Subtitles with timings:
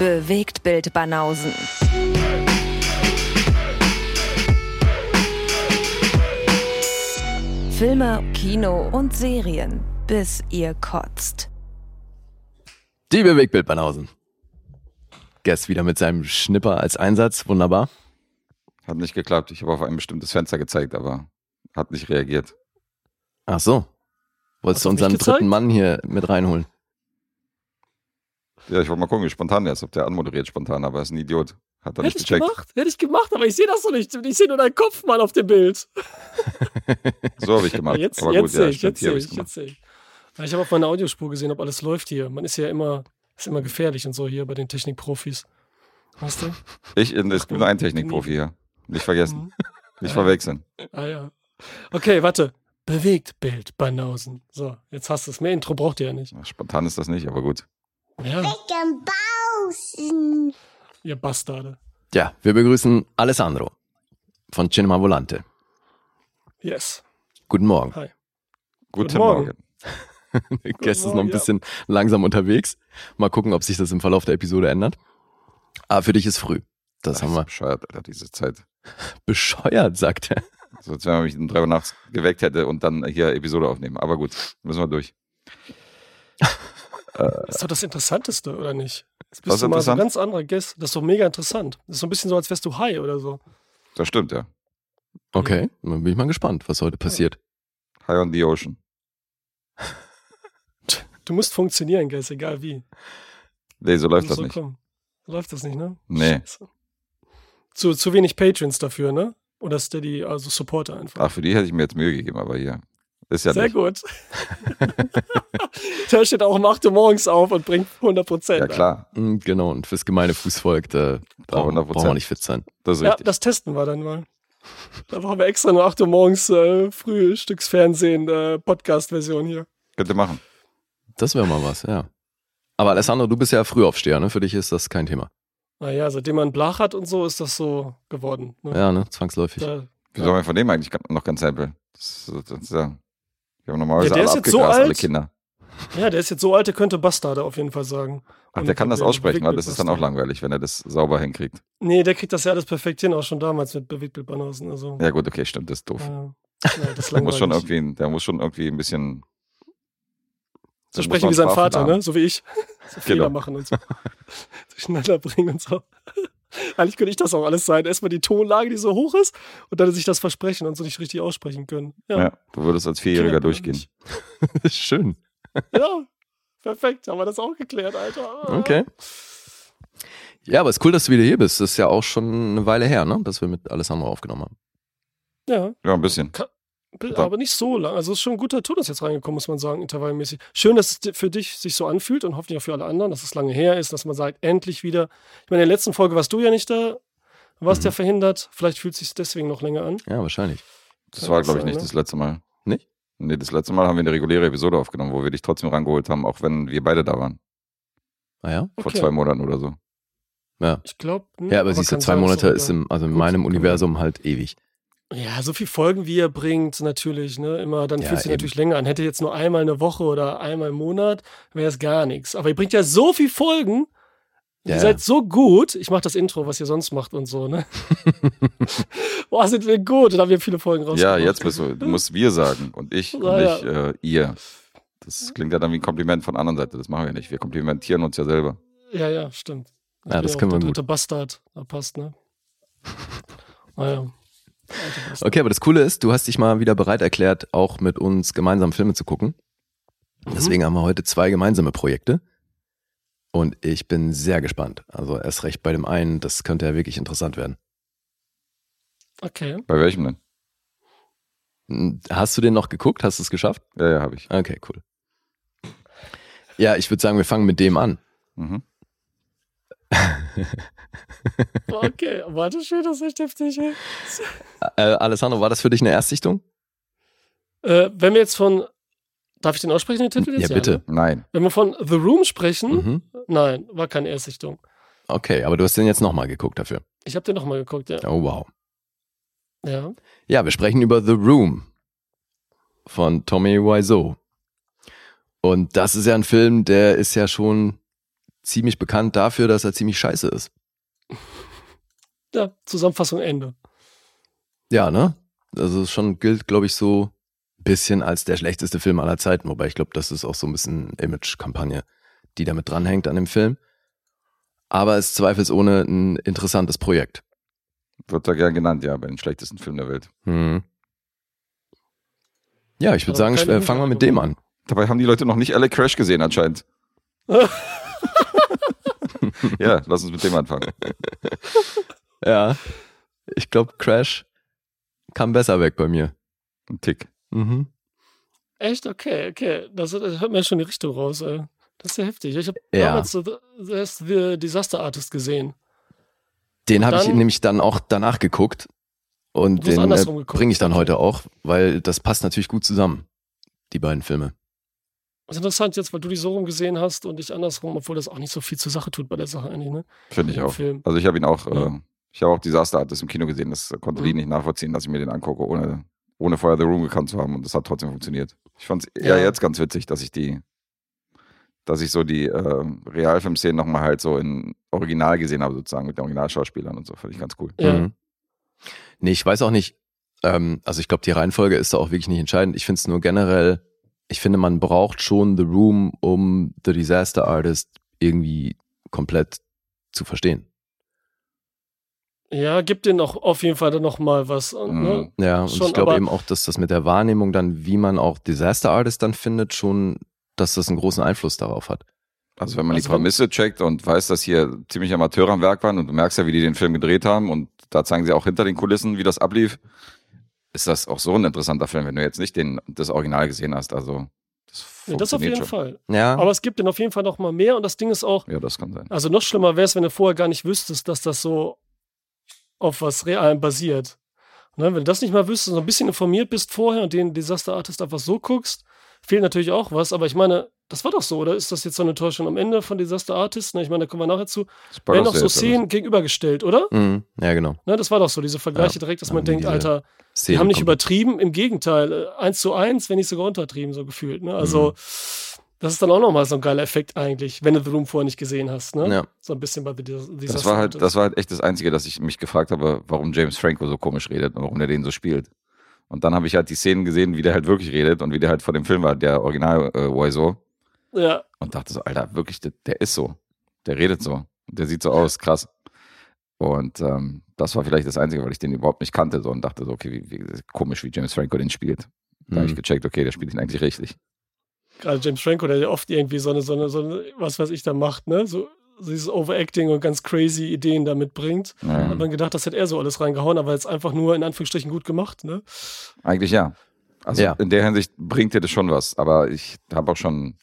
[0.00, 1.52] Bewegt Bild Banausen.
[7.70, 11.50] Filme, Kino und Serien, bis ihr kotzt.
[13.12, 14.08] Die Bewegtbild Banausen.
[15.44, 17.90] Guest wieder mit seinem Schnipper als Einsatz, wunderbar.
[18.86, 19.50] Hat nicht geklappt.
[19.50, 21.28] Ich habe auf ein bestimmtes Fenster gezeigt, aber
[21.76, 22.54] hat nicht reagiert.
[23.44, 23.84] Ach so.
[24.62, 26.64] Wolltest Hast du unseren dritten Mann hier mit reinholen?
[28.68, 31.02] Ja, ich wollte mal gucken, wie spontan der ist, ob der anmoderiert spontan, aber er
[31.02, 31.56] ist ein Idiot.
[31.82, 32.40] Hat er Hätte nicht ich gecheckt.
[32.46, 34.14] gemacht, hätte ich gemacht, aber ich sehe das so nicht.
[34.14, 35.88] Ich sehe nur deinen Kopf mal auf dem Bild.
[37.38, 37.98] So habe ich gemacht.
[37.98, 39.80] Jetzt, aber jetzt gut, sehe ja, ich, stimmt, jetzt sehe ich, jetzt sehe ich.
[40.38, 42.28] Ich habe auf meiner Audiospur gesehen, ob alles läuft hier.
[42.28, 43.04] Man ist ja immer,
[43.36, 45.46] ist immer gefährlich und so hier bei den Technikprofis.
[46.18, 46.54] Weißt du?
[46.96, 48.54] Ich, ich bin nur ein Technikprofi hier.
[48.88, 49.38] Nicht vergessen.
[49.38, 49.52] Mhm.
[50.00, 50.64] Nicht verwechseln.
[50.92, 51.30] Ah ja.
[51.92, 52.52] Okay, warte.
[52.86, 54.42] Bewegt Bild, Banausen.
[54.50, 55.40] So, jetzt hast du es.
[55.40, 56.34] Mehr Intro braucht ihr ja nicht.
[56.46, 57.66] Spontan ist das nicht, aber gut.
[58.22, 60.54] Ja, Chicken Bausen.
[61.02, 61.78] ihr Bastarde.
[62.14, 63.70] Ja, wir begrüßen Alessandro
[64.52, 65.44] von Cinema Volante.
[66.60, 67.02] Yes.
[67.48, 67.94] Guten Morgen.
[67.94, 68.08] Hi.
[68.92, 69.44] Guten Morgen.
[69.44, 69.56] Morgen.
[70.64, 71.32] Der Guest ist noch ein Morgen, ja.
[71.32, 72.76] bisschen langsam unterwegs.
[73.16, 74.96] Mal gucken, ob sich das im Verlauf der Episode ändert.
[75.88, 76.60] Aber für dich ist früh.
[77.02, 78.56] Das Das haben ist wir bescheuert, Alter, diese Zeit.
[79.26, 80.42] bescheuert, sagt er.
[80.80, 83.68] So, als wenn man mich um drei Uhr nachts geweckt hätte und dann hier Episode
[83.68, 83.96] aufnehmen.
[83.96, 85.14] Aber gut, müssen wir durch.
[87.28, 89.06] Das ist doch das Interessanteste, oder nicht?
[89.30, 90.76] Jetzt bist ist du mal so ganz anderer Guest.
[90.78, 91.78] Das ist doch mega interessant.
[91.86, 93.38] Das ist so ein bisschen so, als wärst du high oder so.
[93.94, 94.46] Das stimmt, ja.
[95.32, 97.38] Okay, dann bin ich mal gespannt, was heute passiert.
[98.06, 98.76] High on the Ocean.
[101.26, 102.82] Du musst funktionieren, Guest, egal wie.
[103.78, 104.52] Nee, so läuft das so nicht.
[104.52, 104.78] kommen.
[105.26, 105.96] So läuft das nicht, ne?
[106.08, 106.40] Nee.
[106.40, 106.68] Scheiße.
[107.74, 109.36] Zu, zu wenig Patrons dafür, ne?
[109.60, 111.20] Oder Steady, also Supporter einfach.
[111.20, 112.80] Ach, für die hätte ich mir jetzt Mühe gegeben, aber hier.
[113.30, 113.74] Ist ja Sehr nicht.
[113.74, 114.02] gut.
[116.10, 118.60] Der steht auch um 8 Uhr morgens auf und bringt 100 Prozent.
[118.60, 119.06] Ja, klar.
[119.14, 121.84] Mm, Genau, und fürs gemeine Fußvolk, da brauchen, 100%.
[121.84, 122.64] brauchen wir nicht fit sein.
[122.84, 123.26] Das ist Ja, richtig.
[123.26, 124.24] das testen wir dann mal.
[125.08, 129.66] Da brauchen wir extra nur 8 Uhr morgens äh, Frühstücksfernsehen, äh, Podcast-Version hier.
[129.96, 130.40] Könnt ihr machen.
[131.16, 132.08] Das wäre mal was, ja.
[132.76, 134.28] Aber Alessandro, du bist ja Frühaufsteher, ne?
[134.30, 135.30] Für dich ist das kein Thema.
[135.78, 138.56] Naja, seitdem man Blach hat und so, ist das so geworden.
[138.62, 138.72] Ne?
[138.74, 139.08] Ja, ne?
[139.08, 139.62] Zwangsläufig.
[139.62, 141.72] Da, Wieso haben wir von dem eigentlich noch ganz simpel?
[141.92, 142.96] Das, das ist ja.
[143.64, 144.98] Wir haben normalerweise Ja, der alle ist jetzt so abgegrast, alle alt.
[144.98, 145.30] Kinder.
[145.98, 148.22] ja, der ist jetzt so alt, der könnte Bastarde auf jeden Fall sagen.
[148.52, 150.78] Ach, Und der kann das aussprechen, aber das ist dann auch langweilig, wenn er das
[150.78, 151.62] sauber hinkriegt.
[151.78, 154.70] Nee, der kriegt das ja alles perfekt hin, auch schon damals mit Bewegtbildbanausen.
[154.70, 156.00] Also, Ja, gut, okay, stimmt, das ist doof.
[156.00, 156.34] ja,
[156.64, 159.22] ja, das Der muss, schon irgendwie, der muss schon irgendwie ein bisschen.
[160.92, 161.90] So sprechen wie sein Vater, haben.
[161.92, 162.02] ne?
[162.02, 162.42] So wie ich.
[162.88, 163.30] So Fehler Genau.
[163.38, 163.76] machen und so.
[164.70, 165.82] Durcheinander bringen und so.
[166.76, 167.84] Eigentlich könnte ich das auch alles sein.
[167.86, 169.34] Erstmal die Tonlage, die so hoch ist,
[169.70, 171.94] und dann sich das versprechen und so nicht richtig aussprechen können.
[172.08, 173.78] Ja, Ja, du würdest als Vierjähriger durchgehen.
[174.70, 175.16] Schön.
[175.74, 176.04] Ja,
[176.62, 177.08] perfekt.
[177.08, 178.58] Haben wir das auch geklärt, Alter.
[178.58, 178.84] Okay.
[180.46, 181.60] Ja, aber es ist cool, dass du wieder hier bist.
[181.60, 183.18] Das ist ja auch schon eine Weile her, ne?
[183.22, 184.56] Dass wir mit Alessandro aufgenommen haben.
[185.48, 186.32] Ja, Ja, ein bisschen.
[187.16, 187.94] Aber nicht so lang.
[187.94, 190.38] Also es ist schon ein guter Todus jetzt reingekommen, muss man sagen, intervallmäßig.
[190.52, 193.22] Schön, dass es für dich sich so anfühlt und hoffentlich auch für alle anderen, dass
[193.22, 195.08] es lange her ist, dass man sagt, endlich wieder.
[195.44, 196.96] Ich meine, in der letzten Folge warst du ja nicht da,
[197.60, 197.86] warst Mhm.
[197.86, 198.48] ja verhindert.
[198.52, 199.98] Vielleicht fühlt es sich deswegen noch länger an.
[200.08, 200.62] Ja, wahrscheinlich.
[201.12, 201.82] Das Kann war, glaube ich, nicht ne?
[201.82, 202.40] das letzte Mal.
[202.64, 202.86] Nicht?
[203.18, 206.08] Nee, das letzte Mal haben wir eine reguläre Episode aufgenommen, wo wir dich trotzdem rangeholt
[206.08, 207.38] haben, auch wenn wir beide da waren.
[208.42, 208.60] Ah ja?
[208.78, 208.98] Vor Okay.
[209.00, 209.74] zwei Monaten oder so.
[210.60, 210.80] Ja.
[210.84, 211.26] Ich glaube.
[211.40, 214.56] Ja, aber siehst du, zwei Monate ist im, also in Gut, meinem Universum halt ewig.
[215.12, 217.58] Ja, so viel Folgen, wie er bringt, natürlich, ne?
[217.60, 218.86] Immer, dann Ja, fühlt sich natürlich länger an.
[218.86, 221.22] Hätte jetzt nur einmal eine Woche oder einmal im Monat,
[221.52, 222.36] wäre es gar nichts.
[222.36, 223.86] Aber ihr bringt ja so viel Folgen.
[224.64, 224.74] Ja.
[224.76, 225.74] Ihr seid so gut.
[225.74, 227.64] Ich mache das Intro, was ihr sonst macht und so, ne?
[229.30, 230.12] Boah, sind wir gut.
[230.14, 231.20] Da haben wir viele Folgen Ja, rausgebracht.
[231.20, 233.54] jetzt bist du, du musst wir sagen und ich und Ja, ja.
[233.54, 234.34] nicht äh, ihr.
[235.00, 236.76] Das klingt ja dann wie ein Kompliment von der anderen Seite.
[236.76, 237.30] Das machen wir nicht.
[237.30, 238.58] Wir komplimentieren uns ja selber.
[238.92, 239.70] Ja, ja, stimmt.
[240.04, 240.76] Ich Ja, das können wir der gut.
[240.76, 241.40] dritte Bastard.
[241.54, 242.12] Da passt, ne?
[243.76, 244.06] Naja.
[245.20, 248.34] Okay, aber das Coole ist, du hast dich mal wieder bereit erklärt, auch mit uns
[248.34, 249.34] gemeinsam Filme zu gucken.
[250.26, 250.32] Mhm.
[250.34, 252.20] Deswegen haben wir heute zwei gemeinsame Projekte.
[253.32, 254.84] Und ich bin sehr gespannt.
[254.88, 257.56] Also erst recht bei dem einen, das könnte ja wirklich interessant werden.
[259.20, 259.58] Okay.
[259.66, 260.16] Bei welchem
[261.68, 262.02] denn?
[262.10, 263.04] Hast du den noch geguckt?
[263.04, 263.62] Hast du es geschafft?
[263.76, 264.28] Ja, ja, habe ich.
[264.30, 264.82] Okay, cool.
[266.56, 267.98] Ja, ich würde sagen, wir fangen mit dem an.
[268.34, 268.62] Mhm.
[271.70, 273.72] Okay, warte schön, das ist echt heftig, ey.
[274.76, 276.40] Äh, Alessandro, war das für dich eine Erstsichtung?
[277.62, 278.64] Äh, wenn wir jetzt von.
[279.42, 280.50] Darf ich den aussprechen, den Titel jetzt?
[280.50, 280.72] Ja, bitte.
[280.86, 280.94] Ne?
[280.94, 281.24] Nein.
[281.32, 283.02] Wenn wir von The Room sprechen, Mhm.
[283.28, 284.58] nein, war keine Erstsichtung.
[285.08, 286.82] Okay, aber du hast den jetzt nochmal geguckt dafür.
[287.04, 287.98] Ich habe den nochmal geguckt, ja.
[288.06, 288.46] Oh, wow.
[289.64, 289.92] ja.
[290.26, 291.64] Ja, wir sprechen über The Room
[292.86, 294.16] von Tommy Wiseau.
[295.40, 297.78] Und das ist ja ein Film, der ist ja schon
[298.42, 300.50] ziemlich bekannt dafür, dass er ziemlich scheiße ist.
[302.34, 303.54] Ja, Zusammenfassung Ende.
[304.70, 305.14] Ja, ne?
[305.56, 307.10] Also es schon gilt, glaube ich, so
[307.58, 310.46] ein bisschen als der schlechteste Film aller Zeiten, wobei ich glaube, das ist auch so
[310.46, 311.82] ein bisschen Image-Kampagne,
[312.38, 313.56] die damit dranhängt an dem Film.
[314.68, 317.24] Aber es ist zweifelsohne ein interessantes Projekt.
[318.06, 320.08] Wird da gern genannt, ja, bei den schlechtesten Filmen der Welt.
[320.24, 320.62] Hm.
[322.80, 324.36] Ja, ich würde sagen, äh, fangen wir mit dem an.
[324.66, 326.64] Dabei haben die Leute noch nicht alle Crash gesehen anscheinend.
[329.58, 330.70] ja, lass uns mit dem anfangen.
[332.24, 332.56] Ja,
[333.36, 334.24] ich glaube, Crash
[335.14, 336.14] kam besser weg bei mir.
[336.68, 337.08] Ein Tick.
[337.30, 337.66] Mhm.
[338.58, 338.86] Echt?
[338.86, 339.68] Okay, okay.
[339.72, 341.42] Das, das hört mir schon die Richtung raus, ey.
[341.78, 342.36] Das ist ja heftig.
[342.36, 342.88] Ich habe Ja.
[342.90, 345.54] damals so The- erst The Disaster Artist gesehen.
[346.68, 348.68] Den habe ich nämlich dann auch danach geguckt
[349.32, 353.06] und den äh, bringe ich dann heute auch, weil das passt natürlich gut zusammen,
[353.72, 354.34] die beiden Filme.
[355.26, 357.96] Das ist interessant jetzt, weil du die so rum gesehen hast und ich andersrum, obwohl
[357.96, 359.84] das auch nicht so viel zur Sache tut bei der Sache eigentlich, ne?
[360.10, 360.52] Finde ich auch.
[360.52, 360.82] Film.
[360.84, 361.66] Also ich habe ihn auch, Ja.
[361.66, 361.80] äh,
[362.12, 363.50] ich habe auch Disaster Artist im Kino gesehen.
[363.50, 364.06] Das konnte Mhm.
[364.06, 365.84] Lee nicht nachvollziehen, dass ich mir den angucke, ohne,
[366.18, 367.34] ohne vorher The Room gekannt zu haben.
[367.36, 368.36] Und das hat trotzdem funktioniert.
[368.58, 369.24] Ich fand es eher Ja.
[369.24, 370.40] jetzt ganz witzig, dass ich die,
[371.64, 375.98] dass ich so die äh, Realfilm-Szenen nochmal halt so in Original gesehen habe, sozusagen mit
[375.98, 376.94] den Originalschauspielern und so.
[376.96, 377.50] Fand ich ganz cool.
[377.60, 377.72] Ja.
[377.74, 377.92] Mhm.
[378.98, 379.76] Nee, ich weiß auch nicht,
[380.22, 382.56] ähm, also ich glaube, die Reihenfolge ist da auch wirklich nicht entscheidend.
[382.56, 383.62] Ich finde es nur generell,
[384.08, 387.70] ich finde, man braucht schon The Room, um The Disaster Artist
[388.00, 388.56] irgendwie
[388.90, 389.38] komplett
[389.92, 390.46] zu verstehen.
[392.32, 394.52] Ja, gibt denen auch auf jeden Fall dann nochmal was.
[394.52, 394.82] Mhm.
[394.82, 395.12] Ne?
[395.18, 397.98] Ja, und Schon, ich glaube eben auch, dass das mit der Wahrnehmung dann, wie man
[397.98, 399.96] auch Disaster Artist dann findet, schon,
[400.36, 401.84] dass das einen großen Einfluss darauf hat.
[402.38, 405.62] Also wenn man Also die Prämisse checkt und weiß, dass hier ziemlich Amateure am Werk
[405.62, 408.12] waren und du merkst ja, wie die den Film gedreht haben und da zeigen sie
[408.12, 409.58] auch hinter den Kulissen, wie das ablief,
[410.52, 413.54] ist das auch so ein interessanter Film, wenn du jetzt nicht den, das Original gesehen
[413.54, 413.72] hast.
[413.74, 414.06] Also
[414.48, 415.44] das Ja, das auf jeden schon.
[415.46, 415.78] Fall.
[415.90, 418.26] Ja, Aber es gibt denen auf jeden Fall nochmal mehr und das Ding ist auch,
[418.26, 418.86] Ja, das kann sein.
[418.88, 421.58] also noch schlimmer wäre es, wenn du vorher gar nicht wüsstest, dass das so
[422.60, 423.98] auf was Realem basiert.
[424.56, 427.14] Ne, wenn du das nicht mal wüsstest, so ein bisschen informiert bist vorher und den
[427.14, 428.64] Disaster Artist einfach so guckst,
[429.04, 431.76] fehlt natürlich auch was, aber ich meine, das war doch so, oder ist das jetzt
[431.76, 433.54] so eine Enttäuschung am Ende von Disaster Artist?
[433.54, 434.46] Ne, ich meine, da kommen wir nachher zu.
[434.72, 436.66] Spoilers Werden doch so Szenen gegenübergestellt, oder?
[436.70, 437.02] mhm.
[437.20, 437.56] ja genau.
[437.64, 439.82] Ne, das war doch so, diese Vergleiche Ja, direkt, dass man denkt, Alter,
[440.14, 443.72] die Szene haben nicht übertrieben, im Gegenteil, äh, eins zu eins, wenn nicht sogar untertrieben,
[443.72, 444.22] so gefühlt.
[444.22, 444.34] Ne?
[444.34, 444.74] Also, Mhm.
[445.60, 448.04] Das ist dann auch nochmal so ein geiler Effekt eigentlich, wenn du The Room vorher
[448.04, 448.74] nicht gesehen hast.
[448.74, 448.88] Ne?
[448.88, 449.04] Ja.
[449.20, 451.40] So ein bisschen bei The Dis- Das Disaster war halt, das war halt echt das
[451.40, 454.66] Einzige, dass ich mich gefragt habe, warum James Franco so komisch redet und warum er
[454.66, 455.30] den so spielt.
[455.88, 458.18] Und dann habe ich halt die Szenen gesehen, wie der halt wirklich redet und wie
[458.18, 460.36] der halt vor dem Film war, der Original äh, Wiseau.
[460.92, 463.14] Ja, Und dachte so, Alter, wirklich, der, der ist so.
[463.66, 464.24] Der redet so.
[464.48, 465.48] Der sieht so aus, krass.
[466.38, 469.42] Und ähm, das war vielleicht das Einzige, weil ich den überhaupt nicht kannte so und
[469.44, 471.86] dachte so, okay, wie, wie komisch, wie James Franco den spielt.
[472.28, 472.56] Da habe ich Mhm.
[472.56, 473.96] gecheckt, okay, der spielt ihn eigentlich richtig.
[474.78, 477.50] Gerade James Franco, der ja oft irgendwie so eine, so eine, so eine, was weiß
[477.50, 478.26] ich, da macht, ne?
[478.26, 481.54] So, so dieses Overacting und ganz crazy Ideen da mitbringt.
[481.62, 481.88] Ja.
[481.88, 484.70] Hat man gedacht, das hätte er so alles reingehauen, aber jetzt einfach nur in Anführungsstrichen
[484.70, 485.42] gut gemacht, ne?
[486.02, 486.54] Eigentlich ja.
[487.04, 487.32] Also Ja.
[487.38, 488.96] in der Hinsicht bringt dir das schon was.
[488.96, 490.36] Aber ich habe auch schon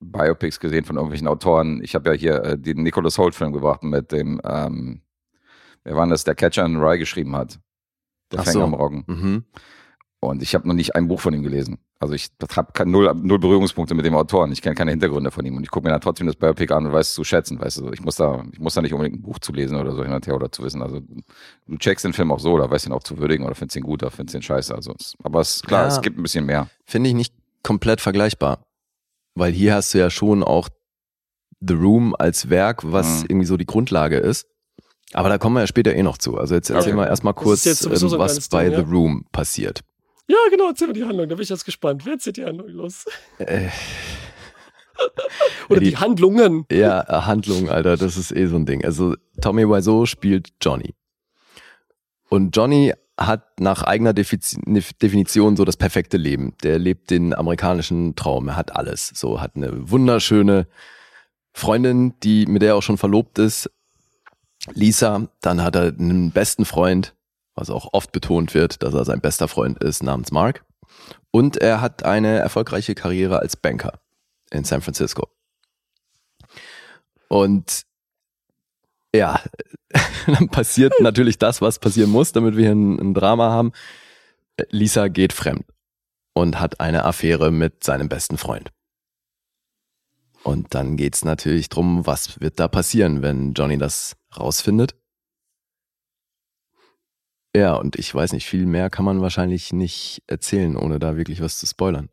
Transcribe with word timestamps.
Biopics 0.00 0.60
gesehen 0.60 0.84
von 0.84 0.96
irgendwelchen 0.96 1.28
Autoren. 1.28 1.82
Ich 1.82 1.94
habe 1.94 2.10
ja 2.10 2.16
hier 2.16 2.42
äh, 2.44 2.58
den 2.58 2.82
Nicholas 2.82 3.18
Holt-Film 3.18 3.52
gebracht 3.52 3.82
mit 3.82 4.12
dem, 4.12 4.40
ähm, 4.44 5.02
wer 5.84 5.94
war 5.96 6.04
denn 6.04 6.10
das, 6.10 6.24
der 6.24 6.34
Catcher 6.34 6.64
in 6.64 6.76
Rye 6.76 6.98
geschrieben 6.98 7.36
hat. 7.36 7.58
Der 8.32 8.40
Ach 8.40 8.44
Fänger 8.44 8.54
so. 8.60 8.64
am 8.64 8.74
Roggen. 8.74 9.04
Mhm. 9.06 9.44
Und 10.20 10.42
ich 10.42 10.54
habe 10.54 10.66
noch 10.68 10.74
nicht 10.74 10.94
ein 10.94 11.08
Buch 11.08 11.20
von 11.20 11.34
ihm 11.34 11.42
gelesen. 11.42 11.78
Also 12.02 12.14
ich 12.14 12.28
habe 12.56 12.90
null, 12.90 13.12
null 13.14 13.38
Berührungspunkte 13.38 13.94
mit 13.94 14.06
dem 14.06 14.14
Autoren. 14.14 14.50
Ich 14.52 14.62
kenne 14.62 14.74
keine 14.74 14.90
Hintergründe 14.90 15.30
von 15.30 15.44
ihm. 15.44 15.56
Und 15.58 15.64
ich 15.64 15.70
gucke 15.70 15.86
mir 15.86 15.92
dann 15.92 16.00
trotzdem 16.00 16.26
das 16.26 16.34
Biopic 16.34 16.72
an 16.74 16.86
und 16.86 16.92
weiß 16.94 17.10
es 17.10 17.14
zu 17.14 17.24
schätzen. 17.24 17.60
Weißt 17.60 17.76
du, 17.78 17.92
ich 17.92 18.00
muss 18.00 18.16
da, 18.16 18.42
ich 18.52 18.58
muss 18.58 18.72
da 18.72 18.80
nicht 18.80 18.94
unbedingt 18.94 19.18
ein 19.18 19.22
Buch 19.22 19.38
zu 19.38 19.52
lesen 19.52 19.76
oder 19.78 19.94
so 19.94 20.02
hin 20.02 20.12
und 20.14 20.26
her 20.26 20.34
oder 20.34 20.50
zu 20.50 20.62
wissen. 20.62 20.80
Also 20.82 21.00
du 21.66 21.76
checkst 21.76 22.06
den 22.06 22.14
Film 22.14 22.32
auch 22.32 22.40
so 22.40 22.52
oder 22.52 22.70
weißt 22.70 22.86
ihn 22.86 22.92
auch 22.92 23.02
zu 23.02 23.18
würdigen 23.18 23.44
oder 23.44 23.54
findest 23.54 23.76
ihn 23.76 23.82
gut 23.82 24.02
oder 24.02 24.10
findest 24.10 24.34
ihn 24.34 24.40
scheiße. 24.42 24.74
Also, 24.74 24.94
es, 24.98 25.12
aber 25.22 25.40
es, 25.40 25.60
klar, 25.62 25.82
Ja. 25.82 25.88
es 25.88 26.00
gibt 26.00 26.18
ein 26.18 26.22
bisschen 26.22 26.46
mehr. 26.46 26.68
Finde 26.86 27.10
ich 27.10 27.14
nicht 27.14 27.34
komplett 27.62 28.00
vergleichbar. 28.00 28.64
Weil 29.34 29.52
hier 29.52 29.74
hast 29.74 29.92
du 29.92 29.98
ja 29.98 30.08
schon 30.08 30.42
auch 30.42 30.70
The 31.60 31.74
Room 31.74 32.16
als 32.18 32.48
Werk, 32.48 32.80
was 32.90 33.20
Mhm. 33.20 33.26
irgendwie 33.28 33.46
so 33.46 33.56
die 33.58 33.66
Grundlage 33.66 34.16
ist. 34.16 34.46
Aber 35.12 35.28
da 35.28 35.36
kommen 35.36 35.56
wir 35.56 35.60
ja 35.60 35.66
später 35.66 35.94
eh 35.94 36.02
noch 36.02 36.16
zu. 36.16 36.38
Also 36.38 36.54
jetzt 36.54 36.70
erzähl 36.70 36.92
Okay. 36.92 36.96
mal 36.96 37.08
erstmal 37.08 37.34
kurz, 37.34 37.66
ähm, 37.66 37.74
so 37.96 38.18
was 38.18 38.48
bei 38.48 38.70
Ding, 38.70 38.76
The 38.76 38.82
ja. 38.82 38.88
Room 38.88 39.26
passiert. 39.32 39.80
Ja, 40.30 40.36
genau, 40.50 40.68
erzähl 40.68 40.86
mir 40.88 40.92
die 40.94 41.04
Handlung, 41.04 41.28
da 41.28 41.34
bin 41.34 41.42
ich 41.42 41.48
jetzt 41.48 41.64
gespannt. 41.64 42.04
Wer 42.06 42.12
erzählt 42.14 42.36
die 42.36 42.44
Handlung 42.44 42.68
los? 42.68 43.04
Äh, 43.38 43.68
Oder 45.68 45.80
die- 45.80 45.90
die 45.90 45.96
Handlungen. 45.96 46.66
ja, 46.70 47.00
äh, 47.02 47.22
Handlung, 47.22 47.68
Alter, 47.70 47.96
das 47.96 48.16
ist 48.16 48.32
eh 48.32 48.46
so 48.46 48.56
ein 48.56 48.66
Ding. 48.66 48.84
Also 48.84 49.16
Tommy 49.40 49.66
Wiseau 49.68 50.06
spielt 50.06 50.50
Johnny. 50.60 50.94
Und 52.28 52.54
Johnny 52.56 52.92
hat 53.18 53.58
nach 53.60 53.82
eigener 53.82 54.12
Defiz- 54.12 54.56
Definition 55.02 55.56
so 55.56 55.64
das 55.64 55.76
perfekte 55.76 56.16
Leben. 56.16 56.54
Der 56.62 56.78
lebt 56.78 57.10
den 57.10 57.34
amerikanischen 57.34 58.14
Traum. 58.14 58.48
Er 58.48 58.56
hat 58.56 58.76
alles. 58.76 59.08
So 59.14 59.40
hat 59.40 59.56
eine 59.56 59.90
wunderschöne 59.90 60.66
Freundin, 61.52 62.14
die 62.22 62.46
mit 62.46 62.62
der 62.62 62.70
er 62.70 62.76
auch 62.76 62.82
schon 62.82 62.98
verlobt 62.98 63.38
ist, 63.38 63.70
Lisa. 64.74 65.28
Dann 65.40 65.62
hat 65.62 65.74
er 65.76 65.88
einen 65.88 66.30
besten 66.30 66.64
Freund, 66.64 67.14
was 67.60 67.70
auch 67.70 67.92
oft 67.92 68.12
betont 68.12 68.54
wird, 68.54 68.82
dass 68.82 68.94
er 68.94 69.04
sein 69.04 69.20
bester 69.20 69.48
Freund 69.48 69.82
ist, 69.82 70.02
namens 70.02 70.32
Mark. 70.32 70.64
Und 71.30 71.56
er 71.56 71.80
hat 71.80 72.04
eine 72.04 72.38
erfolgreiche 72.38 72.94
Karriere 72.94 73.38
als 73.38 73.56
Banker 73.56 74.00
in 74.50 74.64
San 74.64 74.82
Francisco. 74.82 75.28
Und 77.28 77.84
ja, 79.14 79.40
dann 80.26 80.48
passiert 80.48 80.94
natürlich 81.00 81.38
das, 81.38 81.60
was 81.60 81.78
passieren 81.78 82.10
muss, 82.10 82.32
damit 82.32 82.56
wir 82.56 82.64
hier 82.64 82.74
ein, 82.74 82.98
ein 82.98 83.14
Drama 83.14 83.50
haben. 83.50 83.72
Lisa 84.70 85.08
geht 85.08 85.32
fremd 85.32 85.64
und 86.32 86.60
hat 86.60 86.80
eine 86.80 87.04
Affäre 87.04 87.50
mit 87.50 87.84
seinem 87.84 88.08
besten 88.08 88.36
Freund. 88.36 88.70
Und 90.42 90.74
dann 90.74 90.96
geht's 90.96 91.24
natürlich 91.24 91.68
drum, 91.68 92.06
was 92.06 92.40
wird 92.40 92.58
da 92.58 92.68
passieren, 92.68 93.22
wenn 93.22 93.52
Johnny 93.52 93.78
das 93.78 94.16
rausfindet. 94.36 94.94
Ja, 97.54 97.74
und 97.74 97.96
ich 97.96 98.14
weiß 98.14 98.32
nicht, 98.32 98.46
viel 98.46 98.66
mehr 98.66 98.90
kann 98.90 99.04
man 99.04 99.20
wahrscheinlich 99.20 99.72
nicht 99.72 100.22
erzählen, 100.26 100.76
ohne 100.76 100.98
da 100.98 101.16
wirklich 101.16 101.40
was 101.40 101.58
zu 101.58 101.66
spoilern. 101.66 102.08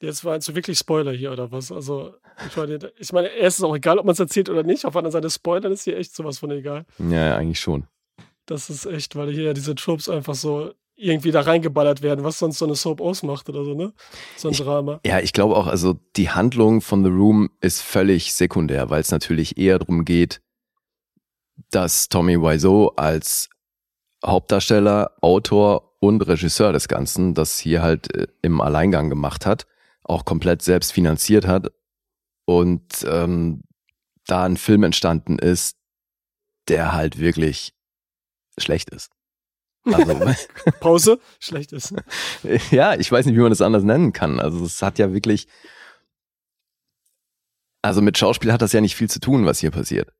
Jetzt 0.00 0.24
war 0.24 0.32
also 0.32 0.56
wirklich 0.56 0.78
Spoiler 0.78 1.12
hier 1.12 1.30
oder 1.30 1.52
was? 1.52 1.70
Also, 1.70 2.14
ich 2.48 2.56
meine, 2.56 2.92
ich 2.98 3.12
meine 3.12 3.28
erst 3.28 3.60
ist 3.60 3.64
auch 3.64 3.76
egal, 3.76 3.98
ob 3.98 4.04
man 4.04 4.14
es 4.14 4.18
erzählt 4.18 4.48
oder 4.48 4.64
nicht. 4.64 4.84
Auf 4.84 4.94
der 4.94 4.98
anderen 4.98 5.12
Seite 5.12 5.30
Spoiler 5.30 5.70
ist 5.70 5.84
hier 5.84 5.96
echt 5.96 6.14
sowas 6.16 6.38
von 6.38 6.50
egal. 6.50 6.86
Ja, 6.98 7.26
ja, 7.26 7.36
eigentlich 7.36 7.60
schon. 7.60 7.86
Das 8.46 8.68
ist 8.68 8.84
echt, 8.86 9.14
weil 9.14 9.32
hier 9.32 9.44
ja 9.44 9.52
diese 9.52 9.76
Tropes 9.76 10.08
einfach 10.08 10.34
so 10.34 10.72
irgendwie 10.96 11.30
da 11.30 11.42
reingeballert 11.42 12.02
werden, 12.02 12.24
was 12.24 12.38
sonst 12.38 12.58
so 12.58 12.64
eine 12.64 12.74
Soap 12.74 13.00
ausmacht 13.00 13.48
oder 13.48 13.64
so, 13.64 13.74
ne? 13.74 13.92
So 14.36 14.48
ein 14.48 14.54
Drama. 14.54 15.00
Ja, 15.06 15.20
ich 15.20 15.32
glaube 15.32 15.56
auch, 15.56 15.68
also 15.68 15.98
die 16.16 16.30
Handlung 16.30 16.80
von 16.80 17.04
The 17.04 17.10
Room 17.10 17.50
ist 17.60 17.80
völlig 17.80 18.34
sekundär, 18.34 18.90
weil 18.90 19.00
es 19.00 19.10
natürlich 19.10 19.56
eher 19.56 19.78
darum 19.78 20.04
geht, 20.04 20.42
dass 21.70 22.08
Tommy 22.08 22.40
Wiseau 22.40 22.88
als 22.96 23.48
Hauptdarsteller, 24.24 25.16
Autor 25.20 25.96
und 26.00 26.22
Regisseur 26.22 26.72
des 26.72 26.88
Ganzen 26.88 27.34
das 27.34 27.58
hier 27.58 27.82
halt 27.82 28.14
äh, 28.14 28.26
im 28.42 28.60
Alleingang 28.60 29.08
gemacht 29.08 29.46
hat, 29.46 29.66
auch 30.04 30.24
komplett 30.24 30.62
selbst 30.62 30.92
finanziert 30.92 31.46
hat 31.46 31.72
und 32.44 33.04
ähm, 33.08 33.62
da 34.26 34.44
ein 34.44 34.56
Film 34.56 34.82
entstanden 34.84 35.38
ist, 35.38 35.76
der 36.68 36.92
halt 36.92 37.18
wirklich 37.18 37.74
schlecht 38.58 38.90
ist. 38.90 39.10
Also, 39.84 40.14
Pause, 40.80 41.20
schlecht 41.40 41.72
ist. 41.72 41.94
ja, 42.70 42.94
ich 42.94 43.10
weiß 43.10 43.26
nicht, 43.26 43.36
wie 43.36 43.40
man 43.40 43.50
das 43.50 43.62
anders 43.62 43.82
nennen 43.82 44.12
kann. 44.12 44.40
Also 44.40 44.64
es 44.64 44.82
hat 44.82 44.98
ja 44.98 45.12
wirklich, 45.12 45.48
also 47.82 48.00
mit 48.00 48.16
Schauspiel 48.16 48.52
hat 48.52 48.62
das 48.62 48.72
ja 48.72 48.80
nicht 48.80 48.96
viel 48.96 49.10
zu 49.10 49.20
tun, 49.20 49.44
was 49.44 49.58
hier 49.58 49.70
passiert. 49.70 50.12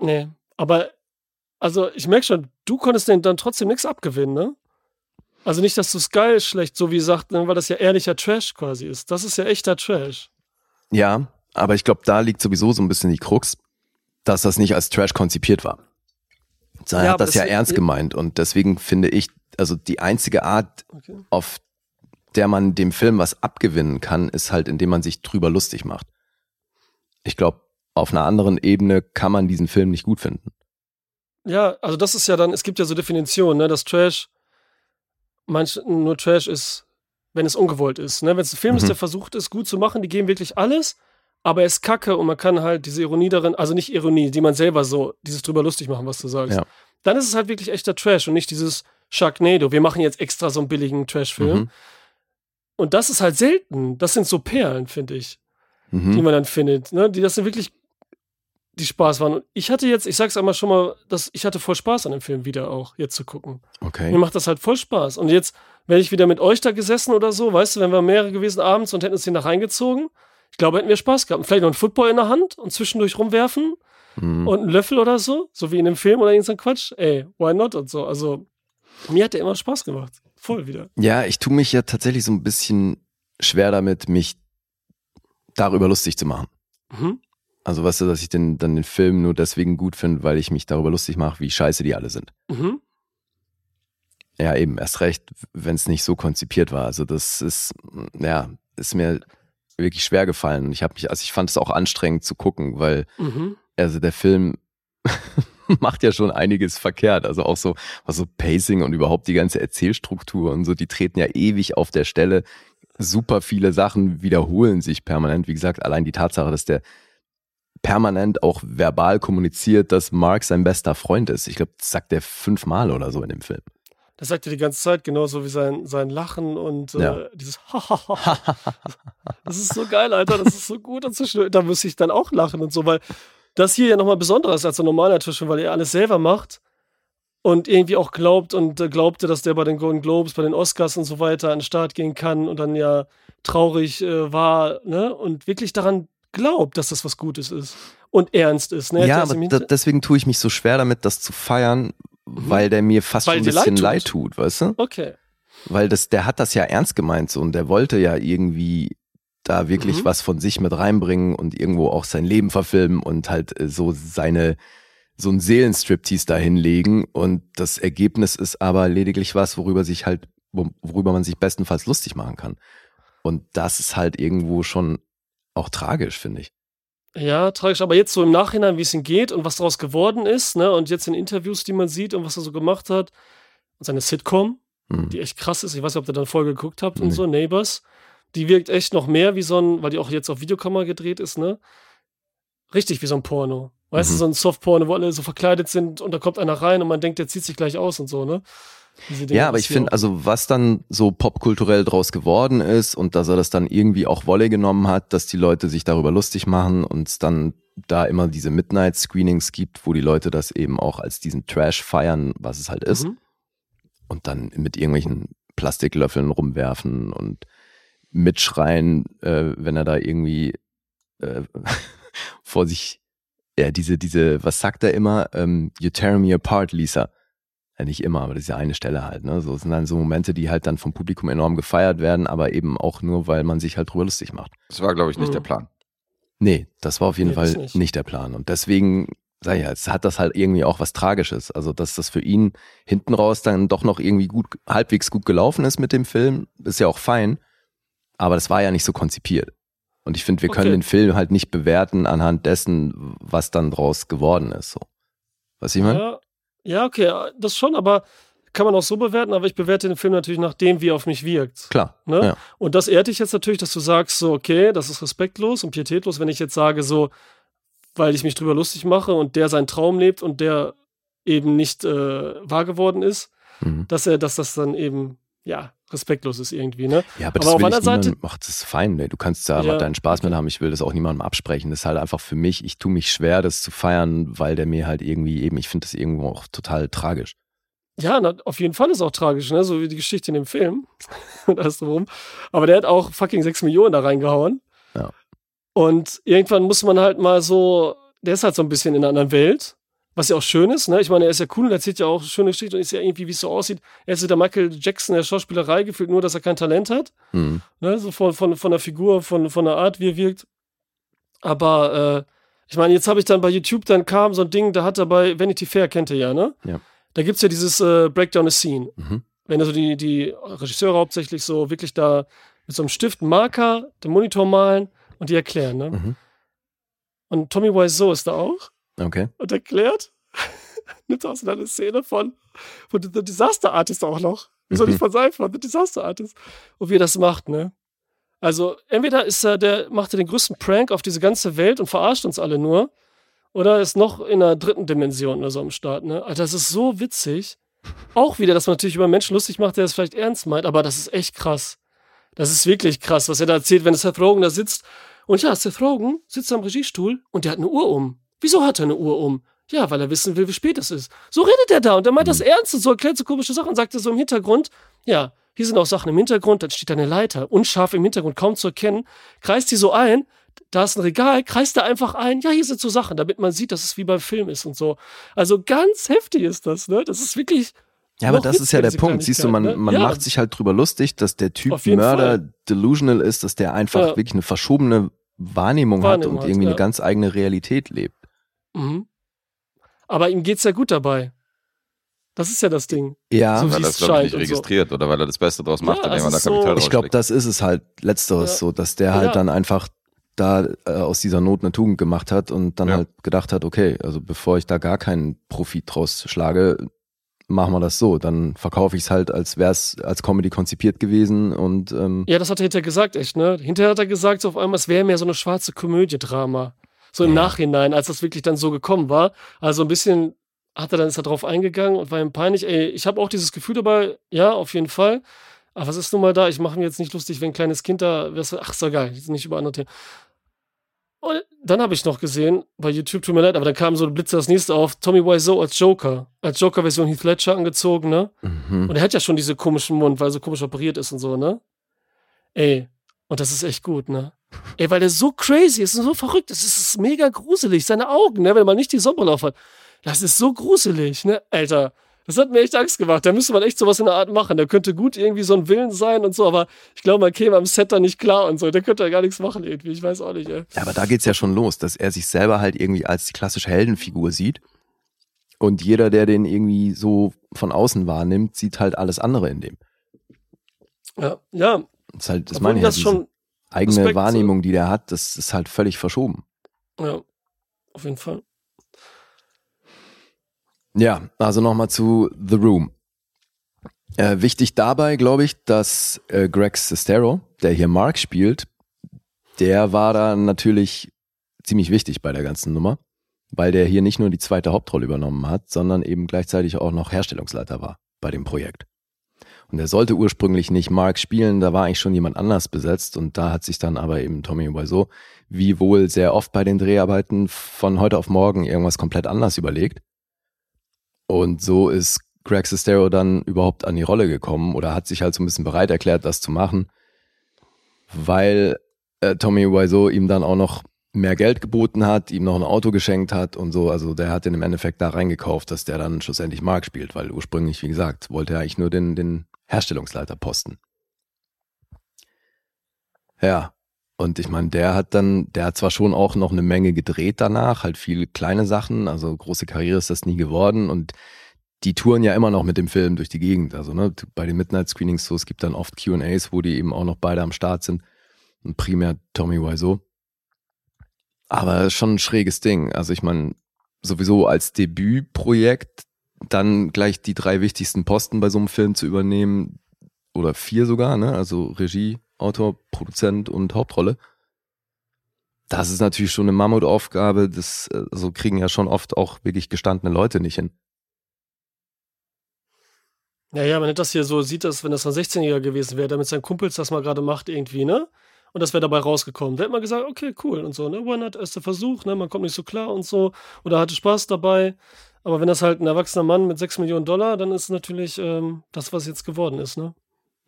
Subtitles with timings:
[0.00, 0.90] Nee, aber
[1.64, 4.54] also ich merke schon, du konntest denen dann trotzdem nichts abgewinnen, ne?
[5.46, 8.14] Also nicht, dass du es geil schlecht, so wie sagt, ne, weil das ja ehrlicher
[8.16, 9.10] Trash quasi ist.
[9.10, 10.30] Das ist ja echter Trash.
[10.90, 13.56] Ja, aber ich glaube, da liegt sowieso so ein bisschen die Krux,
[14.24, 15.78] dass das nicht als Trash konzipiert war.
[16.84, 20.84] Sondern Ja, hat das ja ernst gemeint und deswegen finde ich, also die einzige Art,
[20.94, 21.16] Okay.
[21.30, 21.62] auf
[22.34, 26.08] der man dem Film was abgewinnen kann, ist halt, indem man sich drüber lustig macht.
[27.22, 27.62] Ich glaube,
[27.94, 30.50] auf einer anderen Ebene kann man diesen Film nicht gut finden.
[31.44, 34.28] Ja, also das ist ja dann, es gibt ja so Definitionen, ne, dass Trash
[35.46, 36.86] manch, nur Trash ist,
[37.34, 38.22] wenn es ungewollt ist.
[38.22, 38.30] Ne?
[38.30, 38.88] Wenn es ein Film ist, Mhm.
[38.88, 40.96] der versucht ist, gut zu machen, die geben wirklich alles,
[41.42, 44.40] aber er ist kacke und man kann halt diese Ironie darin, also nicht Ironie, die
[44.40, 46.56] man selber so, dieses drüber lustig machen, was du sagst.
[46.56, 46.64] Ja.
[47.02, 49.70] Dann ist es halt wirklich echter Trash und nicht dieses Sharknado.
[49.70, 51.58] Wir machen jetzt extra so einen billigen Trash-Film.
[51.58, 51.70] Mhm.
[52.76, 53.98] Und das ist halt selten.
[53.98, 55.38] Das sind so Perlen, finde ich
[55.90, 56.22] die Mhm.
[56.24, 57.08] man dann findet, ne?
[57.08, 57.70] Die das sind wirklich
[58.76, 59.34] die Spaß waren.
[59.34, 62.12] Und ich hatte jetzt, ich sag's einmal schon mal, dass ich hatte voll Spaß an
[62.12, 63.60] dem Film wieder auch, jetzt zu gucken.
[63.80, 64.18] Mir Okay.
[64.18, 65.16] macht das halt voll Spaß.
[65.18, 65.54] Und jetzt,
[65.86, 68.60] wenn ich wieder mit euch da gesessen oder so, weißt du, wenn wir mehrere gewesen
[68.60, 70.08] abends und hätten uns den da reingezogen,
[70.50, 71.40] ich glaube, hätten wir Spaß gehabt.
[71.40, 73.74] Und vielleicht noch einen Football in der Hand und zwischendurch rumwerfen
[74.16, 74.46] Mhm.
[74.46, 76.92] und einen Löffel oder so, so wie in dem Film oder irgendein Quatsch.
[76.96, 78.06] Ey, why not und so.
[78.06, 78.46] Also,
[79.08, 80.12] mir hat der immer Spaß gemacht.
[80.36, 80.88] Voll wieder.
[80.96, 83.04] Ja, ich tue mich ja tatsächlich so ein bisschen
[83.40, 84.36] schwer damit, mich
[85.56, 86.46] darüber lustig zu machen.
[86.96, 87.20] Mhm.
[87.64, 90.50] Also weißt du, dass ich den, dann den Film nur deswegen gut finde, weil ich
[90.50, 92.32] mich darüber lustig mache, wie scheiße die alle sind.
[92.50, 92.80] Mhm.
[94.38, 96.86] Ja, eben, erst recht, wenn es nicht so konzipiert war.
[96.86, 97.72] Also das ist,
[98.18, 99.20] ja, ist mir
[99.78, 100.66] wirklich schwer gefallen.
[100.66, 103.56] Und ich habe mich, also ich fand es auch anstrengend zu gucken, weil Mhm.
[103.76, 104.54] also der Film
[105.80, 107.26] macht ja schon einiges verkehrt.
[107.26, 111.18] Also auch so, was so Pacing und überhaupt die ganze Erzählstruktur und so, die treten
[111.18, 112.42] ja ewig auf der Stelle.
[112.98, 115.48] Super viele Sachen wiederholen sich permanent.
[115.48, 116.82] Wie gesagt, allein die Tatsache, dass der
[117.84, 121.46] permanent auch verbal kommuniziert, dass Mark sein bester Freund ist.
[121.46, 123.60] Ich glaube, das sagt er fünfmal oder so in dem Film.
[124.16, 127.18] Das sagt er die ganze Zeit, genauso wie sein, sein Lachen und Ja.
[127.18, 127.58] äh, dieses
[129.44, 131.04] Das ist so geil, Alter, das ist so gut.
[131.04, 133.00] Und so da muss ich dann auch lachen und so, weil
[133.54, 136.62] das hier ja nochmal besonderer ist als ein normaler Tisch, weil er alles selber macht
[137.42, 140.54] und irgendwie auch glaubt und äh, glaubte, dass der bei den Golden Globes, bei den
[140.54, 143.06] Oscars und so weiter an den Start gehen kann und dann ja
[143.42, 145.14] traurig äh, war, ne?
[145.14, 147.74] Und wirklich daran glaubt, dass das was Gutes ist
[148.10, 149.06] und ernst ist, ne?
[149.06, 151.92] ja, aber da, Hinter- deswegen tue ich mich so schwer damit, das zu feiern,
[152.26, 153.30] weil der mir fast Mhm.
[153.30, 153.82] Weil schon ein dir leid bisschen tut.
[153.82, 154.74] leid tut, weißt du?
[154.76, 155.12] okay.
[155.66, 158.96] Weil das, der hat das ja ernst gemeint so und der wollte ja irgendwie
[159.44, 160.04] da wirklich Mhm.
[160.04, 163.92] was von sich mit reinbringen und irgendwo auch sein Leben verfilmen und halt äh, so
[163.92, 164.56] seine,
[165.16, 170.28] so ein Seelenstriptease da hinlegen und das Ergebnis ist aber lediglich was, worüber sich halt,
[170.52, 172.56] wo- worüber man sich bestenfalls lustig machen kann.
[173.22, 174.98] Und das ist halt irgendwo schon
[175.54, 176.52] auch tragisch, finde ich.
[177.16, 180.26] Ja, tragisch, aber jetzt so im Nachhinein, wie es ihm geht und was daraus geworden
[180.26, 183.12] ist, ne, und jetzt in Interviews, die man sieht und was er so gemacht hat,
[183.78, 184.58] und seine Sitcom,
[184.90, 185.08] Hm.
[185.10, 187.14] die echt krass ist, ich weiß nicht, ob ihr dann Folge geguckt habt und Nee.
[187.14, 187.82] so, Neighbors,
[188.34, 191.20] die wirkt echt noch mehr wie so ein, weil die auch jetzt auf Videokamera gedreht
[191.20, 191.60] ist, ne,
[192.74, 193.70] richtig wie so ein Porno.
[193.90, 194.18] Weißt du, Mhm.
[194.18, 197.00] so ein Softporno, wo alle so verkleidet sind und da kommt einer rein und man
[197.00, 198.42] denkt, der zieht sich gleich aus und so, ne?
[199.28, 203.36] Ja, aber ich finde, also was dann so popkulturell draus geworden ist und dass er
[203.36, 207.08] das dann irgendwie auch Wolle genommen hat, dass die Leute sich darüber lustig machen und
[207.08, 207.54] es dann
[207.88, 212.32] da immer diese Midnight-Screenings gibt, wo die Leute das eben auch als diesen Trash feiern,
[212.38, 213.18] was es halt ist, Mhm.
[214.08, 217.44] und dann mit irgendwelchen Plastiklöffeln rumwerfen und
[218.10, 220.54] mitschreien, äh, wenn er da irgendwie
[221.20, 221.42] äh,
[222.42, 223.00] vor sich,
[223.58, 225.28] ja, diese, diese, was sagt er immer?
[225.32, 227.10] Ähm, you tear me apart, Lisa.
[227.78, 229.24] Ja, nicht immer, aber das ist ja eine Stelle halt.
[229.24, 229.40] Ne?
[229.40, 232.52] So es sind dann so Momente, die halt dann vom Publikum enorm gefeiert werden, aber
[232.52, 234.52] eben auch nur, weil man sich halt drüber lustig macht.
[234.68, 235.32] Das war, glaube ich, nicht Mhm.
[235.32, 235.68] der Plan.
[236.38, 237.74] Nee, das war auf jeden Nee, Fall nicht.
[237.74, 237.94] nicht.
[237.96, 238.34] der Plan.
[238.34, 239.08] Und deswegen,
[239.42, 241.50] sag ich ja, es hat das halt irgendwie auch was Tragisches.
[241.50, 242.52] Also, dass das für ihn
[242.86, 246.80] hinten raus dann doch noch irgendwie gut, halbwegs gut gelaufen ist mit dem Film, ist
[246.80, 247.38] ja auch fein.
[248.16, 249.52] aber das war ja nicht so konzipiert.
[250.04, 250.76] Und ich finde, wir können Okay.
[250.76, 254.70] den Film halt nicht bewerten anhand dessen, was dann draus geworden ist.
[254.70, 254.80] So.
[255.58, 255.98] Was ich meine?
[255.98, 256.18] Ja,
[256.64, 258.02] ja, okay, das schon, aber
[258.52, 260.94] kann man auch so bewerten, aber ich bewerte den Film natürlich nach dem, wie er
[260.94, 261.70] auf mich wirkt.
[261.70, 261.96] Klar.
[262.06, 262.20] Ne?
[262.24, 262.36] Ja.
[262.58, 265.72] Und das ehrt dich jetzt natürlich, dass du sagst, so, okay, das ist respektlos und
[265.72, 267.10] pietätlos, wenn ich jetzt sage, so,
[267.96, 270.74] weil ich mich drüber lustig mache und der seinen Traum lebt und der
[271.24, 273.30] eben nicht äh, wahr geworden ist,
[273.60, 273.86] Mhm.
[273.88, 277.04] dass er, dass das dann eben, ja, respektlos ist irgendwie, ne?
[277.18, 279.08] Ja, aber Aber das auf will ich anderen niemandem, macht das fein, ne?
[279.08, 281.70] Du kannst da Ja, deinen Spaß mit haben, ich will das auch niemandem absprechen.
[281.70, 284.66] Das ist halt einfach für mich, ich tue mich schwer, das zu feiern, weil der
[284.66, 287.36] mir halt irgendwie eben, ich finde das irgendwo auch total tragisch.
[287.98, 289.62] Ja, na, auf jeden Fall ist auch tragisch, ne?
[289.64, 290.86] So wie die Geschichte in dem Film
[291.46, 292.06] und alles drum.
[292.52, 294.60] Aber der hat auch fucking 6 Millionen da reingehauen.
[294.94, 295.10] Ja.
[295.74, 299.08] Und irgendwann muss man halt mal so, der ist halt so ein bisschen in einer
[299.10, 299.76] anderen Welt,
[300.14, 301.00] was ja auch schön ist, ne?
[301.00, 303.00] Ich meine, er ist ja cool und erzählt ja auch schöne Geschichten und ist ja
[303.00, 303.80] irgendwie, wie es so aussieht.
[304.06, 307.12] Er ist ja der Michael Jackson der Schauspielerei gefühlt, nur dass er kein Talent hat.
[307.32, 307.62] Mhm.
[307.80, 307.98] Ne?
[307.98, 310.46] So von, von, von der Figur, von, von der Art, wie er wirkt.
[311.40, 312.32] Aber äh,
[312.68, 314.98] ich meine, jetzt habe ich dann bei YouTube, dann kam so ein Ding, da hat
[314.98, 316.54] er bei Vanity Fair, kennt ihr ja, ne?
[316.64, 316.80] Ja.
[317.14, 318.90] Da gibt es ja dieses äh, Breakdown a Scene.
[318.96, 319.22] Mhm.
[319.46, 322.26] Wenn also die, die Regisseure hauptsächlich so wirklich da
[322.66, 325.90] mit so einem Stift, einen Marker, den Monitor malen und die erklären, ne?
[325.90, 326.16] Mhm.
[327.28, 329.28] Und Tommy Wiseau ist da auch Okay.
[329.38, 330.12] und erklärt,
[331.08, 332.34] nimmt aus eine Szene von,
[332.88, 334.50] von The Disaster Artist auch noch.
[334.68, 336.36] Wieso nicht von seinem, von The Disaster Artist.
[336.78, 337.72] Und wie er das macht, ne?
[338.40, 341.86] Also, entweder ist er, der macht er den größten Prank auf diese ganze Welt und
[341.86, 342.90] verarscht uns alle nur,
[343.52, 346.24] oder ist noch in einer dritten Dimension oder so am Start, ne?
[346.24, 347.56] Alter, das ist so witzig.
[348.14, 350.82] Auch wieder, dass man natürlich über Menschen lustig macht, der es vielleicht ernst meint, aber
[350.82, 351.78] das ist echt krass.
[352.34, 354.84] Das ist wirklich krass, was er da erzählt, wenn Seth Rogen da sitzt.
[355.26, 358.18] Und ja, Seth Rogen sitzt am Regiestuhl und der hat eine Uhr um.
[358.44, 359.42] Wieso hat er eine Uhr um?
[359.70, 361.10] Ja, weil er wissen will, wie spät es ist.
[361.30, 363.74] So redet er da und er meint das ernst und so erklärt so komische Sachen,
[363.74, 364.68] sagt er so im Hintergrund.
[365.06, 368.36] Ja, hier sind auch Sachen im Hintergrund, dann steht da eine Leiter, unscharf im Hintergrund,
[368.36, 369.08] kaum zu erkennen,
[369.40, 370.26] kreist die so ein,
[370.70, 373.50] da ist ein Regal, kreist er einfach ein, ja, hier sind so Sachen, damit man
[373.50, 374.98] sieht, dass es wie beim Film ist und so.
[375.34, 377.02] Also ganz heftig ist das, ne?
[377.02, 377.72] Das ist wirklich.
[378.20, 379.22] Ja, aber das ist ja der Punkt.
[379.22, 380.00] Siehst du, man, Kleinigkeiten, man ne?
[380.00, 380.08] Ja.
[380.08, 382.52] macht sich halt drüber lustig, dass der Typ Mörder Fall.
[382.68, 384.06] delusional ist, dass der einfach Ja.
[384.08, 386.70] wirklich eine verschobene Wahrnehmung, Wahrnehmung hat und hat, irgendwie ja.
[386.70, 388.14] eine ganz eigene Realität lebt.
[388.74, 389.06] Mhm.
[390.08, 391.32] Aber ihm geht's ja gut dabei.
[392.34, 393.16] Das ist ja das Ding.
[393.32, 394.52] Ja, So weil er es es, glaube ich, nicht und so.
[394.54, 396.78] registriert oder weil er das Beste draus macht, Ja, indem er da ist so- Kapital
[396.78, 398.56] ich glaube, das ist es halt letzteres Ja.
[398.58, 399.32] so, dass der halt Ja.
[399.32, 399.88] dann einfach
[400.36, 402.96] da äh, aus dieser Not eine Tugend gemacht hat und dann Ja.
[402.96, 406.76] halt gedacht hat, okay, also bevor ich da gar keinen Profit draus schlage,
[407.46, 408.18] machen wir das so.
[408.18, 412.40] Dann verkaufe ich es halt, als wäre es als Comedy konzipiert gewesen und ähm, Ja,
[412.40, 413.58] das hat er hinterher gesagt, echt, ne?
[413.60, 416.74] Hinterher hat er gesagt, so auf einmal, es wäre mehr so eine schwarze Komödie-Drama.
[417.14, 417.42] So im Ja.
[417.42, 419.32] Nachhinein, als das wirklich dann so gekommen war.
[419.60, 420.34] Also ein bisschen
[420.74, 422.66] hat er dann ist er drauf eingegangen und war ihm peinlich.
[422.66, 425.22] Ey, ich habe auch dieses Gefühl dabei, ja, auf jeden Fall.
[425.74, 426.48] Aber was ist nun mal da?
[426.48, 428.30] Ich mache mir jetzt nicht lustig, wenn ein kleines Kind da.
[428.34, 429.88] Ach, ist doch geil, jetzt nicht über andere Themen.
[431.20, 434.04] Und dann habe ich noch gesehen, bei YouTube, tut mir leid, aber da kam so
[434.04, 436.26] ein Blitzer das nächste auf, Tommy Wiseau als Joker.
[436.42, 438.30] Als Joker-Version Heath Ledger angezogen, ne?
[438.42, 438.90] mhm.
[438.90, 441.20] Und er hat ja schon diese komischen Mund, weil er so komisch operiert ist und
[441.20, 441.60] so, ne?
[442.52, 442.88] Ey,
[443.28, 444.32] und das ist echt gut, ne?
[444.76, 446.64] Ey, weil der so crazy ist und so verrückt ist.
[446.64, 447.84] Es ist mega gruselig.
[447.86, 448.54] Seine Augen, ne?
[448.54, 449.54] Wenn man nicht die Sonnenbrille hat.
[450.02, 451.42] Das ist so gruselig, ne?
[451.50, 451.92] Alter,
[452.26, 453.26] das hat mir echt Angst gemacht.
[453.26, 454.56] Da müsste man echt sowas in der Art machen.
[454.56, 457.56] Der könnte gut irgendwie so ein Willen sein und so, aber ich glaube, man käme
[457.56, 458.70] am Set da nicht klar und so.
[458.70, 459.90] Der könnte ja gar nichts machen irgendwie.
[459.90, 460.64] Ich weiß auch nicht, ey.
[460.74, 463.32] Ja, aber da geht's ja schon los, dass er sich selber halt irgendwie als die
[463.32, 464.60] klassische Heldenfigur sieht.
[465.58, 469.76] Und jeder, der den irgendwie so von außen wahrnimmt, sieht halt alles andere in dem.
[471.18, 471.82] Ja, ja.
[472.12, 473.28] Das, ist halt, das obwohl meine ich ja, das schon,
[473.70, 474.14] eigene Respekt.
[474.14, 476.44] Wahrnehmung, die der hat, das ist halt völlig verschoben.
[477.00, 477.20] ja,
[477.92, 478.42] auf jeden Fall.
[480.96, 482.92] Ja, also nochmal zu The Room.
[484.16, 488.68] Äh, wichtig dabei, glaube ich, dass äh, Greg Sestero, der hier Mark spielt,
[489.58, 491.12] der war da natürlich
[491.64, 492.98] ziemlich wichtig bei der ganzen Nummer,
[493.50, 497.10] weil der hier nicht nur die zweite Hauptrolle übernommen hat, sondern eben gleichzeitig auch noch
[497.10, 498.86] Herstellungsleiter war bei dem Projekt.
[499.74, 503.36] Und er sollte ursprünglich nicht Mark spielen, da war eigentlich schon jemand anders besetzt und
[503.36, 505.08] da hat sich dann aber eben Tommy Wiseau,
[505.48, 509.98] wie wohl sehr oft bei den Dreharbeiten von heute auf morgen irgendwas komplett anders überlegt.
[511.26, 515.34] Und so ist Greg Sestero dann überhaupt an die Rolle gekommen oder hat sich halt
[515.34, 516.88] so ein bisschen bereit erklärt, das zu machen,
[518.12, 518.76] weil
[519.22, 522.92] äh, Tommy Wiseau ihm dann auch noch mehr Geld geboten hat, ihm noch ein Auto
[522.92, 523.90] geschenkt hat und so.
[523.90, 527.32] Also der hat den im Endeffekt da reingekauft, dass der dann schlussendlich Mark spielt, weil
[527.32, 530.78] ursprünglich, wie gesagt, wollte er eigentlich nur den, den Herstellungsleiter posten.
[533.40, 533.74] Ja,
[534.16, 537.40] und ich meine, der hat dann, der hat zwar schon auch noch eine Menge gedreht
[537.40, 541.12] danach, halt viele kleine Sachen, also große Karriere ist das nie geworden und
[541.84, 543.74] die touren ja immer noch mit dem Film durch die Gegend.
[543.74, 546.92] Also ne, bei den Midnight Screenings so, es gibt dann oft Q&As, wo die eben
[546.92, 548.02] auch noch beide am Start sind.
[548.62, 550.00] Und primär Tommy Wiseau.
[551.48, 552.92] Aber schon ein schräges Ding.
[552.92, 553.54] Also ich meine,
[554.00, 556.04] sowieso als Debütprojekt
[556.48, 559.78] dann gleich die drei wichtigsten Posten bei so einem Film zu übernehmen,
[560.34, 561.32] oder vier sogar, ne?
[561.32, 564.16] Also Regie, Autor, Produzent und Hauptrolle.
[565.68, 567.48] Das ist natürlich schon eine Mammutaufgabe.
[567.48, 570.70] Das also kriegen ja schon oft auch wirklich gestandene Leute nicht hin.
[573.52, 576.26] Naja, wenn das hier so sieht, dass wenn das ein 16-Jähriger gewesen wäre, der mit
[576.26, 578.08] seinen Kumpels das mal gerade macht irgendwie, ne?
[578.52, 579.56] Und das wäre dabei rausgekommen.
[579.56, 580.98] Der hätte mal gesagt, okay, cool und so, ne?
[581.04, 581.36] Why not?
[581.36, 582.16] Erster Versuch, ne?
[582.16, 583.32] Man kommt nicht so klar und so.
[583.64, 584.76] Oder hatte Spaß dabei.
[585.24, 588.18] Aber wenn das halt ein erwachsener Mann mit 6 Millionen Dollar, dann ist es natürlich
[588.18, 589.94] ähm, das, was jetzt geworden ist, ne?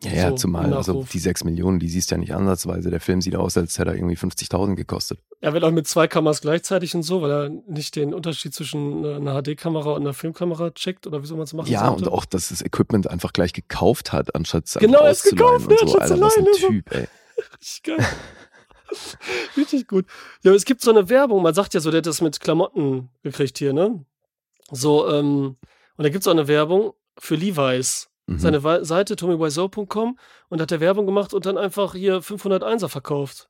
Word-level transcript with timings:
Ja, 0.04 0.12
ja, 0.12 0.28
So, 0.28 0.34
zumal, 0.36 0.74
also 0.74 1.06
die 1.10 1.18
sechs 1.18 1.42
Millionen, 1.42 1.78
die 1.78 1.88
siehst 1.88 2.10
du 2.10 2.16
ja 2.16 2.18
nicht 2.18 2.34
ansatzweise. 2.34 2.90
Der 2.90 3.00
Film 3.00 3.22
sieht 3.22 3.34
aus, 3.34 3.56
als 3.56 3.78
hätte 3.78 3.92
er 3.92 3.96
irgendwie 3.96 4.14
50.000 4.16 4.74
gekostet. 4.74 5.20
Er 5.40 5.54
wird 5.54 5.64
auch 5.64 5.70
mit 5.70 5.88
zwei 5.88 6.06
Kameras 6.06 6.42
gleichzeitig 6.42 6.94
und 6.94 7.02
so, 7.02 7.22
weil 7.22 7.30
er 7.30 7.48
nicht 7.48 7.96
den 7.96 8.12
Unterschied 8.12 8.52
zwischen 8.52 9.06
einer 9.06 9.40
HD-Kamera 9.42 9.92
und 9.92 10.02
einer 10.02 10.12
Filmkamera 10.12 10.72
checkt 10.72 11.06
oder 11.06 11.22
wie 11.22 11.26
soll 11.26 11.38
man 11.38 11.44
es 11.44 11.54
machen 11.54 11.70
Ja, 11.72 11.86
sollte. 11.88 12.04
und 12.04 12.12
auch, 12.12 12.26
dass 12.26 12.50
das 12.50 12.60
Equipment 12.60 13.08
einfach 13.08 13.32
gleich 13.32 13.54
gekauft 13.54 14.12
hat, 14.12 14.34
anstatt 14.34 14.66
es 14.66 14.74
Genau, 14.74 15.02
hat's 15.02 15.22
gekauft, 15.22 15.66
ne, 15.70 15.76
so. 15.78 15.84
anstatt 15.84 16.02
Alter, 16.02 16.20
was 16.20 16.36
ein 16.36 16.46
so. 16.60 16.66
Typ, 16.68 16.94
ey. 16.94 17.06
Richtig 17.58 17.82
geil. 17.84 17.96
Richtig 19.56 19.88
gut. 19.88 20.04
Ja, 20.42 20.50
aber 20.50 20.56
es 20.56 20.64
gibt 20.66 20.82
so 20.82 20.90
eine 20.90 21.08
Werbung, 21.08 21.42
man 21.42 21.54
sagt 21.54 21.72
ja 21.72 21.80
so, 21.80 21.90
der 21.90 21.98
hat 21.98 22.06
das 22.06 22.20
mit 22.20 22.38
Klamotten 22.40 23.08
gekriegt 23.22 23.56
hier, 23.58 23.72
ne? 23.72 24.04
So, 24.70 25.09
ähm, 25.09 25.57
und 25.96 26.02
da 26.02 26.09
gibt 26.09 26.22
es 26.22 26.29
auch 26.29 26.33
eine 26.33 26.48
Werbung 26.48 26.92
für 27.18 27.37
Levi's. 27.37 28.09
Mhm. 28.26 28.38
Seine 28.38 28.85
Seite 28.85 29.14
tommywiseau.com 29.16 30.18
und 30.48 30.61
hat 30.61 30.70
der 30.70 30.81
Werbung 30.81 31.07
gemacht 31.07 31.33
und 31.33 31.46
dann 31.46 31.57
einfach 31.57 31.94
hier 31.94 32.20
501er 32.22 32.88
verkauft. 32.88 33.48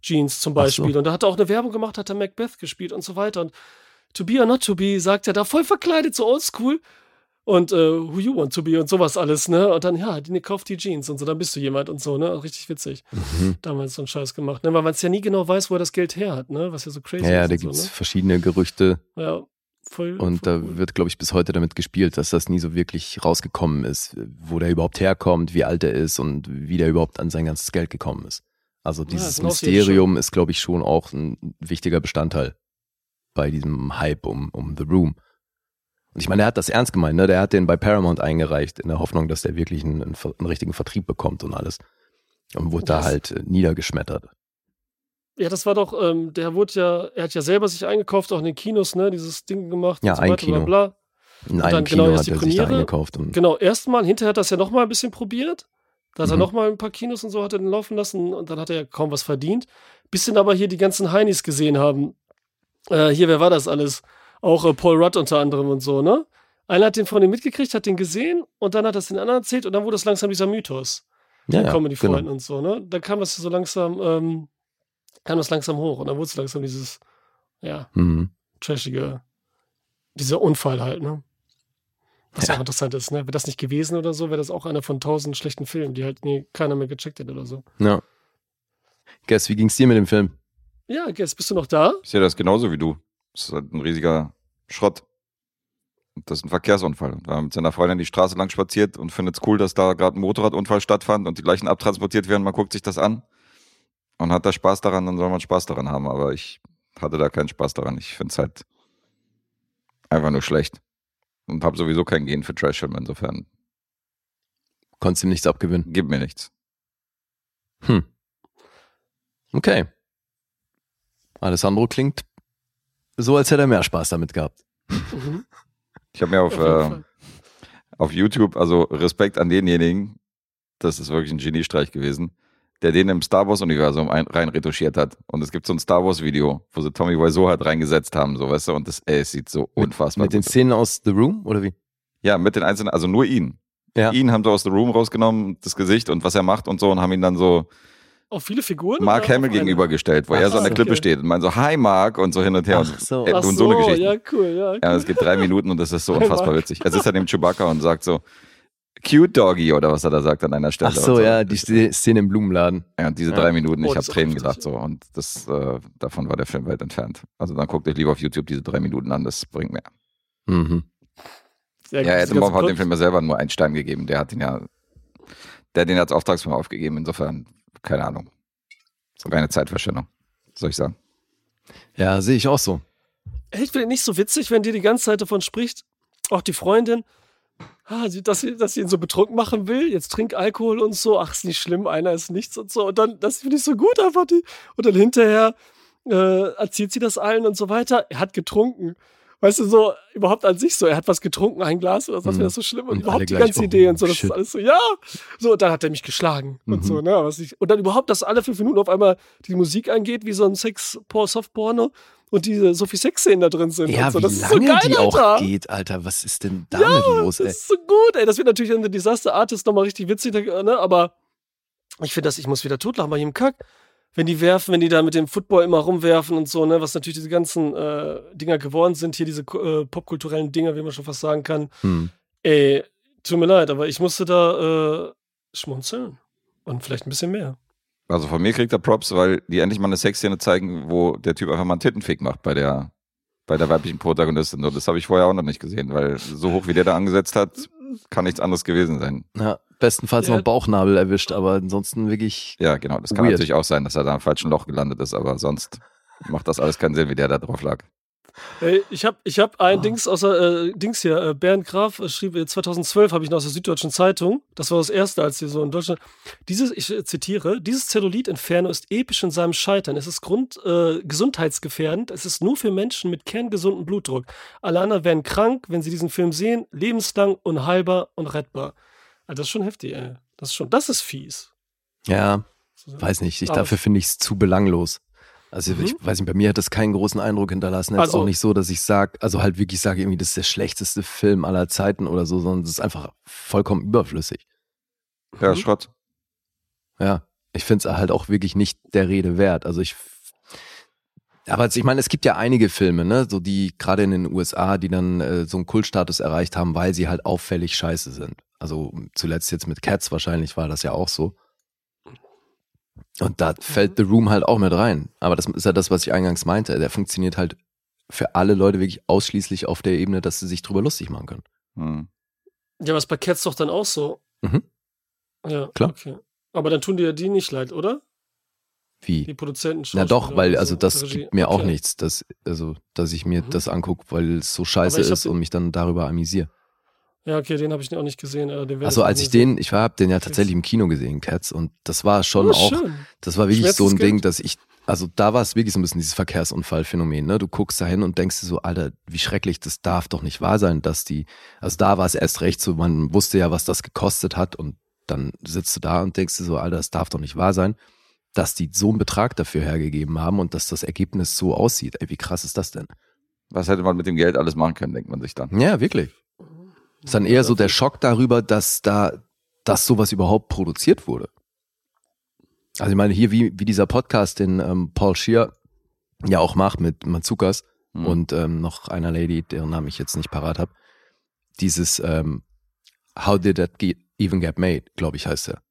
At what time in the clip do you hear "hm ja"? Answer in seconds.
321.76-322.94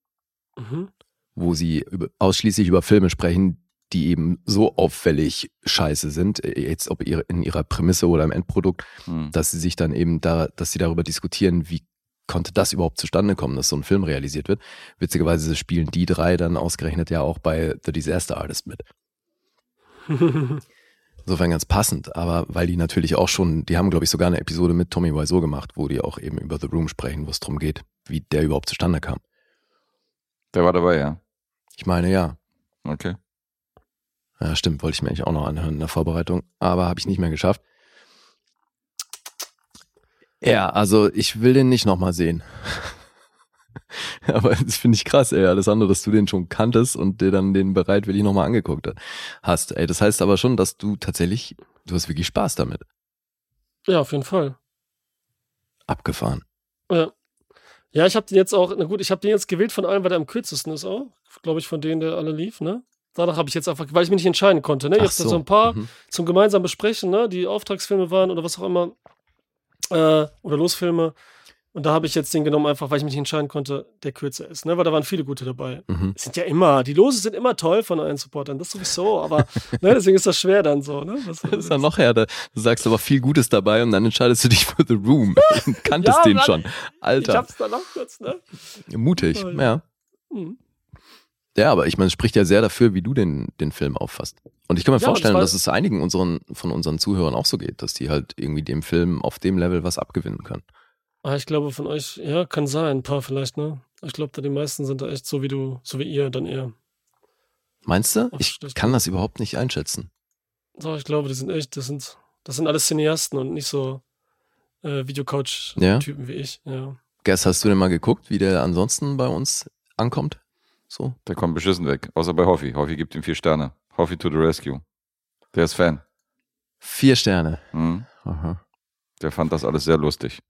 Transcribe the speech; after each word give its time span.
Mhm. 0.57 0.89
Wo 1.33 1.53
sie 1.53 1.83
über, 1.89 2.09
ausschließlich 2.19 2.67
über 2.67 2.81
Filme 2.81 3.09
sprechen, 3.09 3.60
die 3.93 4.07
eben 4.07 4.41
so 4.45 4.75
auffällig 4.75 5.51
scheiße 5.63 6.11
sind, 6.11 6.43
äh, 6.43 6.59
jetzt 6.59 6.89
ob 6.89 7.05
ihre, 7.05 7.21
in 7.21 7.43
ihrer 7.43 7.63
Prämisse 7.63 8.07
oder 8.07 8.23
im 8.23 8.31
Endprodukt, 8.31 8.85
Hm. 9.05 9.29
dass 9.31 9.51
sie 9.51 9.59
sich 9.59 9.75
dann 9.75 9.93
eben 9.93 10.21
da, 10.21 10.47
dass 10.55 10.71
sie 10.71 10.79
darüber 10.79 11.03
diskutieren, 11.03 11.69
wie 11.69 11.83
konnte 12.27 12.53
das 12.53 12.71
überhaupt 12.71 12.97
zustande 12.97 13.35
kommen, 13.35 13.57
dass 13.57 13.69
so 13.69 13.75
ein 13.75 13.83
Film 13.83 14.03
realisiert 14.03 14.47
wird. 14.47 14.61
Witzigerweise 14.99 15.53
spielen 15.55 15.87
die 15.87 16.05
drei 16.05 16.37
dann 16.37 16.55
ausgerechnet 16.55 17.09
ja 17.09 17.21
auch 17.21 17.39
bei 17.39 17.75
The 17.83 17.91
Disaster 17.91 18.37
Artist 18.37 18.67
mit. 18.67 18.83
Insofern 21.25 21.51
ganz 21.51 21.65
passend, 21.65 22.15
aber 22.15 22.45
weil 22.47 22.67
die 22.67 22.77
natürlich 22.77 23.15
auch 23.15 23.27
schon, 23.27 23.65
die 23.65 23.77
haben 23.77 23.89
glaube 23.89 24.05
ich 24.05 24.09
sogar 24.09 24.27
eine 24.27 24.39
Episode 24.39 24.73
mit 24.73 24.89
Tommy 24.89 25.13
Wiseau 25.13 25.41
gemacht, 25.41 25.71
wo 25.75 25.87
die 25.87 26.01
auch 26.01 26.17
eben 26.17 26.37
über 26.37 26.57
The 26.57 26.67
Room 26.67 26.87
sprechen, 26.87 27.27
wo 27.27 27.31
es 27.31 27.39
darum 27.39 27.59
geht, 27.59 27.83
wie 28.05 28.21
der 28.21 28.43
überhaupt 28.43 28.69
zustande 28.69 29.01
kam. 29.01 29.19
Der 30.53 30.63
war 30.63 30.73
dabei, 30.73 30.97
ja. 30.97 31.19
Ich 31.75 31.85
meine, 31.85 32.09
ja. 32.09 32.37
Okay. 32.83 33.15
Ja, 34.41 34.55
stimmt, 34.55 34.81
wollte 34.81 34.95
ich 34.95 35.01
mir 35.03 35.09
eigentlich 35.09 35.27
auch 35.27 35.31
noch 35.31 35.45
anhören 35.45 35.75
in 35.75 35.79
der 35.79 35.87
Vorbereitung, 35.87 36.41
aber 36.59 36.87
habe 36.87 36.99
ich 36.99 37.05
nicht 37.05 37.19
mehr 37.19 37.29
geschafft. 37.29 37.61
Ja, 40.43 40.69
also 40.69 41.13
ich 41.13 41.41
will 41.41 41.53
den 41.53 41.69
nicht 41.69 41.85
nochmal 41.85 42.13
sehen. 42.13 42.41
aber 44.25 44.55
das 44.55 44.77
finde 44.77 44.95
ich 44.95 45.05
krass, 45.05 45.31
ey, 45.31 45.45
alles 45.45 45.67
andere, 45.67 45.89
dass 45.89 46.01
du 46.01 46.09
den 46.09 46.27
schon 46.27 46.49
kanntest 46.49 46.95
und 46.95 47.21
dir 47.21 47.29
dann 47.29 47.53
den 47.53 47.75
bereitwillig 47.75 48.23
nochmal 48.23 48.47
angeguckt 48.47 48.91
hast. 49.43 49.77
Ey, 49.77 49.85
das 49.85 50.01
heißt 50.01 50.23
aber 50.23 50.37
schon, 50.37 50.57
dass 50.57 50.75
du 50.77 50.95
tatsächlich, 50.95 51.55
du 51.85 51.93
hast 51.93 52.09
wirklich 52.09 52.25
Spaß 52.25 52.55
damit. 52.55 52.81
ja, 53.85 53.99
auf 53.99 54.11
jeden 54.11 54.23
Fall. 54.23 54.57
Abgefahren. 55.85 56.43
Ja. 56.89 57.11
Ja, 57.91 58.07
ich 58.07 58.15
habe 58.15 58.25
den 58.25 58.37
jetzt 58.37 58.53
auch, 58.53 58.73
na 58.75 58.85
gut, 58.85 59.01
ich 59.01 59.11
habe 59.11 59.21
den 59.21 59.31
jetzt 59.31 59.47
gewählt 59.47 59.71
von 59.71 59.85
allen, 59.85 60.01
weil 60.03 60.09
der 60.09 60.17
am 60.17 60.25
kürzesten 60.25 60.73
ist 60.73 60.85
auch. 60.85 61.07
Glaube 61.43 61.59
ich, 61.59 61.67
von 61.67 61.81
denen, 61.81 62.01
der 62.01 62.13
alle 62.13 62.31
lief, 62.31 62.61
ne? 62.61 62.83
Danach 63.13 63.35
habe 63.37 63.49
ich 63.49 63.55
jetzt 63.55 63.67
einfach, 63.67 63.85
weil 63.91 64.03
ich 64.03 64.09
mich 64.09 64.17
nicht 64.17 64.25
entscheiden 64.27 64.61
konnte, 64.61 64.89
ne? 64.89 64.95
Ach 64.99 65.03
Jetzt 65.03 65.17
so. 65.17 65.35
ein 65.35 65.43
paar 65.45 65.73
Mhm. 65.73 65.87
zum 66.09 66.25
gemeinsamen 66.25 66.63
Besprechen, 66.63 67.09
ne? 67.09 67.27
Die 67.27 67.45
Auftragsfilme 67.47 68.09
waren 68.11 68.31
oder 68.31 68.43
was 68.43 68.57
auch 68.57 68.63
immer. 68.63 68.91
Äh, 69.89 70.27
oder 70.41 70.57
Losfilme. 70.57 71.13
Und 71.73 71.85
da 71.85 71.93
habe 71.93 72.05
ich 72.05 72.15
jetzt 72.15 72.33
den 72.33 72.43
genommen, 72.43 72.65
einfach 72.67 72.89
weil 72.89 72.97
ich 72.97 73.03
mich 73.05 73.13
nicht 73.13 73.19
entscheiden 73.19 73.47
konnte, 73.47 73.85
der 74.03 74.11
kürzer 74.11 74.45
ist, 74.49 74.65
ne? 74.65 74.77
Weil 74.77 74.83
da 74.83 74.91
waren 74.91 75.03
viele 75.03 75.23
gute 75.23 75.45
dabei. 75.45 75.83
Mhm. 75.87 76.13
Es 76.17 76.23
sind 76.23 76.35
ja 76.35 76.43
immer, 76.43 76.83
die 76.83 76.93
Lose 76.93 77.19
sind 77.19 77.33
immer 77.33 77.55
toll 77.55 77.81
von 77.83 77.99
allen 78.01 78.17
Supportern, 78.17 78.57
das 78.59 78.71
sowieso, 78.71 79.21
aber 79.21 79.45
ne, 79.79 79.93
deswegen 79.93 80.15
ist 80.17 80.25
das 80.25 80.37
schwer 80.37 80.63
dann 80.63 80.81
so, 80.81 81.01
ne? 81.01 81.17
Was, 81.25 81.39
Das 81.41 81.51
ist 81.51 81.69
ja 81.69 81.77
noch 81.77 81.97
härter. 81.97 82.27
Du 82.53 82.59
sagst 82.59 82.85
aber 82.87 82.97
viel 82.97 83.21
Gutes 83.21 83.47
dabei 83.47 83.83
und 83.83 83.91
dann 83.91 84.03
entscheidest 84.03 84.43
du 84.43 84.49
dich 84.49 84.65
für 84.65 84.83
The 84.85 84.95
Room. 84.95 85.33
Du 85.65 85.73
kanntest 85.83 86.17
Ja, 86.17 86.23
den 86.23 86.35
Mann. 86.35 86.45
schon. 86.45 86.59
Ich 86.61 86.67
Alter, 86.99 87.33
hab's 87.37 87.55
dann 87.55 87.71
noch 87.71 87.81
kurz, 87.93 88.19
ne? 88.19 88.35
mutig. 88.97 89.41
Ja. 89.41 89.51
Ja. 89.51 89.81
Mhm. 90.29 90.57
Ja, 91.57 91.71
aber 91.71 91.85
ich 91.87 91.97
meine, 91.97 92.07
es 92.07 92.13
spricht 92.13 92.35
ja 92.35 92.45
sehr 92.45 92.61
dafür, 92.61 92.93
wie 92.93 93.01
du 93.01 93.13
den, 93.13 93.47
den 93.59 93.71
Film 93.71 93.97
auffasst. 93.97 94.37
Und 94.67 94.79
ich 94.79 94.85
kann 94.85 94.93
mir 94.93 95.01
Ja, 95.01 95.07
vorstellen, 95.07 95.33
das 95.35 95.51
dass 95.51 95.53
es 95.61 95.67
einigen 95.67 96.01
unseren, 96.01 96.39
von 96.53 96.71
unseren 96.71 96.97
Zuhörern 96.97 97.35
auch 97.35 97.45
so 97.45 97.57
geht, 97.57 97.81
dass 97.81 97.93
die 97.93 98.09
halt 98.09 98.33
irgendwie 98.37 98.61
dem 98.63 98.81
Film 98.83 99.21
auf 99.21 99.37
dem 99.37 99.57
Level 99.57 99.83
was 99.83 99.97
abgewinnen 99.97 100.43
können. 100.43 100.63
Ah, 101.23 101.35
ich 101.35 101.45
glaube 101.45 101.71
von 101.71 101.87
euch, 101.87 102.17
ja, 102.17 102.45
kann 102.45 102.67
sein, 102.67 102.97
ein 102.97 103.03
paar 103.03 103.21
vielleicht, 103.21 103.57
ne? 103.57 103.81
Ich 104.01 104.13
glaube, 104.13 104.31
da 104.33 104.41
die 104.41 104.49
meisten 104.49 104.85
sind 104.85 105.01
da 105.01 105.09
echt 105.09 105.25
so 105.25 105.41
wie 105.41 105.49
du, 105.49 105.79
so 105.83 105.99
wie 105.99 106.03
ihr, 106.03 106.29
dann 106.29 106.45
eher. 106.45 106.71
Meinst 107.83 108.15
du? 108.15 108.29
Ich 108.39 108.59
kann 108.73 108.93
das 108.93 109.07
überhaupt 109.07 109.39
nicht 109.39 109.57
einschätzen. 109.57 110.09
So, 110.77 110.95
ich 110.95 111.03
glaube, 111.03 111.27
die 111.27 111.33
sind 111.35 111.49
echt, 111.49 111.75
das 111.77 111.87
sind, 111.87 112.17
Das 112.43 112.55
sind 112.55 112.67
alles 112.67 112.87
Cineasten 112.87 113.37
und 113.37 113.53
nicht 113.53 113.67
so 113.67 114.01
äh, 114.83 115.05
Videocouch-Typen 115.05 116.21
Ja? 116.23 116.27
wie 116.27 116.33
ich. 116.33 116.61
Ja. 116.65 116.95
Guess, 117.23 117.45
hast 117.45 117.63
du 117.63 117.67
denn 117.69 117.77
mal 117.77 117.89
geguckt, 117.89 118.29
wie 118.29 118.39
der 118.39 118.63
ansonsten 118.63 119.17
bei 119.17 119.27
uns 119.27 119.69
ankommt? 119.97 120.39
So? 120.91 121.15
Der 121.25 121.35
kommt 121.35 121.55
beschissen 121.55 121.87
weg. 121.87 122.09
Außer 122.15 122.33
bei 122.33 122.45
Hoffi. 122.45 122.73
Hoffi 122.73 122.97
gibt 122.97 123.15
ihm 123.15 123.23
vier 123.23 123.33
Sterne. 123.35 123.71
Hoffi 123.95 124.17
to 124.17 124.29
the 124.29 124.35
rescue. 124.35 124.81
Der 125.55 125.63
ist 125.63 125.73
Fan. 125.73 126.01
Vier 126.79 127.15
Sterne. 127.15 127.59
Mhm. 127.71 128.05
Aha. 128.25 128.61
Der 129.21 129.31
fand 129.31 129.53
das 129.53 129.63
alles 129.63 129.85
sehr 129.85 129.95
lustig. 129.97 130.41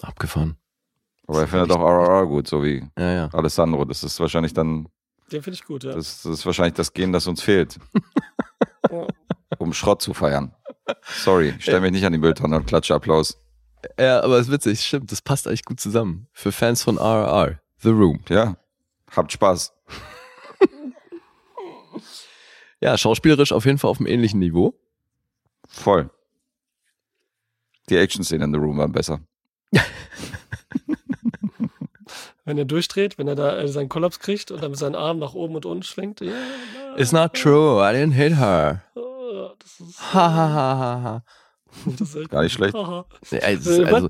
Abgefahren. 0.00 0.56
Aber 1.26 1.40
er 1.42 1.48
findet 1.48 1.70
auch 1.72 1.80
RRR 1.82 2.26
gut, 2.26 2.48
so 2.48 2.64
wie 2.64 2.88
Ja, 2.98 3.12
ja. 3.12 3.28
Alessandro. 3.34 3.84
Das 3.84 4.02
ist 4.02 4.18
wahrscheinlich 4.18 4.54
dann, 4.54 4.88
Den 5.30 5.42
finde 5.42 5.56
ich 5.56 5.64
gut, 5.64 5.84
ja. 5.84 5.92
das, 5.92 6.22
das 6.22 6.32
ist 6.32 6.46
wahrscheinlich 6.46 6.74
das 6.74 6.94
Gen, 6.94 7.12
das 7.12 7.26
uns 7.26 7.42
fehlt, 7.42 7.78
um 9.58 9.74
Schrott 9.74 10.00
zu 10.00 10.14
feiern. 10.14 10.54
Sorry, 11.02 11.50
ich 11.58 11.62
stell 11.64 11.80
mich 11.82 11.92
nicht 11.92 12.06
an 12.06 12.12
die 12.12 12.18
Mülltonne 12.18 12.56
und 12.56 12.66
klatsche 12.66 12.94
Applaus. 12.94 13.36
Ja, 13.98 14.22
aber 14.22 14.38
es 14.38 14.46
ist 14.46 14.52
witzig, 14.52 14.80
stimmt, 14.84 15.10
das 15.12 15.20
passt 15.22 15.46
eigentlich 15.46 15.64
gut 15.64 15.80
zusammen. 15.80 16.28
Für 16.32 16.52
Fans 16.52 16.82
von 16.82 16.98
RRR, 16.98 17.60
The 17.78 17.88
Room. 17.90 18.20
Ja, 18.28 18.56
habt 19.14 19.32
Spaß. 19.32 19.72
Ja, 22.80 22.98
schauspielerisch 22.98 23.52
auf 23.52 23.64
jeden 23.64 23.78
Fall 23.78 23.90
auf 23.90 23.98
einem 24.00 24.08
ähnlichen 24.08 24.40
Niveau. 24.40 24.74
Voll. 25.68 26.10
Die 27.88 27.96
Action-Szene 27.96 28.44
in 28.44 28.52
The 28.52 28.58
Room 28.58 28.78
waren 28.78 28.92
besser. 28.92 29.20
Wenn 32.44 32.58
er 32.58 32.64
durchdreht, 32.64 33.18
wenn 33.18 33.28
er 33.28 33.36
da 33.36 33.56
äh, 33.56 33.68
seinen 33.68 33.88
Kollaps 33.88 34.18
kriegt 34.18 34.50
und 34.50 34.60
dann 34.62 34.72
mit 34.72 34.78
seinen 34.80 34.96
Armen 34.96 35.20
nach 35.20 35.32
oben 35.34 35.54
und 35.54 35.64
unten 35.64 35.84
schwenkt. 35.84 36.20
Ja, 36.22 36.32
It's 36.96 37.12
not 37.12 37.34
true, 37.34 37.80
I 37.80 37.94
didn't 37.94 38.14
hit 38.14 38.36
her. 38.36 38.82
ja, 38.96 39.52
das 39.60 39.78
ist, 39.80 40.12
Ha, 40.12 40.20
ha, 40.34 40.48
ha, 40.48 40.78
ha, 40.78 41.02
ha. 41.04 41.24
echt 41.86 42.30
Gar 42.30 42.42
nicht 42.42 42.52
schlecht. 42.52 42.74
Es 43.30 43.66
ist, 43.66 43.80
also, 43.80 44.08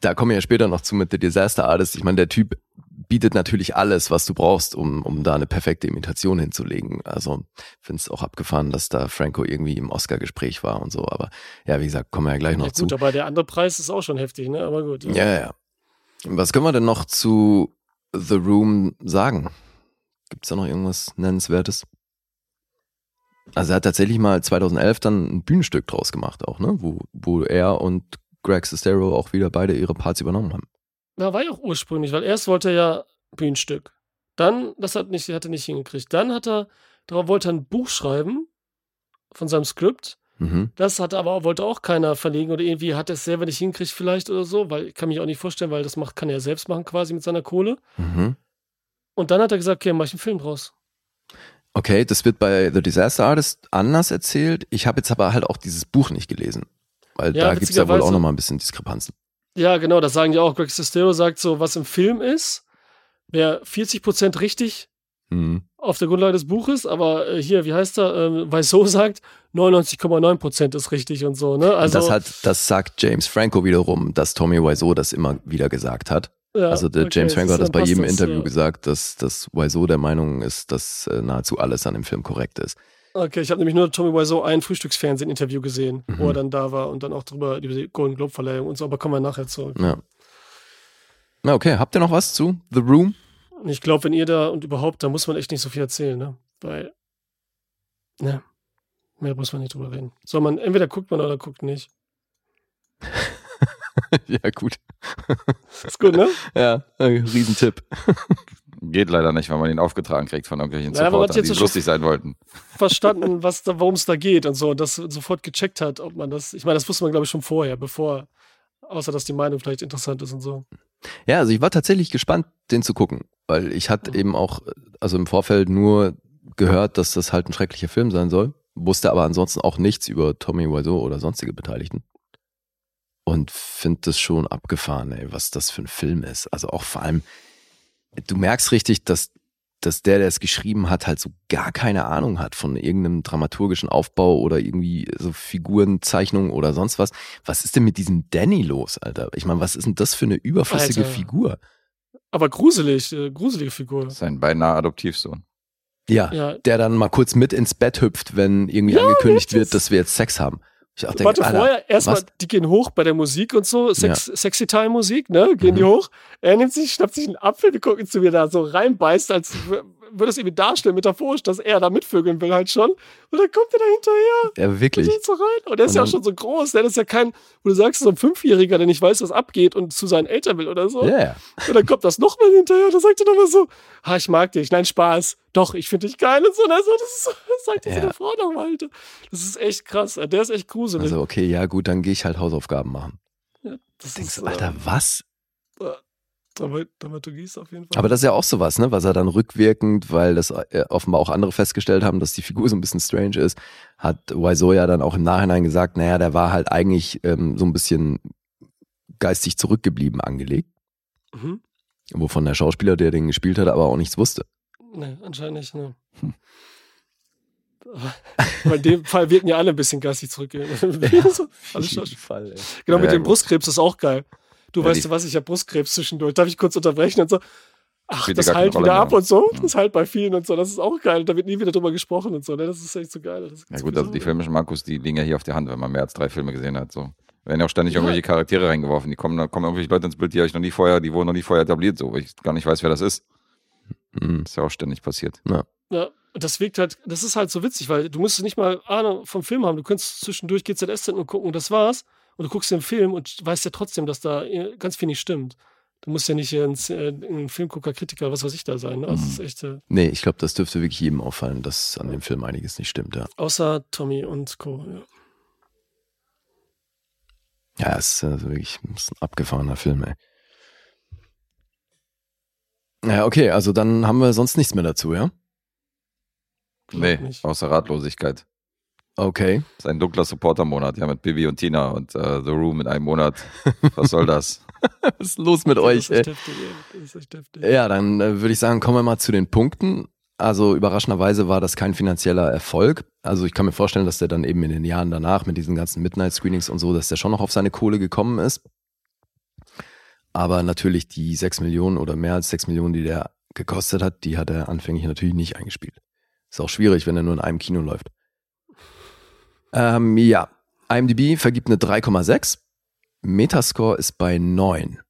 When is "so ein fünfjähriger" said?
178.00-178.78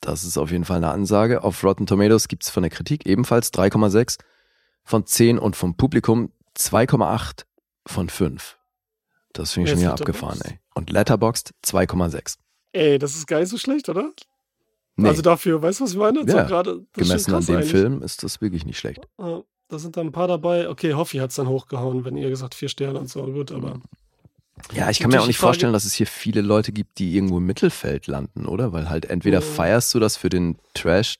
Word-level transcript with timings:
Das 0.00 0.24
ist 0.24 0.38
auf 0.38 0.50
jeden 0.50 0.64
Fall 0.64 0.78
eine 0.78 0.90
Ansage. 0.90 1.42
Auf 1.42 1.62
Rotten 1.64 1.86
Tomatoes 1.86 2.28
gibt 2.28 2.44
es 2.44 2.50
von 2.50 2.62
der 2.62 2.70
Kritik 2.70 3.06
ebenfalls 3.06 3.52
3,6 3.52 4.18
von 4.84 5.04
10 5.04 5.38
und 5.38 5.56
vom 5.56 5.76
Publikum 5.76 6.32
2,8 6.56 7.44
von 7.86 8.08
5. 8.08 8.56
Das 9.32 9.52
finde 9.52 9.72
ich 9.72 9.78
schon 9.78 9.86
ist 9.86 10.00
abgefahren, 10.00 10.40
ey. 10.44 10.58
Und 10.74 10.90
Letterboxd 10.90 11.52
2,6. 11.64 12.38
Ey, 12.72 12.98
das 12.98 13.16
ist 13.16 13.26
gar 13.26 13.40
nicht 13.40 13.48
so 13.48 13.58
schlecht, 13.58 13.88
oder? 13.88 14.12
Nee, 14.96 15.08
Also 15.08 15.22
dafür, 15.22 15.62
weißt 15.62 15.80
du, 15.80 15.84
was 15.84 15.92
ich 15.92 15.96
meine? 15.98 16.20
Ja, 16.20 16.44
das 16.62 16.76
ist 16.76 16.92
gemessen 16.92 17.34
an 17.34 17.44
dem 17.44 17.56
eigentlich. 17.56 17.70
Film 17.70 18.02
ist 18.02 18.22
das 18.22 18.40
wirklich 18.40 18.64
nicht 18.66 18.78
schlecht. 18.78 19.06
Ja, 19.18 19.42
da 19.68 19.78
sind 19.78 19.96
da 19.96 20.00
ein 20.00 20.12
paar 20.12 20.28
dabei. 20.28 20.68
Okay, 20.68 20.94
Hoffi 20.94 21.18
hat 21.18 21.30
es 21.30 21.36
dann 21.36 21.48
hochgehauen, 21.48 22.04
wenn 22.04 22.16
ihr 22.16 22.28
gesagt 22.30 22.54
vier 22.54 22.68
Sterne 22.68 22.98
und 22.98 23.08
so. 23.08 23.22
Gut, 23.24 23.52
aber 23.52 23.80
Ja, 24.74 24.90
ich 24.90 24.98
kann 24.98 25.10
mir 25.10 25.20
auch 25.22 25.26
nicht 25.26 25.36
Frage- 25.38 25.48
vorstellen, 25.48 25.72
dass 25.72 25.84
es 25.84 25.94
hier 25.94 26.06
viele 26.06 26.40
Leute 26.40 26.72
gibt, 26.72 26.98
die 26.98 27.14
irgendwo 27.14 27.38
im 27.38 27.46
Mittelfeld 27.46 28.06
landen, 28.06 28.46
oder? 28.46 28.72
Weil 28.72 28.90
halt 28.90 29.06
entweder 29.06 29.38
Ja. 29.38 29.44
feierst 29.44 29.94
du 29.94 30.00
das 30.00 30.16
für 30.16 30.28
den 30.28 30.58
Trash, 30.74 31.16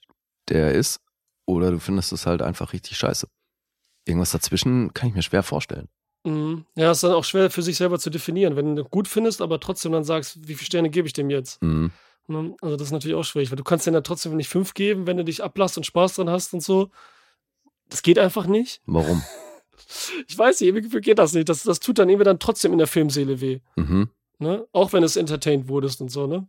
der 0.49 0.69
er 0.69 0.73
ist, 0.73 1.01
oder 1.47 1.71
du 1.71 1.79
findest 1.79 2.13
es 2.13 2.27
halt 2.27 2.43
einfach 2.43 2.73
richtig 2.73 2.97
scheiße. 2.99 3.29
Irgendwas 4.07 4.31
dazwischen 4.33 4.93
kann 4.95 5.09
ich 5.11 5.15
mir 5.15 5.23
schwer 5.23 5.43
vorstellen. 5.43 5.89
mhm. 6.25 6.65
ja, 6.75 6.91
ist 6.91 7.03
dann 7.05 7.13
auch 7.13 7.25
schwer 7.25 7.51
für 7.51 7.63
sich 7.63 7.77
selber 7.77 7.99
zu 7.99 8.11
definieren. 8.11 8.57
Wenn 8.57 8.75
du 8.77 8.85
gut 8.85 9.07
findest, 9.09 9.41
aber 9.41 9.61
trotzdem 9.61 9.93
dann 9.93 10.05
sagst, 10.05 10.47
wie 10.49 10.55
viele 10.55 10.67
Sterne 10.67 10.91
gebe 10.91 11.07
ich 11.07 11.13
dem 11.15 11.31
jetzt? 11.31 11.63
Mhm. 11.63 11.91
Ne? 12.27 12.55
Also 12.61 12.77
das 12.77 12.89
ist 12.89 12.93
natürlich 12.93 13.17
auch 13.17 13.23
schwierig, 13.25 13.51
weil 13.51 13.57
du 13.57 13.65
kannst 13.65 13.87
dir 13.87 13.93
dann 13.93 14.05
trotzdem 14.05 14.37
nicht 14.37 14.49
fünf 14.49 14.75
geben, 14.75 15.07
wenn 15.07 15.17
du 15.17 15.25
dich 15.25 15.43
ablasst 15.45 15.77
und 15.79 15.85
Spaß 15.87 16.15
dran 16.17 16.29
hast 16.29 16.53
und 16.55 16.63
so. 16.63 16.91
Das 17.89 18.03
geht 18.03 18.19
einfach 18.19 18.47
nicht. 18.47 18.81
Warum? 18.87 19.23
Ich 20.27 20.37
weiß 20.37 20.61
nicht, 20.61 20.69
irgendwie 20.69 21.01
geht 21.01 21.19
das 21.19 21.33
nicht. 21.33 21.49
Das, 21.49 21.63
das 21.63 21.81
tut 21.81 21.99
dann 21.99 22.11
irgendwie 22.11 22.25
dann 22.25 22.39
trotzdem 22.39 22.73
in 22.73 22.79
der 22.79 22.87
Filmseele 22.87 23.41
weh. 23.41 23.61
Mhm. 23.77 24.11
Ne? 24.39 24.67
Auch 24.73 24.93
wenn 24.93 25.03
es 25.03 25.17
entertained 25.17 25.67
wurdest 25.69 26.03
und 26.03 26.11
so, 26.11 26.27
ne? 26.27 26.47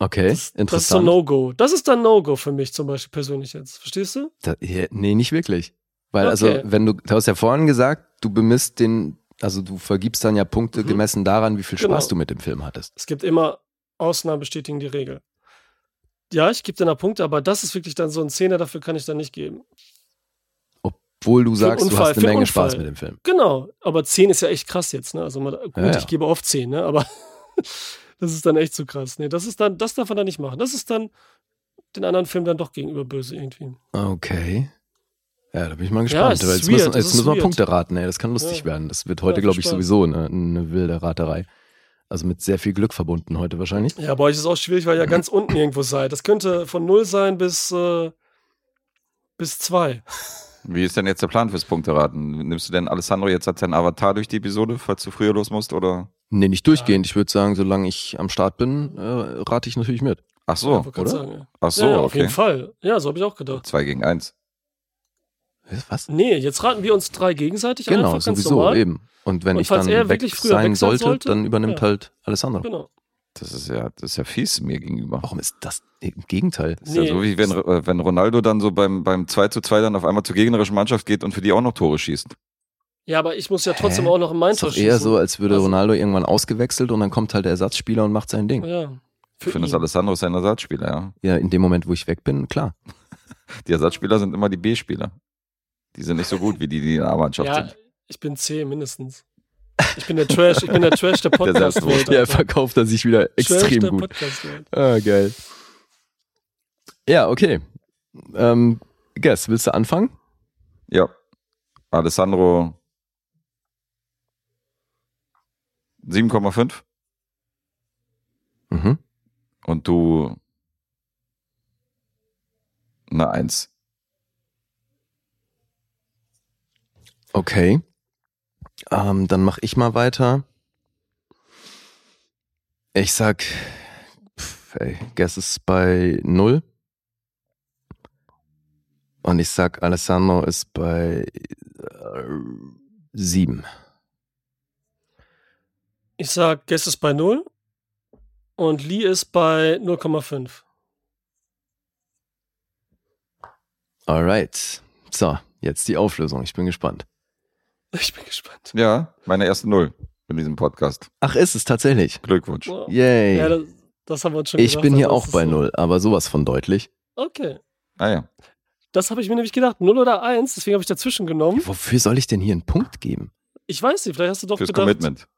Okay, 0.00 0.28
Das, 0.28 0.38
das 0.38 0.38
ist 0.38 0.52
so 0.54 0.60
interessant. 0.60 1.04
No-Go. 1.06 1.52
Das 1.52 1.72
ist 1.72 1.86
dann 1.86 2.02
No-Go 2.02 2.34
für 2.34 2.50
mich 2.52 2.72
zum 2.72 2.86
Beispiel 2.88 3.10
persönlich 3.12 3.52
jetzt. 3.52 3.78
Verstehst 3.78 4.16
du? 4.16 4.32
Da, 4.42 4.54
ja, 4.60 4.86
nee, 4.90 5.14
nicht 5.14 5.30
wirklich. 5.30 5.72
Weil 6.10 6.24
Okay. 6.26 6.30
also, 6.30 6.60
wenn 6.64 6.84
du, 6.86 6.94
du 6.94 7.14
hast 7.14 7.26
ja 7.26 7.34
vorhin 7.36 7.66
gesagt, 7.68 8.08
du 8.22 8.30
bemisst 8.30 8.80
den, 8.80 9.16
also 9.40 9.62
du 9.62 9.76
vergibst 9.78 10.24
dann 10.24 10.34
ja 10.34 10.44
Punkte 10.44 10.82
Mhm. 10.82 10.86
gemessen 10.88 11.24
daran, 11.24 11.58
wie 11.58 11.62
viel 11.62 11.78
Spaß 11.78 11.88
Genau. 11.88 12.08
du 12.08 12.14
mit 12.16 12.30
dem 12.30 12.40
Film 12.40 12.64
hattest. 12.64 12.92
Es 12.96 13.06
gibt 13.06 13.22
immer 13.22 13.60
Ausnahmen 13.98 14.40
bestätigen 14.40 14.80
die 14.80 14.86
Regel. 14.88 15.20
Ja, 16.32 16.50
ich 16.50 16.62
gebe 16.62 16.76
dir 16.76 16.86
da 16.86 16.94
Punkte, 16.94 17.22
aber 17.22 17.40
das 17.40 17.62
ist 17.62 17.74
wirklich 17.74 17.94
dann 17.94 18.10
so 18.10 18.20
ein 18.22 18.30
Zehner, 18.30 18.56
dafür 18.58 18.80
kann 18.80 18.96
ich 18.96 19.04
dann 19.04 19.16
nicht 19.18 19.32
geben. 19.32 19.62
Obwohl 21.22 21.44
du 21.44 21.54
sagst, 21.54 21.84
du 21.84 21.88
Unfall, 21.90 22.06
hast 22.08 22.14
für 22.14 22.20
eine 22.20 22.28
Menge 22.34 22.46
Spaß 22.46 22.72
Unfall. 22.74 22.78
mit 22.78 22.86
dem 22.88 22.96
Film. 22.96 23.18
Genau, 23.24 23.68
aber 23.82 24.04
10 24.04 24.30
ist 24.30 24.40
ja 24.42 24.48
echt 24.48 24.66
krass 24.66 24.92
jetzt, 24.92 25.14
ne? 25.14 25.22
Also 25.22 25.38
mal, 25.40 25.52
gut, 25.64 25.76
Ja, 25.76 25.86
ja. 25.90 25.98
ich 25.98 26.06
gebe 26.06 26.26
oft 26.26 26.44
10, 26.46 26.70
ne? 26.70 26.82
Aber 26.82 27.04
das 28.20 28.32
ist 28.32 28.46
dann 28.46 28.56
echt 28.56 28.74
zu 28.74 28.86
krass. 28.86 29.18
Nee, 29.18 29.28
das 29.28 29.46
ist 29.46 29.60
dann, 29.60 29.76
das 29.76 29.94
darf 29.94 30.08
man 30.08 30.16
dann 30.16 30.24
nicht 30.26 30.38
machen. 30.38 30.58
Das 30.58 30.72
ist 30.72 30.90
dann 30.90 31.10
den 31.96 32.04
anderen 32.04 32.24
Film 32.26 32.44
dann 32.44 32.56
doch 32.56 32.72
gegenüber 32.72 33.04
böse 33.04 33.36
irgendwie. 33.36 33.74
Okay. 33.92 34.70
Ja, 35.52 35.68
da 35.68 35.74
bin 35.74 35.84
ich 35.84 35.90
mal 35.90 36.00
Ja, 36.06 36.30
gespannt. 36.30 36.32
ist 36.34 36.42
jetzt 36.42 36.68
weird, 36.68 36.70
müssen, 36.70 36.92
jetzt 36.94 36.94
müssen 37.14 37.26
wir 37.26 37.32
weird. 37.32 37.42
Punkte 37.42 37.68
raten, 37.68 37.96
ey. 37.96 38.06
Das 38.06 38.18
kann 38.18 38.32
lustig 38.32 38.60
Ja. 38.60 38.64
werden. 38.66 38.88
Das 38.88 39.06
wird 39.06 39.20
heute, 39.22 39.40
Ja, 39.40 39.42
glaube 39.42 39.58
ich, 39.58 39.64
Spaß. 39.66 39.72
sowieso 39.72 40.04
eine, 40.04 40.26
eine 40.26 40.70
wilde 40.70 41.02
Raterei. 41.02 41.44
Also 42.08 42.26
mit 42.26 42.40
sehr 42.40 42.58
viel 42.58 42.72
Glück 42.72 42.94
verbunden 42.94 43.38
heute 43.38 43.58
wahrscheinlich. 43.58 43.96
Ja, 43.98 44.14
bei 44.14 44.24
euch 44.24 44.32
ist 44.32 44.40
es 44.40 44.46
auch 44.46 44.56
schwierig, 44.56 44.86
weil 44.86 44.96
ihr 44.96 45.00
ja 45.00 45.06
ganz 45.10 45.28
unten 45.28 45.54
irgendwo 45.56 45.82
seid. 45.82 46.12
Das 46.12 46.22
könnte 46.22 46.66
von 46.66 46.86
0 46.86 47.04
sein 47.04 47.36
bis, 47.36 47.70
äh, 47.72 48.10
bis 49.36 49.58
2. 49.58 50.02
Wie 50.64 50.84
ist 50.84 50.96
denn 50.96 51.06
jetzt 51.06 51.22
der 51.22 51.28
Plan 51.28 51.48
fürs 51.50 51.64
Punkteraten? 51.64 52.48
Nimmst 52.48 52.68
du 52.68 52.72
denn 52.72 52.88
Alessandro 52.88 53.28
jetzt 53.28 53.48
als 53.48 53.60
dein 53.60 53.74
Avatar 53.74 54.14
durch 54.14 54.28
die 54.28 54.36
Episode, 54.36 54.78
falls 54.78 55.02
du 55.02 55.10
früher 55.10 55.32
los 55.32 55.50
musst, 55.50 55.72
oder? 55.72 56.08
Nee, 56.28 56.48
nicht 56.48 56.66
durchgehend. 56.66 57.06
Ich 57.06 57.16
würde 57.16 57.30
sagen, 57.30 57.54
solange 57.54 57.88
ich 57.88 58.18
am 58.20 58.28
Start 58.28 58.56
bin, 58.56 58.96
äh, 58.96 59.00
rate 59.48 59.68
ich 59.68 59.76
natürlich 59.76 60.02
mit. 60.02 60.22
Ach 60.46 60.56
so, 60.56 60.72
Ja, 60.72 61.00
oder? 61.00 61.06
Sagen, 61.10 61.32
ja. 61.32 61.48
ach 61.60 61.70
so, 61.70 61.84
ja, 61.84 61.90
ja, 61.92 61.96
auf 61.98 62.04
okay. 62.06 62.18
jeden 62.18 62.30
Fall. 62.30 62.72
Ja, 62.82 63.00
so 63.00 63.08
habe 63.08 63.18
ich 63.18 63.24
auch 63.24 63.34
gedacht. 63.34 63.66
Zwei 63.66 63.84
gegen 63.84 64.04
eins. 64.04 64.34
Was? 65.88 66.08
Nee, 66.08 66.36
jetzt 66.36 66.62
raten 66.64 66.82
wir 66.82 66.92
uns 66.94 67.10
drei 67.12 67.32
gegenseitig 67.34 67.86
Genau, 67.86 68.14
einfach 68.14 68.24
ganz 68.24 68.24
sowieso, 68.24 68.56
normal. 68.56 68.76
eben. 68.76 69.00
Und 69.24 69.44
wenn 69.44 69.56
Und 69.56 69.62
ich 69.62 69.68
dann 69.68 69.88
er 69.88 70.08
weg 70.08 70.20
wirklich 70.20 70.34
früher 70.34 70.50
sein 70.50 70.72
weg 70.72 70.76
sein 70.76 70.88
sollte, 70.88 71.04
sollte, 71.04 71.28
dann 71.28 71.44
übernimmt 71.44 71.76
ja. 71.80 71.82
halt 71.82 72.12
Alessandro. 72.24 72.62
Genau. 72.62 72.90
Das 73.40 73.52
ist 73.52 73.68
ja, 73.68 73.90
das 73.96 74.12
ist 74.12 74.16
ja 74.18 74.24
fies 74.24 74.60
mir 74.60 74.78
gegenüber. 74.78 75.20
Warum 75.22 75.38
ist 75.38 75.56
das? 75.60 75.82
Im 76.00 76.22
Gegenteil. 76.28 76.76
Das 76.76 76.90
ist 76.90 76.94
ja 76.96 77.02
Nee. 77.02 77.08
so 77.08 77.22
wie 77.22 77.36
wenn, 77.38 77.50
äh, 77.50 77.86
wenn 77.86 78.00
Ronaldo 78.00 78.40
dann 78.40 78.60
so 78.60 78.70
beim, 78.70 79.02
beim 79.02 79.26
2 79.28 79.48
zu 79.48 79.60
2 79.60 79.80
dann 79.80 79.96
auf 79.96 80.04
einmal 80.04 80.22
zur 80.22 80.34
gegnerischen 80.36 80.74
Mannschaft 80.74 81.06
geht 81.06 81.24
und 81.24 81.32
für 81.32 81.40
die 81.40 81.52
auch 81.52 81.60
noch 81.60 81.72
Tore 81.72 81.98
schießt. 81.98 82.28
Ja, 83.06 83.18
aber 83.18 83.36
ich 83.36 83.50
muss 83.50 83.64
ja 83.64 83.72
trotzdem 83.72 84.04
Hä? 84.04 84.10
auch 84.10 84.18
noch 84.18 84.30
in 84.30 84.36
mein 84.38 84.52
Ist 84.52 84.60
Tor 84.60 84.68
doch 84.70 84.76
eher 84.76 84.92
schießen. 84.92 85.00
so, 85.02 85.16
als 85.16 85.40
würde 85.40 85.54
Also- 85.56 85.64
Ronaldo 85.66 85.94
irgendwann 85.94 86.24
ausgewechselt 86.24 86.92
und 86.92 87.00
dann 87.00 87.10
kommt 87.10 87.34
halt 87.34 87.44
der 87.44 87.50
Ersatzspieler 87.50 88.04
und 88.04 88.12
macht 88.12 88.30
sein 88.30 88.46
Ding. 88.46 88.64
Ja. 88.64 88.92
Ich 89.38 89.44
Für 89.44 89.50
finde, 89.52 89.66
das 89.66 89.72
ihn. 89.72 89.78
Alessandro 89.78 90.12
ist 90.12 90.22
ein 90.24 90.34
Ersatzspieler, 90.34 90.86
ja. 90.88 91.12
Ja, 91.22 91.36
in 91.36 91.48
dem 91.50 91.62
Moment, 91.62 91.86
wo 91.86 91.92
ich 91.94 92.06
weg 92.06 92.22
bin, 92.24 92.46
klar. 92.48 92.74
Die 93.66 93.72
Ersatzspieler 93.72 94.18
sind 94.18 94.34
immer 94.34 94.48
die 94.48 94.58
B-Spieler. 94.58 95.10
Die 95.96 96.02
sind 96.02 96.18
nicht 96.18 96.28
so 96.28 96.38
gut 96.38 96.60
wie 96.60 96.68
die, 96.68 96.80
die 96.80 96.94
in 96.96 97.00
der 97.00 97.10
A-Mannschaft 97.10 97.48
Ja, 97.48 97.54
sind. 97.66 97.76
ich 98.06 98.20
bin 98.20 98.36
C 98.36 98.64
mindestens. 98.64 99.24
Ich 99.96 100.06
bin 100.06 100.16
der 100.16 100.26
Trash, 100.28 100.62
ich 100.62 100.70
bin 100.70 100.82
der 100.82 100.90
Trash 100.92 101.20
der 101.22 101.30
Podcast-Welt. 101.30 101.72
Selbstbewusste. 101.74 102.14
Ja, 102.14 102.26
verkauft 102.26 102.76
er 102.76 102.86
sich 102.86 103.04
wieder 103.04 103.28
Trash 103.36 103.50
extrem 103.62 103.80
der 103.80 103.90
gut. 103.90 104.14
Ah, 104.72 104.98
geil. 104.98 105.32
Ja, 107.08 107.28
okay. 107.28 107.60
Ähm, 108.34 108.80
Guess, 109.20 109.48
willst 109.48 109.66
du 109.66 109.74
anfangen? 109.74 110.10
Ja. 110.88 111.08
Alessandro 111.90 112.74
7,5 116.06 116.82
Mhm. 118.70 118.98
und 119.66 119.88
du 119.88 120.36
eine 123.10 123.28
1. 123.30 123.70
Okay. 127.32 127.80
Ähm, 128.90 129.28
dann 129.28 129.42
mache 129.42 129.60
ich 129.62 129.76
mal 129.76 129.94
weiter. 129.94 130.44
Ich 132.92 133.12
sag, 133.12 133.44
pff, 134.38 134.76
ey, 134.76 134.98
Guess 135.14 135.36
ist 135.36 135.64
bei 135.66 136.18
null. 136.22 136.62
Und 139.22 139.38
ich 139.38 139.48
sag, 139.48 139.82
Alessandro 139.82 140.44
ist 140.44 140.72
bei 140.72 141.24
äh, 141.78 142.22
sieben. 143.12 143.64
Ich 146.16 146.30
sag, 146.30 146.66
Guess 146.66 146.86
ist 146.86 146.98
bei 146.98 147.12
0 147.12 147.44
und 148.56 148.84
Lee 148.84 149.04
ist 149.04 149.26
bei 149.26 149.76
0,5. 149.76 150.62
Alright. 154.06 154.82
So, 155.10 155.38
jetzt 155.60 155.88
die 155.88 155.96
Auflösung. 155.96 156.42
Ich 156.42 156.52
bin 156.52 156.66
gespannt. 156.66 157.06
Ich 158.00 158.14
bin 158.14 158.24
gespannt. 158.24 158.72
Ja, 158.74 159.14
meine 159.26 159.46
erste 159.46 159.68
Null 159.68 159.92
in 160.28 160.36
diesem 160.36 160.56
Podcast. 160.56 161.08
Ach, 161.20 161.34
ist 161.34 161.54
es 161.56 161.64
tatsächlich. 161.64 162.22
Glückwunsch. 162.22 162.68
Wow. 162.68 162.88
Yay. 162.88 163.38
Ja, 163.38 163.48
das, 163.48 163.62
das 164.06 164.24
haben 164.24 164.34
wir 164.34 164.38
uns 164.40 164.50
schon 164.50 164.60
ich 164.60 164.72
gedacht, 164.72 164.82
bin 164.82 164.94
hier 164.94 165.06
aber 165.06 165.14
auch 165.16 165.26
bei 165.28 165.44
so- 165.44 165.50
null, 165.50 165.70
aber 165.74 165.98
sowas 166.00 166.28
von 166.28 166.44
deutlich. 166.44 166.90
Okay. 167.16 167.58
Ah 167.98 168.08
ja. 168.10 168.28
Das 168.92 169.10
habe 169.10 169.20
ich 169.20 169.28
mir 169.28 169.34
nämlich 169.36 169.52
gedacht. 169.52 169.80
0 169.80 169.98
oder 169.98 170.22
1, 170.22 170.54
deswegen 170.54 170.74
habe 170.74 170.82
ich 170.82 170.86
dazwischen 170.88 171.26
genommen. 171.26 171.60
Wofür 171.64 171.98
soll 172.00 172.18
ich 172.18 172.26
denn 172.26 172.40
hier 172.40 172.52
einen 172.52 172.62
Punkt 172.62 173.00
geben? 173.00 173.30
Ich 173.66 173.80
weiß 173.82 174.04
nicht, 174.06 174.16
vielleicht 174.16 174.30
hast 174.30 174.42
du 174.42 174.46
doch 174.48 174.58
Fürs 174.58 174.68
gedacht, 174.68 174.82
Commitment. 174.82 175.28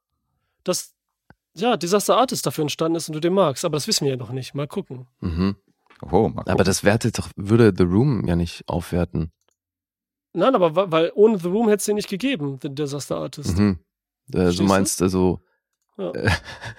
dass 0.64 0.94
ja, 1.55 1.76
Disaster 1.76 2.16
Artist 2.16 2.46
dafür 2.46 2.62
entstanden 2.62 2.96
ist 2.96 3.09
und 3.09 3.14
du 3.14 3.20
den 3.20 3.34
magst. 3.34 3.64
Aber 3.66 3.76
das 3.76 3.86
wissen 3.86 4.05
wir 4.05 4.12
ja 4.12 4.16
noch 4.16 4.30
nicht. 4.32 4.55
Mal 4.55 4.66
gucken. 4.66 5.07
Mhm. 5.20 5.57
Oh, 6.11 6.28
mal 6.28 6.40
Aber 6.42 6.50
gucken. 6.53 6.64
das 6.64 6.82
wertet 6.84 7.18
doch, 7.18 7.28
würde 7.36 7.74
The 7.76 7.84
Room 7.84 8.26
ja 8.26 8.36
nicht 8.36 8.66
aufwerten. 8.68 9.32
Nein, 10.35 10.55
aber 10.55 10.91
weil 10.91 11.12
ohne 11.14 11.39
The 11.39 11.49
Room 11.49 11.68
hätte 11.68 11.78
es 11.80 11.85
den 11.85 11.97
nicht 11.97 12.09
gegeben, 12.09 12.59
den 12.61 12.74
Disaster 12.74 13.16
Artist. 13.16 13.59
Mhm. 13.59 13.78
Äh, 14.33 14.51
du 14.53 14.62
meinst 14.62 15.03
also 15.03 15.41
Ja. 15.99 16.11
äh, 16.12 16.30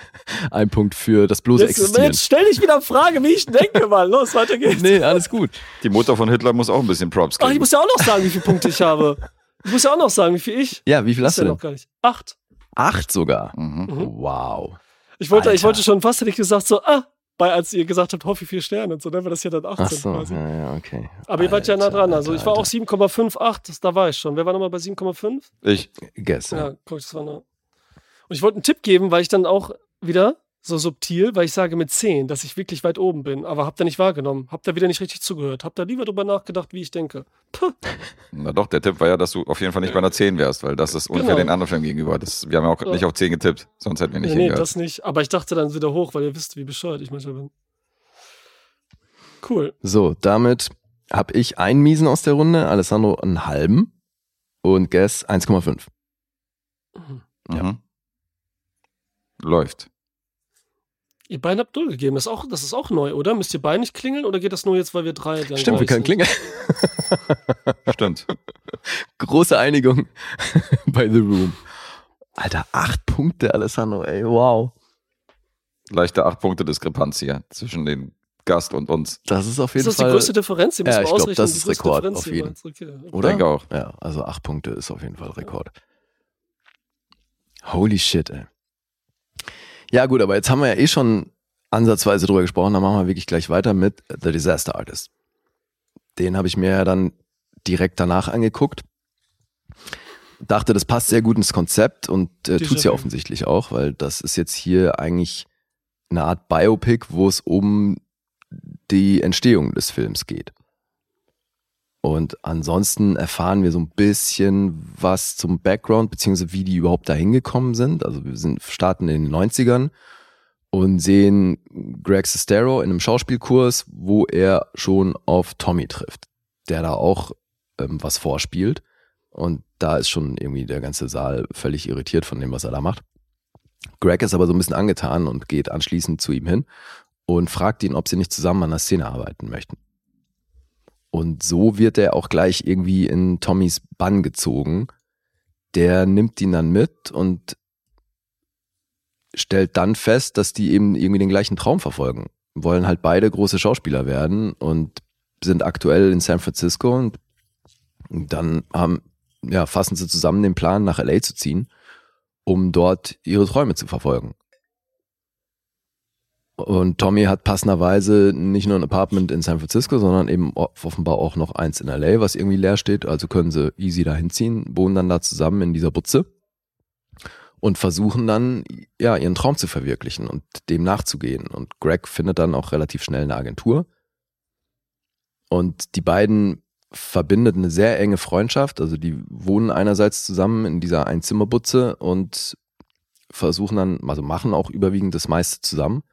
ein 0.52 0.70
Punkt 0.70 0.96
für 0.96 1.28
das 1.28 1.42
bloße 1.42 1.64
Jetzt, 1.64 1.72
Existieren. 1.78 2.06
jetzt 2.06 2.24
stell 2.24 2.46
dich 2.46 2.62
wieder 2.62 2.82
Frage, 2.82 3.22
wie 3.24 3.34
ich 3.34 3.46
denke, 3.46 3.88
mal. 3.90 4.10
Los, 4.10 4.34
weiter 4.34 4.58
geht's. 4.58 4.82
Nee, 4.82 5.02
alles 5.04 5.30
gut. 5.30 5.52
Die 5.84 5.90
Mutter 5.90 6.18
von 6.18 6.30
Hitler 6.30 6.52
muss 6.54 6.70
auch 6.70 6.80
ein 6.80 6.88
bisschen 6.88 7.10
Props 7.10 7.36
Ach, 7.38 7.42
kriegen. 7.42 7.54
ich 7.54 7.60
muss 7.60 7.72
ja 7.72 7.80
auch 7.80 7.88
noch 7.98 8.04
sagen, 8.04 8.24
wie 8.24 8.30
viele 8.30 8.44
Punkte 8.44 8.70
ich 8.70 8.82
habe. 8.82 9.18
Ich 9.66 9.72
muss 9.72 9.84
ja 9.84 9.94
auch 9.94 9.98
noch 9.98 10.10
sagen, 10.10 10.34
wie 10.36 10.40
viel 10.40 10.60
ich. 10.60 10.82
Ja, 10.88 11.06
wie 11.06 11.14
viel 11.14 11.24
hast 11.26 11.38
du 11.38 11.44
noch 11.46 11.52
denn? 11.58 11.60
gar 11.60 11.72
nicht. 11.72 11.88
Acht. 12.02 12.38
Acht 12.76 13.12
sogar. 13.12 13.54
mhm. 13.56 13.86
Mhm. 13.86 14.08
Wow. 14.18 14.78
Ich 15.20 15.30
wollte, 15.30 15.54
ich 15.54 15.64
wollte 15.64 15.84
schon 15.84 16.02
fast, 16.02 16.20
hätte 16.22 16.32
ich 16.32 16.36
gesagt, 16.36 16.66
so, 16.68 16.82
ah, 16.84 17.06
bei, 17.38 17.52
als 17.52 17.74
ihr 17.74 17.86
gesagt 17.86 18.14
habt, 18.14 18.26
hoffe, 18.26 18.46
vier 18.46 18.62
Sterne 18.62 18.94
und 18.94 19.02
so, 19.02 19.10
dann 19.10 19.24
war 19.24 19.30
das 19.32 19.44
ja 19.44 19.50
dann 19.50 19.66
18 19.66 19.86
Ach 19.86 19.92
so, 19.92 20.12
quasi. 20.14 20.34
ja, 20.36 20.50
ja, 20.50 20.74
okay. 20.76 21.10
Aber 21.28 21.44
ihr 21.44 21.52
wart 21.52 21.68
ja 21.68 21.76
nah 21.76 21.90
dran. 21.90 22.14
Also 22.14 22.34
ich 22.34 22.46
war 22.46 22.54
auch 22.54 22.60
Alter. 22.60 22.70
7,58, 22.70 23.60
das- 23.68 23.80
da 23.80 23.96
war 23.96 24.10
ich 24.10 24.18
schon. 24.18 24.36
Wer 24.36 24.46
war 24.46 24.54
nochmal 24.54 24.70
bei 24.70 24.78
7,5? 24.78 25.42
Ich. 25.62 25.90
Guess, 26.16 26.52
ja. 26.52 26.76
Guck, 26.86 27.00
das 27.00 27.14
war 27.14 27.22
eine. 27.22 27.32
Und 27.38 28.36
ich 28.36 28.42
wollte 28.42 28.58
einen 28.58 28.64
Tipp 28.64 28.84
geben, 28.84 29.10
weil 29.12 29.22
ich 29.22 29.28
dann 29.30 29.46
auch 29.46 29.72
wieder 30.00 30.36
so 30.66 30.78
subtil, 30.78 31.36
weil 31.36 31.44
ich 31.44 31.52
sage 31.52 31.76
mit 31.76 31.92
10, 31.92 32.30
dass 32.30 32.46
ich 32.46 32.56
wirklich 32.56 32.86
weit 32.86 32.98
oben 32.98 33.24
bin. 33.24 33.44
Aber 33.46 33.66
habt 33.66 33.82
ihr 33.82 33.84
nicht 33.84 34.00
wahrgenommen. 34.00 34.48
Habt 34.50 34.66
ihr 34.66 34.76
wieder 34.76 34.88
nicht 34.88 35.02
richtig 35.02 35.22
zugehört. 35.22 35.66
Habt 35.66 35.78
ihr 35.78 35.84
lieber 35.86 36.06
drüber 36.06 36.24
nachgedacht, 36.24 36.72
wie 36.72 36.80
ich 36.80 36.90
denke. 36.90 37.26
Puh. 37.52 37.72
Na 38.32 38.54
doch, 38.54 38.68
der 38.68 38.82
Tipp 38.82 38.98
war 39.02 39.10
ja, 39.10 39.18
dass 39.18 39.32
du 39.32 39.44
auf 39.44 39.60
jeden 39.60 39.74
Fall 39.74 39.82
nicht 39.82 39.92
bei 39.94 40.00
einer 40.00 40.12
10 40.12 40.38
wärst, 40.38 40.64
weil 40.64 40.78
das 40.78 40.96
ist 40.96 41.08
unfair 41.10 41.26
Genau. 41.26 41.38
den 41.38 41.50
anderen 41.50 41.68
Filmen 41.68 41.84
gegenüber. 41.84 42.18
Das, 42.18 42.50
wir 42.50 42.58
haben 42.58 42.64
ja 42.64 42.72
auch 42.72 42.82
Ja. 42.82 42.92
nicht 42.94 43.04
auf 43.04 43.14
10 43.14 43.32
getippt, 43.34 43.68
sonst 43.78 44.00
hätten 44.00 44.14
wir 44.14 44.22
nicht 44.22 44.30
nee, 44.30 44.36
nee, 44.36 44.42
hingehört. 44.44 44.62
das 44.62 44.78
nicht. 44.78 45.04
Aber 45.04 45.22
ich 45.22 45.28
dachte 45.30 45.54
dann 45.54 45.74
wieder 45.74 45.92
hoch, 45.92 46.14
weil 46.14 46.24
ihr 46.24 46.36
wisst, 46.36 46.56
wie 46.56 46.64
bescheuert 46.64 47.02
ich 47.02 47.12
manchmal 47.12 47.34
bin. 47.36 47.52
Cool. 49.50 49.74
So, 49.82 50.16
damit 50.22 50.70
habe 51.12 51.34
ich 51.34 51.60
einen 51.60 51.82
Miesen 51.82 52.08
aus 52.08 52.22
der 52.22 52.34
Runde, 52.34 52.70
Alessandro 52.70 53.16
einen 53.16 53.46
halben 53.46 53.92
und 54.62 54.90
Guess 54.90 55.28
1,5. 55.28 55.88
Mhm. 57.50 57.80
Läuft. 59.42 59.90
Ihr 61.30 61.40
beiden 61.40 61.60
habt 61.60 61.76
null 61.76 61.88
gegeben. 61.90 62.16
Das 62.16 62.26
ist, 62.26 62.32
auch, 62.32 62.46
das 62.50 62.64
ist 62.64 62.74
auch 62.74 62.90
neu, 62.90 63.14
oder? 63.14 63.34
Müsst 63.34 63.54
ihr 63.54 63.62
beide 63.62 63.80
nicht 63.80 63.94
klingeln 63.94 64.26
oder 64.26 64.40
geht 64.40 64.52
das 64.54 64.66
nur 64.66 64.76
jetzt, 64.76 64.94
weil 64.94 65.06
wir 65.06 65.14
drei 65.14 65.44
dann 65.44 65.58
Stimmt, 65.58 65.80
wir 65.80 65.88
können 65.88 66.06
sind? 66.06 66.26
klingeln. 66.26 66.30
Stimmt. 67.94 68.28
Große 69.20 69.58
Einigung 69.58 70.08
bei 70.88 71.08
The 71.10 71.20
Room. 71.20 71.54
Alter, 72.36 72.66
acht 72.72 73.06
Punkte, 73.06 73.54
Alessandro, 73.54 74.04
ey, 74.04 74.26
wow. 74.26 74.72
Leichte 75.92 76.26
8 76.26 76.40
Punkte 76.40 76.66
Diskrepanz 76.66 77.20
hier 77.20 77.44
zwischen 77.50 77.86
dem 77.86 78.14
Gast 78.46 78.74
und 78.74 78.90
uns. 78.90 79.22
Das 79.26 79.46
ist 79.46 79.60
auf 79.60 79.72
Ist 79.72 79.76
jeden 79.76 79.86
das 79.88 79.96
die 79.98 80.02
Fall. 80.04 80.12
größte 80.12 80.34
Differenz? 80.34 80.76
Die 80.78 80.84
müssen 80.84 80.94
Ja, 80.96 81.00
wir 81.00 81.04
ich 81.04 81.10
glaub, 81.10 81.22
ausrechnen, 81.22 81.36
das 81.36 81.52
die 81.52 81.58
ist 81.60 81.68
Rekord, 81.68 82.04
Differenz 82.04 82.20
auf 82.20 82.34
jeden. 82.34 82.56
Okay. 83.02 83.10
Oder? 83.12 83.30
Denke 83.30 83.46
auch. 83.46 83.66
Ja, 83.72 83.94
also 84.02 84.24
acht 84.24 84.44
Punkte 84.44 84.72
ist 84.72 84.92
auf 84.92 85.02
jeden 85.02 85.16
Fall 85.18 85.30
Rekord. 85.32 85.70
Holy 87.66 88.00
shit, 88.00 88.30
ey. 88.30 88.46
Ja, 89.94 90.08
gut, 90.08 90.24
aber 90.24 90.34
jetzt 90.34 90.50
haben 90.50 90.60
wir 90.60 90.70
ja 90.70 90.74
eh 90.74 90.88
schon 90.88 91.28
ansatzweise 91.70 92.26
drüber 92.26 92.42
gesprochen, 92.42 92.74
dann 92.74 92.82
machen 92.82 92.98
wir 93.02 93.08
wirklich 93.08 93.28
gleich 93.28 93.52
weiter 93.52 93.76
mit 93.76 94.04
The 94.10 94.32
Disaster 94.32 94.76
Artist. 94.76 95.12
Den 96.18 96.36
habe 96.36 96.48
ich 96.48 96.58
mir 96.58 96.72
ja 96.72 96.84
dann 96.84 97.14
direkt 97.68 98.00
danach 98.00 98.28
angeguckt. 98.28 98.82
Dachte, 100.40 100.74
das 100.74 100.86
passt 100.86 101.10
sehr 101.10 101.22
gut 101.22 101.38
ins 101.38 101.54
Konzept 101.54 102.10
und 102.10 102.32
äh, 102.50 102.56
Déjà 102.56 102.68
tut's 102.68 102.84
ja 102.84 102.92
offensichtlich 102.92 103.46
auch, 103.46 103.72
weil 103.72 103.94
das 103.94 104.20
ist 104.20 104.36
jetzt 104.36 104.56
hier 104.56 105.00
eigentlich 105.00 105.46
eine 106.10 106.24
Art 106.24 106.48
Biopic, 106.48 107.06
wo 107.10 107.28
es 107.28 107.40
um 107.40 107.98
die 108.90 109.22
Entstehung 109.22 109.74
des 109.74 109.92
Films 109.92 110.26
geht. 110.26 110.54
Und 112.06 112.38
ansonsten 112.44 113.16
erfahren 113.16 113.64
wir 113.64 113.72
so 113.72 113.80
ein 113.80 113.88
bisschen 113.88 114.94
was 115.00 115.38
zum 115.38 115.62
Background, 115.62 116.12
beziehungsweise 116.12 116.52
wie 116.52 116.66
die 116.66 116.76
überhaupt 116.76 117.08
da 117.08 117.14
hingekommen 117.14 117.76
sind. 117.76 118.06
Also 118.06 118.26
wir 118.26 118.36
sind 118.36 118.62
starten 118.62 119.08
in 119.08 119.24
den 119.24 119.34
90ern 119.34 119.90
und 120.70 121.00
sehen 121.00 121.60
Greg 122.04 122.28
Sestero 122.28 122.82
in 122.82 122.90
einem 122.90 123.00
Schauspielkurs, 123.00 123.86
wo 123.90 124.26
er 124.26 124.68
schon 124.76 125.16
auf 125.26 125.54
Tommy 125.54 125.88
trifft, 125.88 126.28
der 126.68 126.82
da 126.82 126.92
auch 126.92 127.32
ähm, 127.80 128.04
was 128.04 128.18
vorspielt. 128.18 128.84
Und 129.30 129.64
da 129.80 129.96
ist 129.96 130.10
schon 130.10 130.36
irgendwie 130.36 130.66
der 130.66 130.82
ganze 130.82 131.08
Saal 131.08 131.46
völlig 131.54 131.88
irritiert 131.88 132.26
von 132.26 132.42
dem, 132.42 132.52
was 132.52 132.66
er 132.66 132.72
da 132.72 132.82
macht. 132.82 133.02
Greg 134.02 134.22
ist 134.24 134.34
aber 134.34 134.46
so 134.46 134.52
ein 134.52 134.58
bisschen 134.58 134.76
angetan 134.76 135.26
und 135.26 135.48
geht 135.48 135.72
anschließend 135.72 136.20
zu 136.20 136.34
ihm 136.34 136.48
hin 136.48 136.66
und 137.26 137.50
fragt 137.50 137.82
ihn, 137.84 137.96
ob 137.96 138.10
sie 138.10 138.18
nicht 138.18 138.34
zusammen 138.34 138.64
an 138.64 138.72
der 138.72 138.80
Szene 138.80 139.08
arbeiten 139.08 139.50
möchten. 139.50 139.78
Und 141.14 141.44
so 141.44 141.78
wird 141.78 142.00
er 142.00 142.16
auch 142.16 142.28
gleich 142.28 142.64
irgendwie 142.66 143.06
in 143.06 143.40
Tommys 143.40 143.82
Bann 144.00 144.24
gezogen. 144.24 144.88
Der 145.76 146.08
nimmt 146.08 146.42
ihn 146.42 146.54
dann 146.54 146.72
mit 146.72 147.12
und 147.12 147.56
stellt 149.36 149.78
dann 149.78 149.94
fest, 149.94 150.40
dass 150.40 150.54
die 150.54 150.72
eben 150.72 150.96
irgendwie 150.96 151.20
den 151.20 151.30
gleichen 151.30 151.56
Traum 151.56 151.80
verfolgen. 151.80 152.32
Wollen 152.56 152.88
halt 152.88 153.04
beide 153.04 153.30
große 153.30 153.60
Schauspieler 153.60 154.08
werden 154.08 154.54
und 154.54 155.04
sind 155.44 155.62
aktuell 155.62 156.12
in 156.12 156.20
San 156.20 156.40
Francisco 156.40 156.98
und 156.98 157.20
dann 158.10 158.64
haben, 158.74 159.04
ja, 159.44 159.68
fassen 159.68 159.96
sie 159.96 160.08
zusammen 160.08 160.42
den 160.42 160.56
Plan, 160.56 160.84
nach 160.84 160.98
LA 160.98 161.22
zu 161.22 161.36
ziehen, 161.36 161.68
um 162.44 162.72
dort 162.72 163.20
ihre 163.24 163.46
Träume 163.46 163.76
zu 163.76 163.86
verfolgen. 163.86 164.34
Und 166.56 167.00
Tommy 167.00 167.24
hat 167.24 167.44
passenderweise 167.44 168.32
nicht 168.36 168.68
nur 168.68 168.78
ein 168.78 168.84
Apartment 168.84 169.32
in 169.32 169.42
San 169.42 169.58
Francisco, 169.58 169.98
sondern 169.98 170.28
eben 170.28 170.54
offenbar 170.54 171.16
auch 171.16 171.36
noch 171.36 171.56
eins 171.56 171.82
in 171.82 171.88
LA, 171.88 172.20
was 172.20 172.36
irgendwie 172.36 172.58
leer 172.58 172.78
steht. 172.78 173.08
Also 173.08 173.28
können 173.28 173.52
sie 173.52 173.74
easy 173.78 174.04
dahin 174.04 174.30
ziehen, 174.30 174.66
wohnen 174.70 174.94
dann 174.94 175.10
da 175.10 175.20
zusammen 175.20 175.62
in 175.62 175.74
dieser 175.74 175.90
Butze 175.90 176.26
und 177.60 177.78
versuchen 177.78 178.28
dann, 178.28 178.66
ja, 179.00 179.18
ihren 179.18 179.36
Traum 179.36 179.56
zu 179.56 179.68
verwirklichen 179.68 180.28
und 180.28 180.44
dem 180.70 180.84
nachzugehen. 180.84 181.48
Und 181.48 181.80
Greg 181.80 182.08
findet 182.08 182.38
dann 182.38 182.54
auch 182.54 182.72
relativ 182.72 183.04
schnell 183.04 183.24
eine 183.24 183.36
Agentur. 183.36 183.88
Und 185.50 185.96
die 185.96 186.02
beiden 186.02 186.62
verbindet 186.92 187.56
eine 187.56 187.72
sehr 187.72 188.00
enge 188.00 188.18
Freundschaft. 188.18 188.80
Also 188.80 188.98
die 188.98 189.24
wohnen 189.28 189.72
einerseits 189.72 190.24
zusammen 190.24 190.66
in 190.66 190.82
dieser 190.82 191.08
Einzimmerbutze 191.08 191.96
und 191.96 192.58
versuchen 193.32 193.78
dann, 193.78 194.00
also 194.08 194.22
machen 194.22 194.54
auch 194.54 194.70
überwiegend 194.70 195.16
das 195.16 195.28
meiste 195.28 195.62
zusammen. 195.62 196.04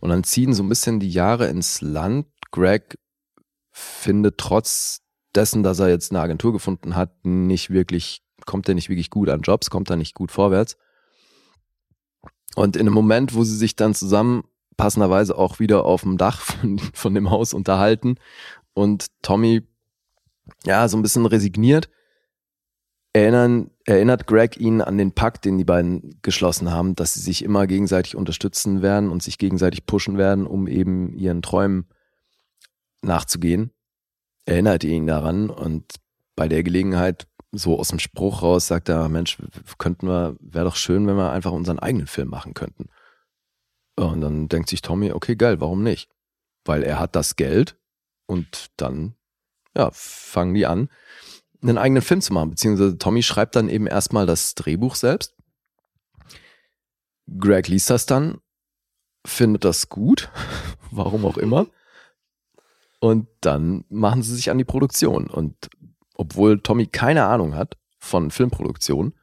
Und 0.00 0.10
dann 0.10 0.24
ziehen 0.24 0.52
so 0.52 0.62
ein 0.62 0.68
bisschen 0.68 1.00
die 1.00 1.10
Jahre 1.10 1.48
ins 1.48 1.80
Land. 1.80 2.26
Greg 2.50 2.98
findet 3.72 4.38
trotz 4.38 5.02
dessen, 5.34 5.62
dass 5.62 5.78
er 5.78 5.88
jetzt 5.88 6.10
eine 6.10 6.20
Agentur 6.20 6.52
gefunden 6.52 6.96
hat, 6.96 7.24
nicht 7.24 7.70
wirklich, 7.70 8.22
kommt 8.46 8.68
er 8.68 8.74
nicht 8.74 8.88
wirklich 8.88 9.10
gut 9.10 9.28
an 9.28 9.42
Jobs, 9.42 9.70
kommt 9.70 9.90
er 9.90 9.96
nicht 9.96 10.14
gut 10.14 10.32
vorwärts. 10.32 10.76
Und 12.54 12.76
in 12.76 12.82
einem 12.82 12.94
Moment, 12.94 13.34
wo 13.34 13.44
sie 13.44 13.56
sich 13.56 13.76
dann 13.76 13.94
zusammen 13.94 14.44
passenderweise 14.76 15.36
auch 15.36 15.58
wieder 15.58 15.84
auf 15.84 16.02
dem 16.02 16.16
Dach 16.16 16.40
von, 16.40 16.78
von 16.78 17.14
dem 17.14 17.30
Haus 17.30 17.54
unterhalten 17.54 18.16
und 18.74 19.06
Tommy 19.22 19.62
ja 20.64 20.88
so 20.88 20.96
ein 20.96 21.02
bisschen 21.02 21.26
resigniert, 21.26 21.88
erinnern, 23.16 23.70
erinnert 23.84 24.26
Greg 24.26 24.58
ihn 24.58 24.82
an 24.82 24.98
den 24.98 25.12
Pakt, 25.12 25.46
den 25.46 25.56
die 25.56 25.64
beiden 25.64 26.18
geschlossen 26.20 26.70
haben, 26.70 26.94
dass 26.94 27.14
sie 27.14 27.20
sich 27.20 27.42
immer 27.42 27.66
gegenseitig 27.66 28.14
unterstützen 28.14 28.82
werden 28.82 29.10
und 29.10 29.22
sich 29.22 29.38
gegenseitig 29.38 29.86
pushen 29.86 30.18
werden, 30.18 30.46
um 30.46 30.68
eben 30.68 31.14
ihren 31.14 31.40
Träumen 31.40 31.88
nachzugehen. 33.00 33.70
Erinnert 34.44 34.84
ihn 34.84 35.06
daran 35.06 35.48
und 35.48 35.94
bei 36.36 36.46
der 36.46 36.62
Gelegenheit 36.62 37.26
so 37.52 37.78
aus 37.78 37.88
dem 37.88 37.98
Spruch 37.98 38.42
raus 38.42 38.66
sagt 38.66 38.90
er, 38.90 39.08
Mensch, 39.08 39.38
könnten 39.78 40.08
wir, 40.08 40.36
wäre 40.40 40.66
doch 40.66 40.76
schön, 40.76 41.06
wenn 41.06 41.16
wir 41.16 41.32
einfach 41.32 41.52
unseren 41.52 41.78
eigenen 41.78 42.06
Film 42.06 42.28
machen 42.28 42.52
könnten. 42.52 42.90
Und 43.96 44.20
dann 44.20 44.48
denkt 44.48 44.68
sich 44.68 44.82
Tommy, 44.82 45.12
okay, 45.12 45.36
geil, 45.36 45.60
warum 45.60 45.82
nicht? 45.82 46.10
Weil 46.66 46.82
er 46.82 46.98
hat 46.98 47.16
das 47.16 47.36
Geld 47.36 47.78
und 48.26 48.72
dann, 48.76 49.14
ja, 49.74 49.88
fangen 49.92 50.52
die 50.52 50.66
an, 50.66 50.90
einen 51.62 51.78
eigenen 51.78 52.02
Film 52.02 52.20
zu 52.20 52.32
machen, 52.32 52.50
beziehungsweise 52.50 52.98
Tommy 52.98 53.22
schreibt 53.22 53.56
dann 53.56 53.68
eben 53.68 53.86
erstmal 53.86 54.26
das 54.26 54.54
Drehbuch 54.54 54.94
selbst. 54.94 55.34
Greg 57.38 57.68
liest 57.68 57.90
das 57.90 58.06
dann, 58.06 58.38
findet 59.26 59.64
das 59.64 59.88
gut, 59.88 60.30
warum 60.90 61.24
auch 61.24 61.38
immer. 61.38 61.66
Und 63.00 63.28
dann 63.40 63.84
machen 63.88 64.22
sie 64.22 64.34
sich 64.34 64.50
an 64.50 64.58
die 64.58 64.64
Produktion. 64.64 65.26
Und 65.26 65.68
obwohl 66.14 66.60
Tommy 66.60 66.86
keine 66.86 67.26
Ahnung 67.26 67.54
hat 67.54 67.76
von 67.98 68.30
Filmproduktion, 68.30 69.14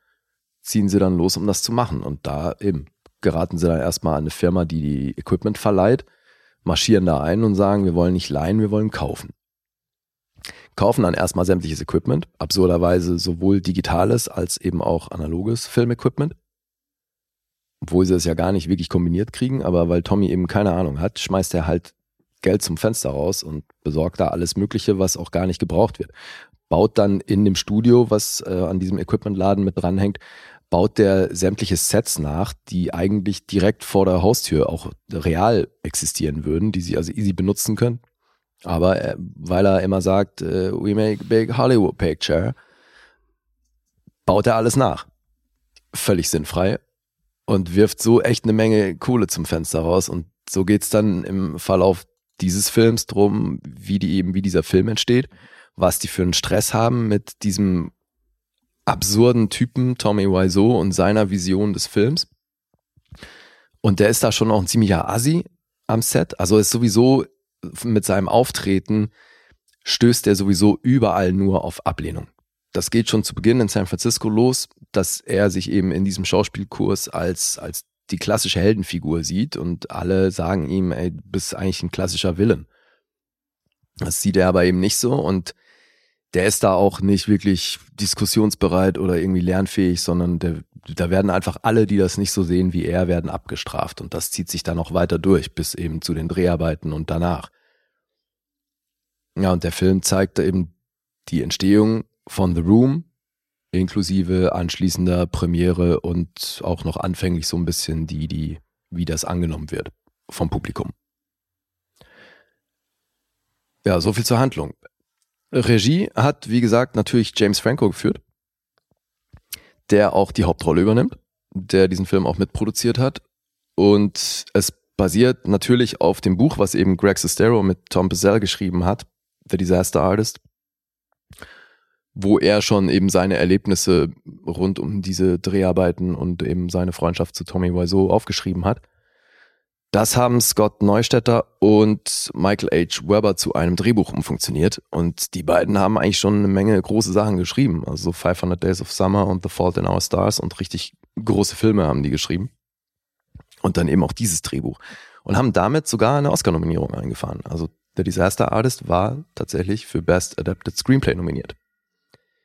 ziehen 0.62 0.90
sie 0.90 1.00
dann 1.00 1.18
los, 1.18 1.38
um 1.38 1.48
das 1.48 1.64
zu 1.64 1.72
machen. 1.72 2.04
Und 2.04 2.26
da 2.28 2.56
eben 2.60 2.86
geraten 3.22 3.58
sie 3.58 3.68
dann 3.68 3.80
erstmal 3.80 4.16
an 4.16 4.24
eine 4.24 4.30
Firma, 4.30 4.66
die 4.66 4.82
die 4.82 5.18
Equipment 5.18 5.58
verleiht, 5.58 6.06
marschieren 6.64 7.06
da 7.06 7.22
ein 7.22 7.44
und 7.44 7.56
sagen, 7.56 7.86
wir 7.86 7.96
wollen 7.96 8.14
nicht 8.14 8.30
leihen, 8.30 8.60
wir 8.60 8.72
wollen 8.72 8.92
kaufen. 8.92 9.32
Kaufen 10.76 11.04
dann 11.04 11.14
erstmal 11.14 11.46
sämtliches 11.46 11.82
Equipment, 11.82 12.28
absurderweise 12.40 13.20
sowohl 13.20 13.62
digitales 13.62 14.28
als 14.28 14.58
eben 14.58 14.82
auch 14.82 15.12
analoges 15.12 15.68
Filmequipment. 15.68 16.36
Obwohl 17.82 18.06
sie 18.06 18.16
es 18.16 18.26
ja 18.26 18.34
gar 18.34 18.52
nicht 18.52 18.70
wirklich 18.70 18.90
kombiniert 18.90 19.34
kriegen, 19.34 19.62
aber 19.62 19.90
weil 19.90 20.04
Tommy 20.04 20.30
eben 20.30 20.48
keine 20.48 20.74
Ahnung 20.74 21.00
hat, 21.00 21.20
schmeißt 21.20 21.54
er 21.54 21.68
halt 21.68 21.94
Geld 22.42 22.62
zum 22.62 22.78
Fenster 22.78 23.10
raus 23.10 23.44
und 23.44 23.64
besorgt 23.84 24.20
da 24.20 24.30
alles 24.30 24.56
Mögliche, 24.56 25.00
was 25.00 25.18
auch 25.18 25.32
gar 25.32 25.48
nicht 25.48 25.60
gebraucht 25.60 26.00
wird. 26.00 26.12
Baut 26.70 26.98
dann 26.98 27.20
in 27.20 27.46
dem 27.46 27.56
Studio, 27.56 28.10
was 28.10 28.44
äh, 28.46 28.50
an 28.50 28.80
diesem 28.80 28.98
Equipmentladen 28.98 29.64
mit 29.64 29.78
dranhängt, 29.78 30.20
baut 30.70 30.98
der 30.98 31.36
sämtliche 31.36 31.78
Sets 31.78 32.20
nach, 32.20 32.54
die 32.70 32.94
eigentlich 32.94 33.46
direkt 33.46 33.84
vor 33.84 34.06
der 34.06 34.24
Haustür 34.24 34.70
auch 34.70 34.92
real 35.12 35.68
existieren 35.84 36.46
würden, 36.46 36.72
die 36.72 36.82
sie 36.82 36.98
also 36.98 37.12
easy 37.12 37.34
benutzen 37.34 37.76
können. 37.76 38.00
Aber 38.64 39.02
äh, 39.02 39.16
weil 39.18 39.66
er 39.66 39.82
immer 39.82 40.02
sagt, 40.02 40.42
äh, 40.42 40.72
we 40.72 40.96
make 40.96 41.24
big 41.24 41.58
Hollywood 41.58 41.98
picture, 41.98 42.56
baut 44.26 44.48
er 44.48 44.56
alles 44.56 44.76
nach. 44.76 45.08
Völlig 45.94 46.30
sinnfrei 46.30 46.80
und 47.46 47.76
wirft 47.76 48.02
so 48.02 48.22
echt 48.22 48.46
eine 48.46 48.54
Menge 48.54 48.96
Kohle 48.96 49.28
zum 49.28 49.46
Fenster 49.46 49.82
raus. 49.82 50.10
Und 50.10 50.26
so 50.50 50.66
geht's 50.66 50.90
dann 50.90 51.24
im 51.24 51.60
Verlauf 51.60 52.06
dieses 52.42 52.70
Films 52.70 53.06
drum, 53.06 53.60
wie 53.64 54.00
die 54.00 54.14
eben, 54.16 54.34
wie 54.34 54.42
dieser 54.42 54.64
Film 54.64 54.88
entsteht, 54.88 55.30
was 55.76 56.00
die 56.00 56.08
für 56.08 56.24
einen 56.24 56.34
Stress 56.34 56.74
haben 56.74 57.08
mit 57.08 57.44
diesem 57.44 57.92
absurden 58.86 59.50
Typen 59.50 59.98
Tommy 59.98 60.28
Wiseau 60.28 60.80
und 60.80 60.92
seiner 60.92 61.30
Vision 61.30 61.74
des 61.74 61.88
Films. 61.88 62.28
Und 63.82 64.00
der 64.00 64.10
ist 64.10 64.24
da 64.24 64.32
schon 64.32 64.52
auch 64.52 64.62
ein 64.62 64.68
ziemlicher 64.68 65.10
Assi 65.10 65.44
am 65.88 66.02
Set. 66.02 66.40
Also 66.40 66.58
ist 66.58 66.70
sowieso 66.70 67.26
mit 67.84 68.06
seinem 68.06 68.30
Auftreten 68.30 69.12
stößt 69.84 70.28
er 70.28 70.36
sowieso 70.36 70.80
überall 70.82 71.34
nur 71.34 71.64
auf 71.64 71.86
Ablehnung. 71.86 72.28
Das 72.72 72.90
geht 72.90 73.10
schon 73.10 73.24
zu 73.24 73.36
Beginn 73.36 73.60
in 73.60 73.68
San 73.68 73.86
Francisco 73.86 74.30
los, 74.30 74.68
dass 74.92 75.20
er 75.20 75.50
sich 75.50 75.70
eben 75.70 75.92
in 75.92 76.06
diesem 76.06 76.26
Schauspielkurs 76.26 77.10
als, 77.10 77.60
als 77.60 77.86
die 78.10 78.18
klassische 78.18 78.60
Heldenfigur 78.60 79.24
sieht 79.24 79.58
und 79.58 79.92
alle 79.92 80.32
sagen 80.32 80.70
ihm, 80.70 80.92
ey, 80.92 81.12
du 81.12 81.22
bist 81.24 81.56
eigentlich 81.56 81.84
ein 81.84 81.92
klassischer 81.92 82.38
Villain. 82.38 82.68
Das 83.98 84.22
sieht 84.22 84.38
er 84.38 84.48
aber 84.48 84.66
eben 84.66 84.80
nicht 84.80 84.98
so 84.98 85.14
und 85.14 85.54
der 86.34 86.48
ist 86.48 86.64
da 86.64 86.74
auch 86.74 87.02
nicht 87.02 87.28
wirklich 87.28 87.80
diskussionsbereit 88.00 88.98
oder 88.98 89.18
irgendwie 89.18 89.42
lernfähig, 89.42 90.02
sondern 90.02 90.40
der, 90.40 90.64
da 90.96 91.10
werden 91.10 91.30
einfach 91.30 91.58
alle, 91.62 91.86
die 91.86 91.98
das 91.98 92.18
nicht 92.18 92.32
so 92.32 92.44
sehen 92.44 92.74
wie 92.74 92.86
er, 92.86 93.08
werden 93.08 93.30
abgestraft. 93.30 94.02
Und 94.02 94.14
das 94.14 94.32
zieht 94.32 94.50
sich 94.50 94.64
dann 94.64 94.80
auch 94.80 94.94
weiter 94.94 95.20
durch, 95.20 95.54
bis 95.54 95.76
eben 95.76 96.02
zu 96.02 96.14
den 96.14 96.28
Dreharbeiten 96.28 96.92
und 96.92 97.10
danach. 97.10 97.50
Ja, 99.38 99.52
und 99.52 99.64
der 99.64 99.72
Film 99.72 100.02
zeigt 100.02 100.40
eben 100.40 100.74
die 101.30 101.44
Entstehung 101.44 102.06
von 102.28 102.56
The 102.56 102.62
Room, 102.62 103.06
inklusive 103.72 104.54
anschließender 104.54 105.26
Premiere 105.28 106.00
und 106.02 106.62
auch 106.64 106.84
noch 106.84 106.98
anfänglich 106.98 107.48
so 107.48 107.58
ein 107.58 107.66
bisschen 107.66 108.08
die, 108.08 108.28
die, 108.28 108.60
wie 108.90 109.06
das 109.06 109.26
angenommen 109.26 109.72
wird 109.72 109.90
vom 110.30 110.50
Publikum. 110.50 110.92
Ja, 113.86 114.00
so 114.00 114.14
viel 114.14 114.26
zur 114.26 114.40
Handlung. 114.40 114.74
Regie 115.54 116.10
hat, 116.16 116.50
wie 116.50 116.62
gesagt, 116.62 116.96
natürlich 116.96 117.34
James 117.36 117.60
Franco 117.60 117.88
geführt, 117.88 118.20
der 119.92 120.14
auch 120.14 120.32
die 120.32 120.46
Hauptrolle 120.46 120.82
übernimmt, 120.82 121.18
der 121.54 121.88
diesen 121.88 122.06
Film 122.06 122.26
auch 122.26 122.38
mitproduziert 122.38 122.98
hat. 122.98 123.22
Und 123.76 124.46
es 124.54 124.74
basiert 124.98 125.48
natürlich 125.48 126.02
auf 126.02 126.22
dem 126.22 126.38
Buch, 126.38 126.58
was 126.58 126.76
eben 126.76 126.98
Greg 126.98 127.18
Sestero 127.18 127.64
mit 127.64 127.90
Tom 127.90 128.10
Pizzell 128.10 128.40
geschrieben 128.40 128.84
hat, 128.84 129.06
The 129.50 129.58
Disaster 129.58 130.02
Artist, 130.02 130.40
wo 132.14 132.40
er 132.40 132.62
schon 132.62 132.90
eben 132.90 133.10
seine 133.10 133.38
Erlebnisse 133.38 134.10
rund 134.46 134.80
um 134.80 135.02
diese 135.02 135.40
Dreharbeiten 135.40 136.16
und 136.16 136.44
eben 136.44 136.70
seine 136.70 136.94
Freundschaft 136.94 137.36
zu 137.36 137.44
Tommy 137.44 137.74
Wiseau 137.74 138.10
aufgeschrieben 138.10 138.66
hat. 138.66 138.82
Das 139.94 140.18
haben 140.18 140.42
Scott 140.42 140.82
Neustetter 140.82 141.46
und 141.60 142.32
Michael 142.34 142.70
H. 142.74 143.08
Weber 143.08 143.36
zu 143.36 143.54
einem 143.54 143.76
Drehbuch 143.76 144.12
umfunktioniert. 144.12 144.82
Und 144.90 145.36
die 145.36 145.44
beiden 145.44 145.78
haben 145.78 146.00
eigentlich 146.00 146.18
schon 146.18 146.40
eine 146.40 146.48
Menge 146.48 146.82
große 146.82 147.14
Sachen 147.14 147.38
geschrieben. 147.38 147.84
Also 147.86 148.12
500 148.12 148.64
Days 148.64 148.82
of 148.82 148.92
Summer 148.92 149.28
und 149.28 149.44
The 149.44 149.50
Fault 149.50 149.78
in 149.78 149.88
Our 149.88 150.02
Stars 150.02 150.40
und 150.40 150.60
richtig 150.60 150.98
große 151.24 151.56
Filme 151.56 151.86
haben 151.86 152.02
die 152.02 152.10
geschrieben. 152.10 152.50
Und 153.62 153.78
dann 153.78 153.88
eben 153.88 154.04
auch 154.04 154.14
dieses 154.14 154.42
Drehbuch. 154.42 154.80
Und 155.24 155.38
haben 155.38 155.54
damit 155.54 155.88
sogar 155.88 156.18
eine 156.18 156.32
Oscar-Nominierung 156.32 156.96
eingefahren. 156.96 157.42
Also 157.44 157.70
The 157.96 158.04
Disaster 158.04 158.52
Artist 158.52 158.88
war 158.88 159.24
tatsächlich 159.36 159.86
für 159.86 160.02
Best 160.02 160.40
Adapted 160.40 160.76
Screenplay 160.76 161.14
nominiert. 161.14 161.56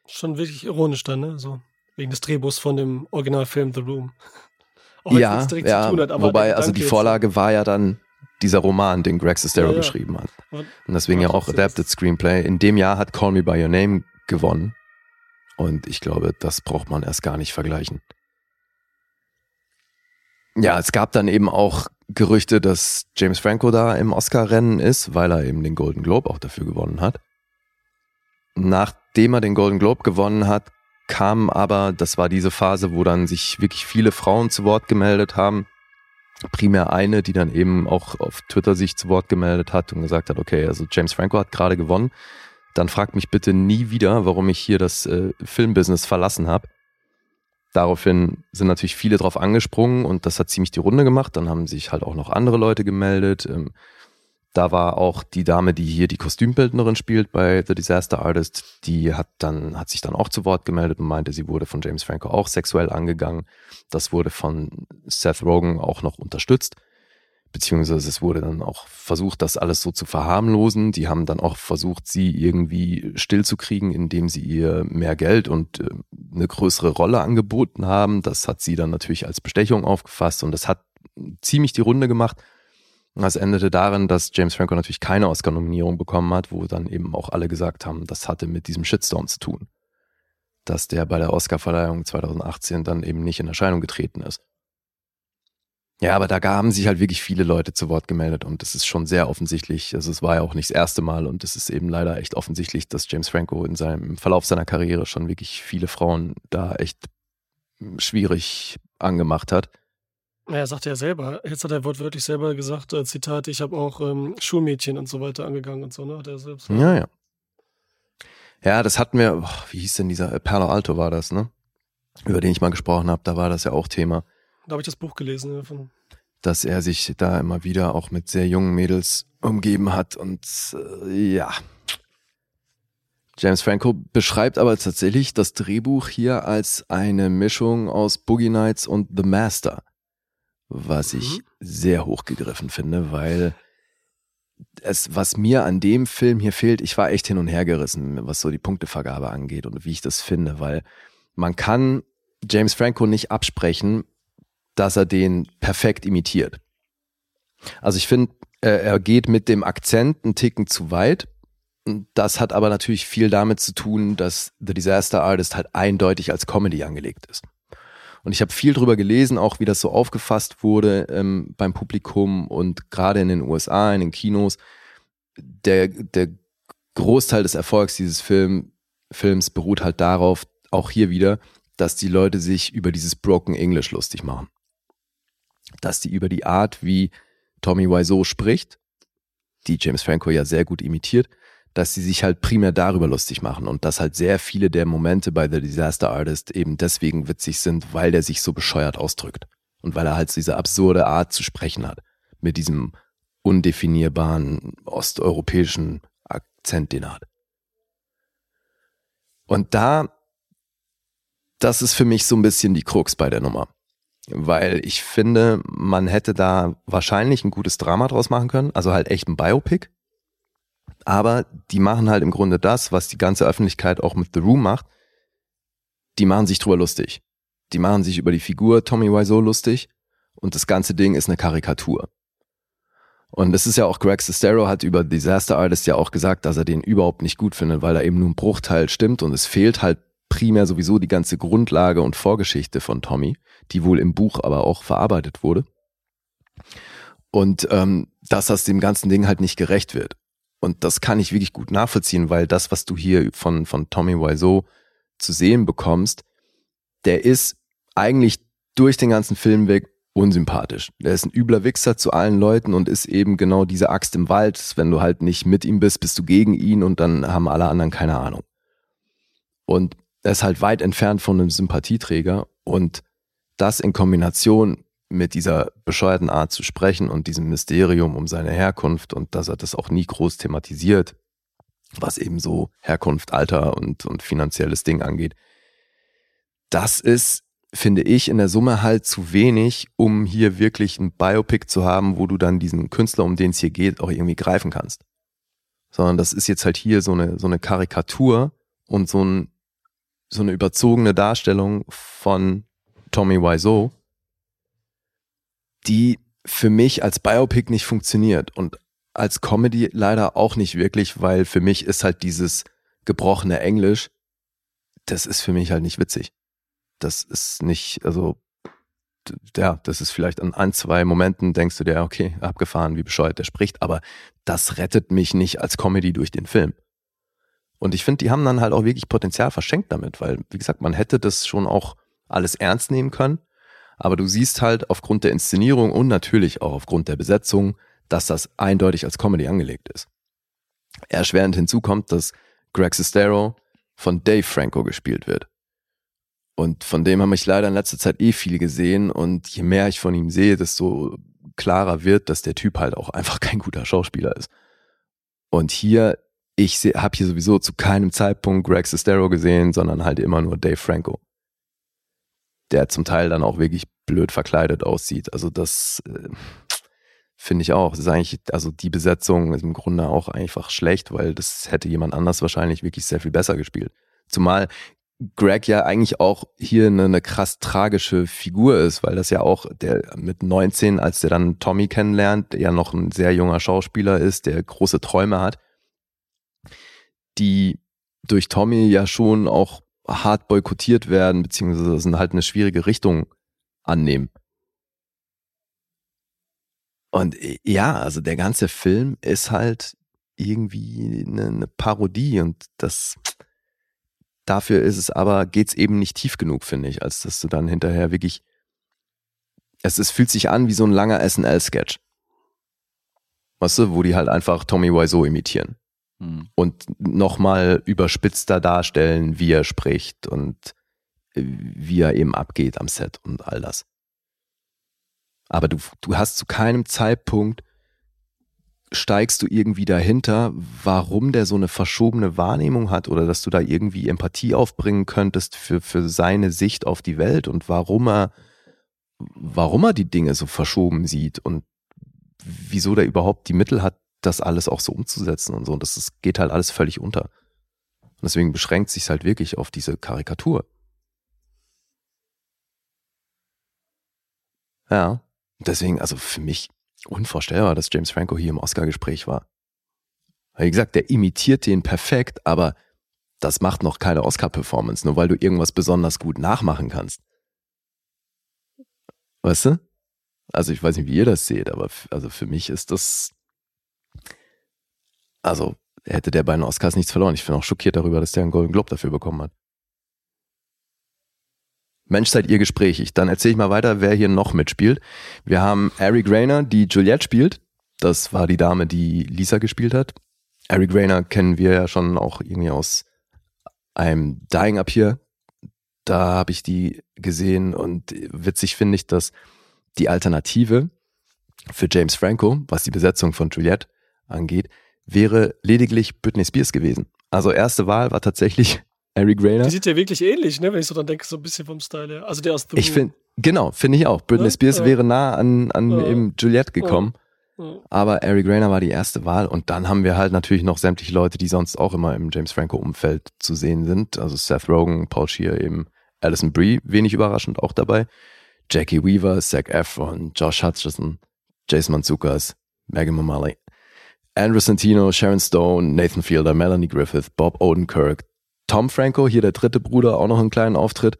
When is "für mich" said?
211.94-212.26, 306.44-307.02, 311.44-311.84, 315.40-315.72, 456.16-456.70, 472.30-472.70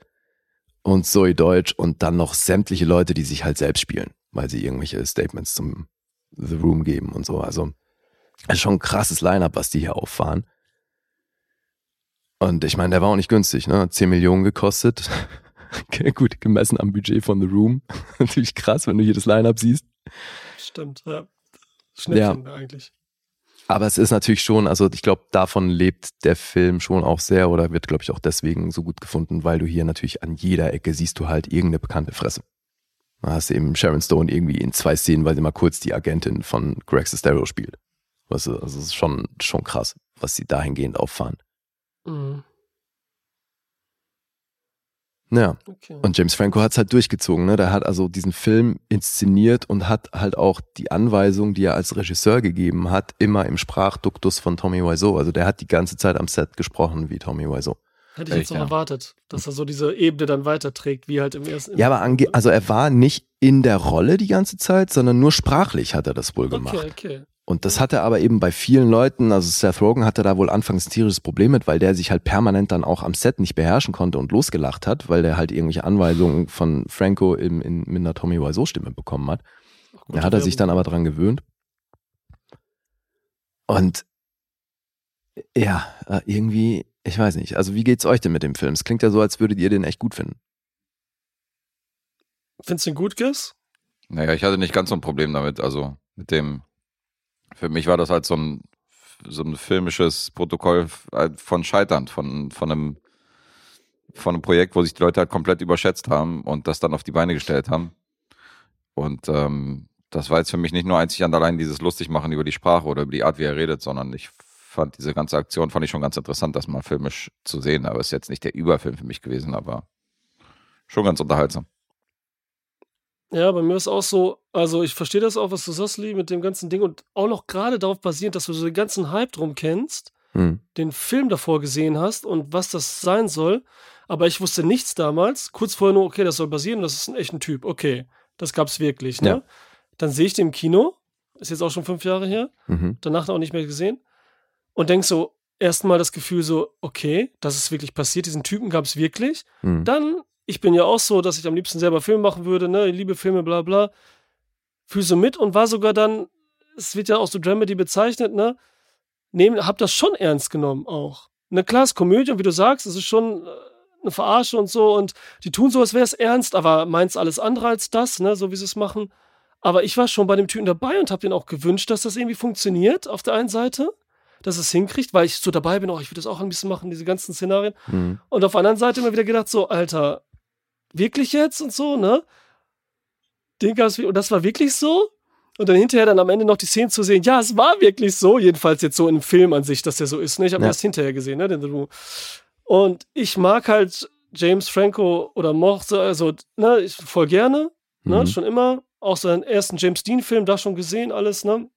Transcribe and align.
Und 0.83 1.05
Zoe 1.05 1.35
Deutsch 1.35 1.73
und 1.73 2.03
dann 2.03 2.17
noch 2.17 2.33
sämtliche 2.35 2.85
Leute, 2.85 3.13
die 3.13 3.25
sich 3.25 3.45
halt 3.45 3.59
selbst 3.59 3.81
spielen, 3.81 4.13
weil 4.31 4.49
sie 4.49 4.65
irgendwelche 4.65 5.05
Statements 5.05 5.55
zum 5.55 5.89
The 6.31 6.55
Room 6.55 6.85
geben 6.85 7.11
und 7.11 7.27
so. 7.27 7.41
Also 7.41 7.73
ist 8.47 8.61
schon 8.61 8.75
ein 8.75 8.79
krasses 8.79 9.21
Line-up, 9.21 9.57
was 9.57 9.69
die 9.69 9.81
hier 9.81 9.97
auffahren. 9.97 10.47
Und 12.39 12.63
ich 12.63 12.77
meine, 12.77 12.91
der 12.91 13.03
war 13.03 13.09
auch 13.09 13.17
nicht 13.17 13.29
günstig, 13.29 13.67
ne? 13.67 13.89
10 13.91 14.09
Millionen 14.09 14.45
gekostet. 14.45 15.11
gut, 16.15 16.41
gemessen 16.41 16.79
am 16.79 16.93
Budget 16.93 17.25
von 17.25 17.41
The 17.41 17.49
Room. 17.49 17.83
Natürlich 18.21 18.55
krass, 18.55 18.87
wenn 18.87 18.97
du 18.97 19.05
hier 19.05 19.15
das 19.15 19.27
Line-up 19.27 19.59
siehst. 19.59 19.85
Stimmt, 20.57 21.03
ja. 21.05 21.27
Schnäppchen 21.95 22.47
ja. 22.47 22.55
eigentlich. 22.55 22.93
Aber 23.71 23.87
es 23.87 23.99
ist 23.99 24.11
natürlich 24.11 24.43
schon, 24.43 24.67
also 24.67 24.89
ich 24.91 25.03
glaube, 25.03 25.27
davon 25.31 25.69
lebt 25.69 26.25
der 26.25 26.37
Film 26.37 26.81
schon 26.81 27.05
auch 27.05 27.21
sehr 27.21 27.51
oder 27.51 27.71
wird, 27.71 27.87
glaube 27.87 28.03
ich, 28.03 28.11
auch 28.11 28.19
deswegen 28.19 28.71
so 28.71 28.83
gut 28.83 29.01
gefunden, 29.03 29.45
weil 29.45 29.59
du 29.59 29.67
hier 29.67 29.85
natürlich 29.85 30.23
an 30.23 30.37
jeder 30.37 30.73
Ecke 30.73 30.95
siehst 30.95 31.19
du 31.19 31.29
halt 31.29 31.49
irgendeine 31.49 31.79
bekannte 31.79 32.13
Fresse. 32.13 32.41
Da 33.21 33.33
hast 33.33 33.51
du 33.51 33.55
eben 33.55 33.77
Sharon 33.77 34.01
Stone 34.01 34.33
irgendwie 34.33 34.57
in 34.57 34.73
zwei 34.73 34.97
Szenen, 34.97 35.27
weil 35.27 35.35
sie 35.35 35.43
mal 35.43 35.53
kurz 35.53 35.81
die 35.81 35.93
Agentin 35.93 36.43
von 36.43 36.77
Greg 36.87 37.07
Sestero 37.09 37.45
spielt. 37.45 37.77
Weißt 38.29 38.47
du, 38.47 38.59
also 38.59 38.79
es 38.79 38.87
ist 38.87 38.95
schon, 38.95 39.27
schon 39.41 39.65
krass, 39.65 39.97
was 40.19 40.35
sie 40.35 40.47
dahingehend 40.47 40.99
auffahren. 40.99 41.37
Mhm. 42.07 42.45
Ja. 45.31 45.57
Okay. 45.67 45.97
Und 46.03 46.17
James 46.17 46.35
Franco 46.35 46.61
hat 46.61 46.73
es 46.73 46.79
halt 46.79 46.93
durchgezogen. 46.93 47.47
Ne? 47.47 47.57
Der 47.57 47.73
hat 47.73 47.85
also 47.85 48.09
diesen 48.09 48.33
Film 48.33 48.77
inszeniert 48.89 49.69
und 49.69 49.89
hat 49.89 50.09
halt 50.13 50.39
auch 50.39 50.61
die 50.77 50.91
Anweisung, 50.91 51.55
die 51.55 51.65
er 51.65 51.75
als 51.75 51.97
Regisseur 51.97 52.41
gegeben 52.41 52.91
hat, 52.91 53.13
immer 53.19 53.47
im 53.47 53.59
Sprachduktus 53.59 54.39
von 54.39 54.57
Tommy 54.57 54.83
Wiseau. 54.83 55.17
Also 55.19 55.33
der 55.33 55.47
hat 55.47 55.61
die 55.61 55.67
ganze 55.67 55.97
Zeit 55.97 56.19
am 56.19 56.29
Set 56.29 56.57
gesprochen 56.57 57.11
wie 57.11 57.19
Tommy 57.19 57.49
Wiseau. 57.49 57.77
Hätte 58.15 58.33
ich 58.33 58.39
jetzt 58.39 58.51
noch 58.51 58.57
ja. 58.57 58.65
erwartet, 58.65 59.15
dass 59.29 59.47
er 59.47 59.53
so 59.53 59.65
diese 59.65 59.95
Ebene 59.95 60.27
dann 60.27 60.45
weiterträgt, 60.45 61.07
wie 61.07 61.21
halt 61.21 61.37
im 61.37 61.45
ersten. 61.45 61.79
Ja, 61.79 61.87
aber 61.87 62.01
ange 62.01 62.27
also 62.33 62.49
er 62.49 62.69
war 62.69 62.91
nicht 62.91 63.27
in 63.39 63.63
der 63.63 63.77
Rolle 63.77 64.17
die 64.17 64.27
ganze 64.27 64.57
Zeit, 64.57 64.93
sondern 64.93 65.21
nur 65.21 65.31
sprachlich 65.31 65.95
hat 65.95 66.09
er 66.09 66.15
das 66.15 66.37
wohl 66.37 66.49
gemacht. 66.49 66.75
Okay, 66.75 66.91
okay. 66.91 67.23
Und 67.49 67.65
das 67.65 67.81
hatte 67.81 68.03
aber 68.03 68.21
eben 68.21 68.41
bei 68.41 68.53
vielen 68.53 68.91
Leuten, 68.91 69.33
also 69.33 69.49
Seth 69.49 69.81
Rogen 69.81 70.05
hatte 70.05 70.23
da 70.23 70.37
wohl 70.37 70.51
anfangs 70.51 70.87
ein 70.87 70.91
tierisches 70.91 71.23
Problem 71.23 71.53
mit, 71.53 71.67
weil 71.67 71.79
der 71.79 71.95
sich 71.95 72.11
halt 72.11 72.23
permanent 72.23 72.73
dann 72.73 72.85
auch 72.85 73.03
am 73.03 73.15
Set 73.15 73.41
nicht 73.41 73.55
beherrschen 73.55 73.95
konnte 73.95 74.19
und 74.19 74.33
losgelacht 74.33 74.87
hat, 74.87 75.09
weil 75.09 75.23
der 75.23 75.39
halt 75.39 75.51
irgendwelche 75.51 75.83
Anweisungen 75.83 76.49
von 76.49 76.85
Franco 76.89 77.35
in, 77.35 77.63
in, 77.63 77.79
mit 77.87 78.01
einer 78.01 78.13
Tommy 78.13 78.39
Wiseau 78.39 78.67
Stimme 78.67 78.91
bekommen 78.91 79.31
hat. 79.31 79.41
Da 80.09 80.23
hat 80.25 80.35
er 80.35 80.43
sich 80.43 80.57
dann 80.57 80.69
aber 80.69 80.83
dran 80.83 81.05
gewöhnt. 81.05 81.43
Und 83.67 84.05
ja, 85.57 85.87
äh, 86.07 86.21
irgendwie, 86.27 86.85
ich 87.03 87.19
weiß 87.19 87.37
nicht. 87.37 87.57
Also 87.57 87.73
wie 87.75 87.85
geht's 87.85 88.05
euch 88.05 88.21
denn 88.21 88.33
mit 88.33 88.43
dem 88.43 88.57
Film? 88.57 88.75
Es 88.75 88.85
klingt 88.85 89.03
ja 89.03 89.09
so, 89.09 89.23
als 89.23 89.41
würdet 89.41 89.59
ihr 89.59 89.71
den 89.71 89.85
echt 89.85 90.01
gut 90.01 90.15
finden. 90.15 90.39
Findest 92.61 92.85
du 92.85 92.91
ihn 92.91 92.95
gut, 92.95 93.17
Guess? 93.17 93.55
Naja, 94.11 94.35
ich 94.35 94.45
hatte 94.45 94.59
nicht 94.59 94.75
ganz 94.75 94.91
so 94.91 94.95
ein 94.95 95.01
Problem 95.01 95.33
damit, 95.33 95.61
also 95.61 95.97
mit 96.15 96.31
dem 96.31 96.63
für 97.59 97.69
mich 97.69 97.87
war 97.87 97.97
das 97.97 98.11
halt 98.11 98.25
so 98.25 98.37
ein, 98.37 98.63
so 99.27 99.43
ein 99.43 99.57
filmisches 99.57 100.31
Protokoll 100.31 100.87
von 101.37 101.65
Scheitern, 101.65 102.07
von, 102.09 102.51
von 102.51 102.71
einem 102.71 102.97
von 104.15 104.35
einem 104.35 104.43
Projekt, 104.43 104.75
wo 104.75 104.83
sich 104.83 104.95
die 104.95 105.03
Leute 105.03 105.21
halt 105.21 105.31
komplett 105.31 105.61
überschätzt 105.61 106.09
haben 106.09 106.43
und 106.43 106.67
das 106.67 106.81
dann 106.81 106.95
auf 106.95 107.03
die 107.03 107.13
Beine 107.13 107.35
gestellt 107.35 107.69
haben. 107.69 107.93
Und 108.95 109.29
ähm, 109.29 109.89
das 110.11 110.31
war 110.31 110.39
jetzt 110.39 110.51
für 110.51 110.57
mich 110.57 110.73
nicht 110.73 110.87
nur 110.87 110.99
einzig 110.99 111.23
und 111.23 111.35
allein 111.35 111.59
dieses 111.59 111.81
Lustigmachen 111.81 112.33
über 112.33 112.43
die 112.43 112.53
Sprache 112.53 112.87
oder 112.87 113.03
über 113.03 113.13
die 113.13 113.23
Art, 113.23 113.39
wie 113.39 113.45
er 113.45 113.57
redet, 113.57 113.83
sondern 113.83 114.13
ich 114.13 114.31
fand 114.39 114.99
diese 114.99 115.15
ganze 115.15 115.37
Aktion 115.37 115.71
fand 115.71 115.85
ich 115.85 115.91
schon 115.91 116.01
ganz 116.01 116.17
interessant, 116.17 116.57
das 116.57 116.69
mal 116.69 116.83
filmisch 116.83 117.31
zu 117.45 117.61
sehen. 117.61 117.87
Aber 117.87 118.01
es 118.01 118.09
ist 118.09 118.13
jetzt 118.13 118.31
nicht 118.31 118.45
der 118.45 118.55
Überfilm 118.55 118.97
für 118.97 119.07
mich 119.07 119.23
gewesen, 119.23 119.55
aber 119.55 119.87
schon 120.87 121.05
ganz 121.05 121.21
unterhaltsam. 121.21 121.67
Ja, 123.31 123.53
bei 123.53 123.63
mir 123.63 123.77
ist 123.77 123.89
auch 123.89 124.03
so, 124.03 124.39
also 124.53 124.83
ich 124.83 124.95
verstehe 124.95 125.21
das 125.21 125.37
auch, 125.37 125.51
was 125.51 125.65
du 125.65 125.73
sagst, 125.73 125.99
Lee, 125.99 126.15
mit 126.15 126.31
dem 126.31 126.41
ganzen 126.41 126.71
Ding 126.71 126.81
und 126.81 127.05
auch 127.15 127.29
noch 127.29 127.47
gerade 127.47 127.79
darauf 127.79 128.01
basierend, 128.01 128.35
dass 128.35 128.47
du 128.47 128.53
so 128.53 128.65
den 128.65 128.75
ganzen 128.75 129.11
Hype 129.11 129.33
drum 129.33 129.55
kennst, 129.55 130.13
hm. 130.33 130.61
den 130.77 130.93
Film 130.93 131.29
davor 131.29 131.61
gesehen 131.61 131.99
hast 131.99 132.25
und 132.25 132.53
was 132.53 132.71
das 132.71 133.01
sein 133.01 133.29
soll. 133.29 133.65
Aber 134.07 134.27
ich 134.27 134.41
wusste 134.41 134.65
nichts 134.65 134.95
damals. 134.95 135.53
Kurz 135.53 135.75
vorher 135.75 135.93
nur, 135.93 136.05
okay, 136.05 136.25
das 136.25 136.37
soll 136.37 136.47
basieren, 136.47 136.81
das 136.81 136.95
ist 136.95 137.09
ein 137.09 137.17
echter 137.17 137.39
Typ. 137.39 137.67
Okay, 137.67 138.07
das 138.39 138.55
gab's 138.55 138.81
wirklich, 138.81 139.21
ne? 139.21 139.29
Ja. 139.29 139.43
Dann 139.99 140.11
sehe 140.11 140.27
ich 140.27 140.33
den 140.33 140.47
im 140.47 140.53
Kino, 140.53 140.95
ist 141.35 141.51
jetzt 141.51 141.63
auch 141.63 141.71
schon 141.71 141.85
fünf 141.85 142.05
Jahre 142.05 142.27
her, 142.27 142.51
mhm. 142.67 142.97
danach 143.03 143.29
auch 143.29 143.39
nicht 143.39 143.53
mehr 143.53 143.67
gesehen 143.67 144.01
und 144.73 144.89
denk 144.89 145.05
so, 145.05 145.35
erstmal 145.59 145.99
das 145.99 146.13
Gefühl 146.13 146.43
so, 146.43 146.75
okay, 146.81 147.33
das 147.41 147.57
ist 147.57 147.71
wirklich 147.71 147.95
passiert, 147.95 148.27
diesen 148.27 148.43
Typen 148.43 148.71
gab's 148.71 148.97
wirklich. 148.97 149.45
Mhm. 149.63 149.85
Dann 149.85 150.21
ich 150.49 150.63
bin 150.63 150.73
ja 150.73 150.85
auch 150.85 150.99
so, 150.99 151.21
dass 151.21 151.39
ich 151.39 151.47
am 151.47 151.55
liebsten 151.55 151.79
selber 151.79 152.01
Filme 152.01 152.23
machen 152.23 152.47
würde, 152.47 152.69
ne, 152.69 152.89
ich 152.89 152.97
liebe 152.97 153.15
Filme, 153.15 153.43
bla 153.43 153.61
bla. 153.61 153.91
Fühl 154.87 155.03
so 155.03 155.15
mit 155.15 155.37
und 155.37 155.53
war 155.53 155.67
sogar 155.67 155.93
dann, 155.93 156.27
es 156.75 156.97
wird 156.97 157.09
ja 157.09 157.19
auch 157.19 157.29
so 157.29 157.39
Dramedy 157.39 157.75
bezeichnet, 157.75 158.35
ne, 158.35 158.57
nehm, 159.31 159.57
hab 159.67 159.77
das 159.77 159.93
schon 159.93 160.15
ernst 160.15 160.49
genommen 160.49 160.87
auch. 160.87 161.29
Ne, 161.51 161.65
klar, 161.65 161.83
es 161.83 161.91
ist 161.91 161.97
Komödie 161.97 162.33
und 162.33 162.39
wie 162.39 162.45
du 162.45 162.51
sagst, 162.51 162.87
es 162.87 162.97
ist 162.97 163.05
schon 163.05 163.47
äh, 163.47 163.51
eine 164.01 164.11
Verarsche 164.11 164.57
und 164.57 164.71
so 164.71 164.95
und 164.95 165.13
die 165.45 165.51
tun 165.51 165.71
so, 165.71 165.81
als 165.81 165.93
wäre 165.93 166.05
es 166.05 166.15
ernst, 166.15 166.55
aber 166.55 166.87
meins 166.87 167.19
alles 167.19 167.39
andere 167.39 167.69
als 167.69 167.91
das, 167.91 168.19
ne, 168.19 168.35
so 168.35 168.51
wie 168.51 168.57
sie 168.57 168.65
es 168.65 168.75
machen. 168.75 169.13
Aber 169.61 169.85
ich 169.85 169.99
war 169.99 170.09
schon 170.09 170.27
bei 170.27 170.37
dem 170.37 170.49
Typen 170.49 170.65
dabei 170.65 170.99
und 170.99 171.11
hab 171.11 171.21
den 171.21 171.35
auch 171.35 171.45
gewünscht, 171.45 171.91
dass 171.91 172.03
das 172.03 172.17
irgendwie 172.17 172.35
funktioniert 172.35 173.07
auf 173.07 173.23
der 173.23 173.35
einen 173.35 173.51
Seite 173.51 173.91
dass 174.43 174.59
es 174.59 174.71
hinkriegt, 174.71 175.15
weil 175.15 175.27
ich 175.27 175.37
so 175.37 175.51
dabei 175.51 175.81
bin, 175.81 175.91
oh, 175.91 175.99
ich 176.01 176.11
würde 176.11 176.19
das 176.19 176.27
auch 176.27 176.41
ein 176.41 176.49
bisschen 176.49 176.69
machen, 176.69 176.91
diese 176.91 177.05
ganzen 177.05 177.35
Szenarien. 177.35 177.75
Mhm. 177.89 178.21
Und 178.29 178.45
auf 178.45 178.53
der 178.53 178.61
anderen 178.61 178.77
Seite 178.77 179.01
immer 179.01 179.13
wieder 179.13 179.25
gedacht, 179.25 179.49
so, 179.49 179.69
Alter, 179.69 180.23
wirklich 180.93 181.33
jetzt 181.33 181.61
und 181.61 181.73
so, 181.73 181.97
ne? 181.97 182.23
Den 183.63 183.75
gab's, 183.75 183.99
und 183.99 184.15
das 184.15 184.31
war 184.31 184.43
wirklich 184.43 184.75
so? 184.75 185.11
Und 185.59 185.69
dann 185.69 185.77
hinterher 185.77 186.07
dann 186.07 186.19
am 186.21 186.29
Ende 186.29 186.45
noch 186.45 186.57
die 186.57 186.67
Szene 186.67 186.89
zu 186.89 187.03
sehen, 187.03 187.23
ja, 187.25 187.41
es 187.41 187.57
war 187.57 187.81
wirklich 187.81 188.15
so, 188.15 188.39
jedenfalls 188.39 188.81
jetzt 188.83 188.97
so 188.97 189.09
einem 189.09 189.21
Film 189.23 189.53
an 189.53 189.65
sich, 189.65 189.83
dass 189.83 189.97
der 189.97 190.07
so 190.07 190.21
ist. 190.21 190.39
Ne? 190.39 190.47
Ich 190.47 190.55
habe 190.55 190.63
Ja. 190.63 190.69
erst 190.69 190.81
hinterher 190.83 191.13
gesehen, 191.13 191.39
ne, 191.39 191.49
den 191.49 191.61
The 191.61 191.67
Room. 191.67 191.89
Und 192.63 193.07
ich 193.15 193.37
mag 193.37 193.67
halt 193.67 194.09
James 194.33 194.69
Franco 194.69 195.33
oder 195.35 195.53
mochte, 195.53 196.01
also, 196.01 196.33
ne, 196.57 196.81
ich 196.81 196.95
voll 196.95 197.27
gerne, 197.27 197.71
ne, 198.05 198.21
Mhm. 198.21 198.27
schon 198.27 198.45
immer. 198.45 198.83
Auch 199.01 199.17
seinen 199.17 199.43
ersten 199.43 199.77
James 199.77 200.03
Dean-Film, 200.05 200.45
da 200.47 200.59
schon 200.59 200.75
gesehen, 200.77 201.11
alles, 201.13 201.45
ne? 201.45 201.69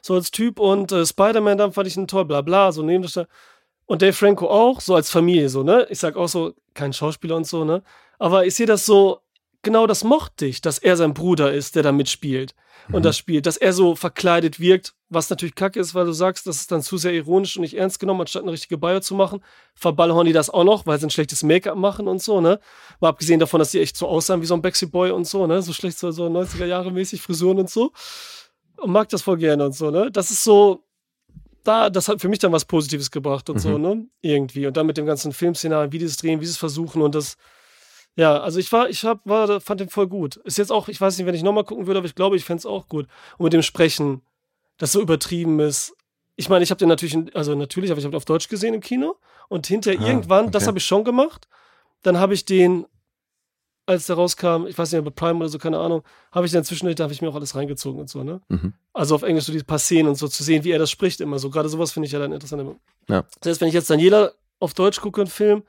So 0.00 0.14
als 0.14 0.30
Typ 0.30 0.60
und 0.60 0.92
äh, 0.92 1.04
Spider-Man, 1.04 1.58
dann 1.58 1.72
fand 1.72 1.88
ich 1.88 1.96
ihn 1.96 2.06
toll, 2.06 2.24
bla 2.24 2.40
bla, 2.42 2.70
so 2.72 2.82
Nebendarsteller. 2.82 3.28
Und 3.88 4.02
Dave 4.02 4.12
Franco 4.12 4.48
auch, 4.48 4.82
so 4.82 4.94
als 4.94 5.10
Familie, 5.10 5.48
so, 5.48 5.62
ne? 5.62 5.86
Ich 5.88 5.98
sag 5.98 6.14
auch 6.14 6.28
so, 6.28 6.52
kein 6.74 6.92
Schauspieler 6.92 7.36
und 7.36 7.46
so, 7.46 7.64
ne? 7.64 7.82
Aber 8.18 8.44
ich 8.44 8.54
sehe 8.54 8.66
das 8.66 8.84
so, 8.84 9.20
genau 9.62 9.86
das 9.86 10.04
mochte 10.04 10.44
ich, 10.44 10.60
dass 10.60 10.78
er 10.78 10.98
sein 10.98 11.14
Bruder 11.14 11.52
ist, 11.54 11.74
der 11.74 11.82
da 11.82 11.90
mitspielt 11.90 12.54
und 12.92 13.04
das 13.04 13.16
spielt, 13.16 13.46
dass 13.46 13.56
er 13.56 13.72
so 13.72 13.94
verkleidet 13.94 14.60
wirkt, 14.60 14.94
was 15.08 15.30
natürlich 15.30 15.54
kacke 15.54 15.80
ist, 15.80 15.94
weil 15.94 16.04
du 16.04 16.12
sagst, 16.12 16.46
das 16.46 16.56
ist 16.56 16.70
dann 16.70 16.82
zu 16.82 16.98
sehr 16.98 17.12
ironisch 17.12 17.56
und 17.56 17.62
nicht 17.62 17.74
ernst 17.74 17.98
genommen, 17.98 18.20
anstatt 18.20 18.42
eine 18.42 18.52
richtige 18.52 18.76
Bio 18.76 19.00
zu 19.00 19.14
machen. 19.14 19.42
Verballhorn 19.74 20.26
die 20.26 20.32
das 20.34 20.50
auch 20.50 20.64
noch, 20.64 20.86
weil 20.86 20.98
sie 20.98 21.06
ein 21.06 21.10
schlechtes 21.10 21.42
Make-up 21.42 21.76
machen 21.76 22.08
und 22.08 22.22
so, 22.22 22.40
ne? 22.42 22.60
Mal 23.00 23.08
abgesehen 23.08 23.40
davon, 23.40 23.58
dass 23.58 23.70
die 23.70 23.80
echt 23.80 23.96
so 23.96 24.06
aussahen 24.06 24.42
wie 24.42 24.46
so 24.46 24.54
ein 24.54 24.62
Backstreet 24.62 24.92
Boy 24.92 25.10
und 25.10 25.26
so, 25.26 25.46
ne? 25.46 25.62
So 25.62 25.72
schlecht, 25.72 25.98
so, 25.98 26.10
so 26.10 26.26
90er 26.26 26.66
Jahre 26.66 26.90
mäßig 26.90 27.22
Frisuren 27.22 27.58
und 27.58 27.70
so. 27.70 27.92
Und 28.76 28.92
mag 28.92 29.08
das 29.08 29.22
voll 29.22 29.38
gerne 29.38 29.64
und 29.64 29.72
so, 29.72 29.90
ne? 29.90 30.10
Das 30.10 30.30
ist 30.30 30.44
so, 30.44 30.84
da, 31.68 31.90
das 31.90 32.08
hat 32.08 32.20
für 32.20 32.28
mich 32.28 32.38
dann 32.38 32.52
was 32.52 32.64
Positives 32.64 33.10
gebracht 33.10 33.50
und 33.50 33.58
so, 33.58 33.78
ne? 33.78 34.06
Irgendwie. 34.22 34.66
Und 34.66 34.76
dann 34.76 34.86
mit 34.86 34.96
dem 34.96 35.06
ganzen 35.06 35.32
Filmszenario, 35.32 35.92
wie 35.92 35.98
die 35.98 36.06
es 36.06 36.16
drehen, 36.16 36.40
wie 36.40 36.46
sie 36.46 36.52
es 36.52 36.56
versuchen 36.56 37.02
und 37.02 37.14
das, 37.14 37.36
ja, 38.16 38.40
also 38.40 38.58
ich 38.58 38.72
war, 38.72 38.88
ich 38.88 39.04
hab, 39.04 39.20
war, 39.24 39.60
fand 39.60 39.80
den 39.80 39.88
voll 39.90 40.08
gut. 40.08 40.36
Ist 40.38 40.58
jetzt 40.58 40.72
auch, 40.72 40.88
ich 40.88 41.00
weiß 41.00 41.16
nicht, 41.18 41.26
wenn 41.26 41.34
ich 41.34 41.42
nochmal 41.44 41.64
gucken 41.64 41.86
würde, 41.86 41.98
aber 41.98 42.06
ich 42.06 42.14
glaube, 42.16 42.36
ich 42.36 42.44
fände 42.44 42.58
es 42.58 42.66
auch 42.66 42.88
gut. 42.88 43.06
Und 43.36 43.44
mit 43.44 43.52
dem 43.52 43.62
Sprechen, 43.62 44.22
das 44.78 44.92
so 44.92 45.00
übertrieben 45.00 45.60
ist. 45.60 45.94
Ich 46.34 46.48
meine, 46.48 46.62
ich 46.64 46.70
habe 46.70 46.78
den 46.78 46.88
natürlich, 46.88 47.16
also 47.36 47.54
natürlich, 47.54 47.90
aber 47.90 47.98
ich 48.00 48.06
habe 48.06 48.16
auf 48.16 48.24
Deutsch 48.24 48.48
gesehen 48.48 48.74
im 48.74 48.80
Kino 48.80 49.16
und 49.48 49.66
hinterher 49.66 50.00
Ah, 50.00 50.08
irgendwann, 50.08 50.50
das 50.50 50.62
okay. 50.62 50.68
habe 50.68 50.78
ich 50.78 50.84
schon 50.84 51.04
gemacht. 51.04 51.48
Dann 52.02 52.18
habe 52.18 52.34
ich 52.34 52.44
den, 52.44 52.86
als 53.88 54.06
der 54.06 54.16
rauskam, 54.16 54.66
ich 54.66 54.76
weiß 54.76 54.92
nicht, 54.92 55.04
bei 55.04 55.10
Prime 55.10 55.38
oder 55.38 55.48
so, 55.48 55.58
keine 55.58 55.78
Ahnung, 55.78 56.02
habe 56.30 56.46
ich 56.46 56.52
dann 56.52 56.64
zwischendurch, 56.64 56.96
da 56.96 57.04
habe 57.04 57.12
ich 57.12 57.22
mir 57.22 57.28
auch 57.28 57.34
alles 57.34 57.54
reingezogen 57.54 58.00
und 58.00 58.10
so, 58.10 58.22
ne? 58.22 58.40
Mhm. 58.48 58.74
Also 58.92 59.14
auf 59.14 59.22
Englisch 59.22 59.44
so 59.44 59.52
die 59.52 59.62
paar 59.62 59.78
Szenen 59.78 60.08
und 60.08 60.16
so 60.16 60.28
zu 60.28 60.42
sehen, 60.42 60.62
wie 60.64 60.70
er 60.70 60.78
das 60.78 60.90
spricht 60.90 61.20
immer 61.20 61.38
so. 61.38 61.50
Gerade 61.50 61.68
sowas 61.68 61.92
finde 61.92 62.06
ich 62.06 62.12
ja 62.12 62.18
dann 62.18 62.32
interessant. 62.32 62.78
Ja. 63.08 63.24
Das 63.40 63.50
heißt, 63.50 63.60
wenn 63.60 63.68
ich 63.68 63.74
jetzt 63.74 63.88
Daniela 63.88 64.32
auf 64.60 64.74
Deutsch 64.74 65.00
gucke, 65.00 65.22
einen 65.22 65.30
Film, 65.30 65.62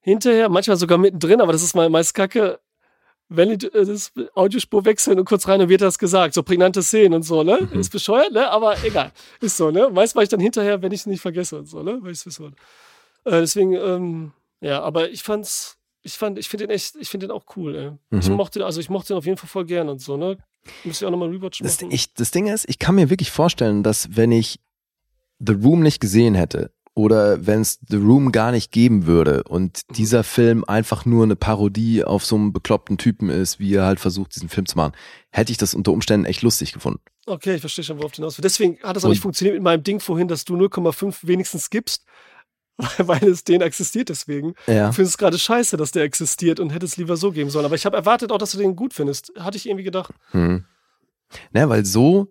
hinterher, 0.00 0.48
manchmal 0.48 0.76
sogar 0.76 0.98
mittendrin, 0.98 1.40
aber 1.40 1.52
das 1.52 1.62
ist 1.62 1.74
mal 1.74 1.88
meist 1.88 2.14
kacke, 2.14 2.58
wenn 3.28 3.56
die 3.56 3.66
äh, 3.66 3.86
das 3.86 4.12
Audiospur 4.34 4.84
wechseln 4.84 5.18
und 5.18 5.24
kurz 5.24 5.48
rein 5.48 5.60
und 5.60 5.68
wird 5.68 5.80
das 5.80 5.98
gesagt. 5.98 6.34
So 6.34 6.42
prägnante 6.42 6.82
Szenen 6.82 7.14
und 7.14 7.22
so, 7.22 7.42
ne? 7.42 7.68
Mhm. 7.72 7.80
Ist 7.80 7.90
bescheuert, 7.90 8.32
ne? 8.32 8.50
Aber 8.50 8.76
egal. 8.84 9.12
Ist 9.40 9.56
so, 9.56 9.70
ne? 9.70 9.88
Meist 9.90 10.14
mache 10.14 10.24
ich 10.24 10.28
dann 10.28 10.40
hinterher, 10.40 10.82
wenn 10.82 10.92
ich 10.92 11.00
es 11.00 11.06
nicht 11.06 11.20
vergesse 11.20 11.58
und 11.58 11.66
so, 11.66 11.82
ne? 11.82 11.98
Weil 12.02 12.12
ich 12.12 12.18
es 12.18 12.26
wissen 12.26 12.44
wollte. 12.44 12.56
Äh, 13.24 13.40
deswegen, 13.40 13.74
ähm, 13.74 14.32
ja, 14.60 14.82
aber 14.82 15.10
ich 15.10 15.22
fand's, 15.22 15.78
ich 16.02 16.14
fand, 16.14 16.38
ich 16.38 16.48
finde 16.48 16.66
den 16.66 16.74
echt, 16.74 16.96
ich 16.96 17.08
finde 17.08 17.26
den 17.28 17.32
auch 17.32 17.44
cool, 17.56 17.74
ey. 18.10 18.18
Ich 18.18 18.28
Mhm. 18.28 18.34
mochte, 18.36 18.64
also 18.64 18.80
ich 18.80 18.90
mochte 18.90 19.08
den 19.12 19.18
auf 19.18 19.24
jeden 19.26 19.38
Fall 19.38 19.48
voll 19.48 19.64
gern 19.64 19.88
und 19.88 20.00
so, 20.00 20.16
ne? 20.16 20.36
Müsste 20.84 21.04
ich 21.04 21.06
auch 21.06 21.10
nochmal 21.12 21.28
Rewatch 21.30 21.60
Das, 21.60 21.80
machen. 21.80 21.92
ich, 21.92 22.12
das 22.14 22.30
Ding 22.30 22.46
ist, 22.46 22.68
ich 22.68 22.78
kann 22.78 22.94
mir 22.94 23.10
wirklich 23.10 23.30
vorstellen, 23.30 23.82
dass 23.82 24.16
wenn 24.16 24.32
ich 24.32 24.60
The 25.38 25.52
Room 25.54 25.80
nicht 25.82 26.00
gesehen 26.00 26.34
hätte 26.34 26.72
oder 26.94 27.46
wenn 27.46 27.60
es 27.62 27.80
The 27.88 27.96
Room 27.96 28.32
gar 28.32 28.52
nicht 28.52 28.70
geben 28.70 29.06
würde 29.06 29.42
und 29.44 29.80
dieser 29.96 30.22
Film 30.24 30.62
einfach 30.64 31.04
nur 31.04 31.24
eine 31.24 31.36
Parodie 31.36 32.04
auf 32.04 32.24
so 32.24 32.36
einen 32.36 32.52
bekloppten 32.52 32.98
Typen 32.98 33.28
ist, 33.30 33.58
wie 33.58 33.74
er 33.74 33.84
halt 33.84 33.98
versucht, 33.98 34.34
diesen 34.36 34.48
Film 34.48 34.66
zu 34.66 34.76
machen, 34.76 34.92
hätte 35.30 35.50
ich 35.50 35.58
das 35.58 35.74
unter 35.74 35.90
Umständen 35.92 36.26
echt 36.26 36.42
lustig 36.42 36.72
gefunden. 36.72 37.00
Okay, 37.26 37.54
ich 37.54 37.60
verstehe 37.60 37.84
schon, 37.84 37.98
worauf 37.98 38.12
du 38.12 38.16
hinaus 38.16 38.36
willst. 38.36 38.44
Deswegen 38.44 38.78
hat 38.82 38.94
das 38.96 39.04
auch 39.04 39.08
nicht 39.08 39.22
funktioniert 39.22 39.54
mit 39.54 39.62
meinem 39.62 39.82
Ding 39.82 40.00
vorhin, 40.00 40.28
dass 40.28 40.44
du 40.44 40.54
0,5 40.56 41.26
wenigstens 41.26 41.70
gibst, 41.70 42.04
weil, 42.98 43.24
es 43.24 43.44
den 43.44 43.60
existiert 43.60 44.08
deswegen. 44.08 44.54
Ja. 44.66 44.90
Ich 44.90 44.96
finde 44.96 45.08
es 45.08 45.18
gerade 45.18 45.38
scheiße, 45.38 45.76
dass 45.76 45.92
der 45.92 46.04
existiert 46.04 46.60
und 46.60 46.70
hätte 46.70 46.86
es 46.86 46.96
lieber 46.96 47.16
so 47.16 47.32
geben 47.32 47.50
sollen. 47.50 47.64
Aber 47.64 47.74
ich 47.74 47.86
habe 47.86 47.96
erwartet 47.96 48.32
auch, 48.32 48.38
dass 48.38 48.52
du 48.52 48.58
den 48.58 48.76
gut 48.76 48.94
findest. 48.94 49.32
Hatte 49.38 49.56
ich 49.56 49.66
irgendwie 49.66 49.84
gedacht. 49.84 50.12
Hm. 50.30 50.64
Ne, 51.52 51.68
weil 51.68 51.84
so 51.84 52.28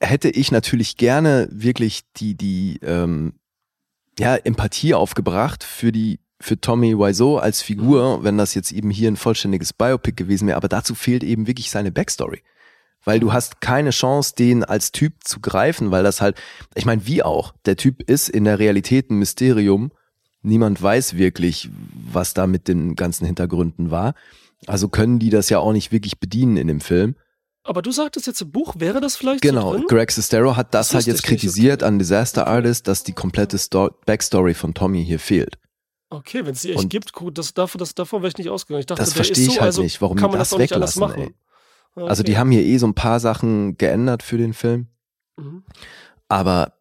hätte 0.00 0.28
ich 0.28 0.52
natürlich 0.52 0.96
gerne 0.96 1.48
wirklich 1.50 2.02
die, 2.16 2.34
die 2.34 2.78
ähm, 2.82 3.34
ja, 4.18 4.36
Empathie 4.36 4.94
aufgebracht 4.94 5.64
für 5.64 5.92
die 5.92 6.20
für 6.38 6.60
Tommy 6.60 6.98
Wiseau 6.98 7.38
als 7.38 7.62
Figur, 7.62 8.22
wenn 8.22 8.36
das 8.36 8.54
jetzt 8.54 8.70
eben 8.70 8.90
hier 8.90 9.10
ein 9.10 9.16
vollständiges 9.16 9.72
Biopic 9.72 10.16
gewesen 10.16 10.46
wäre, 10.46 10.58
aber 10.58 10.68
dazu 10.68 10.94
fehlt 10.94 11.24
eben 11.24 11.46
wirklich 11.46 11.70
seine 11.70 11.90
Backstory. 11.90 12.42
Weil 13.06 13.20
du 13.20 13.32
hast 13.32 13.60
keine 13.60 13.90
Chance, 13.90 14.34
den 14.36 14.64
als 14.64 14.90
Typ 14.92 15.14
zu 15.24 15.40
greifen, 15.40 15.90
weil 15.92 16.02
das 16.02 16.20
halt, 16.20 16.36
ich 16.74 16.84
meine, 16.84 17.06
wie 17.06 17.22
auch, 17.22 17.54
der 17.64 17.76
Typ 17.76 18.02
ist 18.02 18.28
in 18.28 18.44
der 18.44 18.58
Realität 18.58 19.10
ein 19.10 19.18
Mysterium. 19.18 19.92
Niemand 20.42 20.82
weiß 20.82 21.16
wirklich, 21.16 21.70
was 22.10 22.34
da 22.34 22.46
mit 22.46 22.68
den 22.68 22.96
ganzen 22.96 23.24
Hintergründen 23.24 23.90
war. 23.90 24.14
Also 24.66 24.88
können 24.88 25.18
die 25.18 25.30
das 25.30 25.48
ja 25.50 25.60
auch 25.60 25.72
nicht 25.72 25.92
wirklich 25.92 26.18
bedienen 26.18 26.56
in 26.56 26.66
dem 26.66 26.80
Film. 26.80 27.14
Aber 27.62 27.80
du 27.82 27.90
sagtest 27.92 28.26
jetzt 28.26 28.40
im 28.42 28.50
Buch, 28.50 28.74
wäre 28.78 29.00
das 29.00 29.16
vielleicht 29.16 29.42
Genau, 29.42 29.76
so? 29.76 29.84
Greg 29.86 30.10
Sestero 30.10 30.56
hat 30.56 30.74
das 30.74 30.88
Das 30.88 30.94
halt 30.94 31.06
jetzt 31.06 31.22
kritisiert 31.22 31.82
okay. 31.82 31.88
an 31.88 31.98
Disaster 31.98 32.46
Artist, 32.46 32.86
dass 32.88 33.02
die 33.04 33.12
komplette 33.12 33.58
Sto 33.58 33.90
Backstory 34.06 34.54
von 34.54 34.74
Tommy 34.74 35.04
hier 35.04 35.18
fehlt. 35.20 35.58
Okay, 36.10 36.44
wenn 36.46 36.52
es 36.54 36.62
die 36.62 36.70
echt 36.70 36.78
Und- 36.80 36.88
gibt, 36.90 37.12
gut, 37.12 37.38
das, 37.38 37.54
davon, 37.54 37.78
das, 37.80 37.94
davon 37.94 38.22
wäre 38.22 38.28
ich 38.30 38.38
nicht 38.38 38.48
ausgegangen. 38.50 38.80
Ich 38.80 38.86
dachte, 38.86 39.02
Das 39.02 39.12
verstehe 39.12 39.44
ich 39.46 39.54
so, 39.54 39.60
halt 39.60 39.62
also 39.62 39.82
nicht, 39.82 40.00
warum 40.00 40.16
kann 40.16 40.30
man 40.30 40.38
das 40.38 40.50
das 40.50 40.54
auch 40.54 40.58
nicht 40.60 40.70
weglassen, 40.70 41.00
machen. 41.00 41.22
ey. 41.22 41.34
Ah, 41.96 42.04
Also 42.04 42.22
die 42.22 42.32
okay. 42.32 42.38
haben 42.38 42.50
hier 42.50 42.62
eh 42.62 42.78
so 42.78 42.86
ein 42.86 42.94
paar 42.94 43.20
Sachen 43.20 43.76
geändert 43.78 44.22
für 44.22 44.38
den 44.38 44.52
Film, 44.54 44.86
Mhm. 45.38 45.64
aber 46.28 46.72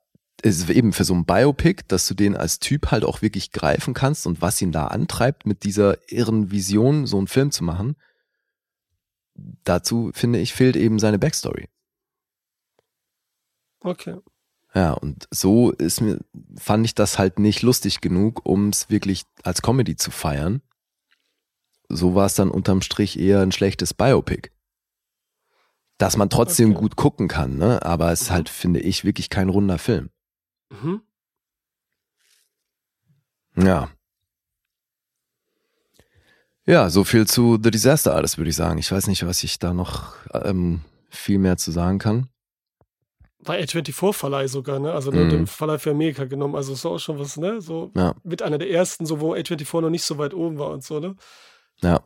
es 0.43 0.57
ist 0.59 0.70
eben 0.70 0.93
für 0.93 1.05
so 1.05 1.13
ein 1.16 1.26
Biopic, 1.26 1.84
dass 1.88 2.07
du 2.07 2.13
den 2.13 2.36
als 2.36 2.59
Typ 2.59 2.91
halt 2.91 3.03
auch 3.03 3.22
wirklich 3.22 3.51
greifen 3.51 3.93
kannst 3.93 4.28
und 4.28 4.41
was 4.41 4.61
ihn 4.61 4.72
da 4.72 4.88
antreibt, 4.88 5.45
mit 5.45 5.63
dieser 5.63 5.97
irren 6.11 6.51
Vision 6.51 7.07
so 7.07 7.18
einen 7.18 7.28
Film 7.28 7.51
zu 7.51 7.63
machen. 7.63 7.95
Dazu 9.63 10.11
finde 10.13 10.39
ich 10.39 10.53
fehlt 10.53 10.76
eben 10.76 10.99
seine 10.99 11.18
Backstory. 11.20 11.68
Okay. 13.82 14.18
Ja, 14.74 14.91
und 14.93 15.28
so 15.32 15.72
ist 15.72 16.01
mir, 16.01 16.20
fand 16.57 16.86
ich 16.86 16.95
das 16.95 17.18
halt 17.18 17.39
nicht 17.39 17.61
lustig 17.61 18.01
genug, 18.01 18.45
um 18.45 18.70
es 18.70 18.89
wirklich 18.89 19.24
als 19.43 19.61
Comedy 19.61 19.95
zu 19.95 20.11
feiern. 20.11 20.61
So 21.88 22.13
war 22.13 22.26
es 22.26 22.36
dann 22.36 22.51
unterm 22.51 22.82
Strich 22.82 23.18
eher 23.18 23.41
ein 23.41 23.51
schlechtes 23.51 23.93
Biopic. 23.93 24.49
Dass 25.98 26.18
man 26.18 26.30
trotzdem 26.30 26.72
Okay. 26.72 26.80
gut 26.82 26.96
gucken 26.98 27.28
kann, 27.28 27.58
ne? 27.58 27.82
Aber 27.84 28.12
es 28.12 28.24
ist 28.24 28.32
halt, 28.32 28.50
finde 28.50 28.82
ich, 28.82 29.06
wirklich 29.06 29.30
kein 29.30 29.50
runder 29.50 29.78
Film. 29.78 30.10
Mhm. 30.70 31.02
Ja. 33.56 33.89
Ja, 36.66 36.89
so 36.89 37.04
viel 37.04 37.28
zu 37.28 37.60
The 37.64 37.70
Disaster 37.72 38.16
Artist, 38.16 38.38
würde 38.38 38.50
ich 38.50 38.56
sagen. 38.56 38.80
Ich 38.80 38.91
weiß 38.91 39.08
nicht, 39.08 39.26
was 39.26 39.43
ich 39.43 39.60
da 39.60 39.74
noch 39.74 40.16
ähm, 40.34 40.82
viel 41.10 41.38
mehr 41.38 41.58
zu 41.58 41.72
sagen 41.72 42.00
kann. 42.00 42.28
War 43.39 43.56
A24-Verleih 43.58 44.48
sogar, 44.48 44.80
ne? 44.80 44.91
Also 44.91 45.12
ne, 45.12 45.26
Mhm. 45.26 45.30
den 45.30 45.48
Verleih 45.48 45.78
für 45.78 45.91
Amerika 45.91 46.26
genommen. 46.26 46.56
Also 46.56 46.74
ist 46.74 46.86
auch 46.86 46.98
schon 46.98 47.20
was, 47.20 47.38
ne? 47.38 47.62
So 47.62 47.91
Ja. 47.96 48.16
mit 48.24 48.41
einer 48.41 48.58
der 48.58 48.72
ersten, 48.72 49.06
so 49.06 49.22
wo 49.22 49.36
A24 49.36 49.82
noch 49.82 49.89
nicht 49.91 50.04
so 50.04 50.18
weit 50.18 50.34
oben 50.34 50.58
war 50.58 50.72
und 50.72 50.84
so, 50.84 51.00
ne? 51.00 51.16
Ja. 51.82 52.02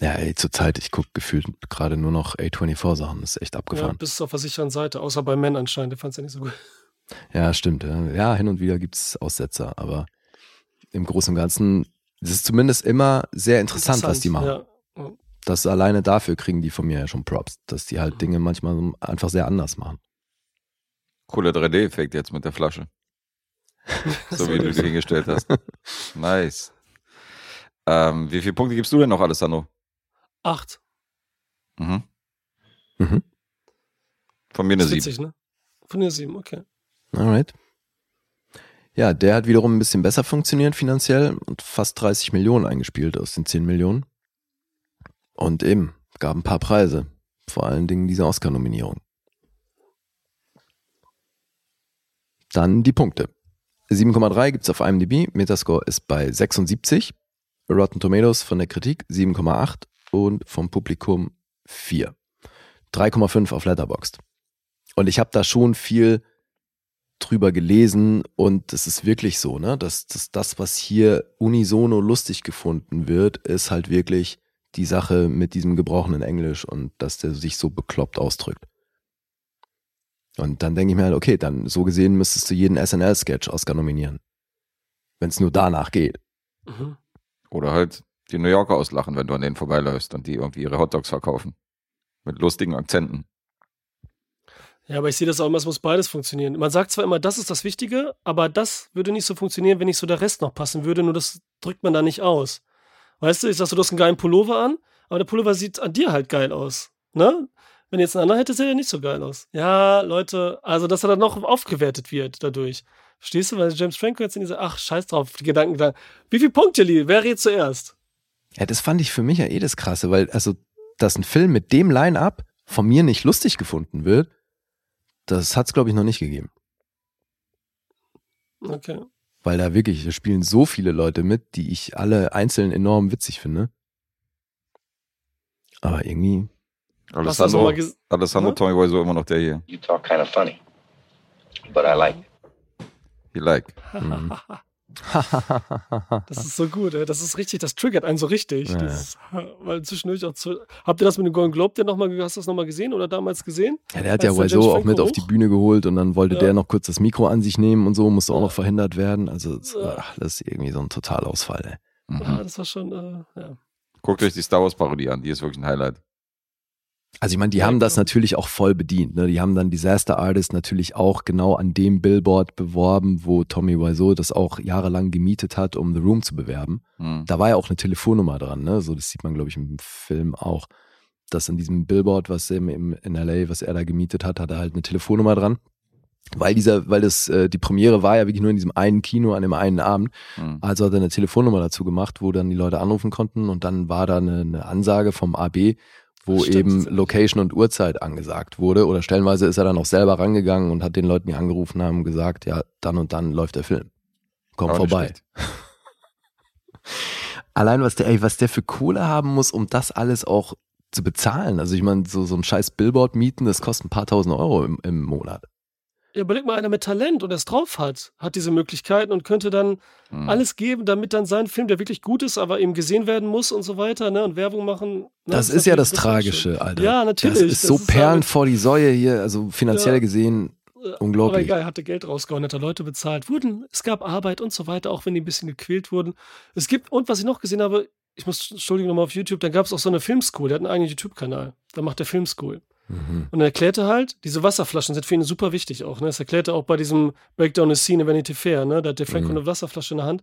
Ja, 0.00 0.12
ey, 0.12 0.34
zurzeit, 0.34 0.78
ich 0.78 0.90
gucke 0.90 1.08
gefühlt 1.12 1.46
gerade 1.68 1.96
nur 1.96 2.12
noch 2.12 2.36
A24-Sachen. 2.36 3.20
Das 3.20 3.36
ist 3.36 3.42
echt 3.42 3.54
Ja, 3.54 3.58
abgefahren. 3.60 3.98
bis 3.98 4.20
auf 4.20 4.30
der 4.30 4.38
sicheren 4.38 4.70
Seite, 4.70 5.00
außer 5.00 5.22
bei 5.22 5.34
Men 5.36 5.56
anscheinend, 5.56 5.92
der 5.92 5.98
fand 5.98 6.12
es 6.12 6.16
ja 6.18 6.22
nicht 6.22 6.32
so 6.32 6.40
gut. 6.40 6.52
Ja, 7.32 7.52
stimmt. 7.54 7.82
Ja, 7.84 8.04
Ja, 8.12 8.34
hin 8.34 8.48
und 8.48 8.60
wieder 8.60 8.78
gibt's 8.78 9.16
Aussetzer, 9.16 9.72
aber 9.76 10.06
im 10.90 11.04
Großen 11.04 11.32
und 11.32 11.36
Ganzen 11.36 11.86
es 12.20 12.30
ist 12.30 12.46
zumindest 12.46 12.84
immer 12.84 13.28
sehr 13.32 13.60
interessant, 13.60 14.02
was 14.02 14.20
die 14.20 14.28
machen. 14.28 14.46
Ja. 14.46 14.66
Ja. 14.96 15.12
Das 15.44 15.66
alleine 15.66 16.02
dafür 16.02 16.36
kriegen 16.36 16.62
die 16.62 16.70
von 16.70 16.86
mir 16.86 16.98
ja 17.00 17.06
schon 17.06 17.24
Props, 17.24 17.60
dass 17.66 17.86
die 17.86 18.00
halt 18.00 18.20
Dinge 18.20 18.38
manchmal 18.38 18.92
einfach 19.00 19.30
sehr 19.30 19.46
anders 19.46 19.76
machen. 19.76 19.98
Cooler 21.28 21.50
3D-Effekt 21.50 22.14
jetzt 22.14 22.32
mit 22.32 22.44
der 22.44 22.52
Flasche. 22.52 22.88
So 24.30 24.52
wie 24.52 24.58
du 24.58 24.72
sie 24.72 24.82
hingestellt 24.82 25.26
hast. 25.28 25.46
Nice. 26.14 26.72
Ähm, 27.86 28.30
wie 28.30 28.40
viele 28.40 28.52
Punkte 28.52 28.74
gibst 28.74 28.92
du 28.92 28.98
denn 28.98 29.08
noch, 29.08 29.20
Alessandro? 29.20 29.66
Acht. 30.48 30.80
Mhm. 31.78 32.04
Mhm. 32.98 33.22
Von 34.54 34.66
mir 34.66 34.72
eine 34.74 34.84
Das 34.84 34.92
ist 34.92 35.04
7. 35.04 35.04
witzig, 35.04 35.20
ne? 35.20 35.34
Von 35.86 36.00
der 36.00 36.10
sieben, 36.10 36.36
okay. 36.36 36.62
Alright. 37.12 37.52
Ja, 38.94 39.12
der 39.12 39.34
hat 39.34 39.46
wiederum 39.46 39.76
ein 39.76 39.78
bisschen 39.78 40.02
besser 40.02 40.24
funktioniert 40.24 40.74
finanziell 40.74 41.36
und 41.46 41.60
fast 41.60 42.00
30 42.00 42.32
Millionen 42.32 42.66
eingespielt 42.66 43.18
aus 43.18 43.34
den 43.34 43.44
10 43.46 43.64
Millionen. 43.64 44.06
Und 45.34 45.62
eben, 45.62 45.94
gab 46.18 46.34
ein 46.34 46.42
paar 46.42 46.58
Preise. 46.58 47.06
Vor 47.48 47.64
allen 47.66 47.86
Dingen 47.86 48.08
diese 48.08 48.26
Oscar-Nominierung. 48.26 49.00
Dann 52.52 52.82
die 52.82 52.92
Punkte. 52.92 53.28
7,3 53.90 54.52
gibt's 54.52 54.70
auf 54.70 54.80
IMDb, 54.80 55.28
Metascore 55.34 55.84
ist 55.86 56.08
bei 56.08 56.32
76. 56.32 57.14
Rotten 57.70 58.00
Tomatoes 58.00 58.42
von 58.42 58.58
der 58.58 58.66
Kritik 58.66 59.04
7,8 59.10 59.84
und 60.10 60.48
vom 60.48 60.70
Publikum 60.70 61.32
4. 61.66 62.14
3,5 62.94 63.52
auf 63.52 63.64
Letterboxd. 63.64 64.18
Und 64.96 65.08
ich 65.08 65.18
habe 65.18 65.30
da 65.32 65.44
schon 65.44 65.74
viel 65.74 66.22
drüber 67.18 67.52
gelesen 67.52 68.22
und 68.36 68.72
es 68.72 68.86
ist 68.86 69.04
wirklich 69.04 69.38
so, 69.38 69.58
ne, 69.58 69.76
dass, 69.76 70.06
dass 70.06 70.30
das, 70.30 70.58
was 70.58 70.76
hier 70.76 71.24
unisono 71.38 72.00
lustig 72.00 72.42
gefunden 72.42 73.08
wird, 73.08 73.38
ist 73.38 73.70
halt 73.70 73.90
wirklich 73.90 74.38
die 74.76 74.84
Sache 74.84 75.28
mit 75.28 75.54
diesem 75.54 75.76
gebrochenen 75.76 76.22
Englisch 76.22 76.64
und 76.64 76.92
dass 76.98 77.18
der 77.18 77.34
sich 77.34 77.56
so 77.56 77.70
bekloppt 77.70 78.18
ausdrückt. 78.18 78.64
Und 80.36 80.62
dann 80.62 80.76
denke 80.76 80.92
ich 80.92 80.96
mir 80.96 81.04
halt, 81.04 81.14
okay, 81.14 81.36
dann 81.36 81.68
so 81.68 81.82
gesehen 81.82 82.16
müsstest 82.16 82.50
du 82.50 82.54
jeden 82.54 82.76
SNL-Sketch 82.76 83.48
Oscar 83.48 83.74
nominieren. 83.74 84.20
Wenn 85.18 85.30
es 85.30 85.40
nur 85.40 85.50
danach 85.50 85.90
geht. 85.90 86.20
Mhm. 86.64 86.96
Oder 87.50 87.72
halt 87.72 88.04
die 88.30 88.38
New 88.38 88.48
Yorker 88.48 88.76
auslachen, 88.76 89.16
wenn 89.16 89.26
du 89.26 89.34
an 89.34 89.40
denen 89.40 89.56
vorbeiläufst 89.56 90.14
und 90.14 90.26
die 90.26 90.34
irgendwie 90.34 90.62
ihre 90.62 90.78
Hotdogs 90.78 91.08
verkaufen. 91.08 91.54
Mit 92.24 92.40
lustigen 92.40 92.74
Akzenten. 92.74 93.24
Ja, 94.86 94.98
aber 94.98 95.10
ich 95.10 95.16
sehe 95.16 95.26
das 95.26 95.40
auch 95.40 95.46
immer, 95.46 95.58
es 95.58 95.66
muss 95.66 95.78
beides 95.78 96.08
funktionieren. 96.08 96.58
Man 96.58 96.70
sagt 96.70 96.90
zwar 96.90 97.04
immer, 97.04 97.18
das 97.18 97.36
ist 97.36 97.50
das 97.50 97.62
Wichtige, 97.62 98.14
aber 98.24 98.48
das 98.48 98.88
würde 98.94 99.12
nicht 99.12 99.26
so 99.26 99.34
funktionieren, 99.34 99.78
wenn 99.80 99.86
nicht 99.86 99.98
so 99.98 100.06
der 100.06 100.22
Rest 100.22 100.40
noch 100.40 100.54
passen 100.54 100.84
würde, 100.84 101.02
nur 101.02 101.12
das 101.12 101.40
drückt 101.60 101.82
man 101.82 101.92
da 101.92 102.00
nicht 102.00 102.22
aus. 102.22 102.62
Weißt 103.20 103.42
du, 103.42 103.48
ich 103.48 103.58
sag 103.58 103.66
so, 103.66 103.76
du 103.76 103.80
hast 103.80 103.90
einen 103.90 103.98
geilen 103.98 104.16
Pullover 104.16 104.64
an, 104.64 104.78
aber 105.10 105.18
der 105.18 105.26
Pullover 105.26 105.54
sieht 105.54 105.78
an 105.78 105.92
dir 105.92 106.10
halt 106.10 106.30
geil 106.30 106.52
aus. 106.52 106.90
Ne? 107.12 107.48
Wenn 107.90 108.00
jetzt 108.00 108.16
ein 108.16 108.22
anderer 108.22 108.38
hätte, 108.38 108.54
sähe 108.54 108.68
er 108.68 108.74
nicht 108.74 108.88
so 108.88 109.00
geil 109.00 109.22
aus. 109.22 109.48
Ja, 109.52 110.00
Leute, 110.00 110.58
also 110.62 110.86
dass 110.86 111.04
er 111.04 111.08
dann 111.08 111.18
noch 111.18 111.42
aufgewertet 111.42 112.10
wird 112.10 112.42
dadurch. 112.42 112.84
Verstehst 113.18 113.52
du? 113.52 113.58
Weil 113.58 113.72
James 113.72 113.96
Franco 113.96 114.22
jetzt 114.22 114.36
in 114.36 114.40
dieser, 114.40 114.60
ach, 114.60 114.78
scheiß 114.78 115.06
drauf, 115.06 115.32
die 115.38 115.44
Gedanken 115.44 115.76
da. 115.76 115.92
Wie 116.30 116.38
viel 116.38 116.50
Punkte, 116.50 116.82
Lee? 116.82 117.08
Wer 117.08 117.24
redet 117.24 117.40
zuerst? 117.40 117.97
Ja, 118.56 118.66
das 118.66 118.80
fand 118.80 119.00
ich 119.00 119.12
für 119.12 119.22
mich 119.22 119.38
ja 119.38 119.46
eh 119.46 119.58
das 119.58 119.76
Krasse, 119.76 120.10
weil, 120.10 120.30
also, 120.30 120.54
dass 120.98 121.16
ein 121.16 121.24
Film 121.24 121.52
mit 121.52 121.72
dem 121.72 121.90
Line-Up 121.90 122.44
von 122.66 122.86
mir 122.86 123.02
nicht 123.02 123.24
lustig 123.24 123.56
gefunden 123.56 124.04
wird, 124.04 124.30
das 125.26 125.56
hat's, 125.56 125.72
glaube 125.72 125.90
ich, 125.90 125.94
noch 125.94 126.04
nicht 126.04 126.18
gegeben. 126.18 126.50
Okay. 128.60 129.00
Weil 129.42 129.58
da 129.58 129.74
wirklich, 129.74 130.04
da 130.04 130.10
spielen 130.10 130.42
so 130.42 130.66
viele 130.66 130.92
Leute 130.92 131.22
mit, 131.22 131.54
die 131.54 131.70
ich 131.70 131.96
alle 131.96 132.32
einzeln 132.32 132.72
enorm 132.72 133.12
witzig 133.12 133.40
finde. 133.40 133.70
Aber 135.80 136.04
irgendwie, 136.04 136.48
Alessandro, 137.12 137.72
Alessandro? 138.08 138.52
Tommy 138.52 138.74
Wiseau 138.74 139.02
immer 139.02 139.14
noch 139.14 139.24
der 139.24 139.38
hier. 139.38 139.62
You 139.66 139.78
talk 139.78 140.02
kind 140.02 140.20
of 140.20 140.28
funny, 140.28 140.60
but 141.72 141.84
I 141.84 141.94
like 141.96 142.16
it. 142.16 142.24
He 143.32 143.40
like. 143.40 143.72
mhm. 143.94 144.32
Das 146.28 146.38
ist 146.44 146.56
so 146.56 146.66
gut, 146.68 146.94
ey. 146.94 147.04
das 147.04 147.20
ist 147.22 147.36
richtig, 147.38 147.60
das 147.60 147.74
triggert 147.74 148.04
einen 148.04 148.18
so 148.18 148.26
richtig. 148.26 148.68
Ja, 148.70 148.76
Das 148.78 149.16
weil 149.60 149.82
zwischendurch 149.82 150.24
auch 150.24 150.32
zu, 150.34 150.56
habt 150.84 151.00
ihr 151.00 151.04
das 151.04 151.18
mit 151.18 151.26
dem 151.26 151.32
Golden 151.32 151.52
Globe 151.52 151.74
denn 151.74 151.86
noch 151.86 151.96
mal, 151.96 152.08
hast 152.22 152.36
du 152.36 152.40
das 152.40 152.46
nochmal 152.46 152.66
gesehen 152.66 152.92
oder 152.92 153.08
damals 153.08 153.44
gesehen? 153.44 153.78
Ja, 153.94 154.02
der 154.02 154.12
hat 154.12 154.24
ja 154.24 154.36
Wiseau 154.36 154.72
auch 154.72 154.84
mit 154.84 154.96
Franco 154.96 155.02
auf 155.02 155.12
die 155.12 155.20
hoch? 155.20 155.26
Bühne 155.26 155.48
geholt 155.48 155.86
und 155.86 155.96
dann 155.96 156.16
wollte 156.16 156.34
Ja. 156.36 156.40
der 156.40 156.54
noch 156.54 156.68
kurz 156.68 156.86
das 156.86 157.00
Mikro 157.00 157.26
an 157.26 157.42
sich 157.42 157.58
nehmen 157.58 157.86
und 157.86 157.94
so, 157.94 158.08
musste 158.10 158.32
auch 158.32 158.40
noch 158.40 158.52
verhindert 158.52 158.96
werden. 158.96 159.28
Also, 159.28 159.60
Ja. 159.80 159.96
ach, 159.98 160.16
das 160.18 160.40
ist 160.40 160.46
irgendwie 160.48 160.70
so 160.72 160.80
ein 160.80 160.88
Totalausfall, 160.88 161.78
ey. 162.08 162.14
Mhm. 162.14 162.22
Ja, 162.22 162.42
das 162.42 162.56
war 162.58 162.64
schon, 162.64 162.92
äh, 162.92 163.40
ja. 163.40 163.56
Guckt 164.02 164.22
euch 164.22 164.32
die 164.32 164.42
Star 164.42 164.62
Wars 164.62 164.74
Parodie 164.74 165.10
an, 165.10 165.20
die 165.22 165.30
ist 165.30 165.42
wirklich 165.42 165.58
ein 165.58 165.66
Highlight. 165.66 166.00
Also 167.20 167.32
ich 167.32 167.38
meine, 167.38 167.50
die 167.50 167.64
haben 167.64 167.80
das 167.80 167.94
klar. 167.94 168.02
natürlich 168.02 168.36
auch 168.36 168.48
voll 168.48 168.74
bedient. 168.74 169.16
Ne? 169.16 169.26
Die 169.26 169.40
haben 169.40 169.54
dann 169.54 169.70
Disaster 169.70 170.18
Artist 170.18 170.52
natürlich 170.52 170.94
auch 170.94 171.24
genau 171.24 171.54
an 171.54 171.74
dem 171.74 172.00
Billboard 172.00 172.54
beworben, 172.54 173.24
wo 173.24 173.44
Tommy 173.44 173.78
Wiseau 173.78 174.14
das 174.14 174.30
auch 174.30 174.60
jahrelang 174.60 175.10
gemietet 175.10 175.56
hat, 175.56 175.74
um 175.74 175.94
The 175.94 176.00
Room 176.00 176.22
zu 176.22 176.36
bewerben. 176.36 176.82
Mhm. 176.98 177.24
Da 177.26 177.38
war 177.38 177.48
ja 177.48 177.56
auch 177.56 177.68
eine 177.68 177.76
Telefonnummer 177.76 178.38
dran. 178.38 178.62
Ne? 178.62 178.80
So, 178.82 178.94
das 178.94 179.10
sieht 179.10 179.24
man, 179.24 179.34
glaube 179.34 179.50
ich, 179.50 179.56
im 179.56 179.76
Film 179.80 180.34
auch. 180.34 180.66
Dass 181.30 181.48
in 181.48 181.56
diesem 181.56 181.86
Billboard, 181.86 182.30
was 182.30 182.50
im, 182.50 182.68
im, 182.68 182.96
in 183.02 183.14
LA, 183.14 183.48
was 183.48 183.62
er 183.62 183.74
da 183.74 183.84
gemietet 183.84 184.24
hat, 184.24 184.38
hat 184.40 184.50
er 184.50 184.58
halt 184.58 184.74
eine 184.74 184.82
Telefonnummer 184.82 185.34
dran. 185.34 185.58
Weil 186.36 186.54
dieser, 186.54 186.88
weil 186.88 187.00
das, 187.00 187.28
äh, 187.28 187.48
die 187.48 187.58
Premiere 187.58 188.02
war 188.02 188.16
ja 188.16 188.26
wirklich 188.26 188.42
nur 188.42 188.50
in 188.50 188.56
diesem 188.56 188.72
einen 188.74 189.02
Kino 189.02 189.32
an 189.32 189.42
dem 189.42 189.52
einen 189.54 189.80
Abend. 189.80 190.10
Mhm. 190.36 190.58
Also 190.60 190.84
hat 190.84 190.92
er 190.92 190.98
eine 190.98 191.08
Telefonnummer 191.08 191.60
dazu 191.60 191.84
gemacht, 191.84 192.20
wo 192.20 192.32
dann 192.32 192.50
die 192.50 192.56
Leute 192.56 192.80
anrufen 192.80 193.10
konnten 193.10 193.48
und 193.48 193.64
dann 193.64 193.88
war 193.88 194.06
da 194.06 194.18
eine, 194.18 194.40
eine 194.40 194.66
Ansage 194.66 195.12
vom 195.12 195.34
AB, 195.34 195.76
wo 196.24 196.40
Stimmt, 196.40 196.56
eben 196.56 196.84
Location 196.84 197.40
und 197.40 197.54
Uhrzeit 197.54 198.02
angesagt 198.02 198.58
wurde. 198.58 198.86
Oder 198.86 199.02
stellenweise 199.02 199.46
ist 199.46 199.58
er 199.58 199.64
dann 199.64 199.78
auch 199.78 199.86
selber 199.86 200.18
rangegangen 200.18 200.70
und 200.70 200.82
hat 200.82 200.96
den 200.96 201.04
Leuten, 201.04 201.28
die 201.28 201.34
angerufen 201.34 201.82
haben, 201.82 202.04
gesagt, 202.04 202.46
ja, 202.46 202.62
dann 202.80 202.98
und 202.98 203.12
dann 203.12 203.32
läuft 203.32 203.56
der 203.56 203.64
Film. 203.64 203.90
Komm 204.56 204.68
nicht 204.68 204.76
vorbei. 204.76 205.12
Allein 207.54 207.82
was 207.82 207.94
der, 207.94 208.06
ey, 208.06 208.22
was 208.22 208.36
der 208.36 208.48
für 208.48 208.62
Kohle 208.62 209.06
haben 209.06 209.34
muss, 209.34 209.50
um 209.50 209.66
das 209.66 209.90
alles 209.90 210.24
auch 210.24 210.54
zu 210.90 211.02
bezahlen. 211.02 211.60
Also 211.60 211.74
ich 211.74 211.82
meine, 211.82 212.04
so, 212.06 212.24
so 212.24 212.36
ein 212.36 212.44
scheiß 212.44 212.72
Billboard 212.72 213.16
mieten, 213.16 213.44
das 213.44 213.60
kostet 213.60 213.86
ein 213.86 213.90
paar 213.90 214.06
tausend 214.06 214.34
Euro 214.34 214.64
im, 214.64 214.78
im 214.82 215.02
Monat. 215.02 215.44
Ja, 216.14 216.22
überleg 216.22 216.46
mal, 216.46 216.56
einer 216.56 216.68
mit 216.70 216.82
Talent 216.82 217.22
und 217.22 217.32
es 217.32 217.44
drauf 217.44 217.78
hat, 217.78 218.12
hat 218.18 218.34
diese 218.34 218.50
Möglichkeiten 218.50 219.12
und 219.12 219.24
könnte 219.24 219.50
dann 219.50 219.78
Mhm. 220.10 220.28
alles 220.28 220.56
geben, 220.56 220.86
damit 220.86 221.12
dann 221.12 221.26
sein 221.26 221.46
Film, 221.48 221.68
der 221.68 221.78
wirklich 221.78 222.00
gut 222.00 222.22
ist, 222.22 222.38
aber 222.38 222.60
eben 222.60 222.72
gesehen 222.72 223.06
werden 223.06 223.28
muss 223.28 223.52
und 223.52 223.62
so 223.62 223.76
weiter, 223.76 224.10
ne, 224.10 224.24
und 224.24 224.34
Werbung 224.36 224.64
machen. 224.64 225.00
Ne, 225.00 225.08
Das 225.26 225.50
ist 225.50 225.66
ja 225.66 225.76
das 225.76 225.92
ist 225.92 225.98
Tragische, 225.98 226.60
Alter. 226.62 226.82
Ja, 226.82 227.04
natürlich. 227.04 227.38
Das 227.40 227.52
ist 227.52 227.62
so 227.62 227.78
Perlen 227.78 228.14
halt- 228.14 228.24
vor 228.24 228.46
die 228.46 228.56
Säue 228.56 228.90
hier, 228.90 229.20
also 229.20 229.50
finanziell 229.50 229.94
Ja. 229.94 230.00
gesehen 230.00 230.50
unglaublich. 230.98 231.34
Aber 231.34 231.56
egal, 231.58 231.64
hatte 231.66 231.82
Geld 231.82 232.08
rausgehauen, 232.08 232.42
hat 232.44 232.52
Leute 232.52 232.84
bezahlt, 232.84 233.28
wurden, 233.28 233.66
es 233.70 233.82
gab 233.82 234.02
Arbeit 234.02 234.40
und 234.40 234.52
so 234.52 234.66
weiter, 234.66 234.90
auch 234.90 235.04
wenn 235.04 235.12
die 235.14 235.20
ein 235.20 235.24
bisschen 235.26 235.48
gequält 235.48 235.92
wurden. 235.92 236.14
Es 236.54 236.68
gibt, 236.68 236.90
und 236.90 237.08
was 237.08 237.18
ich 237.18 237.24
noch 237.26 237.40
gesehen 237.40 237.60
habe, 237.60 237.88
ich 238.14 238.26
muss, 238.26 238.50
Entschuldigung, 238.50 238.88
nochmal 238.88 239.04
auf 239.04 239.14
YouTube, 239.14 239.40
dann 239.40 239.52
gab 239.52 239.66
es 239.66 239.72
auch 239.74 239.78
so 239.78 239.88
eine 239.90 240.00
Filmschool, 240.00 240.48
der 240.48 240.54
hat 240.56 240.62
einen 240.62 240.70
eigenen 240.72 240.88
YouTube-Kanal, 240.88 241.52
da 241.74 241.82
macht 241.82 241.98
der 241.98 242.06
Filmschool. 242.06 242.62
Mhm. 242.88 243.28
Und 243.30 243.40
er 243.40 243.46
erklärte 243.46 243.86
halt, 243.86 244.16
diese 244.24 244.42
Wasserflaschen 244.42 244.94
sind 244.94 245.04
für 245.06 245.14
ihn 245.14 245.22
super 245.22 245.52
wichtig 245.52 245.84
auch. 245.84 246.00
Ne? 246.00 246.06
Das 246.06 246.18
erklärte 246.20 246.54
auch 246.54 246.64
bei 246.64 246.76
diesem 246.76 247.12
Breakdown 247.36 247.74
the 247.74 247.80
Scene 247.80 248.02
in 248.02 248.08
Vanity 248.08 248.34
Fair, 248.34 248.64
ne? 248.64 248.80
Da 248.82 248.90
hat 248.90 248.98
der 248.98 249.06
Franco 249.06 249.28
Mhm. 249.28 249.36
eine 249.38 249.46
Wasserflasche 249.46 249.94
in 249.94 249.98
der 249.98 250.06
Hand. 250.06 250.22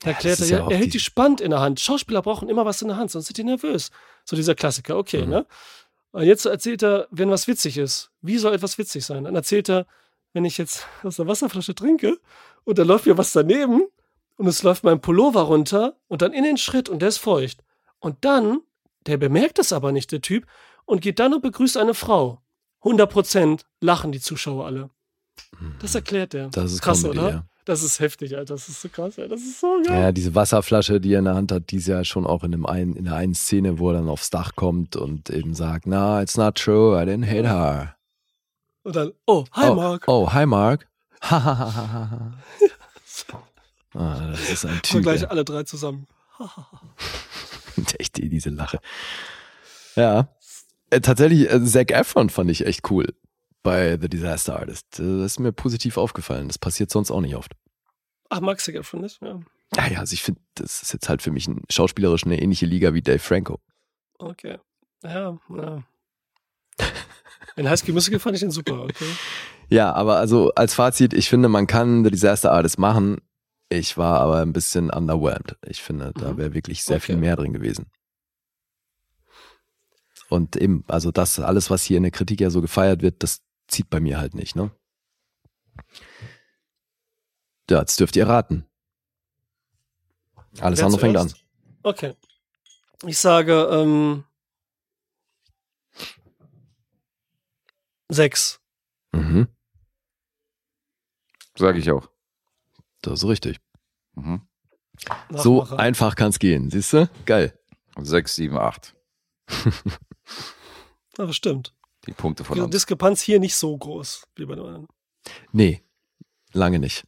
Da 0.00 0.10
Ja, 0.10 0.12
erklärt 0.14 0.40
er, 0.40 0.46
ja 0.46 0.58
er 0.70 0.76
hält 0.76 0.86
die- 0.86 0.90
die 0.90 1.00
spannend 1.00 1.40
in 1.40 1.50
der 1.50 1.60
Hand. 1.60 1.80
Schauspieler 1.80 2.22
brauchen 2.22 2.48
immer 2.48 2.64
was 2.64 2.82
in 2.82 2.88
der 2.88 2.96
Hand, 2.96 3.10
sonst 3.10 3.26
sind 3.26 3.36
die 3.38 3.44
nervös. 3.44 3.90
So 4.24 4.36
dieser 4.36 4.54
Klassiker, 4.54 4.96
okay, 4.96 5.22
Mhm. 5.24 5.30
ne? 5.30 5.46
Und 6.12 6.24
jetzt 6.24 6.44
erzählt 6.46 6.82
er, 6.82 7.08
wenn 7.10 7.30
was 7.30 7.48
witzig 7.48 7.78
ist. 7.78 8.10
Wie 8.20 8.38
soll 8.38 8.54
etwas 8.54 8.78
witzig 8.78 9.04
sein? 9.04 9.24
Dann 9.24 9.34
erzählt 9.34 9.68
er, 9.70 9.86
wenn 10.34 10.44
ich 10.44 10.58
jetzt 10.58 10.86
aus 11.02 11.16
der 11.16 11.26
Wasserflasche 11.26 11.74
trinke 11.74 12.18
und 12.64 12.78
da 12.78 12.82
läuft 12.84 13.06
mir 13.06 13.18
was 13.18 13.32
daneben 13.32 13.82
und 14.36 14.46
es 14.46 14.62
läuft 14.62 14.84
mein 14.84 15.00
Pullover 15.00 15.42
runter 15.42 15.96
und 16.08 16.22
dann 16.22 16.32
in 16.32 16.44
den 16.44 16.58
Schritt 16.58 16.88
und 16.88 17.00
der 17.00 17.08
ist 17.08 17.18
feucht. 17.18 17.64
Und 17.98 18.24
dann, 18.24 18.60
der 19.06 19.16
bemerkt 19.16 19.58
es 19.58 19.72
aber 19.72 19.90
nicht, 19.92 20.12
der 20.12 20.20
Typ, 20.20 20.46
und 20.92 21.00
geht 21.00 21.18
dann 21.20 21.32
und 21.32 21.40
begrüßt 21.40 21.78
eine 21.78 21.94
Frau. 21.94 22.42
100% 22.82 23.62
lachen 23.80 24.12
die 24.12 24.20
Zuschauer 24.20 24.66
alle. 24.66 24.90
Das 25.80 25.94
erklärt 25.94 26.34
er. 26.34 26.48
Das 26.48 26.70
ist 26.70 26.82
krass, 26.82 27.00
Comedy, 27.00 27.18
oder? 27.18 27.30
ja. 27.30 27.46
Das 27.64 27.82
ist 27.82 27.98
heftig, 27.98 28.36
Alter. 28.36 28.52
Das 28.52 28.68
ist 28.68 28.82
so 28.82 28.90
krass, 28.90 29.16
ey. 29.16 29.26
Das 29.26 29.40
ist 29.40 29.58
so 29.58 29.80
geil. 29.86 29.98
Ja, 29.98 30.12
diese 30.12 30.34
Wasserflasche, 30.34 31.00
die 31.00 31.14
er 31.14 31.20
in 31.20 31.24
der 31.24 31.34
Hand 31.34 31.50
hat, 31.50 31.70
die 31.70 31.76
ist 31.76 31.86
ja 31.86 32.04
schon 32.04 32.26
auch 32.26 32.44
in, 32.44 32.52
dem 32.52 32.66
einen, 32.66 32.94
in 32.94 33.06
der 33.06 33.14
einen 33.14 33.34
Szene, 33.34 33.78
wo 33.78 33.88
er 33.88 33.94
dann 33.94 34.10
aufs 34.10 34.28
Dach 34.28 34.54
kommt 34.54 34.94
und 34.94 35.30
eben 35.30 35.54
sagt, 35.54 35.86
no, 35.86 36.20
it's 36.20 36.36
not 36.36 36.56
true, 36.56 37.00
I 37.00 37.06
didn't 37.06 37.24
hit 37.24 37.46
her. 37.46 37.96
Und 38.82 38.94
dann, 38.94 39.12
oh, 39.26 39.46
hi 39.52 39.70
oh, 39.70 39.74
Mark. 39.74 40.04
Oh, 40.08 40.30
hi 40.30 40.44
Mark. 40.44 40.88
ah, 41.22 42.34
das 43.94 44.50
ist 44.50 44.66
ein 44.66 44.72
Und 44.74 44.82
Typ. 44.82 45.02
gleich 45.04 45.22
ey. 45.22 45.28
alle 45.28 45.44
drei 45.46 45.62
zusammen. 45.62 46.06
Echt, 47.98 48.18
diese 48.18 48.50
Lache. 48.50 48.78
Ja. 49.96 50.28
Äh, 50.92 51.00
tatsächlich, 51.00 51.50
äh, 51.50 51.64
Zac 51.64 51.90
Efron 51.90 52.28
fand 52.28 52.50
ich 52.50 52.66
echt 52.66 52.90
cool 52.90 53.06
bei 53.62 53.98
The 54.00 54.08
Disaster 54.08 54.58
Artist. 54.58 55.00
Äh, 55.00 55.02
Das 55.20 55.32
ist 55.32 55.38
mir 55.40 55.52
positiv 55.52 55.96
aufgefallen. 55.96 56.48
Das 56.48 56.58
passiert 56.58 56.90
sonst 56.90 57.10
auch 57.10 57.20
nicht 57.22 57.34
oft. 57.34 57.52
Ach, 58.28 58.40
Max 58.40 58.64
Siegel 58.66 58.82
von 58.82 59.02
das? 59.02 59.18
Ja. 59.20 59.40
Ja, 59.76 59.86
ja, 59.88 59.98
also 60.00 60.12
ich 60.12 60.22
finde, 60.22 60.40
das 60.54 60.82
ist 60.82 60.92
jetzt 60.92 61.08
halt 61.08 61.22
für 61.22 61.30
mich 61.30 61.48
ein, 61.48 61.62
schauspielerisch 61.70 62.24
eine 62.24 62.40
ähnliche 62.42 62.66
Liga 62.66 62.92
wie 62.92 63.00
Dave 63.00 63.18
Franco. 63.20 63.58
Okay. 64.18 64.58
Ja, 65.02 65.38
ja. 65.48 65.82
In 67.56 67.68
High 67.68 67.78
School 67.78 67.94
Musical 67.94 68.18
fand 68.20 68.34
ich 68.34 68.40
den 68.40 68.50
super, 68.50 68.82
okay. 68.82 69.04
Ja, 69.68 69.92
aber 69.94 70.16
also 70.16 70.52
als 70.54 70.74
Fazit, 70.74 71.14
ich 71.14 71.28
finde, 71.28 71.48
man 71.48 71.66
kann 71.66 72.04
The 72.04 72.10
Disaster 72.10 72.52
Artist 72.52 72.78
machen. 72.78 73.18
Ich 73.70 73.96
war 73.96 74.20
aber 74.20 74.40
ein 74.42 74.52
bisschen 74.52 74.90
underwhelmed. 74.90 75.56
Ich 75.66 75.82
finde, 75.82 76.12
da 76.14 76.32
Mhm. 76.32 76.36
wäre 76.38 76.54
wirklich 76.54 76.84
sehr 76.84 76.96
Okay. 76.96 77.06
viel 77.06 77.16
mehr 77.16 77.36
drin 77.36 77.52
gewesen. 77.54 77.86
Und 80.32 80.56
eben, 80.56 80.82
also 80.88 81.10
das 81.10 81.38
alles, 81.38 81.68
was 81.68 81.82
hier 81.82 81.98
in 81.98 82.04
der 82.04 82.10
Kritik 82.10 82.40
ja 82.40 82.48
so 82.48 82.62
gefeiert 82.62 83.02
wird, 83.02 83.22
das 83.22 83.42
zieht 83.68 83.90
bei 83.90 84.00
mir 84.00 84.16
halt 84.18 84.32
nicht, 84.32 84.56
ne? 84.56 84.70
Ja, 87.68 87.80
jetzt 87.80 88.00
dürft 88.00 88.16
ihr 88.16 88.26
raten. 88.26 88.64
Alles 90.58 90.78
Wer 90.78 90.86
andere 90.86 91.00
fängt 91.00 91.18
an. 91.18 91.34
Okay. 91.82 92.14
Ich 93.04 93.18
sage, 93.18 93.68
ähm, 93.70 94.24
sechs. 98.08 98.58
Mhm, 99.12 99.48
Sag 101.58 101.76
ich 101.76 101.90
auch. 101.90 102.08
das 103.02 103.22
ist 103.22 103.28
richtig. 103.28 103.60
Mhm. 104.14 104.48
So 105.28 105.64
einfach 105.64 106.16
kann's 106.16 106.38
gehen, 106.38 106.70
siehst 106.70 106.94
du? 106.94 107.10
Geil. 107.26 107.52
Sechs, 107.98 108.34
sieben, 108.36 108.56
acht. 108.56 108.94
Aber 111.18 111.32
stimmt. 111.32 111.74
Die 112.06 112.12
Punkte 112.12 112.44
von 112.44 112.56
Die. 112.56 112.70
Diskrepanz 112.70 113.20
hier 113.20 113.38
nicht 113.38 113.54
so 113.54 113.76
groß 113.76 114.24
wie 114.36 114.46
bei 114.46 114.54
den 114.54 114.64
anderen. 114.64 114.88
Nee, 115.52 115.82
lange 116.52 116.78
nicht. 116.78 117.04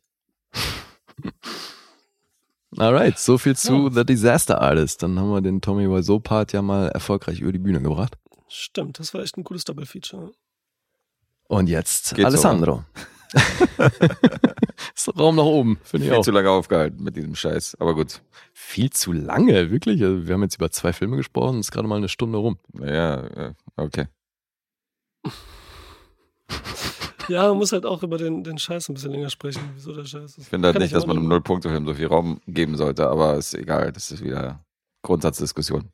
Alright, 2.76 3.18
so 3.18 3.38
viel 3.38 3.56
zu 3.56 3.90
The 3.90 4.04
Disaster 4.04 4.60
Artist. 4.60 5.02
Dann 5.02 5.18
haben 5.18 5.30
wir 5.30 5.40
den 5.40 5.60
Tommy 5.60 5.88
Wiseau 5.88 6.18
Part 6.18 6.52
ja 6.52 6.62
mal 6.62 6.88
erfolgreich 6.88 7.40
über 7.40 7.52
die 7.52 7.58
Bühne 7.58 7.80
gebracht. 7.80 8.16
Stimmt, 8.48 8.98
das 8.98 9.14
war 9.14 9.22
echt 9.22 9.36
ein 9.36 9.44
gutes 9.44 9.64
Double-Feature. 9.64 10.32
Und 11.48 11.68
jetzt 11.68 12.10
Geht 12.14 12.22
so, 12.22 12.26
Alessandro. 12.26 12.84
ist 14.94 15.19
Raum 15.19 15.36
nach 15.36 15.44
oben, 15.44 15.78
finde 15.82 16.06
ich 16.06 16.11
Viel 16.11 16.19
auch. 16.19 16.24
zu 16.24 16.31
lange 16.31 16.51
aufgehalten 16.51 17.02
mit 17.02 17.16
diesem 17.16 17.35
Scheiß. 17.35 17.77
Aber 17.81 17.94
gut. 17.94 18.23
Viel 18.52 18.90
zu 18.90 19.12
lange, 19.12 19.70
wirklich. 19.70 20.02
Also 20.02 20.27
wir 20.27 20.35
haben 20.35 20.43
jetzt 20.43 20.56
über 20.56 20.70
zwei 20.70 20.93
Filme 20.93 21.16
gesprochen, 21.16 21.61
ist 21.61 21.73
gerade 21.73 21.89
mal 21.89 21.97
eine 21.97 22.09
Stunde 22.09 22.39
rum. 22.39 22.59
Ja, 22.81 23.55
okay. 23.77 24.06
Ja, 27.28 27.48
man 27.48 27.59
muss 27.59 27.73
halt 27.73 27.86
auch 27.86 28.02
über 28.02 28.19
den, 28.19 28.44
den 28.44 28.59
Scheiß 28.59 28.89
ein 28.89 28.94
bisschen 28.94 29.12
länger 29.12 29.31
sprechen, 29.31 29.62
wieso 29.74 29.93
der 29.93 30.05
Scheiß 30.05 30.24
ist. 30.24 30.39
Ich 30.39 30.48
finde 30.48 30.66
halt 30.69 30.74
Kann 30.74 30.82
nicht, 30.82 30.94
dass 30.94 31.06
man 31.06 31.16
einem. 31.16 31.28
Null-Punkte-Film 31.28 31.86
so 31.86 31.94
viel 31.94 32.06
Raum 32.06 32.40
geben 32.47 32.77
sollte, 32.77 33.09
aber 33.09 33.36
ist 33.36 33.55
egal. 33.55 33.93
Das 33.93 34.11
ist 34.11 34.23
wieder 34.23 34.65
Grundsatzdiskussion. 35.02 35.90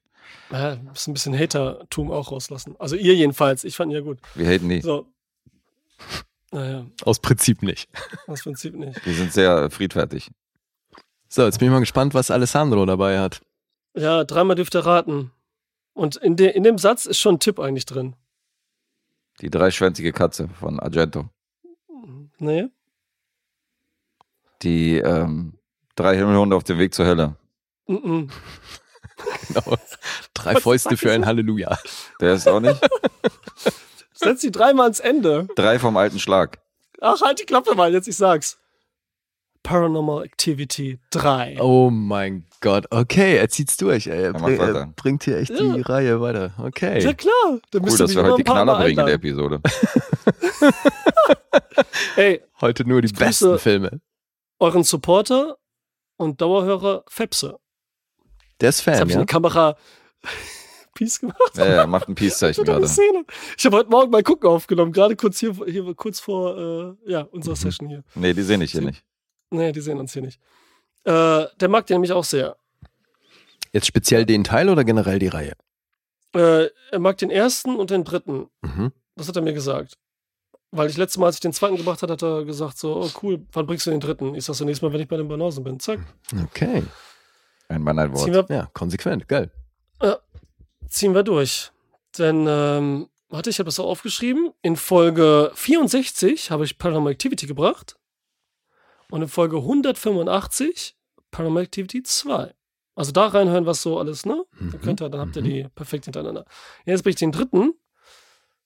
Ja, 0.50 0.76
muss 0.76 1.06
ein 1.06 1.12
bisschen 1.12 1.38
Hatertum 1.38 2.10
auch 2.10 2.32
rauslassen. 2.32 2.74
Also 2.78 2.96
ihr 2.96 3.14
jedenfalls, 3.14 3.64
ich 3.64 3.76
fand 3.76 3.92
ihn 3.92 3.96
ja 3.96 4.00
gut. 4.00 4.18
Wir 4.34 4.46
haten 4.48 4.66
nie. 4.66 4.80
So. 4.80 5.06
Naja, 6.52 6.86
Aus 7.04 7.20
Prinzip 7.20 7.62
nicht. 7.62 7.88
aus 8.26 8.42
Prinzip 8.42 8.74
nicht. 8.74 9.04
Wir 9.06 9.14
sind 9.14 9.32
sehr 9.32 9.70
friedfertig. 9.70 10.30
So, 11.28 11.44
jetzt 11.44 11.58
bin 11.58 11.68
ich 11.68 11.72
mal 11.72 11.78
gespannt, 11.80 12.12
was 12.12 12.30
Alessandro 12.30 12.84
dabei 12.86 13.20
hat. 13.20 13.40
Ja, 13.94 14.24
dreimal 14.24 14.56
dürft 14.56 14.74
ihr 14.74 14.84
raten. 14.84 15.30
Und 15.92 16.16
in, 16.16 16.36
de, 16.36 16.50
in 16.50 16.64
dem 16.64 16.78
Satz 16.78 17.06
ist 17.06 17.18
schon 17.18 17.36
ein 17.36 17.40
Tipp 17.40 17.60
eigentlich 17.60 17.86
drin. 17.86 18.16
Die 19.40 19.50
dreischwänzige 19.50 20.12
Katze 20.12 20.48
von 20.48 20.80
Argento. 20.80 21.28
Nee? 22.38 22.68
Die 24.62 24.96
ähm, 24.96 25.58
drei 25.94 26.16
Himmelhunde 26.16 26.56
auf 26.56 26.64
dem 26.64 26.78
Weg 26.78 26.94
zur 26.94 27.06
Hölle. 27.06 27.36
Mm 27.86 27.94
-mm. 27.94 28.30
Genau. 29.48 29.76
Drei 30.32 30.54
Was 30.54 30.62
Fäuste 30.62 30.96
für 30.96 31.12
ein? 31.12 31.26
Halleluja. 31.26 31.78
Der 32.20 32.32
ist 32.34 32.48
auch 32.48 32.60
nicht. 32.60 32.80
Setz 34.20 34.40
die 34.42 34.50
dreimal 34.52 34.84
ans 34.84 35.00
Ende. 35.00 35.48
Drei 35.56 35.78
vom 35.78 35.96
alten 35.96 36.18
Schlag. 36.18 36.58
Ach, 37.00 37.20
halt 37.22 37.40
die 37.40 37.44
Klappe 37.46 37.74
mal, 37.74 37.92
jetzt 37.92 38.06
ich 38.08 38.16
sag's. 38.16 38.58
Paranormal 39.62 40.24
Activity 40.24 40.98
3. 41.10 41.58
Oh 41.60 41.90
mein 41.90 42.46
Gott. 42.62 42.86
Okay, 42.90 43.36
er 43.36 43.48
zieht's 43.50 43.76
durch. 43.76 44.06
ey. 44.06 44.22
Er, 44.24 44.32
macht 44.32 44.44
bring- 44.44 44.58
er 44.60 44.86
bringt 44.96 45.24
hier 45.24 45.36
echt 45.38 45.50
die 45.50 45.62
Ja. 45.64 45.82
Reihe 45.82 46.20
weiter. 46.20 46.52
Okay. 46.58 47.02
Ja 47.02 47.12
klar, 47.12 47.58
da 47.70 47.78
Cool, 47.80 47.96
dass 47.98 48.14
wir 48.14 48.22
heute 48.22 48.32
ein 48.32 48.36
die 48.38 48.44
paar 48.44 48.62
Knaller 48.62 48.78
bringen 48.82 49.00
in 49.00 49.06
der. 49.06 49.14
Episode. 49.16 49.60
Ey, 52.16 52.42
Heute 52.60 52.84
nur 52.86 53.02
die 53.02 53.12
besten 53.12 53.58
Filme. 53.58 54.00
euren 54.58 54.84
Supporter 54.84 55.56
und 56.16 56.40
Dauerhörer 56.40 57.04
Fepse. 57.08 57.58
Der 58.60 58.68
ist 58.70 58.78
Jetzt 58.78 58.84
Fan, 58.84 59.00
habe 59.00 59.08
ich 59.10 59.14
ja? 59.14 59.18
eine 59.20 59.26
Kamera 59.26 59.76
Peace 61.00 61.18
gemacht. 61.20 61.38
Ja, 61.56 61.64
er 61.64 61.86
macht 61.86 62.08
ein 62.08 62.14
Peace-Zeichen 62.14 62.62
gerade. 62.66 62.86
Szene. 62.86 63.24
Ich 63.56 63.64
habe 63.64 63.78
heute 63.78 63.88
Morgen 63.88 64.10
mal 64.10 64.22
gucken 64.22 64.50
aufgenommen, 64.50 64.92
gerade 64.92 65.16
kurz 65.16 65.38
hier, 65.38 65.54
hier 65.66 65.94
kurz 65.94 66.20
vor 66.20 66.58
äh, 67.06 67.10
ja, 67.10 67.22
unserer 67.22 67.56
Session 67.56 67.88
hier. 67.88 68.04
Nee, 68.14 68.34
die 68.34 68.42
sehe 68.42 68.62
ich 68.62 68.72
hier 68.72 68.82
nicht. 68.82 69.02
Nee, 69.50 69.72
die 69.72 69.80
sehen 69.80 69.98
uns 69.98 70.12
hier 70.12 70.20
nicht. 70.20 70.38
Äh, 71.04 71.46
der 71.58 71.68
mag 71.70 71.86
den 71.86 71.94
nämlich 71.94 72.12
auch 72.12 72.24
sehr. 72.24 72.56
Jetzt 73.72 73.86
speziell 73.86 74.26
den 74.26 74.44
Teil 74.44 74.68
oder 74.68 74.84
generell 74.84 75.18
die 75.18 75.28
Reihe? 75.28 75.54
Äh, 76.34 76.66
er 76.90 76.98
mag 76.98 77.16
den 77.16 77.30
ersten 77.30 77.76
und 77.76 77.88
den 77.90 78.04
dritten. 78.04 78.48
Mhm. 78.60 78.92
Das 79.16 79.26
hat 79.26 79.36
er 79.36 79.42
mir 79.42 79.54
gesagt. 79.54 79.94
Weil 80.70 80.90
ich 80.90 80.98
letztes 80.98 81.16
Mal, 81.18 81.26
als 81.26 81.36
ich 81.36 81.40
den 81.40 81.54
zweiten 81.54 81.76
gebracht 81.76 82.02
hat, 82.02 82.10
hat 82.10 82.22
er 82.22 82.44
gesagt 82.44 82.76
so, 82.78 82.94
oh 82.96 83.10
cool, 83.22 83.44
wann 83.52 83.66
bringst 83.66 83.86
du 83.86 83.90
den 83.90 84.00
dritten? 84.00 84.34
Ich 84.34 84.44
sag 84.44 84.54
so, 84.54 84.64
nächstes 84.66 84.82
Mal, 84.82 84.92
wenn 84.92 85.00
ich 85.00 85.08
bei 85.08 85.16
den 85.16 85.28
Banausen 85.28 85.64
bin. 85.64 85.80
Zack. 85.80 85.98
Okay. 86.44 86.84
Ein 87.68 87.82
Mann, 87.82 87.98
ein 87.98 88.14
Ziehen 88.14 88.34
Wort. 88.34 88.48
wir, 88.50 88.56
Ja, 88.56 88.70
konsequent. 88.72 89.26
Geil. 89.26 89.50
Ziehen 90.90 91.14
wir 91.14 91.22
durch. 91.22 91.70
Denn, 92.18 92.46
ähm, 92.48 93.08
warte, 93.28 93.48
ich 93.50 93.58
habe 93.58 93.66
das 93.68 93.78
auch 93.80 93.86
aufgeschrieben. 93.88 94.50
In 94.62 94.76
Folge 94.76 95.50
64 95.54 96.50
habe 96.50 96.64
ich 96.64 96.76
Paranormal 96.78 97.12
Activity 97.12 97.46
gebracht. 97.46 97.96
Und 99.10 99.22
in 99.22 99.28
Folge 99.28 99.56
185 99.56 100.96
Paranormal 101.30 101.62
Activity 101.64 102.02
2. 102.02 102.52
Also 102.96 103.12
da 103.12 103.28
reinhören, 103.28 103.66
was 103.66 103.82
so 103.82 103.98
alles, 103.98 104.26
ne? 104.26 104.44
Dann, 104.58 104.68
Mhm. 104.68 104.80
könnt 104.82 105.00
ihr, 105.00 105.08
dann 105.08 105.20
habt 105.20 105.36
ihr 105.36 105.42
Mhm. 105.42 105.46
die 105.46 105.66
perfekt 105.74 106.04
hintereinander. 106.04 106.44
Jetzt 106.84 107.02
bin 107.04 107.10
ich 107.12 107.16
den 107.16 107.32
dritten. 107.32 107.72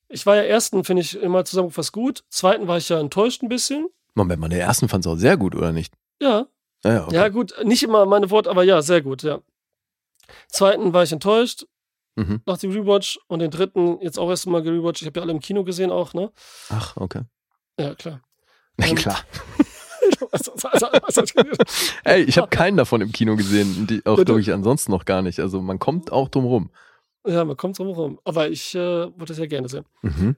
Ich 0.09 0.27
war 0.27 0.37
ja 0.37 0.43
ersten, 0.43 0.85
finde 0.85 1.03
ich 1.03 1.17
immer 1.21 1.45
zusammengefasst 1.45 1.93
gut. 1.93 2.25
Zweiten 2.31 2.67
war 2.67 2.79
ich 2.79 2.89
ja 2.89 2.99
enttäuscht 3.01 3.43
ein 3.43 3.49
bisschen. 3.49 3.89
Moment 4.15 4.41
mal, 4.41 4.49
den 4.49 4.61
ersten 4.61 4.89
fand's 4.89 5.07
auch 5.07 5.17
sehr 5.17 5.37
gut, 5.37 5.55
oder 5.55 5.73
nicht? 5.73 5.93
Ja, 6.21 6.47
Ja, 6.85 6.93
ja, 6.93 7.05
okay. 7.07 7.15
ja 7.15 7.29
gut, 7.29 7.55
nicht 7.65 7.83
immer 7.83 8.07
meine 8.07 8.31
Worte, 8.31 8.51
aber 8.51 8.63
ja, 8.65 8.81
sehr 8.83 9.03
gut, 9.03 9.23
ja. 9.23 9.41
Zweiten 10.49 10.93
war 10.93 11.03
ich 11.03 11.13
enttäuscht 11.13 11.67
Mhm. 12.17 12.43
nach 12.47 12.59
dem 12.59 12.71
Rewatch 12.71 13.19
und 13.27 13.41
den 13.41 13.51
dritten 13.51 14.01
jetzt 14.01 14.19
auch 14.19 14.31
erst 14.31 14.47
mal 14.47 14.63
gerewatcht. 14.63 15.03
Ich 15.03 15.07
habe 15.07 15.19
ja 15.19 15.23
alle 15.25 15.33
im 15.33 15.41
Kino 15.41 15.65
gesehen 15.65 15.91
auch, 15.91 16.15
ne? 16.15 16.31
Ach, 16.71 16.97
okay. 16.97 17.23
Ja, 17.79 17.95
klar. 17.95 18.21
Na 18.77 18.87
Ähm, 18.87 18.95
klar. 18.97 19.19
Ich? 20.33 21.35
Ey, 22.05 22.23
ich 22.25 22.37
habe 22.39 22.49
keinen 22.49 22.77
davon 22.77 23.01
im 23.01 23.11
Kino 23.13 23.37
gesehen. 23.37 23.87
Die, 23.87 24.05
auch 24.05 24.19
Ja, 24.19 24.25
du- 24.25 24.33
durch 24.35 24.53
ansonsten 24.53 24.93
noch 24.93 25.05
gar 25.07 25.23
nicht. 25.23 25.41
Also 25.41 25.63
man 25.63 25.79
kommt 25.79 26.13
auch 26.13 26.29
drum 26.29 26.45
rum. 26.45 26.71
ja, 27.27 27.45
man 27.45 27.57
kommt 27.57 27.79
drum 27.79 27.89
rum. 27.89 28.21
Aber 28.25 28.49
ich 28.51 28.75
äh, 28.75 28.79
würde 28.79 29.27
das 29.27 29.39
ja 29.39 29.47
gerne 29.47 29.69
sehen. 29.69 29.87
Mhm. 30.03 30.37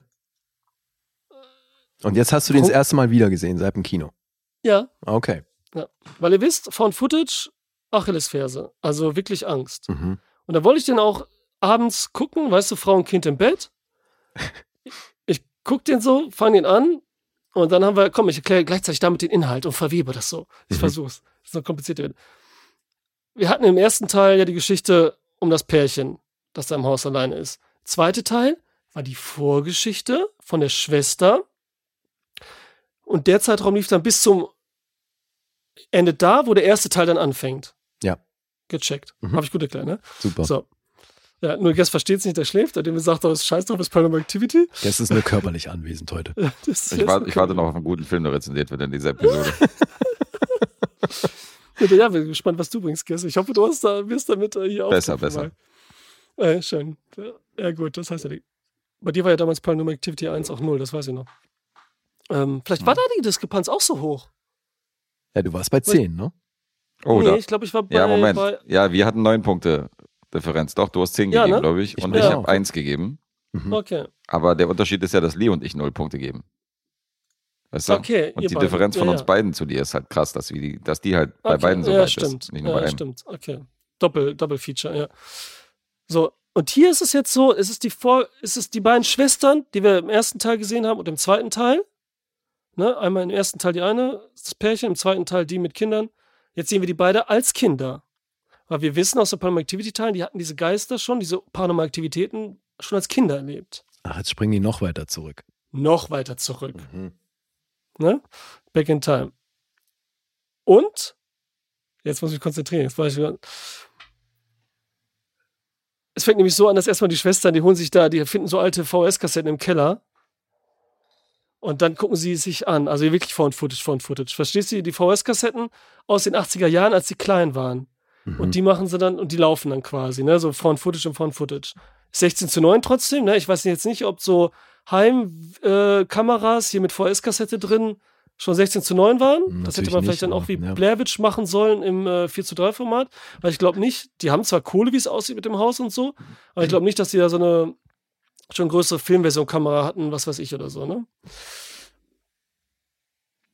Und 2.02 2.16
jetzt 2.16 2.32
hast 2.32 2.48
du 2.48 2.52
den 2.52 2.62
das 2.62 2.70
erste 2.70 2.94
Mal 2.96 3.10
wieder 3.10 3.30
gesehen, 3.30 3.58
seit 3.58 3.74
dem 3.74 3.82
Kino. 3.82 4.10
Ja, 4.62 4.88
Okay. 5.04 5.42
weil 6.20 6.32
ihr 6.32 6.40
wisst, 6.40 6.72
Found 6.74 6.94
Footage, 6.94 7.50
Achillesferse. 7.90 8.72
Also 8.82 9.16
wirklich 9.16 9.46
Angst. 9.48 9.88
Mhm. 9.88 10.18
Und 10.46 10.54
da 10.54 10.62
wollte 10.64 10.78
ich 10.78 10.84
den 10.86 10.98
auch 10.98 11.26
abends 11.60 12.12
gucken, 12.12 12.50
weißt 12.50 12.70
du, 12.70 12.76
Frau 12.76 12.94
und 12.94 13.04
Kind 13.08 13.26
im 13.26 13.36
Bett. 13.36 13.70
Ich 15.26 15.42
guck 15.64 15.84
den 15.84 16.00
so, 16.00 16.30
fang 16.30 16.54
ihn 16.54 16.64
an 16.66 17.02
und 17.54 17.72
dann 17.72 17.84
haben 17.84 17.96
wir, 17.96 18.10
komm, 18.10 18.28
ich 18.28 18.36
erkläre 18.36 18.64
gleichzeitig 18.64 19.00
damit 19.00 19.22
den 19.22 19.30
Inhalt 19.30 19.66
und 19.66 19.72
verwebe 19.72 20.12
das 20.12 20.28
so. 20.28 20.46
Ich 20.68 20.76
Mhm. 20.76 20.80
versuch's. 20.80 21.22
Das 21.42 21.50
ist 21.50 21.54
noch 21.54 21.64
komplizierter. 21.64 22.10
Wir 23.34 23.48
hatten 23.48 23.64
im 23.64 23.76
ersten 23.76 24.08
Teil 24.08 24.38
ja 24.38 24.44
die 24.44 24.54
Geschichte 24.54 25.18
um 25.38 25.50
das 25.50 25.64
Pärchen, 25.64 26.18
das 26.52 26.68
da 26.68 26.74
im 26.74 26.84
Haus 26.84 27.04
alleine 27.06 27.36
ist. 27.36 27.60
Zweite 27.84 28.24
Teil 28.24 28.56
war 28.92 29.02
die 29.02 29.14
Vorgeschichte 29.14 30.28
von 30.40 30.60
der 30.60 30.68
Schwester. 30.70 31.44
Und 33.04 33.26
der 33.26 33.40
Zeitraum 33.40 33.74
lief 33.76 33.88
dann 33.88 34.02
bis 34.02 34.22
zum 34.22 34.48
Ende 35.90 36.14
da, 36.14 36.46
wo 36.46 36.54
der 36.54 36.64
erste 36.64 36.88
Teil 36.88 37.06
dann 37.06 37.18
anfängt. 37.18 37.74
Ja. 38.02 38.18
Gecheckt. 38.68 39.14
Mhm. 39.20 39.32
Habe 39.36 39.44
ich 39.46 39.52
gut 39.52 39.62
erklärt, 39.62 39.86
ne? 39.86 40.00
Super. 40.18 40.44
So. 40.44 40.66
Ja, 41.42 41.56
nur 41.56 41.74
Guest 41.74 41.90
versteht 41.90 42.18
es 42.18 42.24
nicht, 42.24 42.36
der 42.38 42.46
schläft, 42.46 42.76
der 42.76 43.00
sagt, 43.00 43.24
oh, 43.24 43.30
ist 43.30 43.44
scheiß 43.44 43.66
drauf, 43.66 43.78
ist 43.78 43.90
Paranormal 43.90 44.20
Activity. 44.20 44.66
Das 44.82 45.00
ist 45.00 45.12
nur 45.12 45.20
körperlich 45.20 45.70
anwesend 45.70 46.10
heute. 46.12 46.32
Das 46.66 46.90
ist 46.90 46.92
Ich, 46.92 47.06
warte, 47.06 47.28
ich 47.28 47.36
warte 47.36 47.54
noch 47.54 47.64
auf 47.64 47.74
einen 47.74 47.84
guten 47.84 48.04
Film, 48.04 48.24
der 48.24 48.32
rezensiert 48.32 48.70
wird 48.70 48.80
in 48.80 48.90
dieser 48.90 49.10
Episode. 49.10 49.52
Ja, 51.78 52.08
bin 52.08 52.28
gespannt, 52.28 52.58
was 52.58 52.70
du 52.70 52.80
bringst, 52.80 53.04
Guest. 53.06 53.26
Ich 53.26 53.36
hoffe, 53.36 53.52
du 53.52 53.66
hast 53.66 53.84
da, 53.84 54.08
wirst 54.08 54.30
damit 54.30 54.56
äh, 54.56 54.66
hier 54.66 54.88
Besser, 54.88 55.14
auftauchen 55.14 55.20
besser. 55.20 55.50
mal. 56.38 56.44
Äh, 56.44 56.62
schön. 56.62 56.96
Ja, 57.18 57.32
Ja, 57.58 57.70
gut, 57.72 57.98
das 57.98 58.10
heißt 58.10 58.24
ja. 58.24 58.30
Bei 59.02 59.12
dir 59.12 59.24
war 59.24 59.30
ja 59.30 59.36
damals 59.36 59.60
Paranormal 59.60 59.92
Activity 59.92 60.26
1 60.26 60.50
auch 60.50 60.60
0, 60.60 60.78
das 60.78 60.94
weiß 60.94 61.08
ich 61.08 61.14
noch. 61.14 61.26
Ähm, 62.30 62.62
vielleicht 62.64 62.86
war 62.86 62.94
da 62.94 63.02
die 63.18 63.22
Diskrepanz 63.22 63.68
auch 63.68 63.82
so 63.82 64.00
hoch. 64.00 64.30
Ja, 65.34 65.42
du 65.42 65.52
warst 65.52 65.70
bei 65.70 65.80
10, 65.80 66.16
ne? 66.16 66.32
Oh, 67.04 67.20
nee, 67.20 67.26
da. 67.26 67.36
ich 67.36 67.46
glaube, 67.46 67.66
ich 67.66 67.74
war 67.74 67.82
bei. 67.82 67.94
Ja, 67.94 68.06
Moment. 68.08 68.36
bei 68.36 68.58
Ja, 68.64 68.90
wir 68.90 69.04
hatten 69.04 69.22
neun 69.22 69.42
Punkte 69.42 69.90
Differenz. 70.36 70.74
Doch, 70.74 70.88
du 70.88 71.02
hast 71.02 71.14
zehn 71.14 71.30
Ja, 71.32 71.42
gegeben, 71.42 71.56
ne? 71.56 71.60
glaube 71.62 71.82
ich. 71.82 71.96
Ich 71.98 72.04
Und 72.04 72.14
ich 72.16 72.22
habe 72.22 72.48
eins 72.48 72.72
gegeben. 72.72 73.18
Mhm. 73.52 73.72
okay, 73.72 74.04
Aber 74.26 74.54
der 74.54 74.68
Unterschied 74.68 75.02
ist 75.02 75.14
ja, 75.14 75.20
dass 75.20 75.34
Lee 75.34 75.48
und 75.48 75.64
ich 75.64 75.74
null 75.74 75.90
Punkte 75.92 76.18
geben. 76.18 76.44
Weißt 77.70 77.88
du? 77.88 77.94
okay. 77.94 78.32
Und 78.34 78.42
die 78.48 78.54
beiden. 78.54 78.60
Differenz 78.68 78.96
von 78.96 79.06
ja, 79.06 79.12
uns 79.12 79.24
beiden 79.24 79.52
zu 79.52 79.64
dir 79.64 79.82
ist 79.82 79.94
halt 79.94 80.08
krass, 80.10 80.32
dass, 80.32 80.52
wir 80.52 80.60
die, 80.60 80.78
dass 80.80 81.00
die 81.00 81.16
halt 81.16 81.40
bei 81.42 81.54
Okay, 81.54 81.62
beiden 81.62 81.84
so 81.84 81.90
ja, 81.90 82.00
weit 82.00 82.10
stimmt. 82.10 82.44
ist. 82.44 82.52
Nicht 82.52 82.62
nur 82.62 82.72
ja, 82.72 82.78
bei 82.78 82.82
einem. 82.86 82.92
stimmt. 82.92 83.22
Okay. 83.26 83.60
Doppel, 83.98 84.34
Double 84.34 84.58
Feature, 84.58 84.96
ja. 84.96 85.08
So, 86.08 86.32
und 86.54 86.70
hier 86.70 86.90
ist 86.90 87.02
es 87.02 87.12
jetzt 87.12 87.32
so, 87.32 87.54
es 87.54 87.68
ist 87.68 87.82
die 87.82 87.90
Vor 87.90 88.28
es 88.40 88.56
ist 88.56 88.74
die 88.74 88.80
beiden 88.80 89.04
Schwestern, 89.04 89.66
die 89.74 89.82
wir 89.82 89.98
im 89.98 90.08
ersten 90.08 90.38
Teil 90.38 90.58
gesehen 90.58 90.86
haben 90.86 90.98
und 90.98 91.08
im 91.08 91.16
zweiten 91.16 91.50
Teil. 91.50 91.84
Ne? 92.76 92.96
Einmal 92.98 93.22
im 93.24 93.30
ersten 93.30 93.58
Teil 93.58 93.72
die 93.72 93.82
eine, 93.82 94.22
das 94.34 94.54
Pärchen, 94.54 94.90
im 94.90 94.96
zweiten 94.96 95.26
Teil 95.26 95.44
die 95.46 95.58
mit 95.58 95.74
Kindern. 95.74 96.10
Jetzt 96.54 96.68
sehen 96.70 96.80
wir 96.82 96.86
die 96.86 96.94
beide 96.94 97.28
als 97.28 97.52
Kinder. 97.52 98.02
Weil 98.68 98.80
wir 98.80 98.96
wissen 98.96 99.18
aus 99.18 99.30
den 99.30 99.38
Paranormal 99.38 99.62
Activity 99.62 99.92
Teilen, 99.92 100.14
die 100.14 100.24
hatten 100.24 100.38
diese 100.38 100.56
Geister 100.56 100.98
schon, 100.98 101.20
diese 101.20 101.38
Paranormal 101.52 101.86
Aktivitäten 101.86 102.60
schon 102.80 102.96
als 102.96 103.08
Kinder 103.08 103.36
erlebt. 103.36 103.84
Ach, 104.02 104.16
jetzt 104.16 104.30
springen 104.30 104.52
die 104.52 104.60
noch 104.60 104.80
weiter 104.80 105.06
zurück. 105.06 105.44
Noch 105.72 106.10
weiter 106.10 106.36
zurück. 106.36 106.76
Mhm. 106.92 107.12
Ne? 107.98 108.20
Back 108.72 108.88
in 108.88 109.00
time. 109.00 109.32
Und, 110.64 111.16
jetzt 112.04 112.22
muss 112.22 112.30
ich 112.32 112.36
mich 112.36 112.42
konzentrieren, 112.42 112.82
jetzt 112.82 112.98
weiß 112.98 113.12
ich 113.12 113.18
wieder. 113.18 113.38
Es 116.14 116.24
fängt 116.24 116.38
nämlich 116.38 116.54
so 116.54 116.68
an, 116.68 116.76
dass 116.76 116.86
erstmal 116.86 117.08
die 117.08 117.16
Schwestern, 117.16 117.54
die 117.54 117.60
holen 117.60 117.76
sich 117.76 117.90
da, 117.90 118.08
die 118.08 118.24
finden 118.24 118.48
so 118.48 118.58
alte 118.58 118.84
VHS-Kassetten 118.84 119.48
im 119.48 119.58
Keller. 119.58 120.02
Und 121.60 121.82
dann 121.82 121.94
gucken 121.94 122.16
sie 122.16 122.36
sich 122.36 122.66
an. 122.68 122.88
Also 122.88 123.10
wirklich 123.12 123.34
Found 123.34 123.54
Footage, 123.54 123.82
Found 123.82 124.02
Footage. 124.02 124.34
Verstehst 124.34 124.72
du? 124.72 124.82
Die 124.82 124.92
VHS-Kassetten 124.92 125.68
aus 126.06 126.24
den 126.24 126.34
80er 126.34 126.66
Jahren, 126.66 126.94
als 126.94 127.08
sie 127.08 127.16
klein 127.16 127.54
waren. 127.54 127.86
Und 128.38 128.54
die 128.54 128.62
machen 128.62 128.86
sie 128.86 128.98
dann, 128.98 129.18
und 129.18 129.32
die 129.32 129.36
laufen 129.36 129.70
dann 129.70 129.82
quasi, 129.82 130.22
ne? 130.24 130.38
So 130.38 130.52
Found 130.52 130.80
Footage 130.80 131.08
und 131.08 131.14
Found 131.14 131.34
Footage. 131.34 131.74
16 132.12 132.48
zu 132.48 132.60
9 132.60 132.82
trotzdem, 132.82 133.24
ne? 133.24 133.36
Ich 133.36 133.48
weiß 133.48 133.64
jetzt 133.64 133.86
nicht, 133.86 134.04
ob 134.04 134.20
so 134.20 134.50
Heimkameras 134.90 136.68
äh, 136.68 136.70
hier 136.70 136.80
mit 136.80 136.92
VHS-Kassette 136.92 137.58
drin 137.58 137.96
schon 138.36 138.54
16 138.54 138.82
zu 138.82 138.94
9 138.94 139.20
waren. 139.20 139.44
Hm, 139.44 139.64
das 139.64 139.76
hätte 139.76 139.90
natürlich 139.90 139.92
man 139.94 140.02
vielleicht 140.02 140.22
nicht, 140.22 140.22
dann 140.22 140.32
auch 140.32 140.48
wie 140.48 140.58
ja. 140.58 140.74
Blair 140.74 140.98
Witch 140.98 141.18
machen 141.18 141.46
sollen 141.46 141.82
im 141.82 142.06
äh, 142.06 142.28
4 142.28 142.44
zu 142.44 142.54
3 142.54 142.72
Format. 142.72 143.08
Weil 143.40 143.50
ich 143.50 143.58
glaube 143.58 143.80
nicht, 143.80 144.10
die 144.22 144.30
haben 144.30 144.44
zwar 144.44 144.60
Kohle, 144.60 144.92
wie 144.92 144.96
es 144.96 145.06
aussieht 145.06 145.36
mit 145.36 145.44
dem 145.44 145.58
Haus 145.58 145.80
und 145.80 145.92
so, 145.92 146.14
aber 146.54 146.64
ich 146.64 146.68
glaube 146.68 146.84
nicht, 146.84 146.98
dass 146.98 147.10
die 147.10 147.18
da 147.18 147.28
so 147.28 147.36
eine 147.36 147.74
schon 148.50 148.68
größere 148.68 148.98
Filmversion-Kamera 148.98 149.84
hatten, 149.84 150.12
was 150.12 150.26
weiß 150.26 150.38
ich 150.38 150.54
oder 150.54 150.70
so, 150.70 150.86
ne? 150.86 151.04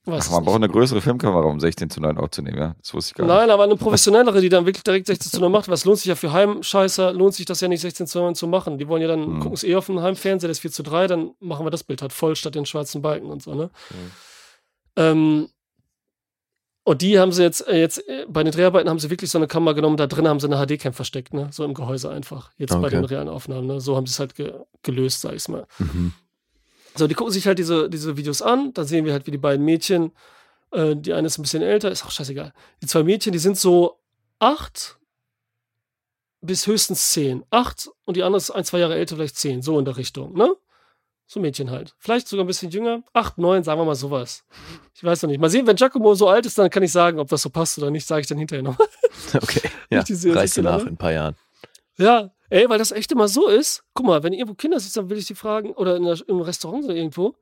Weiß 0.05 0.27
Ach, 0.29 0.33
man 0.33 0.45
braucht 0.45 0.57
eine 0.57 0.69
größere 0.69 1.01
Filmkamera, 1.01 1.45
um 1.47 1.61
16 1.61 1.89
zu 1.89 2.01
9 2.01 2.19
aufzunehmen, 2.19 2.59
ja? 2.59 2.75
Das 2.81 2.93
wusste 2.93 3.11
ich 3.11 3.15
gar 3.15 3.25
nicht. 3.25 3.35
Nein, 3.37 3.51
aber 3.51 3.63
eine 3.63 3.77
professionellere, 3.77 4.41
die 4.41 4.49
dann 4.49 4.67
wirklich 4.67 4.83
direkt 4.83 5.07
16 5.07 5.31
zu 5.31 5.41
9 5.41 5.53
macht, 5.53 5.69
was 5.69 5.85
lohnt 5.85 5.99
sich 5.99 6.07
ja 6.07 6.17
für 6.17 6.33
Heimscheißer, 6.33 7.13
lohnt 7.13 7.35
sich 7.35 7.47
das 7.47 7.61
ja 7.61 7.69
nicht 7.69 7.83
16 7.83 8.09
zu 8.09 8.19
9 8.19 8.35
zu 8.35 8.49
machen. 8.49 8.79
Die 8.79 8.89
wollen 8.89 9.01
ja 9.03 9.07
dann, 9.09 9.21
Mhm. 9.21 9.39
gucken 9.39 9.53
es 9.55 9.63
eh 9.63 9.77
auf 9.77 9.87
dem 9.87 10.01
Heimfernseher, 10.01 10.49
das 10.49 10.59
4 10.59 10.73
zu 10.73 10.83
3, 10.83 11.07
dann 11.07 11.31
machen 11.39 11.65
wir 11.65 11.71
das 11.71 11.85
Bild 11.85 12.03
halt 12.03 12.13
voll 12.13 12.35
statt 12.35 12.57
den 12.57 12.67
schwarzen 12.67 13.01
Balken 13.01 13.27
und 13.31 13.43
so, 13.45 13.55
ne? 13.55 13.71
Ähm, 14.97 15.49
und 16.85 17.01
die 17.01 17.21
haben 17.21 17.31
sie 17.31 17.45
jetzt, 17.45 17.67
äh, 17.69 17.79
jetzt 17.79 17.99
äh, 18.09 18.27
bei 18.29 18.43
den 18.43 18.51
Dreharbeiten 18.53 18.91
haben 18.91 18.99
sie 18.99 19.09
wirklich 19.09 19.31
so 19.31 19.39
eine 19.39 19.47
Kamera 19.47 19.73
genommen, 19.73 19.97
da 19.97 20.09
drin 20.09 20.27
haben 20.27 20.41
sie 20.41 20.49
eine 20.53 20.57
HD-Cam 20.67 20.93
versteckt, 20.95 21.33
ne? 21.33 21.47
So 21.53 21.65
im 21.65 21.75
Gehäuse 21.75 22.11
einfach. 22.11 22.51
Jetzt 22.59 22.73
bei 22.73 22.79
Okay. 22.89 22.97
den 22.97 23.05
realen 23.05 23.29
Aufnahmen, 23.29 23.69
ne? 23.69 23.81
So 23.81 23.95
haben 23.95 24.07
sie 24.07 24.11
es 24.15 24.19
halt 24.19 24.35
ge 24.35 24.53
gelöst, 24.83 25.21
sag 25.21 25.33
ich's 25.35 25.47
mal. 25.47 25.69
Mhm. 25.79 26.13
So, 26.97 27.07
die 27.07 27.15
gucken 27.15 27.33
sich 27.33 27.47
halt 27.47 27.59
diese, 27.59 27.89
diese 27.89 28.17
Videos 28.17 28.43
an. 28.43 28.73
Dann 28.75 28.87
sehen 28.87 29.05
wir 29.05 29.13
halt, 29.13 29.27
wie 29.27 29.31
die 29.31 29.39
beiden 29.39 29.65
Mädchen, 29.65 30.13
äh, 30.73 30.95
die 30.97 31.13
eine 31.13 31.27
ist 31.27 31.39
ein 31.39 31.43
bisschen 31.43 31.63
älter, 31.63 31.91
ist 31.91 32.05
auch 32.05 32.11
scheißegal. 32.11 32.53
Die 32.83 32.87
zwei 32.87 33.03
Mädchen, 33.03 33.33
die 33.33 33.39
sind 33.39 33.57
so 33.57 33.99
acht 34.39 34.99
bis 36.43 36.67
höchstens 36.67 37.13
zehn. 37.13 37.45
Acht 37.51 37.89
und 38.05 38.17
die 38.17 38.23
andere 38.23 38.39
ist 38.39 38.51
ein, 38.51 38.65
zwei 38.65 38.79
Jahre 38.79 38.97
älter, 38.97 39.17
vielleicht 39.17 39.37
zehn. 39.37 39.63
So 39.63 39.79
in 39.79 39.85
der 39.85 39.97
Richtung, 39.97 40.37
ne? 40.37 40.55
So 41.27 41.41
Mädchen 41.41 41.71
halt. 41.71 41.95
Vielleicht 41.99 42.29
sogar 42.29 42.45
ein 42.45 42.49
bisschen 42.49 42.71
jünger. 42.71 43.03
Acht, 43.15 43.39
neun, 43.39 43.63
sagen 43.63 43.81
wir 43.81 43.87
mal 43.87 43.95
sowas. 43.95 44.45
Ich 44.95 45.03
weiß 45.03 45.23
noch 45.23 45.31
nicht. 45.31 45.41
Mal 45.41 45.49
sehen, 45.49 45.67
wenn 45.67 45.77
Giacomo 45.77 46.15
so 46.15 46.29
alt 46.29 46.45
ist, 46.45 46.59
dann 46.59 46.69
kann 46.69 46.83
ich 46.83 46.93
sagen, 46.93 47.19
ob 47.19 47.29
das 47.29 47.41
so 47.41 47.49
passt 47.49 47.79
oder 47.79 47.91
nicht, 47.91 48.07
sage 48.07 48.21
ich 48.21 48.27
dann 48.27 48.39
hinterher 48.39 48.63
noch. 48.63 48.77
Okay, 49.35 49.61
ja, 49.89 50.03
reißt 50.09 50.57
du 50.57 50.63
nach 50.63 50.81
in 50.81 50.89
ein 50.89 50.97
paar 50.97 51.13
Jahren. 51.13 51.37
Ja, 51.97 52.33
ey, 52.53 52.69
weil 52.69 52.79
das 52.79 52.93
echt 52.93 53.11
immer 53.13 53.29
so 53.29 53.49
ist. 53.49 53.83
Guck 53.95 54.07
mal, 54.07 54.23
wenn 54.23 54.33
irgendwo 54.35 54.55
Kinder 54.55 54.79
sitzen, 54.79 55.01
dann 55.01 55.11
will 55.11 55.19
ich 55.19 55.27
die 55.27 55.35
fragen, 55.35 55.73
oder 55.73 55.99
der, 55.99 56.19
im 56.29 56.41
Restaurant 56.41 56.85
oder 56.85 56.95
irgendwo, 56.95 57.35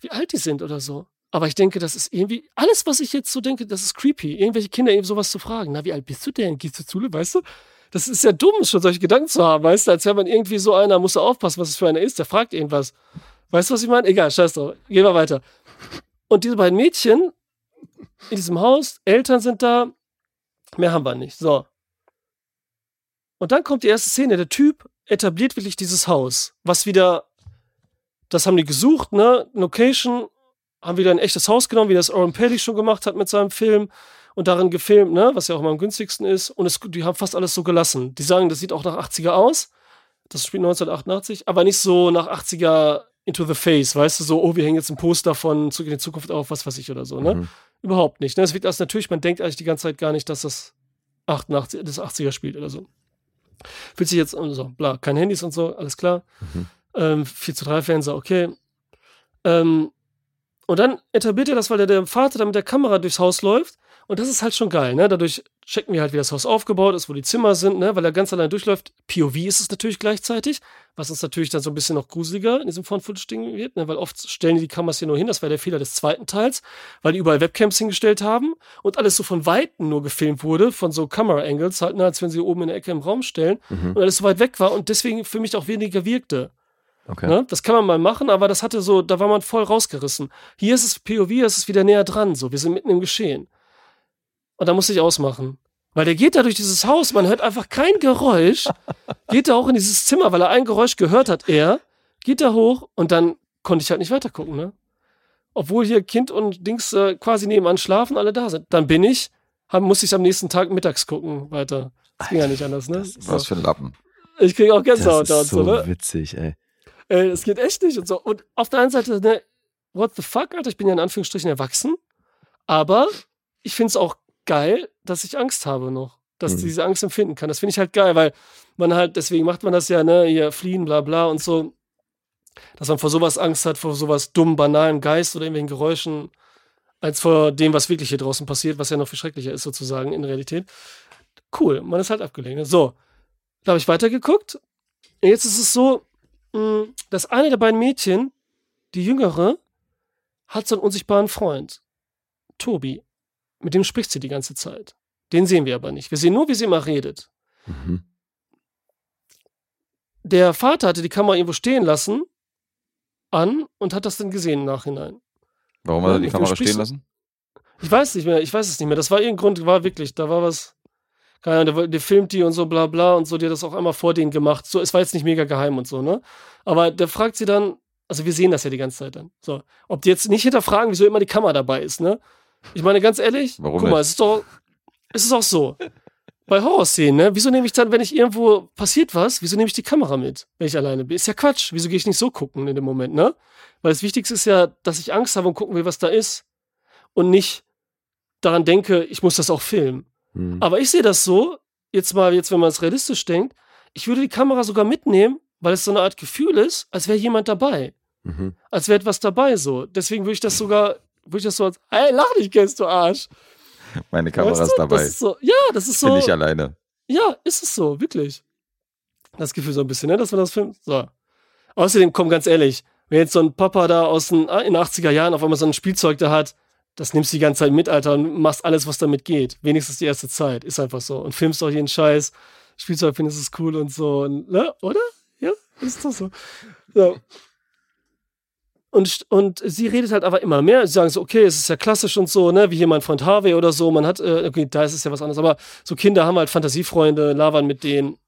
wie 0.00 0.10
alt 0.10 0.32
die 0.32 0.36
sind 0.36 0.62
oder 0.62 0.80
so. 0.80 1.06
Aber 1.30 1.46
ich 1.46 1.54
denke, 1.54 1.78
das 1.78 1.94
ist 1.94 2.12
irgendwie, 2.12 2.48
alles, 2.56 2.84
was 2.86 3.00
ich 3.00 3.12
jetzt 3.12 3.30
so 3.30 3.40
denke, 3.40 3.66
das 3.66 3.82
ist 3.82 3.94
creepy. 3.94 4.34
Irgendwelche 4.34 4.68
Kinder 4.68 4.92
eben 4.92 5.04
sowas 5.04 5.30
zu 5.30 5.38
fragen. 5.38 5.72
Na, 5.72 5.84
wie 5.84 5.92
alt 5.92 6.06
bist 6.06 6.26
du 6.26 6.32
denn? 6.32 6.58
Gehst 6.58 6.78
du 6.78 6.84
zu 6.84 6.92
Schule, 6.92 7.12
weißt 7.12 7.36
du? 7.36 7.42
Das 7.90 8.08
ist 8.08 8.24
ja 8.24 8.32
dumm, 8.32 8.64
schon 8.64 8.82
solche 8.82 8.98
Gedanken 8.98 9.28
zu 9.28 9.44
haben, 9.44 9.62
weißt 9.62 9.86
du? 9.86 9.92
Als 9.92 10.04
wäre 10.04 10.14
man 10.14 10.26
irgendwie 10.26 10.58
so 10.58 10.74
einer, 10.74 10.98
muss 10.98 11.16
aufpassen, 11.16 11.60
was 11.60 11.68
es 11.68 11.76
für 11.76 11.88
einer 11.88 12.00
ist, 12.00 12.18
der 12.18 12.26
fragt 12.26 12.52
irgendwas. 12.52 12.94
Weißt 13.50 13.70
du, 13.70 13.74
was 13.74 13.82
ich 13.82 13.88
meine? 13.88 14.08
Egal, 14.08 14.30
scheiß 14.30 14.54
drauf. 14.54 14.74
Gehen 14.88 15.04
wir 15.04 15.14
weiter. 15.14 15.40
Und 16.28 16.44
diese 16.44 16.56
beiden 16.56 16.76
Mädchen 16.76 17.32
in 18.30 18.36
diesem 18.36 18.58
Haus, 18.58 19.00
Eltern 19.04 19.40
sind 19.40 19.62
da, 19.62 19.92
mehr 20.76 20.92
haben 20.92 21.04
wir 21.04 21.14
nicht. 21.14 21.38
So. 21.38 21.64
Und 23.38 23.52
dann 23.52 23.64
kommt 23.64 23.82
die 23.82 23.88
erste 23.88 24.10
Szene. 24.10 24.36
Der 24.36 24.48
Typ 24.48 24.88
etabliert 25.06 25.56
wirklich 25.56 25.76
dieses 25.76 26.06
Haus, 26.08 26.54
was 26.64 26.86
wieder, 26.86 27.24
das 28.28 28.46
haben 28.46 28.56
die 28.56 28.64
gesucht, 28.64 29.12
ne? 29.12 29.48
Location, 29.54 30.26
haben 30.82 30.98
wieder 30.98 31.10
ein 31.10 31.18
echtes 31.18 31.48
Haus 31.48 31.68
genommen, 31.68 31.90
wie 31.90 31.94
das 31.94 32.10
Oren 32.10 32.32
Peli 32.32 32.58
schon 32.58 32.76
gemacht 32.76 33.06
hat 33.06 33.16
mit 33.16 33.28
seinem 33.28 33.50
Film 33.50 33.90
und 34.34 34.48
darin 34.48 34.70
gefilmt, 34.70 35.12
ne? 35.12 35.30
Was 35.34 35.48
ja 35.48 35.54
auch 35.54 35.60
immer 35.60 35.70
am 35.70 35.78
günstigsten 35.78 36.26
ist. 36.26 36.50
Und 36.50 36.66
es, 36.66 36.78
die 36.78 37.04
haben 37.04 37.14
fast 37.14 37.34
alles 37.34 37.54
so 37.54 37.62
gelassen. 37.62 38.14
Die 38.14 38.22
sagen, 38.22 38.48
das 38.48 38.60
sieht 38.60 38.72
auch 38.72 38.84
nach 38.84 38.96
80er 38.96 39.30
aus. 39.30 39.70
Das 40.28 40.44
spielt 40.44 40.62
1988, 40.62 41.48
aber 41.48 41.64
nicht 41.64 41.78
so 41.78 42.10
nach 42.10 42.28
80er 42.28 43.04
into 43.24 43.44
the 43.44 43.54
face, 43.54 43.94
weißt 43.94 44.20
du, 44.20 44.24
so, 44.24 44.42
oh, 44.42 44.56
wir 44.56 44.64
hängen 44.64 44.76
jetzt 44.76 44.90
ein 44.90 44.96
Poster 44.96 45.34
von 45.34 45.70
Zurück 45.70 45.88
in 45.88 45.92
die 45.94 45.98
Zukunft 45.98 46.30
auf, 46.30 46.50
was 46.50 46.64
weiß 46.66 46.78
ich 46.78 46.90
oder 46.90 47.04
so, 47.04 47.20
ne? 47.20 47.34
Mhm. 47.34 47.48
Überhaupt 47.82 48.20
nicht. 48.20 48.36
Ne? 48.36 48.42
Es 48.42 48.54
wird 48.54 48.64
das 48.64 48.78
natürlich, 48.78 49.10
man 49.10 49.20
denkt 49.20 49.40
eigentlich 49.40 49.56
die 49.56 49.64
ganze 49.64 49.82
Zeit 49.82 49.98
gar 49.98 50.12
nicht, 50.12 50.28
dass 50.28 50.42
das 50.42 50.74
88, 51.26 51.82
das 51.84 52.00
80er 52.00 52.32
spielt 52.32 52.56
oder 52.56 52.70
so. 52.70 52.86
Fühlt 53.96 54.08
sich 54.08 54.18
jetzt 54.18 54.34
und 54.34 54.54
so, 54.54 54.64
bla, 54.64 54.96
kein 54.96 55.16
Handys 55.16 55.42
und 55.42 55.52
so, 55.52 55.76
alles 55.76 55.96
klar. 55.96 56.22
Mhm. 56.54 56.66
Ähm, 56.94 57.26
4 57.26 57.54
zu 57.54 57.64
3 57.64 57.82
Fernseher, 57.82 58.16
okay. 58.16 58.48
Ähm, 59.44 59.90
und 60.66 60.78
dann 60.78 61.00
etabliert 61.12 61.48
er 61.48 61.54
das, 61.54 61.70
weil 61.70 61.78
der, 61.78 61.86
der 61.86 62.06
Vater 62.06 62.38
da 62.38 62.44
mit 62.44 62.54
der 62.54 62.62
Kamera 62.62 62.98
durchs 62.98 63.18
Haus 63.18 63.42
läuft. 63.42 63.78
Und 64.06 64.18
das 64.18 64.28
ist 64.28 64.42
halt 64.42 64.54
schon 64.54 64.68
geil, 64.68 64.94
ne? 64.94 65.08
Dadurch 65.08 65.42
checken 65.68 65.92
wir 65.92 66.00
halt, 66.00 66.14
wie 66.14 66.16
das 66.16 66.32
Haus 66.32 66.46
aufgebaut 66.46 66.94
ist, 66.94 67.10
wo 67.10 67.12
die 67.12 67.22
Zimmer 67.22 67.54
sind, 67.54 67.78
ne? 67.78 67.94
Weil 67.94 68.04
er 68.04 68.12
ganz 68.12 68.32
allein 68.32 68.48
durchläuft. 68.48 68.90
POV 69.06 69.36
ist 69.36 69.60
es 69.60 69.70
natürlich 69.70 69.98
gleichzeitig, 69.98 70.60
was 70.96 71.10
uns 71.10 71.20
natürlich 71.20 71.50
dann 71.50 71.60
so 71.60 71.70
ein 71.70 71.74
bisschen 71.74 71.94
noch 71.94 72.08
gruseliger 72.08 72.58
in 72.60 72.66
diesem 72.66 72.84
Found-Footage-Ding 72.84 73.54
wird, 73.54 73.76
ne? 73.76 73.86
Weil 73.86 73.96
oft 73.96 74.28
stellen 74.28 74.54
die 74.54 74.62
die 74.62 74.68
Kameras 74.68 74.98
hier 74.98 75.08
nur 75.08 75.18
hin, 75.18 75.26
das 75.26 75.42
war 75.42 75.50
der 75.50 75.58
Fehler 75.58 75.78
des 75.78 75.94
zweiten 75.94 76.24
Teils, 76.24 76.62
weil 77.02 77.12
die 77.12 77.18
überall 77.18 77.40
Webcams 77.40 77.76
hingestellt 77.76 78.22
haben 78.22 78.54
und 78.82 78.96
alles 78.96 79.16
so 79.16 79.22
von 79.22 79.44
Weitem 79.44 79.90
nur 79.90 80.02
gefilmt 80.02 80.42
wurde, 80.42 80.72
von 80.72 80.90
so 80.90 81.06
Camera-Angles, 81.06 81.82
halt, 81.82 81.96
ne? 81.96 82.04
als 82.04 82.22
wenn 82.22 82.30
sie 82.30 82.40
oben 82.40 82.62
in 82.62 82.68
der 82.68 82.76
Ecke 82.78 82.90
im 82.90 83.00
Raum 83.00 83.22
stellen 83.22 83.58
Mhm. 83.68 83.90
und 83.90 83.98
alles 83.98 84.16
so 84.16 84.24
weit 84.24 84.38
weg 84.38 84.58
war 84.60 84.72
und 84.72 84.88
deswegen 84.88 85.24
für 85.24 85.38
mich 85.38 85.54
auch 85.54 85.68
weniger 85.68 86.04
wirkte. 86.06 86.50
Okay. 87.06 87.26
Ne? 87.26 87.46
Das 87.48 87.62
kann 87.62 87.74
man 87.74 87.84
mal 87.86 87.98
machen, 87.98 88.30
aber 88.30 88.48
das 88.48 88.62
hatte 88.62 88.80
so, 88.80 89.02
da 89.02 89.18
war 89.18 89.28
man 89.28 89.42
voll 89.42 89.62
rausgerissen. 89.62 90.30
Hier 90.56 90.74
ist 90.74 90.84
es 90.84 90.98
POV, 90.98 91.30
ist 91.30 91.58
es 91.58 91.68
wieder 91.68 91.84
näher 91.84 92.04
dran, 92.04 92.34
so. 92.34 92.52
Wir 92.52 92.58
sind 92.58 92.72
mitten 92.72 92.90
im 92.90 93.00
Geschehen. 93.00 93.48
Und 94.58 94.68
da 94.68 94.74
musste 94.74 94.92
ich 94.92 95.00
ausmachen. 95.00 95.58
Weil 95.94 96.04
der 96.04 96.14
geht 96.14 96.34
da 96.34 96.42
durch 96.42 96.54
dieses 96.54 96.84
Haus, 96.84 97.12
man 97.12 97.26
hört 97.26 97.40
einfach 97.40 97.68
kein 97.68 97.98
Geräusch, 97.98 98.68
geht 99.30 99.48
da 99.48 99.54
auch 99.54 99.68
in 99.68 99.74
dieses 99.74 100.04
Zimmer, 100.04 100.30
weil 100.30 100.42
er 100.42 100.50
ein 100.50 100.64
Geräusch 100.64 100.96
gehört 100.96 101.28
hat, 101.28 101.48
er, 101.48 101.80
geht 102.22 102.40
da 102.40 102.52
hoch 102.52 102.88
und 102.94 103.10
dann 103.10 103.36
konnte 103.62 103.82
ich 103.82 103.90
halt 103.90 104.00
nicht 104.00 104.10
weiter 104.10 104.30
gucken, 104.30 104.56
ne? 104.56 104.72
Obwohl 105.54 105.84
hier 105.84 106.02
Kind 106.02 106.30
und 106.30 106.66
Dings 106.66 106.92
äh, 106.92 107.16
quasi 107.16 107.46
nebenan 107.46 107.78
schlafen, 107.78 108.16
alle 108.16 108.32
da 108.32 108.50
sind. 108.50 108.66
Dann 108.68 108.86
bin 108.86 109.02
ich, 109.02 109.30
hab, 109.68 109.82
musste 109.82 110.06
ich 110.06 110.14
am 110.14 110.22
nächsten 110.22 110.48
Tag 110.48 110.70
mittags 110.70 111.06
gucken 111.06 111.50
weiter. 111.50 111.90
Das 112.18 112.28
ging 112.28 112.38
ja 112.38 112.46
nicht 112.46 112.62
anders, 112.62 112.88
ne? 112.88 113.04
Was 113.26 113.46
für 113.46 113.56
ein 113.56 113.62
Lappen. 113.62 113.94
Ich 114.38 114.54
kriege 114.54 114.72
auch 114.72 114.82
Das 114.82 114.98
Gänsehaut 114.98 115.30
da 115.30 115.36
und 115.38 115.42
ist 115.42 115.50
so, 115.50 115.64
so 115.64 115.72
ne? 115.72 115.86
witzig, 115.86 116.36
ey. 116.36 116.54
Ey, 117.08 117.28
es 117.30 117.42
geht 117.42 117.58
echt 117.58 117.82
nicht 117.82 117.98
und 117.98 118.06
so. 118.06 118.20
Und 118.20 118.44
auf 118.54 118.68
der 118.68 118.80
einen 118.80 118.90
Seite, 118.90 119.20
ne, 119.20 119.42
what 119.94 120.14
the 120.14 120.22
fuck, 120.22 120.54
Alter, 120.54 120.68
ich 120.68 120.76
bin 120.76 120.86
ja 120.86 120.92
in 120.92 121.00
Anführungsstrichen 121.00 121.48
erwachsen, 121.48 121.96
aber 122.66 123.08
ich 123.62 123.74
finde 123.74 123.88
es 123.88 123.96
auch 123.96 124.16
geil, 124.48 124.88
dass 125.04 125.22
ich 125.22 125.38
Angst 125.38 125.66
habe 125.66 125.92
noch, 125.92 126.18
dass 126.38 126.52
Mhm. 126.52 126.58
ich 126.58 126.64
diese 126.64 126.84
Angst 126.84 127.02
empfinden 127.04 127.36
kann. 127.36 127.48
Das 127.48 127.60
finde 127.60 127.70
ich 127.70 127.78
halt 127.78 127.92
geil, 127.92 128.16
weil 128.16 128.32
man 128.76 128.92
halt, 128.94 129.14
deswegen 129.16 129.44
macht 129.44 129.62
man 129.62 129.72
das 129.72 129.88
ja, 129.88 130.02
ne, 130.02 130.24
hier 130.24 130.50
fliehen, 130.50 130.84
bla 130.84 131.00
bla 131.02 131.26
und 131.26 131.40
so, 131.40 131.74
dass 132.76 132.88
man 132.88 132.98
vor 132.98 133.10
sowas 133.10 133.38
Angst 133.38 133.66
hat, 133.66 133.78
vor 133.78 133.94
sowas 133.94 134.32
dummen, 134.32 134.56
banalen 134.56 135.00
Geist 135.00 135.36
oder 135.36 135.44
irgendwelchen 135.44 135.68
Geräuschen, 135.68 136.30
als 137.00 137.20
vor 137.20 137.52
dem, 137.52 137.72
was 137.72 137.88
wirklich 137.88 138.08
hier 138.08 138.18
draußen 138.18 138.46
passiert, 138.46 138.78
was 138.78 138.90
ja 138.90 138.96
noch 138.96 139.06
viel 139.06 139.18
schrecklicher 139.18 139.52
ist, 139.52 139.62
sozusagen 139.62 140.12
in 140.12 140.24
Realität. 140.24 140.68
Cool, 141.58 141.80
man 141.82 142.00
ist 142.00 142.10
halt 142.10 142.20
abgelenkt. 142.22 142.66
So, 142.66 142.94
da 143.64 143.72
habe 143.72 143.78
ich 143.78 143.86
weitergeguckt. 143.86 144.58
Jetzt 145.22 145.44
ist 145.44 145.58
es 145.58 145.72
so, 145.72 146.02
mh, 146.52 146.86
dass 147.10 147.26
eine 147.26 147.50
der 147.50 147.56
beiden 147.58 147.78
Mädchen, 147.78 148.32
die 148.94 149.04
jüngere, 149.04 149.58
hat 150.48 150.66
so 150.66 150.74
einen 150.74 150.82
unsichtbaren 150.82 151.28
Freund. 151.28 151.82
Tobi. 152.58 153.02
Mit 153.60 153.74
dem 153.74 153.84
spricht 153.84 154.10
sie 154.10 154.20
die 154.20 154.28
ganze 154.28 154.54
Zeit. 154.54 154.96
Den 155.32 155.46
sehen 155.46 155.66
wir 155.66 155.74
aber 155.74 155.92
nicht. 155.92 156.10
Wir 156.10 156.18
sehen 156.18 156.34
nur, 156.34 156.48
wie 156.48 156.54
sie 156.54 156.64
immer 156.64 156.86
redet. 156.86 157.30
Mhm. 157.66 158.04
Der 160.22 160.54
Vater 160.54 160.88
hatte 160.88 161.02
die 161.02 161.08
Kamera 161.08 161.36
irgendwo 161.36 161.52
stehen 161.52 161.84
lassen, 161.84 162.22
an 163.30 163.64
und 163.78 163.94
hat 163.94 164.06
das 164.06 164.16
dann 164.16 164.30
gesehen 164.30 164.60
im 164.60 164.66
Nachhinein. 164.66 165.20
Warum 165.84 166.04
hat 166.04 166.12
er 166.12 166.18
die 166.20 166.28
Kamera 166.28 166.54
stehen 166.54 166.76
lassen? 166.76 167.04
Ich 167.80 167.90
weiß 167.90 168.14
nicht 168.16 168.24
mehr, 168.26 168.40
ich 168.40 168.52
weiß 168.52 168.68
es 168.68 168.78
nicht 168.78 168.88
mehr. 168.88 168.96
Das 168.96 169.10
war 169.10 169.20
irgendein 169.20 169.36
Grund, 169.36 169.66
war 169.66 169.84
wirklich, 169.84 170.14
da 170.14 170.28
war 170.28 170.42
was. 170.42 170.74
Keine 171.40 171.60
Ahnung, 171.60 171.74
der, 171.76 171.86
der 171.86 172.00
filmt 172.00 172.32
die 172.32 172.42
und 172.42 172.52
so, 172.52 172.66
bla 172.66 172.88
bla 172.88 173.14
und 173.14 173.26
so, 173.26 173.38
die 173.38 173.46
hat 173.46 173.52
das 173.52 173.62
auch 173.62 173.72
einmal 173.72 173.92
vor 173.92 174.12
denen 174.12 174.32
gemacht. 174.32 174.66
So, 174.66 174.80
es 174.80 174.92
war 174.92 175.00
jetzt 175.00 175.14
nicht 175.14 175.22
mega 175.22 175.44
geheim 175.44 175.78
und 175.78 175.86
so, 175.86 176.02
ne? 176.02 176.20
Aber 176.64 176.90
der 176.90 177.06
fragt 177.06 177.36
sie 177.36 177.44
dann, 177.44 177.76
also 178.08 178.24
wir 178.24 178.32
sehen 178.32 178.50
das 178.50 178.64
ja 178.64 178.70
die 178.70 178.76
ganze 178.76 178.98
Zeit 178.98 179.14
dann. 179.14 179.30
So, 179.40 179.62
ob 179.86 180.02
die 180.02 180.08
jetzt 180.08 180.28
nicht 180.28 180.42
hinterfragen, 180.42 180.90
wieso 180.90 181.06
immer 181.06 181.20
die 181.20 181.26
Kamera 181.26 181.52
dabei 181.52 181.82
ist, 181.82 182.00
ne? 182.00 182.18
Ich 182.74 182.82
meine, 182.82 183.00
ganz 183.00 183.18
ehrlich, 183.18 183.56
Warum 183.58 183.80
guck 183.80 183.90
mal, 183.90 184.00
es 184.00 184.10
ist 184.10 184.20
doch, 184.20 184.44
es 185.12 185.24
ist 185.24 185.32
auch 185.32 185.42
so. 185.42 185.76
Bei 186.46 186.62
Horrorszenen, 186.62 187.16
ne? 187.16 187.34
Wieso 187.34 187.50
nehme 187.50 187.66
ich 187.66 187.72
dann, 187.72 187.92
wenn 187.92 188.00
ich 188.00 188.16
irgendwo 188.16 188.68
passiert 188.74 189.14
was, 189.14 189.42
wieso 189.42 189.56
nehme 189.56 189.66
ich 189.66 189.74
die 189.74 189.82
Kamera 189.82 190.16
mit, 190.16 190.46
wenn 190.58 190.66
ich 190.66 190.76
alleine 190.76 191.04
bin? 191.04 191.16
Ist 191.16 191.26
ja 191.26 191.34
Quatsch. 191.34 191.72
Wieso 191.72 191.88
gehe 191.88 191.98
ich 191.98 192.06
nicht 192.06 192.16
so 192.16 192.30
gucken 192.30 192.66
in 192.68 192.74
dem 192.74 192.84
Moment, 192.84 193.14
ne? 193.14 193.34
Weil 193.82 193.92
das 193.92 194.02
Wichtigste 194.02 194.34
ist 194.34 194.46
ja, 194.46 194.68
dass 194.82 194.98
ich 194.98 195.12
Angst 195.12 195.36
habe 195.36 195.48
und 195.48 195.54
gucken 195.54 195.74
will, 195.74 195.84
was 195.84 195.98
da 195.98 196.08
ist. 196.08 196.46
Und 197.12 197.30
nicht 197.30 197.64
daran 198.40 198.64
denke, 198.64 199.04
ich 199.04 199.22
muss 199.22 199.36
das 199.36 199.50
auch 199.50 199.60
filmen. 199.60 200.06
Mhm. 200.32 200.58
Aber 200.60 200.80
ich 200.80 200.90
sehe 200.90 201.02
das 201.02 201.24
so, 201.24 201.58
jetzt 201.92 202.14
mal, 202.14 202.32
jetzt, 202.34 202.50
wenn 202.50 202.60
man 202.60 202.70
es 202.70 202.82
realistisch 202.82 203.24
denkt, 203.24 203.54
ich 203.92 204.08
würde 204.08 204.20
die 204.20 204.28
Kamera 204.28 204.64
sogar 204.64 204.84
mitnehmen, 204.84 205.40
weil 205.60 205.74
es 205.74 205.84
so 205.84 205.90
eine 205.90 206.00
Art 206.00 206.16
Gefühl 206.16 206.56
ist, 206.58 206.86
als 206.90 207.08
wäre 207.08 207.18
jemand 207.18 207.48
dabei. 207.48 207.94
Mhm. 208.22 208.54
Als 208.70 208.88
wäre 208.88 208.98
etwas 208.98 209.20
dabei 209.20 209.56
so. 209.56 209.86
Deswegen 209.86 210.24
würde 210.24 210.34
ich 210.34 210.40
das 210.40 210.58
sogar, 210.58 210.96
würde 211.28 211.38
ich 211.38 211.44
das 211.44 211.56
so 211.56 211.66
als, 211.66 211.78
hey, 211.90 212.12
lach 212.12 212.36
nicht, 212.36 212.52
kennst 212.52 212.80
du 212.80 212.86
Arsch. 212.86 213.28
Meine 214.10 214.30
Kamera 214.30 214.52
Weißt 214.52 214.62
ist 214.62 214.72
du? 214.72 214.76
dabei. 214.82 214.96
Das 214.96 215.08
ist 215.08 215.18
so, 215.18 215.36
ja, 215.40 215.54
das 215.72 215.88
ist 215.88 216.00
so. 216.00 216.08
Bin 216.08 216.16
ich 216.18 216.30
alleine. 216.30 216.76
Ja, 217.06 217.36
ist 217.44 217.62
es 217.62 217.74
so, 217.74 218.00
wirklich. 218.00 218.44
Das 219.36 219.54
Gefühl 219.54 219.72
so 219.72 219.80
ein 219.80 219.86
bisschen, 219.86 220.10
ne, 220.10 220.16
dass 220.16 220.32
man 220.32 220.40
das 220.40 220.52
filmt. 220.52 220.76
So. 220.84 221.06
Außerdem, 221.74 222.12
komm, 222.12 222.28
ganz 222.28 222.46
ehrlich, 222.46 222.84
wenn 223.08 223.20
jetzt 223.20 223.32
so 223.32 223.40
ein 223.40 223.54
Papa 223.54 223.86
da 223.86 224.04
aus 224.04 224.28
den, 224.28 224.42
in 224.48 224.74
den 224.74 224.76
80er 224.76 225.10
Jahren 225.10 225.32
auf 225.32 225.42
einmal 225.42 225.58
so 225.58 225.66
ein 225.66 225.72
Spielzeug 225.72 226.18
da 226.18 226.30
hat, 226.30 226.54
das 226.96 227.14
nimmst 227.14 227.32
du 227.32 227.36
die 227.36 227.40
ganze 227.40 227.60
Zeit 227.60 227.72
mit, 227.72 227.88
Alter, 227.88 228.14
und 228.14 228.40
machst 228.40 228.64
alles, 228.64 228.86
was 228.86 228.98
damit 228.98 229.24
geht. 229.24 229.56
Wenigstens 229.62 229.98
die 229.98 230.06
erste 230.06 230.28
Zeit. 230.28 230.64
Ist 230.64 230.80
einfach 230.80 231.00
so. 231.00 231.18
Und 231.18 231.32
filmst 231.32 231.62
auch 231.62 231.70
jeden 231.70 231.86
Scheiß. 231.86 232.32
Spielzeug 232.76 233.14
findest 233.16 233.40
es 233.40 233.50
cool 233.58 233.76
und 233.76 233.92
so. 233.92 234.22
Und, 234.22 234.50
ne? 234.50 234.74
Oder? 234.82 235.00
Ja, 235.38 235.52
ist 235.80 236.04
doch 236.04 236.10
so. 236.10 236.30
so. 236.94 237.16
Und, 238.90 239.26
und 239.28 239.62
sie 239.64 239.86
redet 239.86 240.12
halt 240.12 240.24
aber 240.24 240.42
immer 240.42 240.62
mehr. 240.62 240.86
Sie 240.86 240.94
sagen 240.94 241.10
so, 241.10 241.20
okay, 241.20 241.44
es 241.44 241.56
ist 241.56 241.68
ja 241.68 241.76
klassisch 241.76 242.16
und 242.16 242.28
so, 242.28 242.52
ne, 242.52 242.70
wie 242.70 242.76
hier 242.76 242.86
mein 242.86 243.02
Freund 243.02 243.22
Harvey 243.24 243.54
oder 243.54 243.70
so. 243.72 243.90
Man 243.90 244.06
hat, 244.06 244.18
äh, 244.18 244.46
okay, 244.46 244.66
da 244.68 244.84
ist 244.84 244.94
es 244.94 245.04
ja 245.04 245.12
was 245.12 245.20
anderes, 245.20 245.38
aber 245.38 245.56
so 245.84 245.94
Kinder 245.94 246.24
haben 246.24 246.38
halt 246.38 246.48
Fantasiefreunde, 246.48 247.34
labern 247.34 247.66
mit 247.66 247.84
denen. 247.84 248.18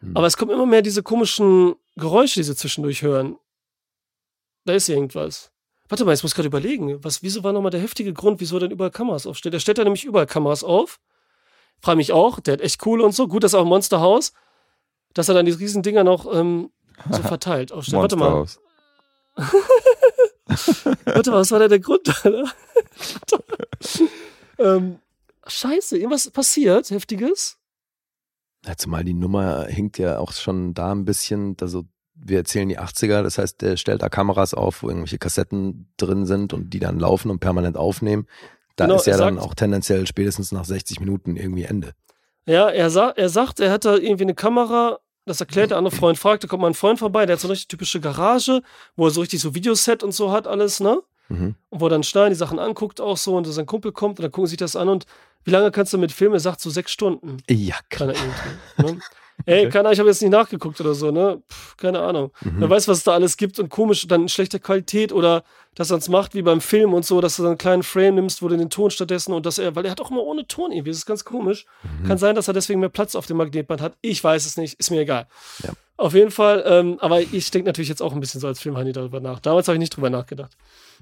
Hm. 0.00 0.16
Aber 0.16 0.26
es 0.26 0.38
kommen 0.38 0.52
immer 0.52 0.64
mehr 0.64 0.80
diese 0.80 1.02
komischen 1.02 1.74
Geräusche, 1.96 2.40
die 2.40 2.44
sie 2.44 2.56
zwischendurch 2.56 3.02
hören. 3.02 3.36
Da 4.64 4.72
ist 4.72 4.88
irgendwas. 4.88 5.52
Warte 5.88 6.06
mal, 6.06 6.12
jetzt 6.12 6.22
muss 6.22 6.32
ich 6.32 6.36
gerade 6.36 6.46
überlegen. 6.46 7.04
Was, 7.04 7.22
wieso 7.22 7.44
war 7.44 7.52
nochmal 7.52 7.70
der 7.70 7.80
heftige 7.80 8.14
Grund, 8.14 8.40
wieso 8.40 8.56
er 8.56 8.60
denn 8.60 8.70
überall 8.70 8.90
Kameras 8.90 9.26
aufstellt? 9.26 9.54
Er 9.54 9.60
stellt 9.60 9.76
da 9.76 9.84
nämlich 9.84 10.04
überall 10.04 10.26
Kameras 10.26 10.64
auf. 10.64 10.98
Frage 11.82 11.96
mich 11.96 12.12
auch, 12.12 12.40
der 12.40 12.54
hat 12.54 12.60
echt 12.62 12.86
cool 12.86 13.02
und 13.02 13.12
so. 13.12 13.28
Gut, 13.28 13.44
dass 13.44 13.52
er 13.52 13.60
auch 13.60 13.66
Monster 13.66 14.00
House, 14.00 14.32
dass 15.12 15.28
er 15.28 15.34
dann 15.34 15.44
die 15.44 15.52
riesen 15.52 15.82
Dinger 15.82 16.04
noch 16.04 16.32
ähm, 16.32 16.70
so 17.10 17.22
verteilt 17.22 17.72
aufstellt. 17.72 18.00
Warte 18.00 18.16
mal. 18.16 18.46
Warte 21.04 21.30
mal, 21.30 21.38
was 21.38 21.50
war 21.50 21.58
denn 21.60 21.70
der 21.70 21.80
Grund? 21.80 22.08
Alter? 22.24 22.44
ähm, 24.58 24.98
scheiße, 25.46 25.96
irgendwas 25.96 26.30
passiert, 26.30 26.90
heftiges. 26.90 27.58
Ja, 28.66 28.76
zumal 28.76 29.04
die 29.04 29.14
Nummer 29.14 29.64
hinkt 29.66 29.98
ja 29.98 30.18
auch 30.18 30.32
schon 30.32 30.74
da 30.74 30.92
ein 30.92 31.04
bisschen, 31.04 31.56
also 31.60 31.84
wir 32.14 32.38
erzählen 32.38 32.68
die 32.68 32.78
80er, 32.78 33.22
das 33.22 33.38
heißt, 33.38 33.60
der 33.62 33.76
stellt 33.76 34.02
da 34.02 34.08
Kameras 34.08 34.54
auf, 34.54 34.82
wo 34.82 34.88
irgendwelche 34.88 35.18
Kassetten 35.18 35.92
drin 35.96 36.26
sind 36.26 36.52
und 36.52 36.70
die 36.70 36.78
dann 36.78 37.00
laufen 37.00 37.30
und 37.30 37.40
permanent 37.40 37.76
aufnehmen. 37.76 38.28
Da 38.76 38.84
Genau, 38.84 38.96
ist 38.96 39.06
ja 39.06 39.16
dann 39.16 39.34
sagt- 39.36 39.46
auch 39.46 39.54
tendenziell 39.54 40.06
spätestens 40.06 40.52
nach 40.52 40.64
60 40.64 41.00
Minuten 41.00 41.36
irgendwie 41.36 41.64
Ende. 41.64 41.92
Ja, 42.46 42.68
er, 42.68 42.90
sa 42.90 43.10
er 43.10 43.28
sagt, 43.28 43.60
er 43.60 43.70
hat 43.72 43.84
da 43.84 43.96
irgendwie 43.96 44.24
eine 44.24 44.34
Kamera, 44.34 44.98
das 45.24 45.40
erklärt 45.40 45.70
der 45.70 45.78
andere 45.78 45.94
Freund, 45.94 46.18
fragt, 46.18 46.44
da 46.44 46.48
kommt 46.48 46.62
mal 46.62 46.68
ein 46.68 46.74
Freund 46.74 46.98
vorbei, 46.98 47.26
der 47.26 47.34
hat 47.34 47.40
so 47.40 47.48
eine 47.48 47.52
richtig 47.52 47.68
typische 47.68 48.00
Garage, 48.00 48.62
wo 48.96 49.06
er 49.06 49.10
so 49.10 49.20
richtig 49.20 49.40
so 49.40 49.54
Videoset 49.54 50.02
und 50.02 50.12
so 50.12 50.32
hat, 50.32 50.46
alles, 50.46 50.80
ne? 50.80 51.00
Mhm. 51.28 51.54
Und 51.70 51.80
wo 51.80 51.86
er 51.86 51.90
dann 51.90 52.02
schnell 52.02 52.28
die 52.28 52.34
Sachen 52.34 52.58
anguckt 52.58 53.00
auch 53.00 53.16
so 53.16 53.36
und 53.36 53.44
sein 53.44 53.66
Kumpel 53.66 53.92
kommt 53.92 54.18
und 54.18 54.24
dann 54.24 54.32
gucken 54.32 54.46
sie 54.46 54.52
sich 54.52 54.58
das 54.58 54.76
an 54.76 54.88
und 54.88 55.06
wie 55.44 55.50
lange 55.50 55.70
kannst 55.70 55.92
du 55.92 55.98
mit 55.98 56.12
filmen? 56.12 56.34
Er 56.34 56.40
sagt 56.40 56.60
so 56.60 56.70
sechs 56.70 56.92
Stunden. 56.92 57.38
Ja, 57.48 57.76
irgendwie. 57.98 58.16
Ne? 58.78 59.00
Ey, 59.46 59.68
keine 59.68 59.80
Ahnung, 59.80 59.92
ich 59.92 59.98
habe 59.98 60.08
jetzt 60.08 60.22
nicht 60.22 60.30
nachgeguckt 60.30 60.80
oder 60.80 60.94
so, 60.94 61.10
ne? 61.10 61.42
Pff, 61.50 61.76
keine 61.76 62.00
Ahnung. 62.00 62.30
Mhm. 62.42 62.54
Wer 62.58 62.70
weiß, 62.70 62.88
was 62.88 62.98
es 62.98 63.04
da 63.04 63.12
alles 63.12 63.36
gibt 63.36 63.58
und 63.58 63.70
komisch, 63.70 64.06
dann 64.06 64.22
in 64.22 64.28
schlechter 64.28 64.58
Qualität 64.58 65.12
oder 65.12 65.42
dass 65.74 65.90
er 65.90 65.96
es 65.96 66.08
macht 66.08 66.34
wie 66.34 66.42
beim 66.42 66.60
Film 66.60 66.92
und 66.94 67.04
so, 67.04 67.20
dass 67.20 67.36
du 67.36 67.42
dann 67.42 67.52
einen 67.52 67.58
kleinen 67.58 67.82
Frame 67.82 68.16
nimmst, 68.16 68.42
wo 68.42 68.48
du 68.48 68.56
den 68.56 68.70
Ton 68.70 68.90
stattdessen 68.90 69.32
und 69.32 69.46
dass 69.46 69.58
er, 69.58 69.74
weil 69.74 69.84
er 69.84 69.90
hat 69.90 70.00
auch 70.00 70.10
immer 70.10 70.22
ohne 70.22 70.46
Ton 70.46 70.70
irgendwie, 70.70 70.90
das 70.90 70.98
ist 70.98 71.06
ganz 71.06 71.24
komisch. 71.24 71.66
Mhm. 71.82 72.08
Kann 72.08 72.18
sein, 72.18 72.34
dass 72.34 72.48
er 72.48 72.54
deswegen 72.54 72.80
mehr 72.80 72.88
Platz 72.88 73.14
auf 73.14 73.26
dem 73.26 73.38
Magnetband 73.38 73.80
hat. 73.80 73.96
Ich 74.00 74.22
weiß 74.22 74.46
es 74.46 74.56
nicht, 74.56 74.78
ist 74.78 74.90
mir 74.90 75.00
egal. 75.00 75.26
Ja. 75.62 75.70
Auf 75.96 76.14
jeden 76.14 76.30
Fall, 76.30 76.64
ähm, 76.66 76.98
aber 77.00 77.20
ich 77.20 77.50
denke 77.50 77.66
natürlich 77.68 77.88
jetzt 77.88 78.02
auch 78.02 78.12
ein 78.12 78.20
bisschen 78.20 78.40
so 78.40 78.46
als 78.46 78.60
Filmhandi 78.60 78.92
darüber 78.92 79.20
nach. 79.20 79.40
Damals 79.40 79.68
habe 79.68 79.76
ich 79.76 79.80
nicht 79.80 79.96
drüber 79.96 80.10
nachgedacht. 80.10 80.56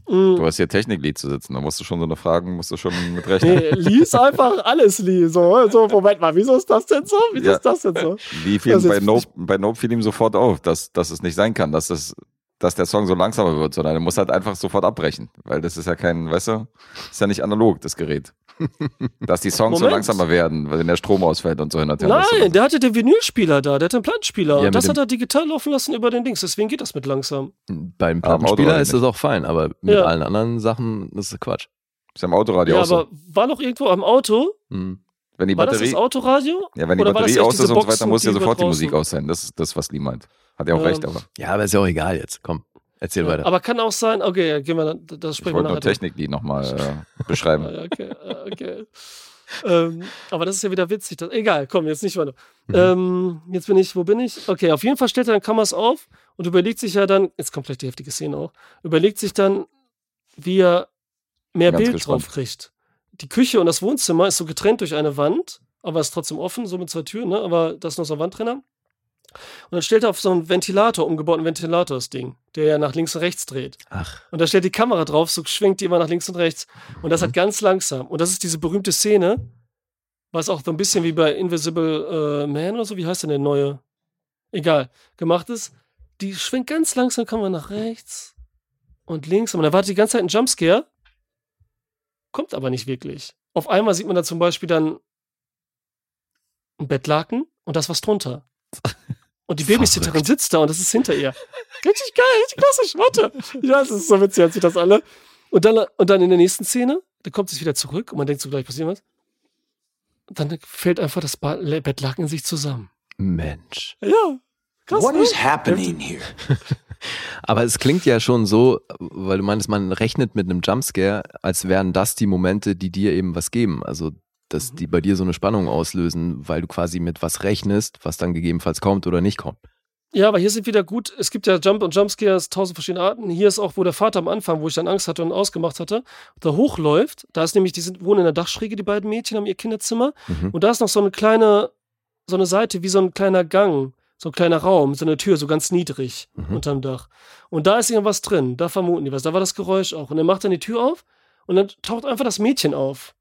Mm, 0.09 0.37
Du 0.37 0.45
hast 0.47 0.57
hier 0.57 0.69
Techniklied 0.69 1.17
zu 1.19 1.29
sitzen, 1.29 1.55
da 1.55 1.61
musst 1.61 1.79
du 1.81 1.85
schon 1.85 1.99
so 1.99 2.05
eine 2.05 2.17
Fragen, 2.17 2.57
musst 2.57 2.71
du 2.71 2.77
schon 2.77 2.93
mit 3.15 3.27
rechnen. 3.29 3.55
Nee, 3.57 3.71
lies 3.73 4.15
einfach 4.15 4.65
alles, 4.65 4.99
Lee. 5.01 5.27
So, 5.27 5.69
so, 5.69 5.87
Moment 5.89 6.21
mal, 6.21 6.35
wieso 6.35 6.57
ist 6.57 6.69
das 6.69 6.87
denn 6.87 7.07
so? 7.07 7.17
Wieso 7.33 7.47
Ja. 7.51 7.53
ist 7.57 7.65
das 7.67 7.83
denn 7.83 7.95
so? 7.97 8.17
Wie 8.45 8.59
fiel 8.59 8.73
ist 8.75 8.89
bei 8.89 9.01
Nope, 9.01 9.27
bei 9.37 9.59
Nope 9.59 9.79
fiel 9.79 9.93
ihm 9.93 10.03
sofort 10.03 10.35
auf, 10.37 10.61
dass, 10.61 10.93
dass 10.93 11.11
es 11.11 11.23
nicht 11.23 11.35
sein 11.35 11.55
kann, 11.55 11.71
dass 11.73 11.91
es, 11.91 12.15
dass 12.59 12.75
der 12.75 12.87
Song 12.87 13.07
so 13.07 13.15
langsamer 13.15 13.57
wird, 13.59 13.73
sondern 13.75 13.95
er 13.95 14.01
muss 14.01 14.19
halt 14.19 14.31
einfach 14.31 14.55
sofort 14.57 14.85
abbrechen, 14.85 15.31
weil 15.45 15.61
das 15.61 15.77
ist 15.77 15.87
ja 15.87 15.95
kein, 15.97 16.31
weißt 16.31 16.49
du, 16.49 16.67
ist 17.11 17.21
ja 17.21 17.27
nicht 17.27 17.43
analog, 17.43 17.81
das 17.81 17.97
Gerät. 17.97 18.33
dass 19.21 19.41
die 19.41 19.51
Songs 19.51 19.79
so 19.79 19.85
Moment. 19.85 19.93
langsamer 20.07 20.29
werden, 20.29 20.71
weil 20.71 20.79
wenn 20.81 20.87
der 20.87 20.97
Strom 20.97 21.23
ausfällt 21.25 21.61
und 21.61 21.73
so 21.73 21.81
hin 21.81 21.91
und 21.91 22.01
her. 22.03 22.09
weißt 22.09 22.33
du, 22.33 22.39
Nein, 22.41 22.53
der 22.53 22.63
hatte 22.63 22.79
den 22.81 22.95
Vinylspieler 22.95 23.63
da, 23.63 23.79
der 23.79 23.87
hat 23.87 23.93
den 23.93 24.03
Plattenspieler. 24.03 24.61
Ja, 24.61 24.67
und 24.67 24.75
das 24.75 24.89
hat 24.89 24.99
er 24.99 25.07
digital 25.07 25.49
laufen 25.49 25.73
lassen 25.73 25.95
über 25.95 26.11
den 26.11 26.25
Dings. 26.25 26.41
Deswegen 26.41 26.69
geht 26.69 26.81
das 26.81 26.95
mit 26.95 27.07
langsam. 27.07 27.53
Beim 27.69 28.21
Plattenspieler 28.23 28.81
ist 28.81 28.93
das 28.93 29.03
auch 29.03 29.17
fein, 29.17 29.45
aber 29.45 29.71
mit 29.81 29.95
Ja. 29.95 30.03
allen 30.05 30.23
anderen 30.23 30.61
Sachen 30.61 31.11
ist 31.13 31.33
es 31.33 31.41
Quatsch. 31.41 31.67
Ist 32.15 32.23
ja 32.23 32.29
im 32.29 32.35
Autoradio 32.35 32.75
Ja, 32.77 32.81
auch 32.83 32.87
so. 32.87 32.97
aber 33.01 33.09
war 33.33 33.47
noch 33.47 33.61
irgendwo 33.61 33.87
am 33.87 34.03
Auto? 34.03 34.53
Mhm. 34.69 35.01
Wenn 35.39 35.49
die 35.49 35.57
War 35.57 35.65
das 35.67 35.77
Batterie, 35.77 35.93
das 35.93 35.99
Autoradio? 36.01 36.69
ja, 36.75 36.87
wenn 36.89 36.99
die 36.99 37.03
Oder 37.03 37.13
das 37.15 37.23
Batterie 37.23 37.41
aus 37.41 37.55
ist 37.55 37.61
und 37.61 37.67
so 37.69 37.77
weiter, 37.89 38.07
muss 38.07 38.25
ja 38.25 38.33
sofort 38.33 38.61
die 38.61 38.65
Musik 38.65 38.93
aus 38.93 39.11
sein. 39.11 39.27
Das 39.27 39.45
ist 39.45 39.59
das, 39.59 39.75
was 39.75 39.91
Lee 39.91 39.99
meint. 39.99 40.29
Hat 40.59 40.69
er 40.69 40.75
auch 40.75 40.81
Ähm, 40.81 40.87
recht, 40.87 41.05
aber. 41.07 41.23
Ja, 41.39 41.55
aber 41.55 41.65
ist 41.65 41.73
ja 41.73 41.81
auch 41.81 41.87
egal 41.87 42.17
jetzt. 42.19 42.43
Komm, 42.43 42.63
erzähl 43.01 43.27
weiter. 43.27 43.47
Aber 43.47 43.61
kann 43.61 43.81
auch 43.81 43.93
sein, 43.93 44.23
okay, 44.23 44.49
ja, 44.49 44.61
gehen 44.61 44.77
wir 44.77 44.85
dann, 44.85 45.07
das 45.07 45.37
sprechen 45.37 45.57
wir 45.57 45.65
wollte 45.65 45.69
nur 45.69 45.77
nachher. 45.77 45.93
Techniklied 45.93 46.31
nochmal 46.31 46.65
äh, 46.65 47.25
beschreiben. 47.25 47.65
Ah, 47.71 47.73
ja, 47.73 47.83
okay, 47.83 48.11
ah, 48.25 48.45
okay. 48.51 48.87
ähm, 49.65 50.03
aber 50.31 50.45
das 50.45 50.57
ist 50.57 50.63
ja 50.63 50.71
wieder 50.71 50.89
witzig. 50.89 51.17
Das, 51.17 51.31
egal, 51.31 51.67
komm, 51.67 51.87
jetzt 51.87 52.03
nicht 52.03 52.17
weiter. 52.17 52.35
Mhm. 52.69 52.75
Ähm, 52.75 53.43
jetzt 53.51 53.67
bin 53.67 53.77
ich, 53.77 53.97
wo 53.97 54.05
bin 54.05 54.21
ich? 54.21 54.49
Okay, 54.49 54.71
auf 54.71 54.85
jeden 54.85 54.97
Fall 54.97 55.09
stellt 55.09 55.29
er 55.29 55.35
dann 55.35 55.43
Kameras 55.43 55.73
auf 55.73 56.09
und 56.37 56.47
überlegt 56.47 56.79
sich 56.79 56.95
ja 56.95 57.07
dann, 57.07 57.31
jetzt 57.37 57.53
kommt 57.53 57.67
gleich 57.67 57.79
die 57.79 57.89
heftige 57.89 58.11
Szene 58.11 58.37
auch, 58.37 58.53
überlegt 58.83 59.19
sich 59.19 59.33
dann, 59.33 59.67
wie 60.37 60.61
er 60.61 60.89
mehr 61.53 61.73
Ganz 61.73 61.83
Bild 61.83 61.93
gespannt. 61.95 62.23
drauf 62.23 62.33
kriegt. 62.33 62.73
Die 63.13 63.29
Küche 63.29 63.61
und 63.61 63.67
das 63.67 63.83
Wohnzimmer 63.83 64.29
ist 64.29 64.37
so 64.37 64.45
getrennt 64.45 64.81
durch 64.81 64.95
eine 64.95 65.17
Wand, 65.17 65.61
aber 65.83 66.01
ist 66.01 66.13
trotzdem 66.13 66.39
offen, 66.39 66.67
so 66.67 66.79
mit 66.79 66.91
zwei 66.91 67.03
Türen, 67.03 67.31
ne? 67.31 67.41
aber 67.41 67.75
da 67.75 67.89
ist 67.89 67.99
noch 67.99 68.05
so 68.05 68.15
ein 68.15 68.21
Wandtrenner. 68.21 68.63
Und 69.33 69.73
dann 69.73 69.83
stellt 69.83 70.03
er 70.05 70.11
auf 70.11 70.21
so 70.21 70.31
einen 70.31 70.49
Ventilator, 70.49 71.07
umgebauten 71.07 71.45
Ventilator 71.45 71.97
das 71.97 72.11
Ding, 72.11 72.37
der 72.57 72.65
ja 72.65 72.79
nach 72.79 72.95
links 72.95 73.15
und 73.15 73.23
rechts 73.23 73.47
dreht. 73.47 73.79
Ach, 73.91 74.23
Und 74.31 74.41
da 74.41 74.47
stellt 74.47 74.65
die 74.65 74.71
Kamera 74.73 75.05
drauf, 75.05 75.31
so 75.31 75.45
schwenkt 75.45 75.81
die 75.81 75.85
immer 75.87 75.99
nach 75.99 76.09
links 76.09 76.29
und 76.29 76.37
rechts. 76.37 76.67
Und 77.03 77.11
das 77.11 77.21
Mhm. 77.21 77.27
hat 77.27 77.33
ganz 77.35 77.61
langsam. 77.61 78.07
Und 78.09 78.21
das 78.21 78.31
ist 78.31 78.43
diese 78.43 78.59
berühmte 78.59 78.93
Szene, 78.93 79.37
was 80.33 80.49
auch 80.49 80.63
so 80.65 80.71
ein 80.71 80.77
bisschen 80.77 81.05
wie 81.05 81.13
bei 81.13 81.33
Invisible 81.35 82.43
äh, 82.45 82.47
Man 82.47 82.75
oder 82.75 82.85
so, 82.85 82.97
wie 82.97 83.07
heißt 83.07 83.23
denn 83.25 83.31
der 83.31 83.39
neue? 83.39 83.81
Egal, 84.53 84.91
gemacht 85.17 85.49
ist. 85.51 85.73
Die 86.21 86.35
schwenkt 86.35 86.69
ganz 86.69 86.95
langsam, 86.97 87.25
Kamera 87.25 87.49
nach 87.51 87.71
rechts 87.71 88.35
und 89.07 89.27
links. 89.27 89.55
Und 89.55 89.59
man 89.59 89.65
erwartet 89.67 89.91
die 89.91 89.95
ganze 89.95 90.13
Zeit 90.13 90.21
einen 90.21 90.29
Jumpscare. 90.29 90.87
Kommt 92.33 92.55
aber 92.55 92.71
nicht 92.71 92.87
wirklich. 92.87 93.33
Auf 93.55 93.69
einmal 93.69 93.95
sieht 93.95 94.07
man 94.07 94.15
da 94.17 94.23
zum 94.23 94.39
Beispiel 94.39 94.69
dann 94.69 94.99
ein 96.79 96.89
Bettlaken 96.89 97.47
und 97.65 97.75
da 97.77 97.81
ist 97.81 97.89
was 97.89 98.01
drunter. 98.01 98.45
Und 99.51 99.59
die 99.59 99.65
Babysitterin 99.65 100.23
sitzt 100.23 100.55
da 100.55 100.59
und 100.59 100.71
das 100.71 100.79
ist 100.79 100.93
hinter 100.93 101.13
ihr. 101.13 101.35
Richtig 101.85 102.15
geil, 102.15 102.25
richtig 102.43 102.57
klassisch, 102.57 102.95
warte. 102.95 103.33
Ja, 103.67 103.81
es 103.81 103.91
ist 103.91 104.07
so 104.07 104.21
witzig, 104.21 104.45
als 104.45 104.55
sie 104.55 104.61
das 104.61 104.77
alle. 104.77 105.03
Und 105.51 105.65
dann, 105.65 105.87
und 105.97 106.09
dann 106.09 106.23
in 106.23 106.29
der 106.29 106.39
nächsten 106.39 106.63
Szene, 106.65 107.03
da 107.25 107.31
kommt 107.31 107.51
es 107.51 107.61
wieder 107.61 107.75
zurück 107.75 108.13
und 108.13 108.19
man 108.19 108.29
denkt 108.29 108.43
so 108.43 108.49
gleich 108.49 108.65
passiert 108.65 108.87
was. 108.87 109.03
Und 110.29 110.39
dann 110.39 110.57
fällt 110.65 111.01
einfach 111.01 111.21
das 111.21 111.37
Ba- 111.37 111.57
Bettlaken 111.57 112.23
in 112.23 112.29
sich 112.29 112.45
zusammen. 112.45 112.91
Mensch. 113.17 113.97
Ja. 114.01 114.39
Krass. 114.87 115.03
What 115.03 115.17
ne? 115.17 115.23
is 115.23 115.35
happening 115.35 115.99
here? 115.99 116.23
Aber 117.43 117.65
es 117.65 117.81
klingt 117.81 118.05
ja 118.05 118.21
schon 118.21 118.47
so, 118.47 118.83
weil 119.01 119.39
du 119.39 119.43
meinst, 119.43 119.69
man 119.69 119.91
rechnet 119.91 120.37
mit 120.37 120.49
einem 120.49 120.61
Jumpscare, 120.63 121.25
als 121.43 121.67
wären 121.67 121.93
das 121.93 122.15
die 122.15 122.27
Momente, 122.29 122.77
die 122.77 122.93
dir 122.93 123.11
eben 123.15 123.35
was 123.35 123.51
geben. 123.51 123.83
Also, 123.83 124.13
dass 124.53 124.73
die 124.75 124.87
bei 124.87 125.01
dir 125.01 125.17
so 125.17 125.25
eine 125.25 125.33
Spannung 125.33 125.69
auslösen, 125.69 126.47
weil 126.49 126.61
du 126.61 126.67
quasi 126.67 127.01
mit 127.01 127.23
was 127.23 127.43
rechnest, 127.43 127.99
was 128.03 128.17
dann 128.17 128.35
gegebenenfalls 128.35 128.81
kommt 128.81 129.07
oder 129.07 129.21
nicht 129.21 129.39
kommt. 129.39 129.59
Ja, 130.13 130.27
aber 130.27 130.41
hier 130.41 130.51
sind 130.51 130.67
wieder 130.67 130.83
gut, 130.83 131.13
es 131.19 131.31
gibt 131.31 131.47
ja 131.47 131.57
Jump 131.57 131.85
und 131.85 131.95
Jumpscares, 131.95 132.51
tausend 132.51 132.77
verschiedene 132.77 133.05
Arten. 133.05 133.31
Hier 133.31 133.47
ist 133.47 133.61
auch, 133.61 133.75
wo 133.77 133.85
der 133.85 133.93
Vater 133.93 134.19
am 134.19 134.27
Anfang, 134.27 134.61
wo 134.61 134.67
ich 134.67 134.75
dann 134.75 134.89
Angst 134.89 135.07
hatte 135.07 135.23
und 135.23 135.31
ausgemacht 135.31 135.79
hatte, 135.79 136.03
da 136.41 136.51
hochläuft. 136.51 137.29
Da 137.33 137.45
ist 137.45 137.55
nämlich, 137.55 137.73
die 137.73 137.81
sind, 137.81 138.05
wohnen 138.05 138.21
in 138.21 138.25
der 138.25 138.33
Dachschräge, 138.33 138.75
die 138.75 138.83
beiden 138.83 139.09
Mädchen, 139.09 139.37
haben 139.37 139.47
ihr 139.47 139.55
Kinderzimmer. 139.55 140.13
Mhm. 140.27 140.51
Und 140.51 140.65
da 140.65 140.71
ist 140.71 140.81
noch 140.81 140.89
so 140.89 140.99
eine 141.01 141.13
kleine, 141.13 141.71
so 142.29 142.35
eine 142.35 142.47
Seite, 142.47 142.83
wie 142.83 142.89
so 142.89 142.99
ein 142.99 143.15
kleiner 143.15 143.45
Gang, 143.45 143.93
so 144.17 144.31
ein 144.31 144.33
kleiner 144.33 144.57
Raum, 144.59 144.95
so 144.97 145.05
eine 145.05 145.17
Tür, 145.17 145.37
so 145.37 145.47
ganz 145.47 145.71
niedrig 145.71 146.29
Mhm. 146.35 146.57
unterm 146.57 146.83
Dach. 146.83 147.09
Und 147.49 147.69
da 147.69 147.79
ist 147.79 147.91
irgendwas 147.91 148.21
drin, 148.21 148.57
da 148.57 148.69
vermuten 148.69 149.05
die 149.05 149.13
was. 149.13 149.23
Da 149.23 149.33
war 149.33 149.39
das 149.41 149.55
Geräusch 149.55 149.95
auch. 149.95 150.11
Und 150.11 150.19
er 150.19 150.25
macht 150.25 150.43
dann 150.43 150.51
die 150.51 150.59
Tür 150.59 150.83
auf 150.83 151.05
und 151.47 151.55
dann 151.55 151.69
taucht 151.83 152.05
einfach 152.05 152.25
das 152.25 152.41
Mädchen 152.41 152.75
auf. 152.75 153.15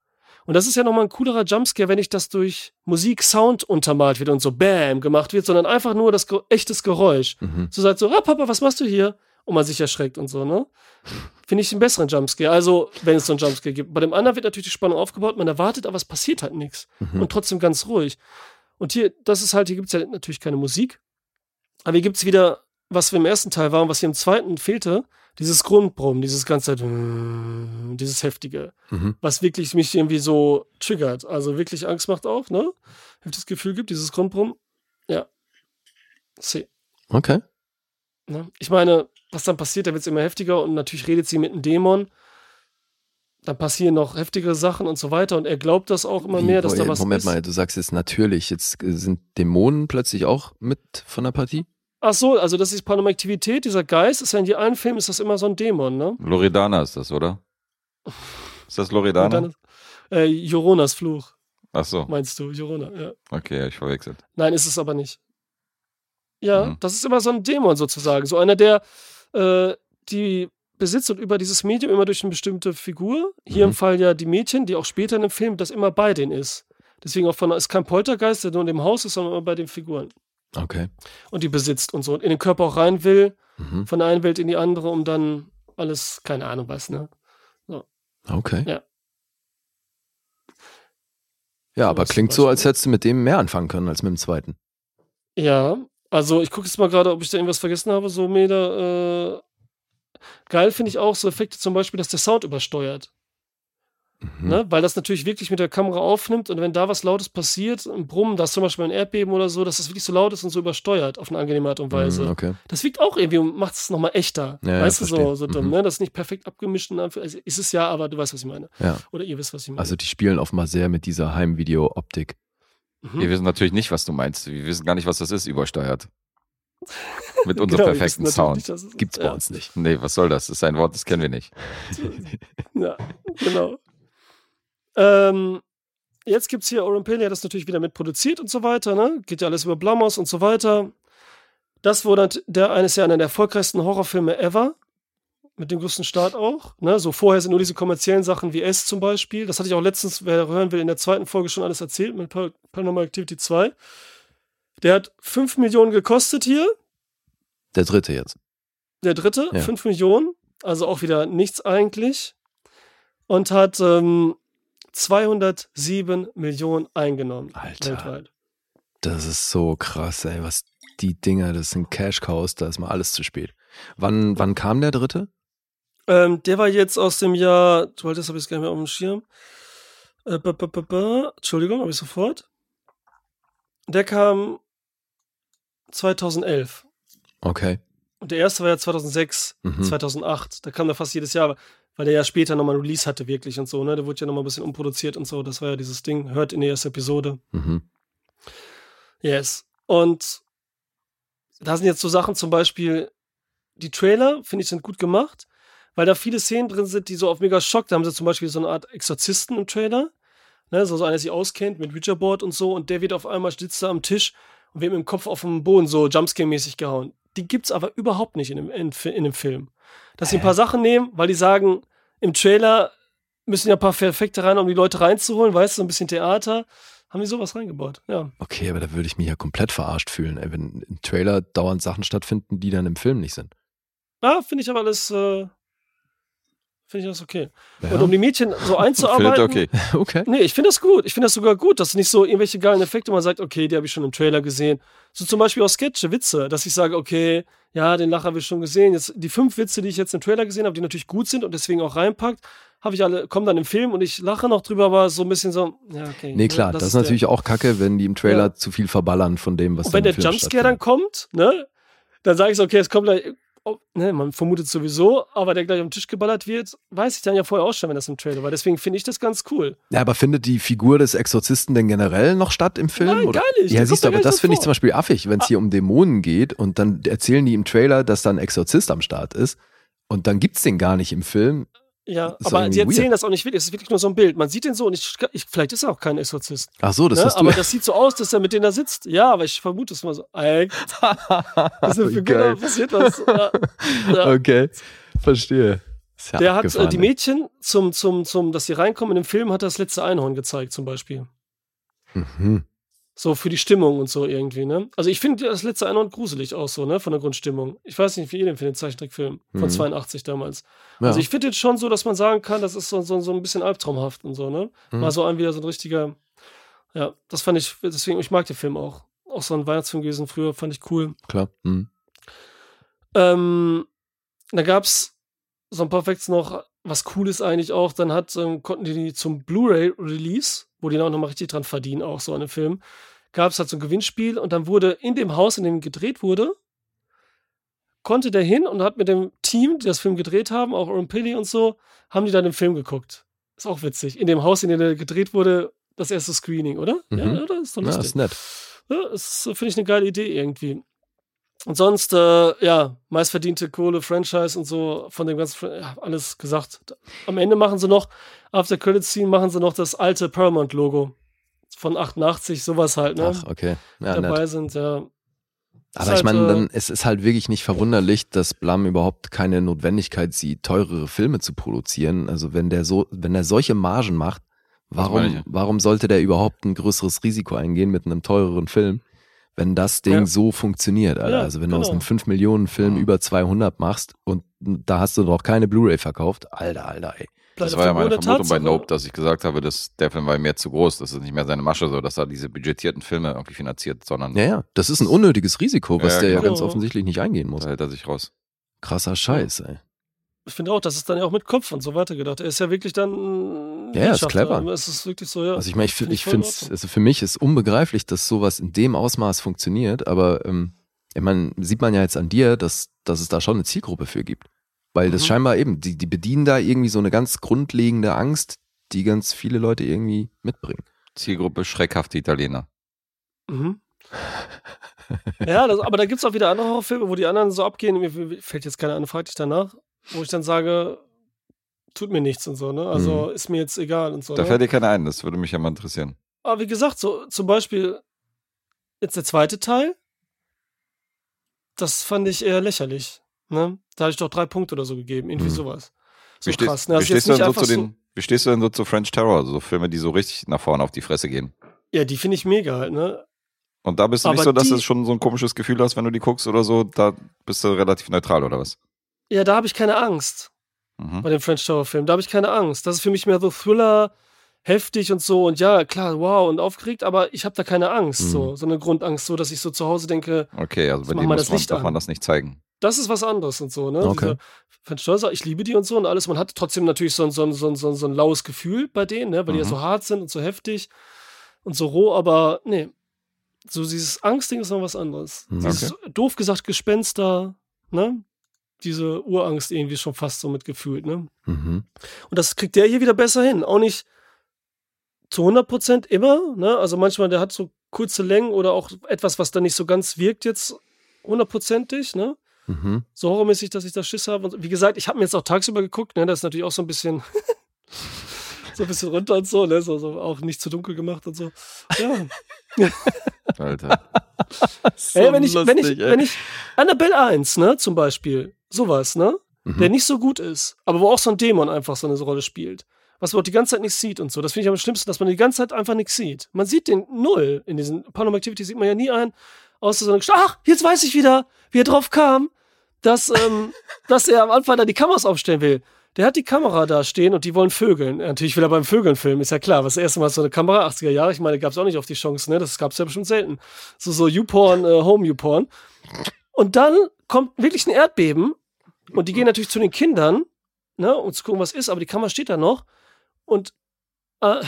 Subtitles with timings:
[0.49, 4.19] Und das ist ja nochmal ein coolerer Jumpscare, wenn nicht das durch Musik, Sound untermalt
[4.19, 7.37] wird und so Bam gemacht wird, sondern einfach nur das echtes Geräusch.
[7.39, 7.67] Mhm.
[7.69, 9.15] So sagt so, ah Papa, was machst du hier?
[9.45, 10.65] Und man sich erschreckt und so, ne?
[11.45, 12.49] Finde ich einen besseren Jumpscare.
[12.49, 13.93] Also, wenn es so einen Jumpscare gibt.
[13.93, 16.87] Bei dem anderen wird natürlich die Spannung aufgebaut, man erwartet, aber es passiert halt nichts.
[16.97, 17.21] Mhm.
[17.21, 18.17] Und trotzdem ganz ruhig.
[18.79, 20.99] Und hier, das ist halt, hier gibt es ja natürlich keine Musik.
[21.83, 24.57] Aber hier gibt es wieder, was wir im ersten Teil waren, was hier im zweiten
[24.57, 25.03] fehlte,
[25.39, 26.75] dieses Grundbrummen, dieses ganze,
[27.95, 29.15] dieses heftige, Mhm.
[29.21, 31.25] was wirklich mich irgendwie so triggert.
[31.25, 32.71] Also wirklich Angst macht auch, ne?
[33.21, 34.55] Heftiges Gefühl gibt, dieses Grundbrummen.
[35.07, 35.27] Ja.
[36.39, 36.67] See.
[37.07, 37.39] Okay.
[38.27, 38.47] Ne?
[38.59, 41.51] Ich meine, was dann passiert, da wird es immer heftiger und natürlich redet sie mit
[41.51, 42.09] einem Dämon.
[43.43, 46.45] Dann passieren noch heftigere Sachen und so weiter und er glaubt das auch immer Wie,
[46.47, 47.25] mehr, dass wo- da was Moment ist.
[47.25, 51.65] mal, du sagst jetzt natürlich, jetzt äh, sind Dämonen plötzlich auch mit von der Partie?
[52.01, 55.19] Ach so, also das ist Paranormaktivität, dieser Geist, ist ja in allen Filmen ist das
[55.19, 56.15] immer so ein Dämon, ne?
[56.19, 57.39] Loredana ist das, oder?
[58.67, 59.49] Ist das Loredana?
[60.11, 61.33] äh, Joronas Fluch,
[61.73, 63.11] Ach so, meinst du, Jorona, ja.
[63.31, 64.17] okay, ich verwechselt.
[64.35, 65.19] Nein, ist es aber nicht.
[66.41, 66.77] Ja, Mhm.
[66.79, 68.25] das ist immer so ein Dämon sozusagen.
[68.27, 68.81] So einer, der
[69.33, 69.73] äh,
[70.09, 73.33] die besitzt und über dieses Medium immer durch eine bestimmte Figur.
[73.45, 73.71] Hier Mhm.
[73.71, 76.31] im Fall ja die Mädchen, die auch später in dem Film das immer bei denen
[76.31, 76.65] ist.
[77.03, 79.55] Deswegen auch von, ist kein Poltergeist, der nur in dem Haus ist, sondern immer bei
[79.55, 80.09] den Figuren.
[80.55, 80.89] Okay.
[81.31, 82.13] Und die besitzt und so.
[82.15, 83.85] Und in den Körper auch rein will, Mhm.
[83.87, 87.09] von der einen Welt in die andere, um dann alles, keine Ahnung was, ne?
[88.27, 88.63] Okay.
[88.67, 88.83] Ja.
[91.75, 94.17] Ja, aber klingt so, als hättest du mit dem mehr anfangen können als mit dem
[94.17, 94.57] zweiten.
[95.37, 95.77] Ja,
[96.09, 98.09] also ich gucke jetzt mal gerade, ob ich da irgendwas vergessen habe.
[98.09, 100.19] So Meter, äh,
[100.49, 103.13] geil finde ich auch so Effekte zum Beispiel, dass der Sound übersteuert.
[104.21, 104.49] Mhm.
[104.49, 104.65] Ne?
[104.69, 108.05] Weil das natürlich wirklich mit der Kamera aufnimmt und wenn da was Lautes passiert, ein
[108.05, 110.43] Brummen, da ist zum Beispiel ein Erdbeben oder so, dass das wirklich so laut ist
[110.43, 112.23] und so übersteuert auf eine angenehme Art und Weise.
[112.23, 112.53] Mhm, Okay.
[112.67, 114.59] Das wirkt auch irgendwie und macht es nochmal echter.
[114.63, 115.35] Ja, ja, weißt du, so, verstehe.
[115.37, 115.71] so dumm, Mhm.
[115.71, 115.83] ne?
[115.83, 116.91] Das ist nicht perfekt abgemischt.
[116.91, 118.69] Also ist es ja, aber du weißt, was ich meine.
[118.79, 118.97] Ja.
[119.13, 119.79] Oder ihr wisst, was ich meine.
[119.79, 122.35] Also die spielen offenbar sehr mit dieser Heimvideo-Optik.
[123.01, 123.21] Mhm.
[123.21, 124.47] Wir wissen natürlich nicht, was du meinst.
[124.47, 126.09] Wir wissen gar nicht, was das ist, übersteuert.
[127.45, 128.57] Mit unserem Genau, perfekten Sound.
[128.57, 129.31] nicht, dass es- Gibt's bei ja.
[129.31, 129.75] uns nicht.
[129.77, 130.47] Nee, was soll das?
[130.47, 131.53] Das ist ein Wort, das kennen wir nicht.
[132.73, 132.95] Ja,
[133.37, 133.77] genau.
[134.99, 135.61] Ähm,
[136.25, 138.95] jetzt gibt es hier Oren Payne, der hat das natürlich wieder mitproduziert und so weiter,
[138.95, 139.21] ne?
[139.25, 140.91] Geht ja alles über Blumhouse und so weiter.
[141.81, 144.75] Das wurde der eines ja einer der erfolgreichsten Horrorfilme ever.
[145.55, 146.73] Mit dem größten Start auch.
[146.79, 146.99] Ne?
[146.99, 149.45] So vorher sind nur diese kommerziellen Sachen wie S zum Beispiel.
[149.45, 152.15] Das hatte ich auch letztens, wer hören will, in der zweiten Folge schon alles erzählt
[152.15, 153.73] mit Par- Paranormal Activity 2.
[154.83, 156.65] Der hat 5 Millionen gekostet hier.
[157.75, 158.37] Der dritte jetzt.
[159.03, 159.59] Der dritte, Ja.
[159.59, 162.35] 5 Millionen, also auch wieder nichts eigentlich.
[163.27, 164.35] Und hat ähm,
[164.91, 167.53] 207 Millionen eingenommen.
[167.53, 167.91] Alter.
[167.91, 168.31] Weltweit.
[169.01, 170.43] Das ist so krass, ey.
[170.43, 170.63] Was
[170.99, 173.53] die Dinger, das sind Cash-Cows, da ist mal alles zu spät.
[173.97, 175.27] Wann, wann kam der dritte?
[176.07, 178.71] Ähm, der war jetzt aus dem Jahr, weil das habe ich jetzt gar nicht mehr
[178.71, 179.23] auf dem Schirm.
[180.25, 181.33] Äh, ba, ba, ba.
[181.37, 182.49] Entschuldigung, habe ich sofort.
[183.87, 184.59] Der kam
[185.91, 186.85] 2011.
[187.41, 187.79] Okay.
[188.19, 189.83] Und der erste war ja 2006, Mhm.
[189.83, 190.65] 2008.
[190.65, 191.55] Da kam der fast jedes Jahr,
[191.99, 193.83] weil der ja später nochmal ein Release hatte, wirklich und so.
[193.83, 193.93] Ne?
[193.93, 195.43] Der wurde ja nochmal ein bisschen umproduziert und so.
[195.43, 196.29] Das war ja dieses Ding.
[196.29, 197.39] Hört in der ersten Episode.
[197.51, 197.81] Mhm.
[199.21, 199.65] Yes.
[199.85, 200.39] Und
[201.59, 203.11] da sind jetzt so Sachen, zum Beispiel
[203.75, 205.45] die Trailer, finde ich, sind gut gemacht,
[205.93, 208.25] weil da viele Szenen drin sind, die so auf mega Schock, da haben sie zum
[208.25, 210.09] Beispiel so eine Art Exorzisten im Trailer,
[210.71, 213.25] ne, so, so einer, der sich auskennt mit Ouija-Board und so, und der wird auf
[213.25, 214.31] einmal, sitzt da am Tisch
[214.73, 217.11] und wird mit dem Kopf auf den Boden so Jumpscare-mäßig gehauen.
[217.35, 219.69] Die gibt's aber überhaupt nicht in dem, in, in dem Film.
[220.15, 221.81] Dass sie ein paar Sachen nehmen, weil die sagen,
[222.19, 222.91] im Trailer
[223.45, 226.07] müssen ja ein paar Effekte rein, um die Leute reinzuholen, weißt du, so ein bisschen
[226.07, 226.65] Theater.
[227.09, 228.31] Haben die sowas reingebaut, ja.
[228.37, 231.81] Okay, aber da würde ich mich ja komplett verarscht fühlen, ey, wenn im Trailer dauernd
[231.81, 233.55] Sachen stattfinden, die dann im Film nicht sind.
[234.23, 235.47] Ja, finde ich aber alles, äh,
[236.89, 237.49] finde ich das okay.
[237.81, 237.91] Ja.
[237.91, 239.43] Und um die Mädchen so einzuarbeiten.
[239.43, 239.69] Okay.
[239.93, 240.23] okay.
[240.25, 241.05] Nee, ich finde das gut.
[241.05, 243.75] Ich finde das sogar gut, dass nicht so irgendwelche geilen Effekte, man sagt, okay, die
[243.75, 244.81] habe ich schon im Trailer gesehen.
[245.13, 248.47] So zum Beispiel auch Sketche, Witze, dass ich sage, okay, ja, den Lacher habe ich
[248.47, 248.93] schon gesehen.
[248.93, 251.43] Jetzt die fünf Witze, die ich jetzt im Trailer gesehen habe, die natürlich gut sind
[251.43, 252.39] und deswegen auch reinpackt,
[252.81, 255.29] habe ich alle, kommen dann im Film und ich lache noch drüber, aber so ein
[255.29, 256.31] bisschen so, ja, okay.
[256.31, 258.53] Nee, ne, klar, das, ist der- natürlich auch kacke, wenn die im Trailer Ja.
[258.55, 261.67] zu viel verballern von dem, was Und wenn der Jumpscare dann kommt, ne,
[262.23, 263.23] dann sage ich so, okay, es kommt gleich,
[263.63, 267.35] oh, ne, man vermutet sowieso, aber der gleich am Tisch geballert wird, weiß ich dann
[267.35, 268.51] ja vorher auch schon, wenn das im Trailer war.
[268.51, 269.77] Deswegen finde ich das ganz cool.
[269.91, 273.09] Ja, aber findet die Figur des Exorzisten denn generell noch statt im Film?
[273.09, 273.41] Nein, oder?
[273.41, 273.71] gar nicht.
[273.71, 276.21] Ja, siehst du, aber das finde ich zum Beispiel affig, wenn es hier um Dämonen
[276.21, 279.57] geht und dann erzählen die im Trailer, dass da ein Exorzist am Start ist
[280.07, 281.67] und dann gibt's den gar nicht im Film.
[282.09, 283.13] Ja, aber sie erzählen weird.
[283.13, 283.59] das auch nicht wirklich.
[283.59, 284.35] Es ist wirklich nur so ein Bild.
[284.35, 286.71] Man sieht den so und ich, ich vielleicht ist er auch kein Exorzist.
[286.81, 287.25] Ach so, das ne?
[287.25, 287.39] hast du.
[287.41, 289.05] Aber das sieht so aus, dass er mit denen da sitzt.
[289.05, 290.25] Ja, aber ich vermute es mal so.
[290.31, 290.73] Alter,
[291.81, 293.21] das ist eine Figur, passiert was.
[293.27, 293.51] Ja.
[294.13, 294.33] Ja.
[294.33, 294.69] Okay,
[295.21, 295.81] verstehe.
[296.33, 296.99] Ja Der hat äh, die ey.
[297.01, 300.35] Mädchen, zum, zum, zum, dass sie reinkommen in den Film, hat er das letzte Einhorn
[300.35, 301.27] gezeigt, zum Beispiel.
[302.13, 302.63] Mhm.
[303.21, 304.89] So für die Stimmung und so irgendwie, ne?
[304.95, 307.01] Also ich finde das letzte Einhorn gruselig auch so, ne?
[307.01, 307.77] Von der Grundstimmung.
[307.83, 309.41] Ich weiß nicht, wie ihr den findet, Zeichentrickfilm.
[309.51, 309.69] Von Mhm.
[309.69, 310.63] 82 damals.
[311.01, 311.07] Ja.
[311.07, 313.33] Also ich finde jetzt schon so, dass man sagen kann, das ist so, so, so
[313.33, 314.69] ein bisschen albtraumhaft und so, ne?
[314.93, 315.01] Mhm.
[315.01, 316.15] Mal so ein wieder so ein richtiger,
[316.93, 319.03] Ja, das fand ich, deswegen, ich mag den Film auch.
[319.25, 321.13] Auch so ein Weihnachtsfilm gewesen früher, fand ich cool.
[321.27, 321.49] Klar.
[321.63, 321.89] Mhm.
[323.15, 323.85] Ähm,
[324.53, 325.15] da gab's
[325.71, 328.93] so ein paar Facts noch, was cool ist eigentlich auch, dann hat, ähm, konnten die
[328.93, 332.49] die zum Blu-ray-Release, wo die dann auch nochmal richtig dran verdienen, auch so an dem
[332.49, 332.81] Film,
[333.31, 336.23] gab es halt so ein Gewinnspiel und dann wurde in dem Haus, in dem gedreht
[336.23, 336.53] wurde,
[338.03, 341.07] konnte der hin und hat mit dem Team, die das Film gedreht haben, auch Aaron
[341.07, 341.77] Pilly und so,
[342.09, 343.25] haben die dann den Film geguckt.
[343.55, 344.19] Ist auch witzig.
[344.19, 347.01] In dem Haus, in dem der gedreht wurde, das erste Screening, oder?
[347.09, 347.17] Mhm.
[347.19, 347.61] Ja, oder?
[347.61, 348.05] Ist doch Ja, lustig.
[348.05, 348.31] ist nett.
[348.89, 350.81] Ja, das finde ich eine geile Idee irgendwie.
[351.65, 356.95] Und sonst, äh, ja, meistverdiente Kohle, Franchise und so von dem ganzen, ja, alles gesagt.
[357.27, 358.07] Am Ende machen sie noch,
[358.53, 361.13] after Credit Scene machen sie noch das alte Paramount-Logo
[361.77, 363.31] von 88, sowas halt, ne?
[363.35, 363.75] Ach, okay.
[363.99, 364.49] Ja, dabei nett.
[364.49, 365.03] sind, ja.
[365.95, 369.31] Aber halt, ich meine, äh, dann es ist halt wirklich nicht verwunderlich, dass Blum überhaupt
[369.31, 372.29] keine Notwendigkeit sieht, teurere Filme zu produzieren.
[372.29, 374.43] Also wenn der so, wenn er solche Margen macht,
[374.91, 379.01] meine warum, warum sollte der überhaupt ein größeres Risiko eingehen mit einem teureren Film,
[379.55, 380.25] wenn das Ding Ja.
[380.25, 381.17] so funktioniert?
[381.17, 381.37] Alter.
[381.37, 381.93] Ja, also wenn du aus genau.
[381.93, 386.51] einem 5 Millionen Film über 200 machst und da hast du noch keine Blu-ray verkauft,
[386.53, 387.27] Alter, Alter, ey.
[387.59, 388.59] Das war ja meine Vermutung bei Tatsache.
[388.61, 391.33] Nope, dass ich gesagt habe, dass der Film war mir zu groß, das ist nicht
[391.33, 394.89] mehr seine Masche so, dass er diese budgetierten Filme irgendwie finanziert, sondern Ja, ja, das
[394.89, 396.49] ist ein unnötiges Risiko, was Ja, der ja genau.
[396.49, 397.63] ganz offensichtlich nicht eingehen muss.
[397.63, 398.31] da hält er sich raus.
[398.81, 399.77] Krasser Scheiß, ey.
[400.45, 402.39] Ich finde auch, das ist dann ja auch mit Kopf und so weiter gedacht.
[402.39, 403.11] Er ist ja wirklich dann.
[403.11, 404.65] ein Ja, ja, ist clever.
[404.67, 405.53] Es ist wirklich so, ja.
[405.53, 408.59] Also ich meine, ich, Find ich finde es, also für mich ist unbegreiflich, dass sowas
[408.59, 410.73] in dem Ausmaß funktioniert, aber ähm,
[411.13, 414.05] ich meine, sieht man ja jetzt an dir, dass, dass es da schon eine Zielgruppe
[414.05, 414.47] für gibt.
[414.93, 415.25] Weil das Mhm.
[415.27, 418.55] scheinbar eben, die, die bedienen da irgendwie so eine ganz grundlegende Angst,
[418.91, 420.83] die ganz viele Leute irgendwie mitbringen.
[421.15, 422.67] Zielgruppe schreckhafte Italiener.
[423.49, 423.81] Mhm.
[425.45, 427.99] ja, das, aber da gibt es auch wieder andere Horrorfilme, wo die anderen so abgehen.
[427.99, 429.75] Mir fällt jetzt keine an, frag dich danach,
[430.11, 430.99] wo ich dann sage,
[431.93, 432.87] tut mir nichts und so, ne?
[432.87, 434.35] Also ist mir jetzt egal und so.
[434.35, 434.47] Da ne?
[434.47, 436.15] fällt dir keiner ein, das würde mich ja mal interessieren.
[436.43, 437.99] Aber wie gesagt, so zum Beispiel
[439.01, 439.95] jetzt der zweite Teil,
[441.75, 443.21] das fand ich eher lächerlich.
[443.49, 443.77] Ne?
[443.95, 445.53] Da hatte ich doch drei Punkte oder so gegeben, irgendwie Mhm.
[445.55, 445.91] sowas.
[446.39, 446.87] So Wie stehst, krass.
[446.87, 446.93] Ne?
[446.93, 448.69] wie, Also jetzt stehst du nicht denn so zu den, wie stehst du denn so
[448.69, 451.53] zu French Terror, so Filme, die so richtig nach vorne auf die Fresse gehen?
[451.91, 453.25] Ja, die finde ich mega halt, ne?
[453.81, 455.79] Und da bist du nicht Aber so, dass die- du schon so ein komisches Gefühl
[455.81, 457.13] hast, wenn du die guckst oder so, da
[457.45, 458.77] bist du relativ neutral oder was?
[459.31, 460.51] Ja, da habe ich keine Angst.
[461.01, 461.21] Mhm.
[461.21, 462.05] bei dem French Tower Film.
[462.05, 462.85] Da habe ich keine Angst.
[462.85, 464.11] Das ist für mich mehr so Thriller,
[464.63, 465.45] heftig und so.
[465.45, 468.21] Und ja, klar, wow und aufgeregt, aber ich habe da keine Angst.
[468.21, 468.27] Mhm.
[468.27, 471.29] So, so eine Grundangst, so dass ich so zu Hause denke, Okay, also bei dem
[471.29, 471.83] muss das man, darf an.
[471.85, 472.61] man das nicht zeigen.
[472.79, 473.91] Das ist was anderes und so.
[473.91, 474.05] Ne?
[474.05, 474.25] Okay.
[474.25, 474.37] Diese
[474.83, 476.27] French Tower, ich liebe die und so und alles.
[476.27, 478.43] Man hat trotzdem natürlich so ein, so ein, so ein, so ein, so ein laues
[478.43, 479.45] Gefühl bei denen, ne?
[479.45, 479.69] weil die ja Mhm.
[479.69, 480.89] so hart sind und so heftig
[481.63, 482.89] und so roh, aber nee.
[483.69, 485.45] So dieses Angstding ist noch was anderes.
[485.49, 485.61] Mhm.
[485.61, 487.55] Dieses, doof gesagt, Gespenster,
[487.91, 488.23] ne?
[488.83, 491.27] Diese Urangst irgendwie schon fast so mitgefühlt, ne?
[491.45, 491.83] Mhm.
[492.29, 493.65] Und das kriegt der hier wieder besser hin.
[493.65, 494.05] Auch nicht
[495.29, 496.55] zu 100% immer.
[496.55, 496.77] Ne?
[496.77, 500.17] Also manchmal, der hat so kurze Längen oder auch etwas, was dann nicht so ganz
[500.17, 500.75] wirkt jetzt
[501.23, 502.15] hundertprozentig.
[502.15, 502.37] Ne?
[502.69, 503.03] Mhm.
[503.13, 504.47] So horrormäßig, dass ich da Schiss habe.
[504.47, 506.15] Und wie gesagt, ich habe mir jetzt auch tagsüber geguckt.
[506.15, 506.25] Ne?
[506.27, 507.23] Das ist natürlich auch so ein bisschen
[508.75, 509.65] so ein bisschen runter und so.
[509.65, 509.81] Ne?
[509.81, 511.51] So, so auch nicht zu dunkel gemacht und so.
[511.97, 512.25] Ja.
[513.57, 514.01] Alter.
[515.15, 516.37] Ey, wenn ich, wenn ich, wenn ich
[516.75, 519.35] Annabelle 1, ne, zum Beispiel, sowas, ne?
[519.63, 519.77] Mhm.
[519.79, 522.41] der nicht so gut ist, aber wo auch so ein Dämon einfach so eine Rolle
[522.41, 522.85] spielt.
[523.19, 524.41] Was man auch die ganze Zeit nicht sieht und so.
[524.41, 526.47] Das finde ich am schlimmsten, dass man die ganze Zeit einfach nichts sieht.
[526.53, 527.63] Man sieht den null.
[527.65, 529.33] In diesen Paranormal Activity sieht man ja nie ein,
[529.81, 532.49] außer so Ach, jetzt weiß ich wieder, wie er drauf kam,
[533.01, 533.73] dass, ähm,
[534.07, 535.81] dass er am Anfang da die Kameras aufstellen will.
[536.17, 538.17] Der hat die Kamera da stehen und die wollen vögeln.
[538.17, 539.85] Natürlich will er beim Vögeln filmen, ist ja klar.
[539.85, 541.97] Was das erste Mal so eine Kamera, 80er Jahre, ich meine, gab es auch nicht
[541.97, 542.59] auf die Chance, ne?
[542.59, 543.59] Das gab es ja bestimmt selten.
[543.97, 545.67] So, so YouPorn, äh, Home-YouPorn.
[546.51, 546.97] Und dann
[547.27, 548.53] kommt wirklich ein Erdbeben
[549.11, 550.43] und die gehen natürlich zu den Kindern,
[550.97, 552.83] ne, um zu gucken, was ist, aber die Kamera steht da noch
[553.45, 553.73] und
[554.41, 554.61] äh,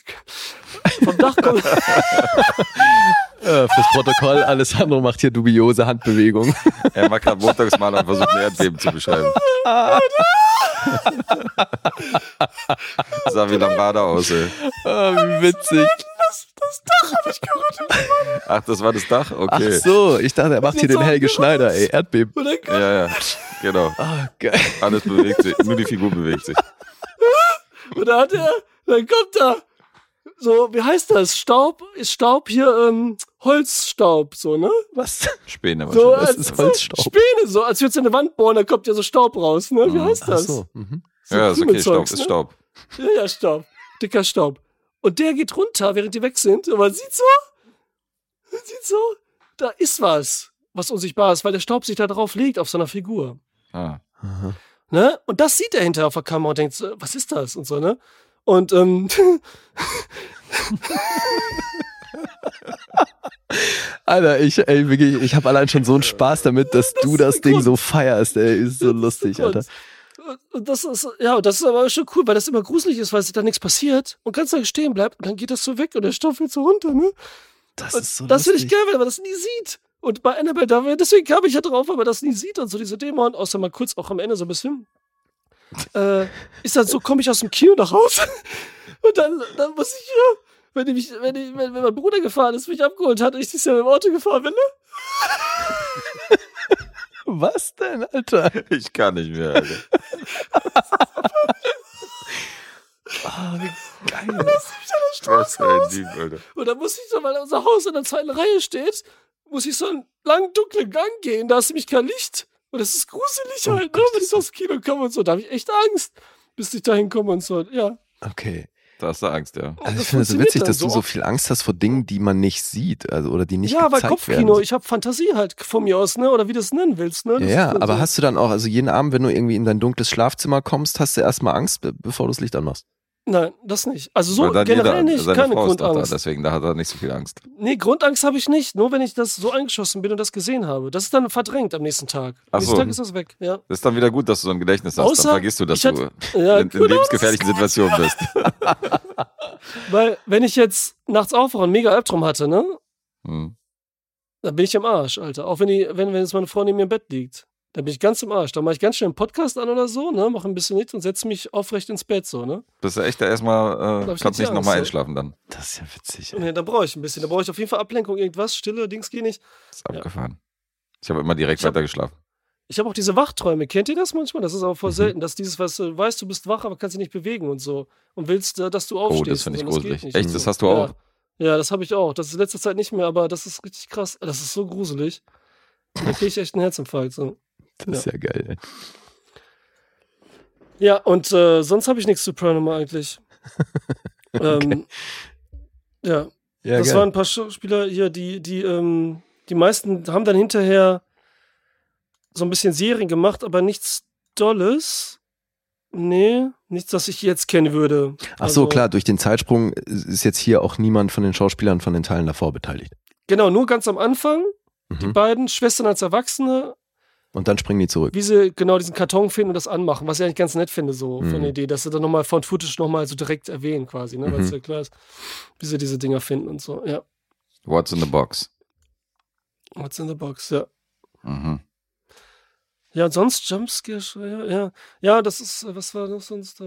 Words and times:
vom 1.04 1.18
Dach 1.18 1.36
kommt, 1.36 1.64
Äh, 3.44 3.68
fürs 3.68 3.86
Protokoll, 3.92 4.42
Alessandro 4.42 5.00
macht 5.00 5.20
hier 5.20 5.30
dubiose 5.30 5.86
Handbewegungen. 5.86 6.54
Er 6.94 7.10
war 7.10 7.20
gerade 7.20 7.40
Montagsmaler 7.40 7.98
und 8.00 8.06
versucht 8.06 8.28
ein 8.30 8.42
Erdbeben 8.42 8.78
zu 8.78 8.90
beschreiben. 8.92 9.26
sah 13.30 13.50
wie 13.50 13.56
Lambada 13.56 14.00
aus, 14.02 14.30
ey. 14.30 14.48
Ah, 14.84 15.12
wie 15.16 15.42
witzig. 15.48 15.86
Ach, 18.46 18.62
das 18.64 18.82
war 18.82 18.92
das 18.92 19.06
Dach? 19.08 19.30
Ach 19.32 19.60
Okay. 19.60 19.78
so, 19.78 20.18
ich 20.18 20.32
dachte, 20.34 20.54
er 20.54 20.60
macht 20.60 20.78
hier 20.78 20.88
den 20.88 21.00
Helge 21.00 21.28
Schneider, 21.28 21.72
ey. 21.72 21.88
Erdbeben. 21.90 22.32
Ja, 22.66 23.06
ja, 23.06 23.10
genau. 23.62 23.92
Ah, 23.98 24.28
geil. 24.38 24.58
Alles 24.80 25.02
bewegt 25.02 25.42
sich, 25.42 25.56
nur 25.58 25.76
die 25.76 25.84
Figur 25.84 26.10
bewegt 26.10 26.44
sich. 26.46 26.56
und 27.96 28.06
dann 28.08 28.20
hat 28.20 28.32
er, 28.32 28.50
dann 28.86 29.06
kommt 29.06 29.36
da 29.38 29.56
so, 30.38 30.68
wie 30.72 30.82
heißt 30.82 31.10
das? 31.10 31.36
Staub, 31.38 31.82
ist 31.94 32.12
Staub 32.12 32.48
hier, 32.48 32.88
ähm, 32.88 33.16
Holzstaub, 33.44 34.34
so, 34.34 34.56
ne? 34.56 34.70
Was? 34.92 35.28
Späne 35.46 35.90
So. 35.92 36.12
Das 36.12 36.28
als, 36.28 36.36
ist 36.38 36.58
Holzstaub. 36.58 37.04
Späne, 37.04 37.46
so, 37.46 37.62
als 37.62 37.80
würdest 37.80 37.96
du 37.96 38.00
eine 38.00 38.12
Wand 38.12 38.36
bohren, 38.36 38.56
da 38.56 38.64
kommt 38.64 38.86
ja 38.86 38.94
so 38.94 39.02
Staub 39.02 39.36
raus, 39.36 39.70
ne? 39.70 39.92
Wie 39.92 40.00
heißt 40.00 40.22
Ach 40.24 40.28
das? 40.28 40.46
so. 40.46 40.66
Mhm. 40.72 41.02
So 41.24 41.36
Ja, 41.36 41.50
ist 41.50 41.62
okay, 41.62 41.80
Staub 41.80 42.04
ist 42.04 42.18
ne? 42.18 42.24
Staub. 42.24 42.54
Ja, 42.98 43.06
ja, 43.16 43.28
Staub. 43.28 43.64
Dicker 44.00 44.24
Staub. 44.24 44.60
Und 45.00 45.18
der 45.18 45.34
geht 45.34 45.56
runter, 45.56 45.94
während 45.94 46.14
die 46.14 46.22
weg 46.22 46.38
sind. 46.38 46.68
Und 46.68 46.78
man 46.78 46.92
sieht 46.92 47.12
so, 47.12 47.24
man 48.50 48.60
sieht 48.64 48.84
so, 48.84 48.96
da 49.56 49.68
ist 49.70 50.00
was, 50.00 50.50
was 50.72 50.90
unsichtbar 50.90 51.32
ist, 51.32 51.44
weil 51.44 51.52
der 51.52 51.60
Staub 51.60 51.84
sich 51.84 51.96
da 51.96 52.06
drauf 52.06 52.34
legt 52.34 52.58
auf 52.58 52.70
so 52.70 52.78
einer 52.78 52.86
Figur. 52.86 53.38
Ah. 53.72 53.98
Ne? 54.90 55.20
Und 55.26 55.40
das 55.40 55.58
sieht 55.58 55.74
er 55.74 55.82
hinterher 55.82 56.06
auf 56.06 56.14
der 56.14 56.22
Kamera 56.22 56.50
und 56.50 56.58
denkt, 56.58 56.74
so, 56.74 56.94
was 56.98 57.14
ist 57.14 57.32
das? 57.32 57.56
Und 57.56 57.66
so, 57.66 57.78
ne? 57.80 57.98
Und 58.44 58.72
ähm, 58.72 59.08
Alter, 64.04 64.40
ich, 64.40 64.66
ey, 64.66 64.88
wirklich, 64.88 65.22
ich 65.22 65.34
habe 65.34 65.48
allein 65.48 65.68
schon 65.68 65.84
so 65.84 65.94
einen 65.94 66.02
Spaß 66.02 66.42
damit, 66.42 66.74
dass 66.74 66.94
du 66.94 67.16
das 67.16 67.40
Ding 67.40 67.60
so 67.62 67.76
feierst, 67.76 68.36
ey. 68.36 68.64
Ist 68.64 68.80
so 68.80 68.92
lustig, 68.92 69.36
Grund. 69.36 69.56
Alter. 69.56 69.68
Und 70.52 70.68
das 70.68 70.84
ist, 70.84 71.06
ja, 71.18 71.40
das 71.40 71.56
ist 71.56 71.66
aber 71.66 71.88
schon 71.90 72.06
cool, 72.14 72.26
weil 72.26 72.34
das 72.34 72.48
immer 72.48 72.62
gruselig 72.62 72.98
ist, 72.98 73.12
weil 73.12 73.22
sich 73.22 73.32
da 73.32 73.42
nichts 73.42 73.60
passiert 73.60 74.18
und 74.22 74.34
ganz 74.34 74.52
lange 74.52 74.64
stehen 74.64 74.94
bleibt 74.94 75.18
und 75.18 75.26
dann 75.26 75.36
geht 75.36 75.50
das 75.50 75.62
so 75.62 75.76
weg 75.76 75.94
und 75.94 76.02
der 76.02 76.12
Stoff 76.12 76.38
fällt 76.38 76.50
so 76.50 76.62
runter, 76.62 76.92
ne? 76.94 77.12
Das 77.76 77.94
Und 77.94 78.02
ist 78.02 78.16
so 78.16 78.26
das 78.26 78.44
finde 78.44 78.58
ich 78.58 78.68
geil, 78.68 78.80
weil 78.86 78.98
man 78.98 79.06
das 79.06 79.18
nie 79.18 79.34
sieht. 79.34 79.78
Und 80.00 80.22
bei 80.22 80.38
Annabelle, 80.38 80.66
da, 80.66 80.96
deswegen 80.96 81.26
kam 81.26 81.44
ich 81.44 81.54
ja 81.54 81.60
drauf, 81.60 81.88
weil 81.88 81.96
man 81.96 82.06
das 82.06 82.22
nie 82.22 82.32
sieht 82.32 82.58
und 82.58 82.68
so 82.68 82.78
diese 82.78 82.96
Dämon, 82.96 83.34
außer 83.34 83.58
mal 83.58 83.70
kurz 83.70 83.96
auch 83.96 84.10
am 84.10 84.18
Ende 84.18 84.36
so 84.36 84.44
ein 84.44 84.48
bisschen. 84.48 84.86
Äh, 85.94 86.26
ist 86.62 86.76
dann 86.76 86.86
so, 86.86 87.00
komme 87.00 87.20
ich 87.20 87.28
aus 87.28 87.40
dem 87.40 87.50
Kino 87.50 87.74
nach 87.76 87.90
Hause 87.90 88.22
und 89.02 89.18
dann, 89.18 89.42
dann 89.56 89.74
muss 89.74 89.88
ich 89.88 90.08
ja, 90.08 90.43
wenn, 90.74 90.86
ich 90.88 90.94
mich, 90.94 91.20
wenn, 91.20 91.34
ich, 91.36 91.56
wenn, 91.56 91.74
wenn 91.74 91.82
mein 91.82 91.94
Bruder 91.94 92.20
gefahren 92.20 92.54
ist, 92.54 92.68
mich 92.68 92.82
abgeholt 92.82 93.20
hat 93.20 93.34
und 93.34 93.40
ich 93.40 93.50
dieses 93.50 93.64
Jahr 93.64 93.76
mit 93.76 93.84
dem 93.84 93.88
Auto 93.88 94.10
gefahren 94.10 94.42
bin, 94.42 94.52
ne? 94.52 96.38
Was 97.26 97.74
denn, 97.74 98.04
Alter? 98.04 98.50
Ich 98.70 98.92
kann 98.92 99.14
nicht 99.14 99.30
mehr, 99.30 99.54
Alter. 99.54 99.74
Ah, 103.24 103.58
wie 103.58 104.10
geil. 104.10 104.46
Was 105.24 105.56
für 105.56 105.68
ein 105.68 105.90
Lieb, 105.90 106.06
Alter. 106.06 106.38
Und 106.54 106.66
dann 106.66 106.78
muss 106.78 106.98
ich 106.98 107.08
so, 107.10 107.22
weil 107.22 107.36
unser 107.40 107.64
Haus 107.64 107.86
in 107.86 107.94
der 107.94 108.04
zweiten 108.04 108.30
Reihe 108.30 108.60
steht, 108.60 109.02
muss 109.48 109.66
ich 109.66 109.76
so 109.76 109.88
einen 109.88 110.06
langen, 110.24 110.52
dunklen 110.52 110.90
Gang 110.90 111.10
gehen. 111.22 111.48
Da 111.48 111.58
ist 111.58 111.70
nämlich 111.70 111.86
kein 111.86 112.06
Licht. 112.06 112.46
Und 112.70 112.80
das 112.80 112.94
ist 112.94 113.08
gruselig 113.08 113.68
Oh 113.68 113.72
halt, 113.72 113.94
ne? 113.94 114.00
Gott, 114.00 114.14
wenn 114.14 114.22
ich 114.22 114.28
so 114.28 114.38
aus 114.38 114.50
dem 114.50 114.54
Kino 114.54 114.80
komme 114.80 115.04
und 115.04 115.12
so. 115.12 115.22
Da 115.22 115.32
habe 115.32 115.42
ich 115.42 115.50
echt 115.50 115.70
Angst, 115.90 116.12
bis 116.56 116.74
ich 116.74 116.82
da 116.82 116.94
hinkomme 116.94 117.32
und 117.32 117.42
so. 117.42 117.60
Ja. 117.62 117.98
Okay. 118.20 118.68
Da 118.98 119.08
hast 119.08 119.22
du 119.22 119.26
Angst, 119.26 119.56
ja. 119.56 119.74
Also 119.82 120.02
ich 120.02 120.06
finde 120.08 120.22
es 120.22 120.28
so 120.28 120.38
witzig, 120.38 120.62
dass 120.62 120.78
du 120.78 120.88
so 120.88 121.02
viel 121.02 121.22
Angst 121.24 121.50
hast 121.50 121.62
vor 121.62 121.74
Dingen, 121.74 122.06
die 122.06 122.20
man 122.20 122.38
nicht 122.38 122.62
sieht, 122.62 123.12
also 123.12 123.30
oder 123.30 123.44
die 123.44 123.56
nicht 123.58 123.72
ja, 123.72 123.82
weil 123.82 123.90
gezeigt 124.00 124.08
Kopfkino, 124.08 124.52
werden. 124.52 124.62
ich 124.62 124.72
habe 124.72 124.84
Fantasie 124.84 125.30
halt 125.34 125.56
von 125.58 125.82
mir 125.84 125.98
aus, 125.98 126.16
ne? 126.16 126.30
Oder 126.30 126.46
wie 126.48 126.52
du 126.52 126.60
es 126.60 126.72
nennen 126.72 126.96
willst, 126.96 127.26
ne? 127.26 127.32
Ja, 127.34 127.38
Das 127.40 127.50
ja, 127.50 127.70
aber 127.72 127.86
so. 127.94 127.98
hast 127.98 128.16
du 128.18 128.22
dann 128.22 128.36
auch, 128.38 128.50
also 128.50 128.68
jeden 128.68 128.88
Abend, 128.88 129.12
wenn 129.12 129.22
du 129.24 129.30
irgendwie 129.30 129.56
in 129.56 129.64
dein 129.64 129.80
dunkles 129.80 130.08
Schlafzimmer 130.08 130.62
kommst, 130.62 131.00
hast 131.00 131.16
du 131.16 131.22
erstmal 131.22 131.54
Angst, 131.56 131.80
be- 131.80 131.92
bevor 131.92 132.26
du 132.26 132.30
das 132.30 132.40
Licht 132.40 132.54
anmachst. 132.54 132.86
Nein, 133.26 133.54
das 133.64 133.86
nicht. 133.86 134.10
Also 134.12 134.34
so 134.34 134.42
generell 134.50 134.66
jeder- 134.68 135.02
nicht, 135.02 135.24
keine 135.26 135.54
Frau 135.54 135.64
Grundangst. 135.66 136.12
Da, 136.12 136.16
deswegen 136.16 136.42
da 136.42 136.52
hat 136.52 136.62
er 136.62 136.74
nicht 136.74 136.88
so 136.88 136.98
viel 136.98 137.10
Angst. 137.10 137.40
Nee, 137.58 137.76
Grundangst 137.76 138.22
habe 138.22 138.36
ich 138.36 138.50
nicht. 138.50 138.74
Nur 138.74 138.92
wenn 138.92 139.00
ich 139.00 139.14
das 139.14 139.34
so 139.36 139.50
eingeschossen 139.50 140.02
bin 140.02 140.10
und 140.10 140.18
das 140.20 140.30
gesehen 140.30 140.66
habe. 140.66 140.90
Das 140.90 141.04
ist 141.04 141.14
dann 141.14 141.30
verdrängt 141.30 141.72
am 141.72 141.80
nächsten 141.80 142.06
Tag. 142.06 142.34
Am 142.36 142.42
Ach 142.52 142.58
nächsten 142.58 142.76
so. 142.76 142.80
Tag 142.82 142.88
ist 142.90 142.98
das 142.98 143.14
weg, 143.14 143.34
ja. 143.40 143.56
Das 143.68 143.78
ist 143.78 143.84
dann 143.86 143.96
wieder 143.96 144.10
gut, 144.10 144.28
dass 144.28 144.42
du 144.42 144.48
so 144.48 144.50
ein 144.50 144.58
Gedächtnis 144.60 144.98
hast. 144.98 145.06
Außer, 145.06 145.22
dann 145.22 145.32
vergisst 145.32 145.58
du, 145.58 145.64
dass 145.64 145.80
du 145.80 145.88
hatte- 145.88 146.10
Ja, 146.34 146.58
in, 146.58 146.68
in 146.68 146.82
lebensgefährlichen 146.84 147.46
Situationen 147.46 147.96
bist. 147.96 148.16
Weil, 149.90 150.18
wenn 150.26 150.42
ich 150.42 150.56
jetzt 150.56 150.96
nachts 151.06 151.32
aufwache 151.32 151.62
und 151.64 151.70
mega 151.70 151.90
Albtraum 151.92 152.24
hatte, 152.24 152.46
ne? 152.48 152.64
Hm. 153.26 153.56
Dann 154.42 154.56
bin 154.56 154.64
ich 154.66 154.74
im 154.74 154.84
Arsch, 154.84 155.16
Alter. 155.16 155.46
Auch 155.46 155.58
wenn, 155.60 155.68
die, 155.68 155.86
wenn, 155.90 156.12
wenn 156.12 156.20
jetzt 156.20 156.34
meine 156.34 156.46
Frau 156.46 156.62
neben 156.64 156.76
mir 156.76 156.82
im 156.82 156.88
Bett 156.90 157.04
liegt. 157.08 157.46
Dann 157.74 157.84
bin 157.84 157.92
ich 157.92 157.98
ganz 157.98 158.22
im 158.22 158.30
Arsch. 158.32 158.52
Dann 158.52 158.62
mache 158.64 158.74
ich 158.74 158.80
ganz 158.80 158.96
schnell 158.96 159.08
einen 159.08 159.14
Podcast 159.16 159.58
an 159.58 159.68
oder 159.68 159.88
so, 159.88 160.12
ne? 160.12 160.30
Mache 160.30 160.46
ein 160.48 160.54
bisschen 160.54 160.76
nichts 160.76 160.94
und 160.94 161.00
setze 161.00 161.26
mich 161.28 161.52
aufrecht 161.52 161.90
ins 161.90 162.04
Bett, 162.04 162.24
so, 162.24 162.46
ne? 162.46 162.62
Bist 162.80 162.96
du 162.96 163.00
echt 163.02 163.20
da 163.20 163.26
erstmal, 163.26 164.08
äh, 164.08 164.14
kannst 164.20 164.38
nicht 164.38 164.52
nochmal 164.52 164.78
einschlafen 164.78 165.14
dann. 165.16 165.34
Das 165.48 165.72
ist 165.72 165.78
ja 165.80 165.84
witzig. 165.94 166.32
Ey. 166.34 166.40
Nee, 166.40 166.52
dann 166.52 166.64
brauche 166.64 166.84
ich 166.84 166.94
ein 166.94 167.02
bisschen. 167.02 167.22
Da 167.22 167.28
brauche 167.28 167.42
ich 167.42 167.50
auf 167.50 167.58
jeden 167.58 167.68
Fall 167.68 167.80
Ablenkung, 167.80 168.16
irgendwas, 168.16 168.56
Stille, 168.56 168.88
Dings 168.88 169.10
geht 169.10 169.22
nicht. 169.24 169.42
ist 169.70 169.84
abgefahren. 169.88 170.38
Ich 171.02 171.10
habe 171.10 171.20
immer 171.20 171.34
direkt 171.34 171.60
Ich 171.60 171.66
hab-. 171.66 172.12
Ich 172.68 172.78
habe 172.78 172.88
auch 172.88 172.94
diese 172.94 173.14
Wachträume. 173.16 173.66
Kennt 173.66 173.88
ihr 173.90 173.96
das 173.96 174.14
manchmal? 174.14 174.42
Das 174.42 174.54
ist 174.54 174.62
aber 174.62 174.76
voll 174.76 174.90
Mhm. 174.90 174.94
selten, 174.94 175.20
dass 175.20 175.34
dieses, 175.34 175.58
was 175.58 175.76
du 175.76 175.98
weißt, 175.98 176.22
du 176.22 176.26
bist 176.28 176.46
wach, 176.46 176.64
aber 176.64 176.76
kannst 176.76 176.94
dich 176.94 176.98
nicht 177.00 177.12
bewegen 177.12 177.50
und 177.50 177.58
so. 177.58 177.88
Und 178.14 178.28
willst, 178.28 178.58
äh, 178.60 178.70
dass 178.70 178.86
du 178.86 178.96
Oh, 178.98 179.06
aufstehst. 179.06 179.30
das 179.32 179.42
finde 179.42 179.58
ich 179.58 179.66
gruselig. 179.66 180.04
Echt, 180.14 180.32
das 180.34 180.46
hast 180.46 180.62
du 180.62 180.68
auch? 180.70 180.94
Ja. 181.38 181.46
ja, 181.48 181.56
das 181.58 181.72
habe 181.72 181.82
ich 181.82 181.92
auch. 181.92 182.14
Das 182.14 182.28
ist 182.28 182.34
in 182.34 182.38
letzter 182.38 182.60
Zeit 182.60 182.76
nicht 182.76 182.92
mehr, 182.92 183.06
aber 183.06 183.26
das 183.28 183.44
ist 183.46 183.62
richtig 183.64 183.88
krass. 183.88 184.16
Das 184.20 184.40
ist 184.40 184.54
so 184.54 184.64
gruselig. 184.64 185.22
Da 185.94 186.12
kriege 186.12 186.26
ich 186.26 186.38
echt 186.38 186.54
einen 186.54 186.62
Herzinfarkt. 186.62 187.12
So. 187.12 187.36
Das 187.78 187.98
ist 187.98 188.06
ja 188.06 188.16
geil. 188.18 188.44
Ey. 188.48 188.56
Ja, 190.78 190.96
und 190.98 191.30
äh, 191.32 191.62
sonst 191.62 191.88
habe 191.88 192.00
ich 192.00 192.06
nichts 192.06 192.24
zu 192.24 192.32
Paranormal 192.32 192.80
eigentlich. 192.82 193.18
ähm, 194.34 194.86
ja, 196.04 196.26
Ja, 196.62 196.78
das 196.78 196.88
geil. 196.88 196.96
waren 196.96 197.08
ein 197.10 197.12
paar 197.12 197.24
Schauspieler 197.24 197.86
hier, 197.86 198.10
die, 198.10 198.40
die, 198.40 198.62
ähm, 198.62 199.22
die 199.48 199.54
meisten 199.54 200.04
haben 200.08 200.24
dann 200.24 200.36
hinterher 200.36 201.02
so 202.34 202.44
ein 202.44 202.50
bisschen 202.50 202.72
Serien 202.72 203.08
gemacht, 203.08 203.44
aber 203.44 203.62
nichts 203.62 204.02
Dolles. 204.34 205.20
Nee, 205.92 206.48
nichts, 206.68 206.90
das 206.90 207.06
ich 207.06 207.22
jetzt 207.22 207.46
kennen 207.46 207.72
würde. 207.72 208.16
Ach 208.40 208.48
so, 208.48 208.62
Also, 208.62 208.66
klar, 208.66 208.88
durch 208.88 209.04
den 209.04 209.16
Zeitsprung 209.18 209.72
ist 209.74 210.24
jetzt 210.24 210.38
hier 210.38 210.60
auch 210.62 210.76
niemand 210.78 211.12
von 211.12 211.22
den 211.22 211.32
Schauspielern 211.34 211.80
von 211.80 211.92
den 211.92 212.02
Teilen 212.02 212.26
davor 212.26 212.52
beteiligt. 212.52 212.92
Genau, 213.28 213.48
nur 213.48 213.66
ganz 213.66 213.86
am 213.86 213.96
Anfang, 213.98 214.42
die 215.00 215.06
Mhm. 215.06 215.12
beiden 215.12 215.46
Schwestern 215.48 215.86
als 215.86 216.02
Erwachsene, 216.02 216.74
Und 217.34 217.48
dann 217.48 217.58
springen 217.58 217.80
die 217.80 217.88
zurück. 217.88 218.14
wie 218.14 218.22
sie 218.22 218.52
genau 218.54 218.78
diesen 218.78 218.94
Karton 218.94 219.28
finden 219.28 219.50
und 219.50 219.54
das 219.54 219.66
anmachen, 219.68 220.06
was 220.06 220.18
ich 220.20 220.24
eigentlich 220.24 220.36
ganz 220.36 220.54
nett 220.54 220.70
finde, 220.70 220.92
so 220.94 221.18
von 221.20 221.28
Mhm. 221.38 221.40
der 221.42 221.50
Idee, 221.50 221.66
dass 221.66 221.82
sie 221.82 221.90
dann 221.90 222.00
nochmal 222.00 222.24
von 222.24 222.42
Footage 222.42 222.76
nochmal 222.78 223.06
so 223.06 223.14
direkt 223.16 223.48
erwähnen 223.48 223.86
quasi, 223.86 224.16
ne, 224.16 224.30
weil 224.32 224.40
es 224.40 224.46
Mhm. 224.50 224.54
ja 224.54 224.60
klar 224.60 224.80
ist, 224.80 224.92
wie 225.58 225.66
sie 225.66 225.76
diese 225.76 225.98
Dinger 225.98 226.20
finden 226.20 226.48
und 226.48 226.62
so, 226.62 226.86
ja. 226.86 227.02
What's 227.64 227.90
in 227.92 227.98
the 228.00 228.06
box? 228.06 228.50
What's 229.74 229.98
in 229.98 230.06
the 230.08 230.14
box, 230.14 230.50
ja. 230.50 230.66
Mhm. 231.22 231.60
Ja, 232.92 233.06
und 233.06 233.12
sonst 233.12 233.50
Jumpscare, 233.50 233.98
ja, 234.16 234.44
ja. 234.44 234.72
Ja, 235.00 235.22
das 235.22 235.40
ist, 235.40 235.64
äh, 235.64 235.74
was 235.74 235.92
war 235.96 236.06
das 236.06 236.28
sonst? 236.28 236.60
Äh, 236.60 236.64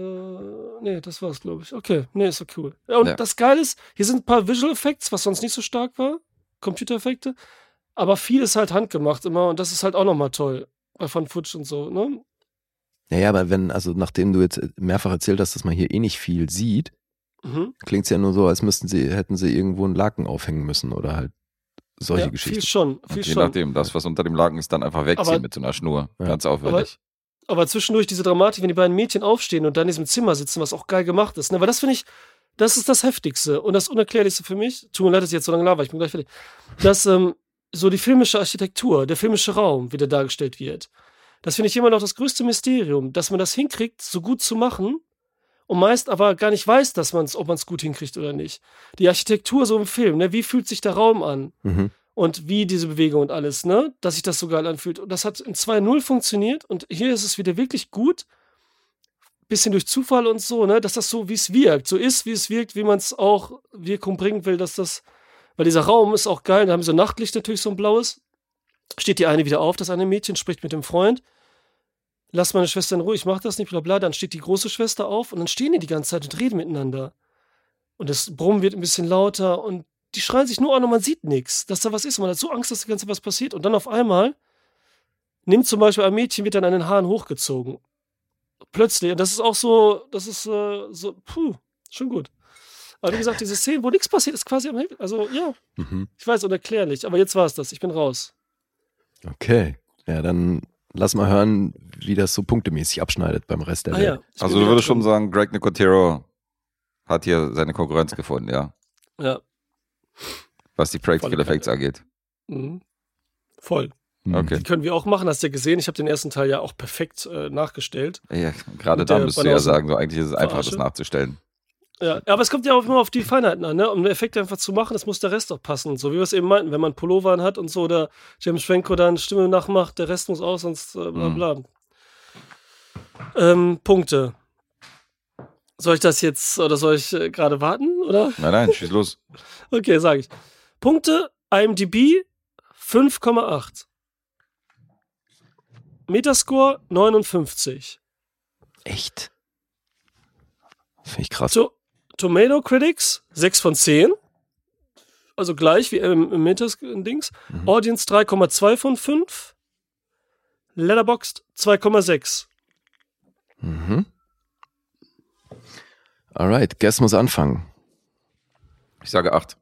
nee, 0.82 1.00
das 1.00 1.22
war's, 1.22 1.40
glaube 1.40 1.62
ich. 1.62 1.72
Okay, 1.72 2.04
nee, 2.12 2.28
ist 2.28 2.42
doch 2.42 2.46
cool. 2.58 2.74
Ja, 2.86 2.98
und 2.98 3.06
Ja. 3.06 3.14
das 3.14 3.34
Geile 3.36 3.62
ist, 3.62 3.78
hier 3.94 4.04
sind 4.04 4.16
ein 4.16 4.24
paar 4.24 4.46
Visual 4.46 4.72
Effects, 4.72 5.10
was 5.10 5.22
sonst 5.22 5.40
nicht 5.40 5.54
so 5.54 5.62
stark 5.62 5.96
war. 5.98 6.18
Computereffekte. 6.60 7.34
Aber 7.98 8.16
viel 8.16 8.42
ist 8.42 8.54
halt 8.54 8.72
handgemacht 8.72 9.24
immer 9.24 9.48
und 9.48 9.58
das 9.58 9.72
ist 9.72 9.82
halt 9.82 9.96
auch 9.96 10.04
nochmal 10.04 10.30
toll. 10.30 10.68
Bei 10.98 11.08
Von 11.08 11.26
Futsch 11.26 11.54
und 11.56 11.64
so, 11.64 11.90
ne? 11.90 12.22
Naja, 13.10 13.28
aber 13.30 13.50
wenn, 13.50 13.70
also 13.70 13.92
nachdem 13.92 14.32
du 14.32 14.40
jetzt 14.40 14.60
mehrfach 14.78 15.10
erzählt 15.10 15.40
hast, 15.40 15.54
dass 15.56 15.64
man 15.64 15.74
hier 15.74 15.90
eh 15.90 15.98
nicht 15.98 16.18
viel 16.18 16.48
sieht, 16.48 16.92
Mhm. 17.44 17.74
klingt 17.86 18.04
es 18.04 18.10
ja 18.10 18.18
nur 18.18 18.32
so, 18.32 18.46
als 18.48 18.62
müssten 18.62 18.88
sie, 18.88 19.10
hätten 19.14 19.36
sie 19.36 19.54
irgendwo 19.56 19.84
einen 19.84 19.94
Laken 19.94 20.26
aufhängen 20.26 20.64
müssen 20.66 20.92
oder 20.92 21.14
halt 21.16 21.30
solche 22.00 22.24
ja, 22.26 22.30
Geschichten. 22.30 22.54
Viel 22.60 22.64
schon, 22.68 23.00
viel 23.08 23.18
Und 23.18 23.26
je 23.26 23.32
schon. 23.32 23.42
nachdem, 23.44 23.74
das, 23.74 23.94
was 23.94 24.04
unter 24.06 24.24
dem 24.24 24.34
Laken 24.34 24.58
ist, 24.58 24.72
dann 24.72 24.82
einfach 24.82 25.06
wegziehen 25.06 25.28
Aber- 25.28 25.38
mit 25.40 25.54
so 25.54 25.60
einer 25.60 25.72
Schnur. 25.72 26.10
Ja. 26.18 26.26
Ganz 26.26 26.46
auffällig. 26.46 26.98
Aber 27.46 27.66
zwischendurch 27.66 28.06
diese 28.06 28.22
Dramatik, 28.24 28.62
wenn 28.62 28.68
die 28.68 28.74
beiden 28.74 28.94
Mädchen 28.94 29.22
aufstehen 29.22 29.66
und 29.66 29.76
dann 29.76 29.82
in 29.82 29.88
diesem 29.88 30.04
Zimmer 30.06 30.34
sitzen, 30.34 30.60
was 30.60 30.72
auch 30.72 30.86
geil 30.86 31.04
gemacht 31.04 31.38
ist. 31.38 31.50
Ne? 31.52 31.58
Weil 31.60 31.66
das 31.66 31.80
finde 31.80 31.94
ich, 31.94 32.04
das 32.56 32.76
ist 32.76 32.88
das 32.88 33.02
Heftigste 33.04 33.62
und 33.62 33.72
das 33.72 33.88
Unerklärlichste 33.88 34.42
für 34.44 34.54
mich. 34.56 34.88
Tut 34.92 35.06
mir 35.06 35.12
leid, 35.12 35.22
dass 35.22 35.30
ich 35.30 35.34
jetzt 35.34 35.46
so 35.46 35.52
lange 35.52 35.64
laber, 35.64 35.82
ich 35.84 35.90
bin 35.90 35.98
gleich 35.98 36.10
fertig. 36.10 36.28
Dass 36.82 37.06
ähm, 37.06 37.34
so 37.72 37.90
die 37.90 37.98
filmische 37.98 38.38
Architektur, 38.38 39.06
der 39.06 39.16
filmische 39.16 39.52
Raum, 39.52 39.92
wie 39.92 39.96
der 39.96 40.08
dargestellt 40.08 40.58
wird. 40.58 40.88
Das 41.42 41.56
finde 41.56 41.68
ich 41.68 41.76
immer 41.76 41.90
noch 41.90 42.00
das 42.00 42.14
größte 42.14 42.44
Mysterium, 42.44 43.12
dass 43.12 43.30
man 43.30 43.38
das 43.38 43.54
hinkriegt, 43.54 44.02
so 44.02 44.20
gut 44.20 44.42
zu 44.42 44.56
machen 44.56 45.00
und 45.66 45.78
meist 45.78 46.08
aber 46.08 46.34
gar 46.34 46.50
nicht 46.50 46.66
weiß, 46.66 46.94
dass 46.94 47.12
man's, 47.12 47.36
ob 47.36 47.46
man 47.46 47.54
es 47.54 47.66
gut 47.66 47.82
hinkriegt 47.82 48.16
oder 48.16 48.32
nicht. 48.32 48.60
Die 48.98 49.08
Architektur 49.08 49.66
so 49.66 49.78
im 49.78 49.86
Film, 49.86 50.16
ne? 50.16 50.32
wie 50.32 50.42
fühlt 50.42 50.66
sich 50.66 50.80
der 50.80 50.92
Raum 50.92 51.22
an? 51.22 51.52
Mhm. 51.62 51.90
und 52.14 52.48
wie 52.48 52.66
diese 52.66 52.88
Bewegung 52.88 53.22
und 53.22 53.30
alles, 53.30 53.64
ne? 53.64 53.94
Dass 54.00 54.14
sich 54.14 54.24
das 54.24 54.40
so 54.40 54.48
geil 54.48 54.66
anfühlt. 54.66 54.98
Und 54.98 55.08
das 55.08 55.24
hat 55.24 55.38
in 55.38 55.54
2.0 55.54 56.00
funktioniert 56.00 56.64
und 56.64 56.84
hier 56.90 57.14
ist 57.14 57.22
es 57.22 57.38
wieder 57.38 57.56
wirklich 57.56 57.92
gut. 57.92 58.26
Bisschen 59.48 59.70
durch 59.70 59.86
Zufall 59.86 60.26
und 60.26 60.40
so, 60.40 60.66
ne? 60.66 60.80
Dass 60.80 60.94
das 60.94 61.08
so, 61.08 61.28
wie 61.28 61.34
es 61.34 61.52
wirkt, 61.52 61.86
so 61.86 61.96
ist, 61.96 62.26
wie 62.26 62.32
es 62.32 62.50
wirkt, 62.50 62.74
wie 62.74 62.82
man 62.82 62.98
es 62.98 63.16
auch 63.16 63.60
Wirkung 63.70 64.16
bringen 64.16 64.44
will, 64.46 64.56
dass 64.56 64.74
das, 64.74 65.04
weil 65.58 65.64
dieser 65.64 65.80
Raum 65.80 66.14
ist 66.14 66.28
auch 66.28 66.44
geil, 66.44 66.66
da 66.66 66.72
haben 66.72 66.82
sie 66.82 66.86
so 66.86 66.92
Nachtlicht 66.92 67.34
natürlich 67.34 67.60
so 67.60 67.70
ein 67.70 67.76
blaues. 67.76 68.20
Steht 68.96 69.18
die 69.18 69.26
eine 69.26 69.44
wieder 69.44 69.60
auf, 69.60 69.76
das 69.76 69.90
eine 69.90 70.06
Mädchen 70.06 70.36
spricht 70.36 70.62
mit 70.62 70.72
dem 70.72 70.84
Freund. 70.84 71.20
Lass 72.30 72.54
meine 72.54 72.68
Schwester 72.68 72.94
in 72.94 73.00
Ruhe, 73.00 73.16
ich 73.16 73.24
mach 73.24 73.40
das 73.40 73.58
nicht, 73.58 73.70
bla 73.70 73.80
bla. 73.80 73.98
Dann 73.98 74.12
steht 74.12 74.34
die 74.34 74.38
große 74.38 74.70
Schwester 74.70 75.08
auf 75.08 75.32
und 75.32 75.40
dann 75.40 75.48
stehen 75.48 75.72
die 75.72 75.80
die 75.80 75.88
ganze 75.88 76.10
Zeit 76.10 76.22
und 76.22 76.40
reden 76.40 76.58
miteinander. 76.58 77.12
Und 77.96 78.08
das 78.08 78.36
Brummen 78.36 78.62
wird 78.62 78.74
ein 78.74 78.80
bisschen 78.80 79.08
lauter 79.08 79.64
und 79.64 79.84
die 80.14 80.20
schreien 80.20 80.46
sich 80.46 80.60
nur 80.60 80.76
an 80.76 80.84
und 80.84 80.90
man 80.90 81.00
sieht 81.00 81.24
nichts, 81.24 81.66
dass 81.66 81.80
da 81.80 81.90
was 81.90 82.04
ist. 82.04 82.20
Man 82.20 82.30
hat 82.30 82.38
so 82.38 82.52
Angst, 82.52 82.70
dass 82.70 82.82
die 82.82 82.88
ganze 82.88 83.08
was 83.08 83.20
passiert. 83.20 83.52
Und 83.52 83.64
dann 83.64 83.74
auf 83.74 83.88
einmal 83.88 84.36
nimmt 85.44 85.66
zum 85.66 85.80
Beispiel 85.80 86.04
ein 86.04 86.14
Mädchen, 86.14 86.44
wird 86.44 86.54
dann 86.54 86.64
an 86.64 86.72
den 86.72 86.86
Haaren 86.86 87.06
hochgezogen. 87.06 87.78
Plötzlich. 88.70 89.10
Und 89.10 89.18
das 89.18 89.32
ist 89.32 89.40
auch 89.40 89.56
so, 89.56 90.06
das 90.12 90.28
ist 90.28 90.46
äh, 90.46 90.86
so, 90.92 91.16
puh, 91.24 91.54
schon 91.90 92.10
gut. 92.10 92.30
Aber 93.00 93.12
wie 93.12 93.18
gesagt, 93.18 93.40
diese 93.40 93.54
Szene, 93.56 93.82
wo 93.82 93.90
nichts 93.90 94.08
passiert, 94.08 94.34
ist 94.34 94.44
quasi 94.44 94.68
am 94.68 94.76
Himmel. 94.78 94.96
Also 94.98 95.28
ja, 95.30 95.54
Mhm. 95.76 96.08
ich 96.18 96.26
weiß, 96.26 96.44
unerklärlich. 96.44 97.06
Aber 97.06 97.16
jetzt 97.18 97.34
war 97.34 97.46
es 97.46 97.54
das. 97.54 97.72
Ich 97.72 97.80
bin 97.80 97.90
raus. 97.90 98.34
Okay. 99.26 99.76
Ja, 100.06 100.22
dann 100.22 100.62
lass 100.94 101.14
mal 101.14 101.28
hören, 101.28 101.74
wie 101.98 102.14
das 102.14 102.34
so 102.34 102.42
punktemäßig 102.42 103.00
abschneidet 103.02 103.46
beim 103.46 103.60
Rest 103.62 103.86
der 103.86 103.94
Ah 103.94 103.98
Welt. 103.98 104.06
ja. 104.06 104.18
Also 104.40 104.58
du 104.58 104.66
würdest 104.66 104.86
schon 104.86 105.02
sagen, 105.02 105.30
Greg 105.30 105.52
Nicotero 105.52 106.24
hat 107.06 107.24
hier 107.24 107.52
seine 107.54 107.72
Konkurrenz 107.72 108.14
gefunden, 108.16 108.48
ja. 108.48 108.74
Ja. 109.20 109.40
Was 110.76 110.90
die 110.90 110.98
Practical 110.98 111.40
Effects 111.40 111.68
angeht. 111.68 112.04
Mhm. 112.48 112.80
Voll. 113.58 113.90
Mhm. 114.24 114.34
Okay. 114.34 114.56
Die 114.58 114.62
können 114.62 114.82
wir 114.82 114.94
auch 114.94 115.04
machen, 115.04 115.28
hast 115.28 115.42
du 115.42 115.46
ja 115.48 115.52
gesehen. 115.52 115.78
Ich 115.78 115.86
habe 115.88 115.96
den 115.96 116.06
ersten 116.06 116.30
Teil 116.30 116.48
ja 116.48 116.60
auch 116.60 116.76
perfekt 116.76 117.26
äh, 117.26 117.50
nachgestellt. 117.50 118.22
Ja, 118.30 118.52
gerade 118.78 119.04
da 119.04 119.16
der 119.16 119.24
müsst 119.26 119.38
du 119.38 119.46
ja 119.48 119.58
sagen, 119.58 119.88
so 119.88 119.96
eigentlich 119.96 120.20
ist 120.20 120.26
es 120.28 120.34
einfach, 120.34 120.64
das 120.64 120.76
nachzustellen. 120.76 121.38
Ja, 122.00 122.20
aber 122.26 122.42
es 122.42 122.50
kommt 122.50 122.64
ja 122.64 122.74
auch 122.74 122.84
immer 122.84 123.00
auf 123.00 123.10
die 123.10 123.22
Feinheiten 123.24 123.64
an, 123.64 123.76
ne? 123.76 123.90
Um 123.90 124.02
den 124.04 124.12
Effekt 124.12 124.36
einfach 124.36 124.56
zu 124.56 124.72
machen, 124.72 124.92
das 124.92 125.04
muss 125.06 125.18
der 125.18 125.32
Rest 125.32 125.52
auch 125.52 125.60
passen. 125.60 125.96
So 125.96 126.12
wie 126.12 126.16
wir 126.16 126.22
es 126.22 126.32
eben 126.32 126.46
meinten, 126.46 126.70
wenn 126.70 126.80
man 126.80 126.94
Pullover 126.94 127.36
hat 127.42 127.58
und 127.58 127.68
so, 127.68 127.82
oder 127.82 128.08
James 128.40 128.64
Franco 128.64 128.94
dann 128.94 129.16
Stimme 129.16 129.48
nachmacht, 129.48 129.98
der 129.98 130.08
Rest 130.08 130.28
muss 130.28 130.40
aus, 130.40 130.62
sonst 130.62 130.94
äh, 130.94 131.10
bla 131.10 131.28
Mhm. 131.28 131.34
bla. 131.34 131.56
Ähm, 133.36 133.80
Punkte. 133.82 134.34
Soll 135.78 135.94
ich 135.94 136.00
das 136.00 136.20
jetzt, 136.20 136.58
oder 136.58 136.76
soll 136.76 136.94
ich 136.96 137.12
äh, 137.12 137.30
gerade 137.30 137.60
warten, 137.60 138.00
oder? 138.02 138.32
Nein, 138.38 138.52
nein, 138.52 138.72
schieß 138.72 138.90
los. 138.90 139.18
Okay, 139.70 139.98
sage 139.98 140.20
ich. 140.20 140.28
Punkte, 140.80 141.30
IMDb 141.50 142.24
5,8. 142.80 143.86
Metascore 146.06 146.80
59. 146.88 148.00
Echt? 148.84 149.30
Finde 151.04 151.22
ich 151.22 151.30
krass. 151.30 151.52
To 151.52 151.72
Tomato 152.18 152.60
Critics 152.60 153.24
6 153.32 153.60
von 153.60 153.74
10. 153.74 154.12
Also 155.36 155.54
gleich 155.54 155.92
wie 155.92 155.98
im, 155.98 156.32
im 156.32 156.42
Metas-Dings. 156.42 157.30
Mhm. 157.48 157.68
Audience 157.68 158.04
3,2 158.06 158.76
von 158.76 158.96
5. 158.96 159.54
Letterboxd 160.74 161.44
2,6. 161.56 162.46
Mhm. 163.60 164.04
Alright, 166.34 166.78
Guess 166.78 167.00
muss 167.00 167.14
anfangen. 167.14 167.66
Ich 169.02 169.10
sage 169.10 169.32
acht. 169.32 169.56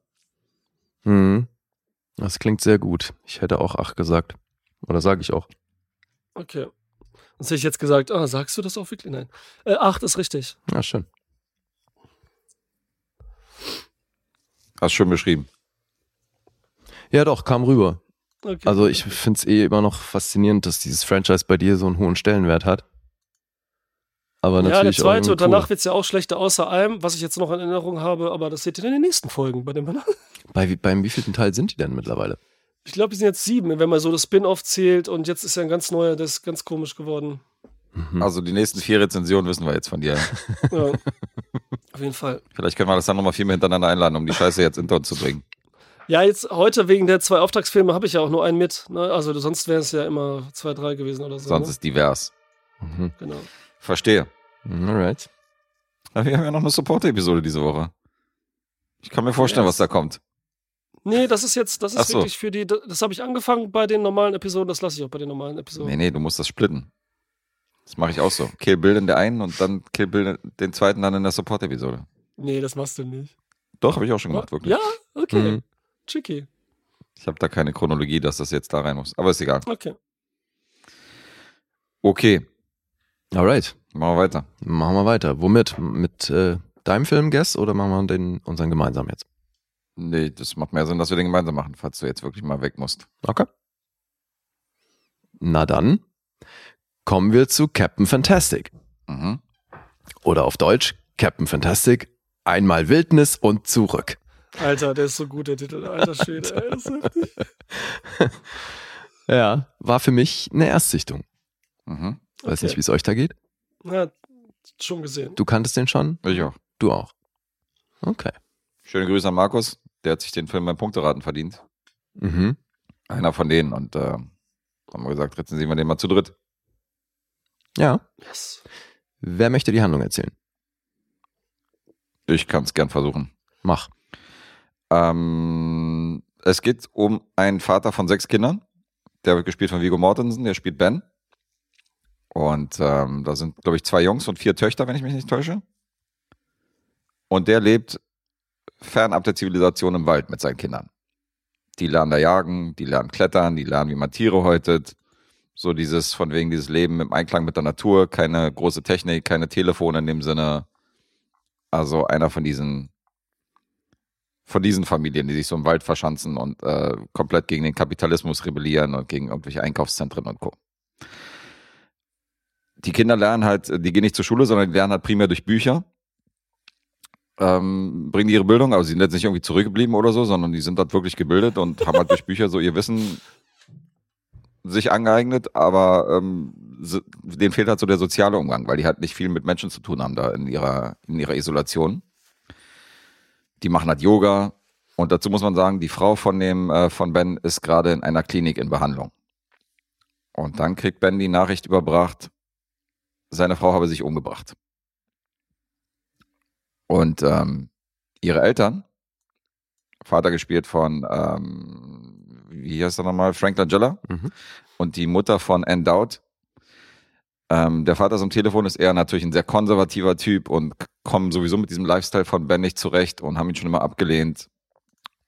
Mhm. 1.04 1.46
Das 2.16 2.38
klingt 2.38 2.60
sehr 2.62 2.78
gut. 2.78 3.12
Ich 3.24 3.42
hätte 3.42 3.60
auch 3.60 3.74
8 3.74 3.96
gesagt. 3.96 4.34
Oder 4.86 5.00
sage 5.00 5.20
ich 5.20 5.32
auch. 5.32 5.46
Okay. 6.34 6.66
Sonst 7.38 7.48
hätte 7.48 7.54
ich 7.56 7.62
jetzt 7.62 7.78
gesagt, 7.78 8.10
ah, 8.10 8.26
sagst 8.26 8.56
du 8.56 8.62
das 8.62 8.78
auch 8.78 8.90
wirklich? 8.90 9.12
Nein. 9.12 9.28
Äh, 9.64 9.74
8 9.74 10.02
ist 10.02 10.16
richtig. 10.16 10.56
Ja, 10.72 10.82
schön. 10.82 11.06
Hast 14.80 14.92
schön 14.92 15.08
beschrieben. 15.10 15.46
Ja, 17.10 17.24
doch, 17.24 17.44
kam 17.44 17.64
rüber. 17.64 18.00
Okay. 18.42 18.66
Also 18.68 18.86
ich 18.86 19.04
finde 19.04 19.38
es 19.38 19.46
eh 19.46 19.64
immer 19.64 19.82
noch 19.82 19.94
faszinierend, 20.00 20.66
dass 20.66 20.78
dieses 20.80 21.04
Franchise 21.04 21.44
bei 21.46 21.56
dir 21.56 21.76
so 21.76 21.86
einen 21.86 21.98
hohen 21.98 22.16
Stellenwert 22.16 22.64
hat. 22.64 22.84
Aber 24.42 24.56
ja, 24.58 24.62
der 24.62 24.70
natürlich 24.70 24.98
auch 25.00 25.02
zweite 25.04 25.32
und 25.32 25.40
danach 25.40 25.68
wird 25.70 25.78
es 25.78 25.84
ja 25.84 25.92
auch 25.92 26.04
schlechter, 26.04 26.36
außer 26.36 26.68
einem, 26.70 27.02
was 27.02 27.14
ich 27.14 27.20
jetzt 27.20 27.38
noch 27.38 27.50
in 27.50 27.58
Erinnerung 27.58 28.00
habe, 28.00 28.30
aber 28.30 28.50
das 28.50 28.62
seht 28.62 28.78
ihr 28.78 28.84
in 28.84 28.92
den 28.92 29.00
nächsten 29.02 29.28
Folgen 29.28 29.64
bei 29.64 29.72
dem 29.72 29.86
Bei, 30.52 30.68
wie- 30.68 30.76
beim 30.76 31.02
wievielten 31.02 31.32
Teil 31.32 31.52
sind 31.54 31.72
die 31.72 31.76
denn 31.76 31.94
mittlerweile? 31.94 32.38
Ich 32.84 32.92
glaube, 32.92 33.10
die 33.10 33.16
sind 33.16 33.26
jetzt 33.26 33.44
sieben, 33.44 33.76
wenn 33.80 33.88
man 33.88 33.98
so 33.98 34.12
das 34.12 34.22
Spin-off 34.22 34.62
zählt 34.62 35.08
und 35.08 35.26
jetzt 35.26 35.42
ist 35.42 35.56
ja 35.56 35.62
ein 35.62 35.68
ganz 35.68 35.90
neuer, 35.90 36.14
das 36.14 36.32
ist 36.32 36.42
ganz 36.42 36.64
komisch 36.64 36.94
geworden. 36.94 37.40
Mhm. 37.96 38.22
Also 38.22 38.40
die 38.40 38.52
nächsten 38.52 38.80
vier 38.80 39.00
Rezensionen 39.00 39.48
wissen 39.48 39.66
wir 39.66 39.72
jetzt 39.74 39.88
von 39.88 40.00
dir. 40.00 40.16
Ja. 40.70 40.92
Auf 41.92 42.00
jeden 42.00 42.12
Fall. 42.12 42.42
Vielleicht 42.54 42.76
können 42.76 42.90
wir 42.90 42.96
das 42.96 43.06
dann 43.06 43.16
nochmal 43.16 43.32
viermal 43.32 43.54
hintereinander 43.54 43.88
einladen, 43.88 44.16
um 44.16 44.26
die 44.26 44.34
Scheiße 44.34 44.60
jetzt 44.60 44.76
hinter 44.76 44.96
uns 44.96 45.08
zu 45.08 45.16
bringen. 45.16 45.42
Ja, 46.08 46.20
jetzt 46.22 46.50
heute 46.50 46.88
wegen 46.88 47.06
der 47.06 47.20
zwei 47.20 47.38
Auftragsfilme 47.38 47.94
habe 47.94 48.06
ich 48.06 48.12
ja 48.12 48.20
auch 48.20 48.28
nur 48.28 48.44
einen 48.44 48.58
mit. 48.58 48.84
Ne? 48.90 49.00
Also 49.12 49.32
sonst 49.38 49.66
wären 49.66 49.80
es 49.80 49.92
ja 49.92 50.04
immer 50.04 50.42
zwei, 50.52 50.74
drei 50.74 50.94
gewesen 50.94 51.24
oder 51.24 51.38
so. 51.38 51.48
Sonst 51.48 51.68
ne? 51.68 51.70
ist 51.70 51.82
divers. 51.84 52.32
Mhm. 52.80 53.12
Genau. 53.18 53.36
Verstehe. 53.78 54.26
Alright. 54.68 55.30
Aber 56.12 56.26
wir 56.26 56.36
haben 56.36 56.44
ja 56.44 56.50
noch 56.50 56.60
eine 56.60 56.70
Support-Episode 56.70 57.40
diese 57.40 57.62
Woche. 57.62 57.90
Ich 59.00 59.08
kann 59.10 59.24
mir 59.24 59.32
vorstellen, 59.32 59.64
Yes. 59.64 59.74
was 59.74 59.76
da 59.78 59.86
kommt. 59.86 60.20
Nee, 61.04 61.28
das 61.28 61.44
ist 61.44 61.54
jetzt, 61.54 61.82
das 61.82 61.94
ist 61.94 62.08
so. 62.08 62.18
wirklich 62.18 62.36
für 62.36 62.50
die, 62.50 62.66
das, 62.66 62.80
das 62.86 63.00
habe 63.02 63.12
ich 63.12 63.22
angefangen 63.22 63.70
bei 63.70 63.86
den 63.86 64.02
normalen 64.02 64.34
Episoden, 64.34 64.66
das 64.68 64.82
lasse 64.82 64.98
ich 64.98 65.04
auch 65.04 65.08
bei 65.08 65.18
den 65.18 65.28
normalen 65.28 65.56
Episoden. 65.56 65.88
Nee, 65.88 65.96
nee, 65.96 66.10
du 66.10 66.18
musst 66.18 66.38
das 66.38 66.48
splitten. 66.48 66.90
Das 67.86 67.96
mache 67.96 68.10
ich 68.10 68.20
auch 68.20 68.30
so. 68.30 68.50
Kill 68.58 68.76
Bill 68.76 68.96
in 68.96 69.06
der 69.06 69.16
einen 69.16 69.40
und 69.40 69.58
dann 69.60 69.82
Kill 69.92 70.08
Bill 70.08 70.38
den 70.60 70.72
zweiten 70.72 71.00
dann 71.00 71.14
in 71.14 71.22
der 71.22 71.32
Support-Episode. 71.32 72.04
Nee, 72.36 72.60
das 72.60 72.76
machst 72.76 72.98
du 72.98 73.04
nicht. 73.04 73.34
Doch, 73.80 73.94
habe 73.94 74.04
ich 74.04 74.12
auch 74.12 74.18
schon 74.18 74.32
gemacht, 74.32 74.52
wirklich. 74.52 74.72
Ja, 74.72 74.78
okay. 75.14 75.52
Mhm. 75.52 75.62
Tricky. 76.06 76.46
Ich 77.16 77.26
habe 77.26 77.38
da 77.38 77.48
keine 77.48 77.72
Chronologie, 77.72 78.20
dass 78.20 78.36
das 78.36 78.50
jetzt 78.50 78.72
da 78.74 78.80
rein 78.80 78.96
muss. 78.96 79.16
Aber 79.16 79.30
ist 79.30 79.40
egal. 79.40 79.60
Okay. 79.66 79.94
Okay, 82.02 82.46
Alright. 83.34 83.76
machen 83.92 84.16
wir 84.16 84.22
weiter. 84.22 84.44
Machen 84.60 84.94
wir 84.94 85.04
weiter. 85.04 85.40
Womit? 85.40 85.78
Mit 85.78 86.30
äh, 86.30 86.58
deinem 86.84 87.04
Film 87.06 87.30
Guess 87.30 87.56
oder 87.56 87.74
machen 87.74 87.90
wir 87.90 88.06
den 88.06 88.38
unseren 88.38 88.70
gemeinsam 88.70 89.08
jetzt? 89.08 89.26
Nee, 89.96 90.30
das 90.30 90.56
macht 90.56 90.72
mehr 90.72 90.86
Sinn, 90.86 90.98
dass 90.98 91.10
wir 91.10 91.16
den 91.16 91.26
gemeinsam 91.26 91.54
machen, 91.54 91.74
falls 91.74 91.98
du 91.98 92.06
jetzt 92.06 92.22
wirklich 92.22 92.44
mal 92.44 92.60
weg 92.60 92.78
musst. 92.78 93.08
Okay. 93.22 93.46
Na 95.40 95.66
dann 95.66 96.00
kommen 97.06 97.32
wir 97.32 97.48
zu 97.48 97.68
Captain 97.68 98.04
Fantastic. 98.04 98.70
Mhm. 99.06 99.40
Oder 100.24 100.44
auf 100.44 100.58
Deutsch 100.58 100.94
Captain 101.16 101.46
Fantastic. 101.46 102.10
Einmal 102.44 102.88
Wildnis 102.90 103.36
und 103.36 103.66
zurück. 103.66 104.18
Alter, 104.58 104.92
der 104.92 105.06
ist 105.06 105.16
so 105.16 105.26
gut, 105.26 105.48
der 105.48 105.56
Titel. 105.56 105.84
Alter 105.86 106.14
Schwede, 106.14 106.54
ey, 106.62 106.70
das 106.70 106.84
ist 106.86 107.02
heftig. 107.02 107.32
Ja, 109.28 109.66
war 109.80 110.00
für 110.00 110.10
mich 110.12 110.50
eine 110.52 110.66
Erstsichtung. 110.68 111.24
Mhm. 111.86 112.20
Weiß 112.42 112.58
Okay. 112.58 112.66
nicht, 112.66 112.76
wie 112.76 112.80
es 112.80 112.88
euch 112.88 113.02
da 113.02 113.14
geht. 113.14 113.34
Ja, 113.84 114.08
schon 114.80 115.02
gesehen. 115.02 115.34
Du 115.34 115.44
kanntest 115.44 115.76
den 115.76 115.88
schon? 115.88 116.18
Ich 116.24 116.40
auch. 116.42 116.54
Du 116.78 116.92
auch. 116.92 117.12
Okay. 118.02 118.32
Schöne 118.82 119.06
Grüße 119.06 119.26
an 119.28 119.34
Markus. 119.34 119.80
Der 120.04 120.12
hat 120.12 120.20
sich 120.22 120.30
den 120.32 120.46
Film 120.46 120.64
beim 120.66 120.76
Punkteraten 120.76 121.22
verdient. 121.22 121.62
Mhm. 122.14 122.56
Einer 123.08 123.32
von 123.32 123.48
denen. 123.48 123.72
Und 123.72 123.96
äh, 123.96 124.00
haben 124.00 124.32
wir 124.92 125.10
gesagt, 125.10 125.38
rezensieren 125.38 125.70
wir 125.70 125.76
den 125.76 125.86
mal 125.86 125.98
zu 125.98 126.06
dritt. 126.08 126.34
Ja. 127.76 128.00
Yes. 128.22 128.62
Wer 129.20 129.50
möchte 129.50 129.72
die 129.72 129.82
Handlung 129.82 130.02
erzählen? 130.02 130.32
Ich 132.26 132.46
kann 132.46 132.64
es 132.64 132.74
gern 132.74 132.88
versuchen. 132.88 133.32
Mach. 133.62 133.88
Ähm, 134.90 136.22
es 136.42 136.62
geht 136.62 136.88
um 136.92 137.22
einen 137.36 137.60
Vater 137.60 137.92
von 137.92 138.08
sechs 138.08 138.28
Kindern. 138.28 138.62
Der 139.24 139.36
wird 139.36 139.46
gespielt 139.46 139.70
von 139.70 139.80
Viggo 139.80 139.98
Mortensen. 139.98 140.44
Der 140.44 140.54
spielt 140.54 140.78
Ben. 140.78 141.02
Und 142.28 142.78
ähm, 142.80 143.24
da 143.24 143.34
sind, 143.34 143.56
glaube 143.62 143.76
ich, 143.76 143.84
zwei 143.84 144.02
Jungs 144.02 144.28
und 144.28 144.38
vier 144.38 144.54
Töchter, 144.54 144.86
wenn 144.86 144.96
ich 144.96 145.02
mich 145.02 145.14
nicht 145.14 145.28
täusche. 145.28 145.62
Und 147.28 147.48
der 147.48 147.60
lebt 147.60 148.00
fernab 148.80 149.24
der 149.24 149.34
Zivilisation 149.34 149.94
im 149.94 150.06
Wald 150.06 150.30
mit 150.30 150.40
seinen 150.40 150.56
Kindern. 150.56 150.90
Die 151.78 151.86
lernen 151.86 152.10
da 152.10 152.18
jagen, 152.18 152.74
die 152.76 152.84
lernen 152.84 153.10
klettern, 153.10 153.56
die 153.56 153.64
lernen, 153.64 153.90
wie 153.90 153.94
man 153.94 154.10
Tiere 154.10 154.42
häutet. 154.42 154.96
So 155.58 155.72
dieses, 155.72 156.12
von 156.12 156.30
wegen 156.30 156.50
dieses 156.50 156.68
Leben 156.68 157.00
im 157.00 157.14
Einklang 157.14 157.46
mit 157.46 157.56
der 157.56 157.62
Natur, 157.62 158.08
keine 158.08 158.52
große 158.52 158.82
Technik, 158.82 159.24
keine 159.24 159.48
Telefone 159.48 159.98
in 159.98 160.06
dem 160.06 160.20
Sinne. 160.20 160.66
Also 161.70 162.06
einer 162.06 162.28
von 162.30 162.44
diesen 162.44 162.90
von 164.44 164.62
diesen 164.62 164.84
Familien, 164.84 165.26
die 165.26 165.34
sich 165.34 165.48
so 165.48 165.56
im 165.56 165.64
Wald 165.64 165.82
verschanzen 165.82 166.36
und 166.36 166.62
äh, 166.62 166.94
komplett 167.12 167.48
gegen 167.48 167.64
den 167.64 167.74
Kapitalismus 167.74 168.46
rebellieren 168.46 168.94
und 168.94 169.08
gegen 169.08 169.28
irgendwelche 169.28 169.62
Einkaufszentren 169.62 170.24
und 170.24 170.38
Co. 170.38 170.52
Die 172.76 172.92
Kinder 172.92 173.16
lernen 173.16 173.44
halt, 173.44 173.68
die 173.84 173.92
gehen 173.92 174.02
nicht 174.02 174.14
zur 174.14 174.24
Schule, 174.24 174.46
sondern 174.46 174.68
die 174.68 174.74
lernen 174.74 174.92
halt 174.92 175.02
primär 175.02 175.26
durch 175.26 175.44
Bücher, 175.44 175.82
ähm, 177.40 178.12
bringen 178.12 178.30
ihre 178.30 178.44
Bildung, 178.44 178.72
aber 178.72 178.84
sie 178.84 178.90
sind 178.90 179.00
jetzt 179.00 179.14
nicht 179.14 179.24
irgendwie 179.24 179.42
zurückgeblieben 179.42 179.96
oder 179.96 180.12
so, 180.12 180.24
sondern 180.24 180.52
die 180.52 180.60
sind 180.60 180.78
dort 180.78 180.92
wirklich 180.92 181.16
gebildet 181.16 181.58
und 181.58 181.84
haben 181.84 181.98
halt 181.98 182.10
durch 182.10 182.24
Bücher 182.24 182.48
so 182.48 182.60
ihr 182.60 182.76
Wissen 182.76 183.20
sich 184.68 184.92
angeeignet, 184.92 185.54
aber 185.54 186.08
ähm, 186.18 186.54
so- 186.80 187.00
denen 187.22 187.52
fehlt 187.52 187.68
halt 187.68 187.80
so 187.80 187.86
der 187.86 187.98
soziale 187.98 188.38
Umgang, 188.38 188.66
weil 188.68 188.76
die 188.76 188.86
halt 188.86 189.00
nicht 189.00 189.14
viel 189.14 189.28
mit 189.28 189.44
Menschen 189.44 189.70
zu 189.70 189.80
tun 189.80 190.02
haben 190.02 190.14
da 190.14 190.30
in 190.30 190.46
ihrer, 190.46 190.96
in 191.06 191.18
ihrer 191.18 191.34
Isolation 191.34 192.02
die 193.62 193.68
machen 193.68 193.88
halt 193.88 194.02
Yoga. 194.02 194.52
Und 194.96 195.12
dazu 195.12 195.28
muss 195.30 195.42
man 195.42 195.54
sagen, 195.54 195.80
die 195.80 195.88
Frau 195.88 196.16
von 196.16 196.38
dem, 196.40 196.70
äh, 196.70 196.90
von 196.90 197.12
Ben 197.12 197.38
ist 197.42 197.60
gerade 197.62 197.92
in 197.92 198.02
einer 198.02 198.22
Klinik 198.22 198.58
in 198.58 198.70
Behandlung. 198.70 199.12
Und 200.32 200.58
dann 200.60 200.76
kriegt 200.76 201.00
Ben 201.00 201.18
die 201.18 201.28
Nachricht 201.28 201.66
überbracht, 201.66 202.30
seine 203.30 203.56
Frau 203.56 203.72
habe 203.72 203.88
sich 203.88 204.02
umgebracht. 204.02 204.54
Und 206.86 207.22
ähm, 207.22 207.68
ihre 208.20 208.40
Eltern, 208.42 208.84
Vater 210.04 210.30
gespielt 210.30 210.66
von, 210.66 211.06
ähm, 211.10 212.05
wie 212.62 212.84
heißt 212.84 212.98
er 212.98 213.04
nochmal, 213.04 213.34
Frank 213.34 213.58
Langella 213.58 213.98
Mhm. 214.08 214.30
und 214.78 214.96
die 214.96 215.06
Mutter 215.06 215.38
von 215.38 215.64
Ann 215.64 215.84
Dowd. 215.84 216.20
Ähm, 217.48 217.84
der 217.84 217.94
Vater 217.94 218.16
ist 218.16 218.22
am 218.22 218.30
Telefon, 218.30 218.66
ist 218.66 218.76
eher 218.76 218.92
natürlich 218.92 219.24
ein 219.24 219.32
sehr 219.32 219.44
konservativer 219.44 220.16
Typ 220.16 220.48
und 220.50 220.74
kommen 221.04 221.30
sowieso 221.30 221.56
mit 221.56 221.70
diesem 221.70 221.84
Lifestyle 221.84 222.24
von 222.24 222.48
Ben 222.48 222.60
nicht 222.60 222.76
zurecht 222.78 223.20
und 223.20 223.38
haben 223.38 223.48
ihn 223.48 223.54
schon 223.54 223.68
immer 223.68 223.82
abgelehnt 223.82 224.48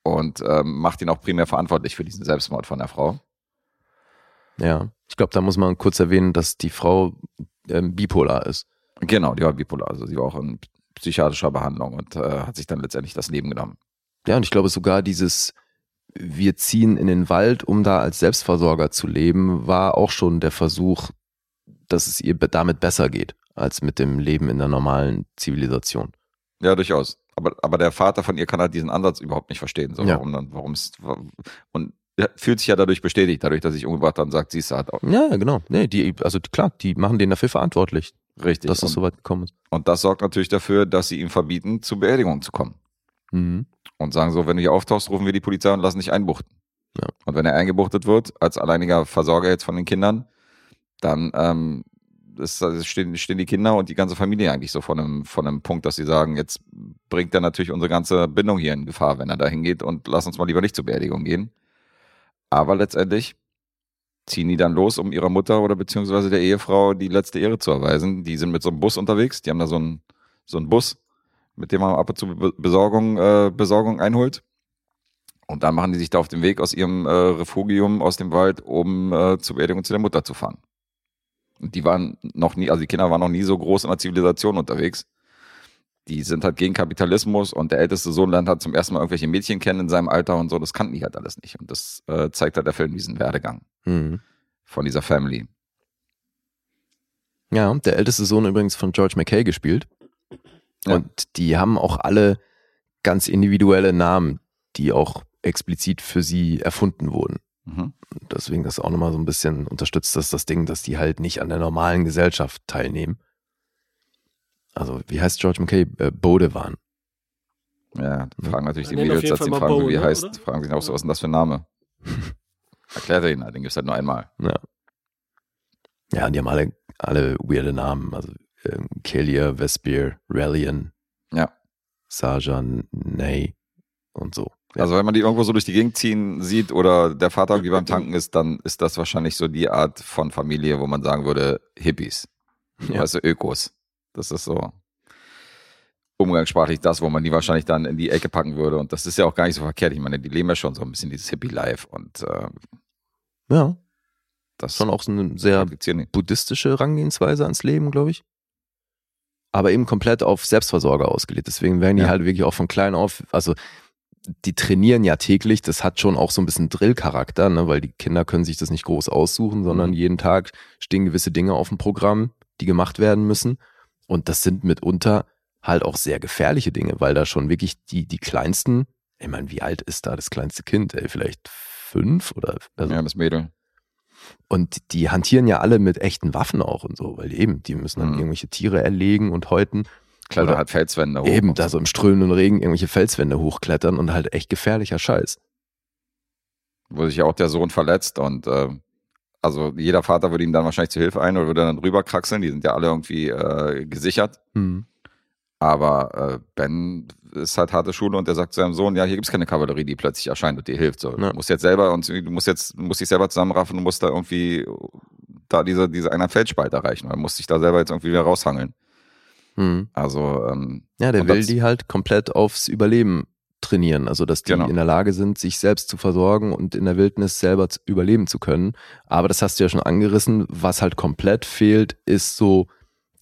und 0.03 0.41
ähm, 0.45 0.79
macht 0.79 1.01
ihn 1.01 1.09
auch 1.09 1.21
primär 1.21 1.47
verantwortlich 1.47 1.95
für 1.95 2.03
diesen 2.03 2.25
Selbstmord 2.25 2.65
von 2.67 2.79
der 2.79 2.89
Frau. 2.89 3.19
Ja. 4.57 4.89
Ich 5.07 5.15
glaube, 5.15 5.31
da 5.33 5.41
muss 5.41 5.57
man 5.57 5.77
kurz 5.77 5.99
erwähnen, 5.99 6.33
dass 6.33 6.57
die 6.57 6.69
Frau 6.69 7.13
ähm, 7.69 7.95
bipolar 7.95 8.45
ist. 8.45 8.67
Genau, 8.99 9.33
die 9.33 9.43
war 9.43 9.53
bipolar, 9.53 9.89
also 9.89 10.05
sie 10.05 10.17
war 10.17 10.25
auch 10.25 10.35
in 10.35 10.59
psychiatrischer 10.95 11.51
Behandlung 11.51 11.93
und 11.93 12.15
äh, 12.17 12.41
hat 12.41 12.57
sich 12.57 12.67
dann 12.67 12.81
letztendlich 12.81 13.13
das 13.13 13.29
Leben 13.29 13.49
genommen. 13.49 13.77
Ja, 14.27 14.35
und 14.35 14.43
ich 14.43 14.49
glaube 14.51 14.67
sogar 14.67 15.01
dieses 15.01 15.53
wir 16.15 16.55
ziehen 16.55 16.97
in 16.97 17.07
den 17.07 17.29
Wald, 17.29 17.63
um 17.63 17.83
da 17.83 17.99
als 17.99 18.19
Selbstversorger 18.19 18.91
zu 18.91 19.07
leben, 19.07 19.67
war 19.67 19.97
auch 19.97 20.11
schon 20.11 20.39
der 20.39 20.51
Versuch, 20.51 21.09
dass 21.87 22.07
es 22.07 22.21
ihr 22.21 22.35
damit 22.35 22.79
besser 22.79 23.09
geht, 23.09 23.35
als 23.55 23.81
mit 23.81 23.99
dem 23.99 24.19
Leben 24.19 24.49
in 24.49 24.57
der 24.57 24.67
normalen 24.67 25.25
Zivilisation. 25.35 26.11
Ja, 26.61 26.75
durchaus. 26.75 27.17
Aber, 27.35 27.55
aber 27.61 27.77
der 27.77 27.91
Vater 27.91 28.21
von 28.23 28.37
ihr 28.37 28.45
kann 28.45 28.59
halt 28.59 28.73
diesen 28.73 28.89
Ansatz 28.89 29.21
überhaupt 29.21 29.49
nicht 29.49 29.59
verstehen. 29.59 29.95
So, 29.95 30.03
Ja. 30.03 30.15
warum 30.15 30.33
dann, 30.33 30.47
warum 30.51 30.73
es, 30.73 30.91
und 31.71 31.93
er 32.17 32.29
fühlt 32.35 32.59
sich 32.59 32.67
ja 32.67 32.75
dadurch 32.75 33.01
bestätigt, 33.01 33.43
dadurch, 33.43 33.61
dass 33.61 33.75
ich 33.75 33.85
umgebracht 33.85 34.17
habe 34.17 34.25
und 34.25 34.31
sagt, 34.31 34.51
siehst 34.51 34.71
du, 34.71 34.75
hat 34.75 34.91
auch 34.91 35.01
Ja, 35.03 35.29
genau. 35.37 35.61
Nee, 35.69 35.87
die, 35.87 36.13
also 36.21 36.39
klar, 36.51 36.73
die 36.81 36.95
machen 36.95 37.17
den 37.17 37.29
dafür 37.29 37.47
verantwortlich, 37.47 38.13
richtig. 38.43 38.67
dass 38.67 38.79
es 38.79 38.83
und, 38.83 38.89
so 38.89 39.01
weit 39.03 39.15
gekommen 39.15 39.43
ist. 39.43 39.53
und 39.69 39.87
das 39.87 40.01
sorgt 40.01 40.21
natürlich 40.21 40.49
dafür, 40.49 40.85
dass 40.85 41.07
sie 41.07 41.21
ihm 41.21 41.29
verbieten, 41.29 41.81
zur 41.81 42.01
Beerdigung 42.01 42.41
zu 42.41 42.51
kommen. 42.51 42.75
Mhm. 43.31 43.67
Und 43.99 44.13
sagen 44.13 44.31
so, 44.31 44.47
wenn 44.47 44.57
du 44.57 44.61
hier 44.61 44.71
auftauchst, 44.71 45.09
rufen 45.09 45.25
wir 45.25 45.33
die 45.33 45.41
Polizei 45.41 45.71
und 45.71 45.81
lassen 45.81 45.99
dich 45.99 46.11
einbuchten. 46.11 46.49
Ja. 46.97 47.07
Und 47.25 47.35
wenn 47.35 47.45
er 47.45 47.53
eingebuchtet 47.53 48.05
wird, 48.07 48.33
als 48.41 48.57
alleiniger 48.57 49.05
Versorger 49.05 49.49
jetzt 49.49 49.63
von 49.63 49.75
den 49.75 49.85
Kindern, 49.85 50.25
dann 51.01 51.31
ähm, 51.35 51.83
ist, 52.39 52.63
also 52.63 52.81
stehen, 52.83 53.15
stehen 53.17 53.37
die 53.37 53.45
Kinder 53.45 53.75
und 53.75 53.89
die 53.89 53.95
ganze 53.95 54.15
Familie 54.15 54.51
eigentlich 54.51 54.71
so 54.71 54.81
vor 54.81 54.97
einem, 54.97 55.25
vor 55.25 55.45
einem 55.45 55.61
Punkt, 55.61 55.85
dass 55.85 55.97
sie 55.97 56.05
sagen, 56.05 56.37
jetzt 56.37 56.61
bringt 57.09 57.33
er 57.35 57.41
natürlich 57.41 57.71
unsere 57.71 57.89
ganze 57.89 58.27
Bindung 58.27 58.57
hier 58.57 58.73
in 58.73 58.85
Gefahr, 58.85 59.19
wenn 59.19 59.29
er 59.29 59.37
da 59.37 59.47
hingeht 59.47 59.83
und 59.83 60.07
lass 60.07 60.25
uns 60.25 60.37
mal 60.37 60.45
lieber 60.45 60.61
nicht 60.61 60.75
zur 60.75 60.85
Beerdigung 60.85 61.25
gehen. 61.25 61.51
Aber 62.49 62.75
letztendlich 62.75 63.35
ziehen 64.25 64.47
die 64.47 64.57
dann 64.57 64.73
los, 64.73 64.97
um 64.97 65.11
ihrer 65.11 65.29
Mutter 65.29 65.61
oder 65.61 65.75
beziehungsweise 65.75 66.29
der 66.29 66.41
Ehefrau 66.41 66.93
die 66.93 67.07
letzte 67.07 67.39
Ehre 67.39 67.59
zu 67.59 67.71
erweisen. 67.71 68.23
Die 68.23 68.37
sind 68.37 68.51
mit 68.51 68.63
so 68.63 68.69
einem 68.69 68.79
Bus 68.79 68.97
unterwegs, 68.97 69.41
die 69.41 69.49
haben 69.49 69.59
da 69.59 69.67
so 69.67 69.75
einen, 69.75 70.01
so 70.45 70.57
einen 70.57 70.69
Bus, 70.69 70.97
mit 71.59 71.71
dem 71.71 71.81
man 71.81 71.95
ab 71.95 72.09
und 72.09 72.17
zu 72.17 72.27
Be- 72.35 72.53
Besorgung, 72.57 73.17
äh, 73.17 73.51
Besorgung 73.55 73.99
einholt. 74.01 74.43
Und 75.47 75.63
dann 75.63 75.75
machen 75.75 75.91
die 75.93 75.99
sich 75.99 76.09
da 76.09 76.19
auf 76.19 76.27
den 76.27 76.41
Weg 76.41 76.61
aus 76.61 76.73
ihrem 76.73 77.05
äh, 77.05 77.09
Refugium 77.09 78.01
aus 78.01 78.17
dem 78.17 78.31
Wald, 78.31 78.61
um 78.61 79.11
äh, 79.13 79.37
zur 79.39 79.55
Beerdigung 79.57 79.83
zu 79.83 79.93
der 79.93 79.99
Mutter 79.99 80.23
zu 80.23 80.33
fahren. 80.33 80.57
Und 81.59 81.75
die 81.75 81.83
waren 81.83 82.17
noch 82.21 82.55
nie, 82.55 82.69
also 82.69 82.79
die 82.81 82.87
Kinder 82.87 83.09
waren 83.11 83.19
noch 83.19 83.29
nie 83.29 83.41
so 83.43 83.57
groß 83.57 83.83
in 83.83 83.89
der 83.89 83.97
Zivilisation 83.97 84.57
unterwegs. 84.57 85.05
Die 86.07 86.23
sind 86.23 86.43
halt 86.43 86.55
gegen 86.55 86.73
Kapitalismus 86.73 87.51
und 87.51 87.71
der 87.71 87.79
älteste 87.79 88.11
Sohn 88.11 88.31
lernt 88.31 88.47
halt 88.47 88.61
zum 88.61 88.73
ersten 88.73 88.93
Mal 88.93 89.01
irgendwelche 89.01 89.27
Mädchen 89.27 89.59
kennen 89.59 89.81
in 89.81 89.89
seinem 89.89 90.07
Alter 90.07 90.37
und 90.37 90.49
so. 90.49 90.57
Das 90.59 90.71
kannten 90.73 90.93
die 90.93 91.03
halt 91.03 91.17
alles 91.17 91.37
nicht. 91.41 91.59
Und 91.59 91.69
das 91.69 92.01
äh, 92.07 92.29
zeigt 92.31 92.55
halt 92.55 92.65
der 92.65 92.73
Film 92.73 92.93
diesen 92.93 93.19
Werdegang 93.19 93.61
Mhm. 93.85 94.21
von 94.65 94.85
dieser 94.85 95.01
Family. 95.01 95.47
Ja, 97.51 97.73
der 97.73 97.97
älteste 97.97 98.25
Sohn 98.25 98.45
übrigens 98.45 98.75
von 98.75 98.91
George 98.91 99.15
McKay 99.17 99.43
gespielt. 99.43 99.87
Ja. 100.85 100.95
Und 100.95 101.37
die 101.37 101.57
haben 101.57 101.77
auch 101.77 101.97
alle 101.97 102.39
ganz 103.03 103.27
individuelle 103.27 103.93
Namen, 103.93 104.39
die 104.75 104.91
auch 104.91 105.23
explizit 105.41 106.01
für 106.01 106.23
sie 106.23 106.59
erfunden 106.59 107.11
wurden. 107.11 107.37
Mhm. 107.65 107.93
Deswegen 108.31 108.63
das 108.63 108.79
auch 108.79 108.89
nochmal 108.89 109.11
so 109.11 109.17
ein 109.17 109.25
bisschen 109.25 109.67
unterstützt 109.67 110.15
das 110.15 110.29
das 110.29 110.45
Ding, 110.45 110.65
dass 110.65 110.83
die 110.83 110.97
halt 110.97 111.19
nicht 111.19 111.41
an 111.41 111.49
der 111.49 111.59
normalen 111.59 112.05
Gesellschaft 112.05 112.61
teilnehmen. 112.67 113.19
Also, 114.73 115.01
wie 115.07 115.21
heißt 115.21 115.39
George 115.39 115.61
McKay? 115.61 115.85
Äh, 115.97 116.11
Bodewan. 116.11 116.75
Ja, 117.95 118.27
fragen 118.41 118.65
natürlich 118.65 118.89
die 118.89 118.95
Mädels, 118.95 119.29
als 119.31 119.39
Fall 119.39 119.45
sie 119.45 119.51
fragen, 119.51 119.73
Bo, 119.73 119.87
wie 119.89 119.95
er 119.95 120.01
ne, 120.01 120.07
heißt, 120.07 120.23
oder? 120.25 120.33
fragen 120.39 120.63
sich 120.63 120.71
auch 120.71 120.81
so, 120.81 120.93
was 120.93 120.99
ist 120.99 121.03
denn 121.03 121.09
das 121.09 121.19
für 121.19 121.27
ein 121.27 121.31
Name? 121.31 121.65
Erklärt 122.93 123.23
er 123.23 123.31
ihn 123.31 123.43
halt, 123.43 123.55
den 123.55 123.63
gibt's 123.63 123.75
halt 123.75 123.85
nur 123.85 123.95
einmal. 123.95 124.31
Ja, 126.11 126.25
und 126.27 126.33
die 126.33 126.39
haben 126.39 126.47
alle, 126.47 126.71
alle 126.97 127.35
weirde 127.39 127.73
Namen. 127.73 128.13
Also 128.13 128.31
ähm, 128.65 128.87
Kellier, 129.03 129.57
Vespier, 129.59 130.19
Relian, 130.29 130.91
Ja. 131.33 131.51
Sajan, 132.07 132.87
Ney 132.91 133.55
und 134.13 134.35
so. 134.35 134.51
Ja. 134.75 134.83
Also 134.83 134.95
wenn 134.95 135.05
man 135.05 135.13
die 135.13 135.21
irgendwo 135.21 135.43
so 135.43 135.51
durch 135.51 135.65
die 135.65 135.73
Gegend 135.73 135.97
ziehen 135.97 136.41
sieht 136.41 136.71
oder 136.71 137.15
der 137.15 137.31
Vater 137.31 137.55
irgendwie 137.55 137.71
beim 137.71 137.85
Tanken 137.85 138.13
ist, 138.13 138.35
dann 138.35 138.59
ist 138.63 138.81
das 138.81 138.97
wahrscheinlich 138.97 139.35
so 139.35 139.47
die 139.47 139.69
Art 139.69 139.99
von 139.99 140.31
Familie, 140.31 140.79
wo 140.79 140.87
man 140.87 141.03
sagen 141.03 141.25
würde, 141.25 141.61
Hippies. 141.77 142.27
Ja. 142.87 143.03
Du, 143.05 143.19
Ökos. 143.19 143.73
Das 144.13 144.31
ist 144.31 144.45
so 144.45 144.71
umgangssprachlich 146.17 146.79
das, 146.79 147.01
wo 147.01 147.09
man 147.09 147.23
die 147.23 147.31
wahrscheinlich 147.31 147.65
dann 147.65 147.85
in 147.85 147.97
die 147.97 148.09
Ecke 148.09 148.29
packen 148.29 148.55
würde. 148.57 148.77
Und 148.77 148.91
das 148.91 149.05
ist 149.05 149.17
ja 149.17 149.25
auch 149.25 149.35
gar 149.35 149.45
nicht 149.47 149.55
so 149.55 149.61
verkehrt. 149.61 149.93
Ich 149.93 149.99
meine, 149.99 150.19
die 150.19 150.29
leben 150.29 150.49
ja 150.49 150.55
schon 150.55 150.75
so 150.75 150.81
ein 150.81 150.91
bisschen 150.91 151.09
dieses 151.09 151.29
Hippie-Life 151.29 151.87
und 151.89 152.21
äh, 152.23 152.47
ja, 153.51 153.75
das 154.57 154.75
schon 154.75 154.89
auch 154.89 155.01
so 155.01 155.11
eine 155.11 155.37
sehr 155.39 155.65
buddhistische 155.65 156.69
Herangehensweise 156.69 157.43
ans 157.43 157.63
Leben, 157.63 157.91
glaube 157.91 158.11
ich. 158.11 158.23
Aber 159.51 159.71
eben 159.71 159.85
komplett 159.85 160.21
auf 160.23 160.45
Selbstversorger 160.45 161.09
ausgelegt. 161.09 161.47
Deswegen 161.47 161.81
werden 161.81 161.97
die 161.97 162.03
Ja. 162.03 162.09
halt 162.09 162.23
wirklich 162.25 162.43
auch 162.43 162.53
von 162.53 162.67
klein 162.67 162.93
auf, 162.95 163.23
also 163.31 163.55
die 164.45 164.53
trainieren 164.53 165.03
ja 165.03 165.15
täglich, 165.15 165.61
das 165.61 165.83
hat 165.83 165.99
schon 165.99 166.17
auch 166.17 166.29
so 166.29 166.41
ein 166.41 166.45
bisschen 166.45 166.69
Drill-Charakter, 166.69 167.49
ne? 167.49 167.67
weil 167.67 167.81
die 167.81 167.93
Kinder 167.93 168.25
können 168.25 168.43
sich 168.45 168.57
das 168.57 168.69
nicht 168.69 168.83
groß 168.85 169.09
aussuchen, 169.09 169.63
sondern 169.63 169.89
Mhm. 169.91 169.95
jeden 169.95 170.17
Tag 170.17 170.51
stehen 170.79 171.05
gewisse 171.05 171.31
Dinge 171.31 171.53
auf 171.53 171.69
dem 171.69 171.77
Programm, 171.77 172.31
die 172.61 172.65
gemacht 172.65 172.99
werden 172.99 173.25
müssen. 173.25 173.57
Und 174.07 174.29
das 174.29 174.43
sind 174.43 174.63
mitunter 174.63 175.25
halt 175.63 175.83
auch 175.83 175.95
sehr 175.97 176.19
gefährliche 176.19 176.71
Dinge, 176.71 176.95
weil 176.99 177.13
da 177.13 177.25
schon 177.25 177.49
wirklich 177.49 177.83
die, 177.85 178.05
die 178.07 178.17
kleinsten, 178.17 178.85
ich 179.19 179.27
meine, 179.29 179.49
wie 179.51 179.61
alt 179.61 179.81
ist 179.81 180.05
da 180.05 180.15
das 180.15 180.29
kleinste 180.29 180.63
Kind? 180.63 180.93
Ey, 180.93 181.09
vielleicht 181.09 181.47
fünf 181.49 182.31
oder 182.35 182.57
also 182.75 182.93
Ja, 182.93 183.01
das 183.01 183.15
Mädel. 183.15 183.49
Und 184.47 184.91
die 184.93 185.09
hantieren 185.09 185.47
ja 185.47 185.59
alle 185.59 185.79
mit 185.79 185.99
echten 185.99 186.33
Waffen 186.33 186.61
auch 186.61 186.83
und 186.83 186.97
so, 186.97 187.17
weil 187.17 187.33
eben, 187.33 187.61
die 187.63 187.75
müssen 187.75 187.99
dann 187.99 188.09
Mhm. 188.11 188.15
irgendwelche 188.19 188.47
Tiere 188.47 188.83
erlegen 188.83 189.31
und 189.31 189.49
häuten. 189.49 189.83
Klettert 190.29 190.49
Oder 190.49 190.57
halt 190.59 190.69
Felswände 190.69 191.21
hoch. 191.21 191.27
eben, 191.27 191.53
da 191.55 191.69
so 191.69 191.77
im 191.79 191.85
strömenden 191.87 192.31
Regen 192.31 192.57
irgendwelche 192.57 192.87
Felswände 192.87 193.39
hochklettern 193.39 193.97
und 193.97 194.13
halt 194.13 194.33
echt 194.33 194.49
gefährlicher 194.49 194.99
Scheiß. 194.99 195.39
wo 196.91 197.05
sich 197.05 197.17
ja 197.17 197.25
auch 197.25 197.33
der 197.33 197.49
Sohn 197.49 197.69
verletzt 197.69 198.17
und 198.19 198.47
äh, 198.47 198.67
also 199.41 199.73
jeder 199.77 200.01
Vater 200.03 200.31
würde 200.31 200.43
ihm 200.43 200.51
dann 200.51 200.65
wahrscheinlich 200.65 200.89
zu 200.89 200.99
Hilfe 200.99 201.21
ein 201.21 201.37
oder 201.37 201.45
würde 201.47 201.61
dann 201.61 201.77
rüberkraxeln. 201.77 202.41
Die 202.41 202.49
sind 202.49 202.63
ja 202.63 202.73
alle 202.73 202.87
irgendwie 202.87 203.29
äh, 203.29 203.85
gesichert. 203.85 204.39
Mhm. 204.53 204.85
Aber 205.59 206.35
äh, 206.35 206.39
Ben 206.55 207.07
ist 207.33 207.57
halt 207.57 207.73
harte 207.73 207.91
Schule 207.93 208.17
und 208.17 208.27
er 208.27 208.35
sagt 208.35 208.53
zu 208.53 208.61
seinem 208.61 208.73
Sohn, 208.73 208.95
ja, 208.95 209.03
hier 209.03 209.15
gibt's 209.15 209.29
keine 209.31 209.45
Kavallerie, 209.45 209.83
die 209.83 209.95
plötzlich 209.95 210.27
erscheint 210.27 210.57
und 210.57 210.67
dir 210.67 210.77
hilft. 210.77 210.99
So, 211.01 211.11
Ja. 211.17 211.29
Du 211.29 211.35
musst 211.35 211.49
jetzt 211.49 211.61
selber 211.61 211.93
und 211.93 212.07
du 212.07 212.31
musst 212.31 212.47
jetzt, 212.47 212.77
du 212.77 212.81
musst 212.81 213.01
dich 213.01 213.09
selber 213.09 213.29
zusammenraffen 213.29 213.77
und 213.77 213.83
musst 213.83 214.01
da 214.01 214.07
irgendwie 214.07 214.65
da 215.49 215.63
diese, 215.63 215.89
diese 215.89 216.11
einer 216.11 216.29
Feldspalt 216.29 216.73
erreichen. 216.73 217.07
Oder 217.07 217.17
musst 217.17 217.39
dich 217.39 217.47
da 217.47 217.59
selber 217.59 217.79
jetzt 217.79 217.89
irgendwie 217.91 218.09
wieder 218.09 218.21
raushangeln. 218.21 218.73
Mhm. 219.57 219.89
Also, 219.93 220.47
ähm, 220.49 220.83
Ja, 220.99 221.11
der 221.11 221.27
will 221.27 221.45
die 221.45 221.61
halt 221.61 221.87
komplett 221.87 222.33
aufs 222.35 222.67
Überleben 222.67 223.25
trainieren. 223.61 224.07
Also, 224.07 224.25
dass 224.25 224.43
die 224.43 224.53
Genau. 224.53 224.67
in 224.69 224.75
der 224.75 224.85
Lage 224.85 225.11
sind, 225.11 225.37
sich 225.37 225.57
selbst 225.59 225.89
zu 225.89 225.97
versorgen 225.97 226.53
und 226.53 226.75
in 226.75 226.85
der 226.85 226.95
Wildnis 226.95 227.39
selber 227.39 227.67
zu 227.67 227.79
überleben 227.85 228.27
zu 228.27 228.39
können. 228.39 228.73
Aber 229.07 229.27
das 229.27 229.41
hast 229.41 229.59
du 229.59 229.65
ja 229.65 229.69
schon 229.69 229.81
angerissen. 229.83 230.45
Was 230.47 230.81
halt 230.81 230.95
komplett 230.95 231.43
fehlt, 231.43 231.97
ist 232.05 232.37
so 232.37 232.67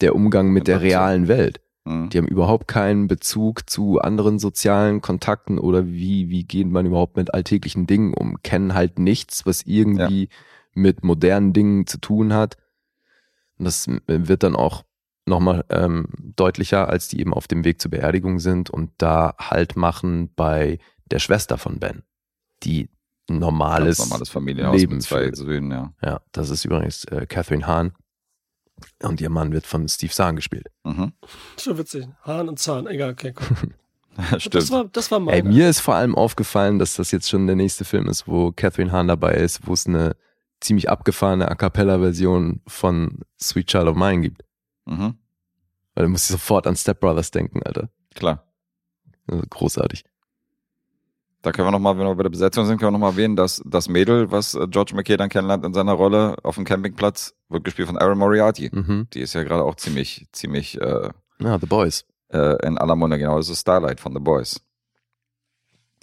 der 0.02 0.14
Umgang 0.16 0.50
mit 0.52 0.68
der 0.68 0.82
realen 0.82 1.28
Welt. 1.28 1.60
Mh. 1.88 2.08
Die 2.10 2.18
haben 2.18 2.28
überhaupt 2.28 2.68
keinen 2.68 3.08
Bezug 3.08 3.70
zu 3.70 4.00
anderen 4.00 4.40
sozialen 4.40 5.02
Kontakten 5.02 5.60
oder 5.60 5.88
wie, 5.88 6.30
wie 6.30 6.44
geht 6.44 6.68
man 6.68 6.86
überhaupt 6.86 7.18
mit 7.18 7.34
alltäglichen 7.34 7.88
Dingen 7.88 8.14
um? 8.14 8.42
Kennen 8.44 8.74
halt 8.74 9.00
nichts, 9.00 9.46
was 9.46 9.64
irgendwie 9.64 10.30
mit 10.74 11.04
modernen 11.04 11.54
Dingen 11.54 11.88
zu 11.88 12.00
tun 12.00 12.34
hat. 12.34 12.58
Und 13.58 13.66
das 13.66 13.88
wird 14.08 14.44
dann 14.44 14.56
auch 14.56 14.84
nochmal 15.26 15.66
ähm, 15.70 16.08
deutlicher, 16.36 16.90
als 16.90 17.08
die 17.08 17.20
eben 17.20 17.34
auf 17.34 17.48
dem 17.48 17.66
Weg 17.66 17.82
zur 17.82 17.92
Beerdigung 17.92 18.40
sind 18.40 18.70
und 18.70 18.92
da 18.98 19.36
Halt 19.40 19.76
machen 19.76 20.30
bei 20.36 20.80
der 21.12 21.20
Schwester 21.20 21.58
von 21.58 21.80
Ben, 21.80 22.04
die 22.64 22.90
normales, 23.30 24.00
normales 24.00 24.30
Familienhaus 24.30 24.80
Leben 24.80 24.96
mit 24.96 25.04
zwei 25.04 25.24
führt. 25.24 25.36
Söhnen, 25.36 25.72
ja. 25.72 25.94
Ja, 26.02 26.22
das 26.32 26.50
ist 26.50 26.64
übrigens 26.66 27.04
äh, 27.06 27.26
Catherine 27.26 27.68
Hahn 27.68 27.94
und 29.04 29.22
ihr 29.22 29.30
Mann 29.30 29.52
wird 29.52 29.66
von 29.66 29.88
Steve 29.88 30.12
Zahn 30.12 30.36
gespielt. 30.36 30.68
Mhm. 30.84 31.14
Schon 31.60 31.78
witzig. 31.78 32.08
Hahn 32.24 32.50
und 32.50 32.60
Zahn, 32.60 32.88
egal, 32.88 33.12
okay. 33.12 33.34
Das 34.32 34.42
Stimmt. 34.42 34.72
war, 34.72 34.86
das 34.86 35.12
war 35.12 35.28
Ey, 35.28 35.44
mir 35.44 35.70
ist 35.70 35.80
vor 35.80 35.94
allem 35.94 36.16
aufgefallen, 36.16 36.80
dass 36.80 36.96
das 36.96 37.12
jetzt 37.12 37.30
schon 37.30 37.46
der 37.46 37.56
nächste 37.56 37.86
Film 37.86 38.10
ist, 38.10 38.28
wo 38.28 38.52
Catherine 38.52 38.92
Hahn 38.92 39.08
dabei 39.08 39.36
ist, 39.36 39.68
wo 39.68 39.74
es 39.74 39.86
eine 39.86 40.16
ziemlich 40.60 40.90
abgefahrene 40.90 41.48
A 41.50 41.54
Cappella-Version 41.54 42.62
von 42.66 43.20
Sweet 43.40 43.68
Child 43.68 43.90
of 43.90 43.96
Mine 43.96 44.22
gibt. 44.22 44.44
Mhm. 44.86 45.20
Weil 45.94 46.06
du 46.06 46.10
musst 46.10 46.28
sofort 46.28 46.66
an 46.66 46.76
Step 46.76 47.00
Brothers 47.00 47.30
denken, 47.30 47.62
Alter. 47.64 47.90
Klar. 48.16 48.44
Also 49.28 49.44
großartig. 49.48 50.04
Da 51.48 51.54
können 51.54 51.66
wir 51.66 51.72
nochmal, 51.72 51.98
wenn 51.98 52.06
wir 52.06 52.14
bei 52.14 52.24
der 52.24 52.30
Besetzung 52.30 52.66
sind, 52.66 52.78
können 52.78 52.90
wir 52.90 53.00
nochmal 53.00 53.12
erwähnen, 53.12 53.38
dass 53.38 53.62
das 53.66 53.88
Mädel, 53.88 54.30
was 54.34 54.54
äh, 54.54 54.68
George 54.68 54.94
McKay 54.94 55.16
dann 55.16 55.30
kennenlernt 55.30 55.64
in 55.66 55.74
seiner 55.74 55.94
Rolle 55.94 56.36
auf 56.44 56.56
dem 56.56 56.66
Campingpatz, 56.66 57.36
wird 57.48 57.64
gespielt 57.64 57.88
von 57.88 57.98
Aaron 57.98 58.18
Moriarty. 58.18 58.70
Mhm. 58.70 59.08
Die 59.14 59.22
ist 59.22 59.34
ja 59.34 59.44
gerade 59.44 59.64
auch 59.64 59.76
ziemlich, 59.76 60.28
ziemlich 60.34 60.78
äh, 60.82 61.10
Ja, 61.40 61.58
The 61.58 61.66
Boys. 61.66 62.04
äh, 62.34 62.68
in 62.68 62.78
aller 62.78 62.98
Munde, 62.98 63.18
genau. 63.18 63.38
Das 63.38 63.48
ist 63.48 63.62
Starlight 63.62 64.02
von 64.02 64.12
The 64.12 64.20
Boys. 64.20 64.60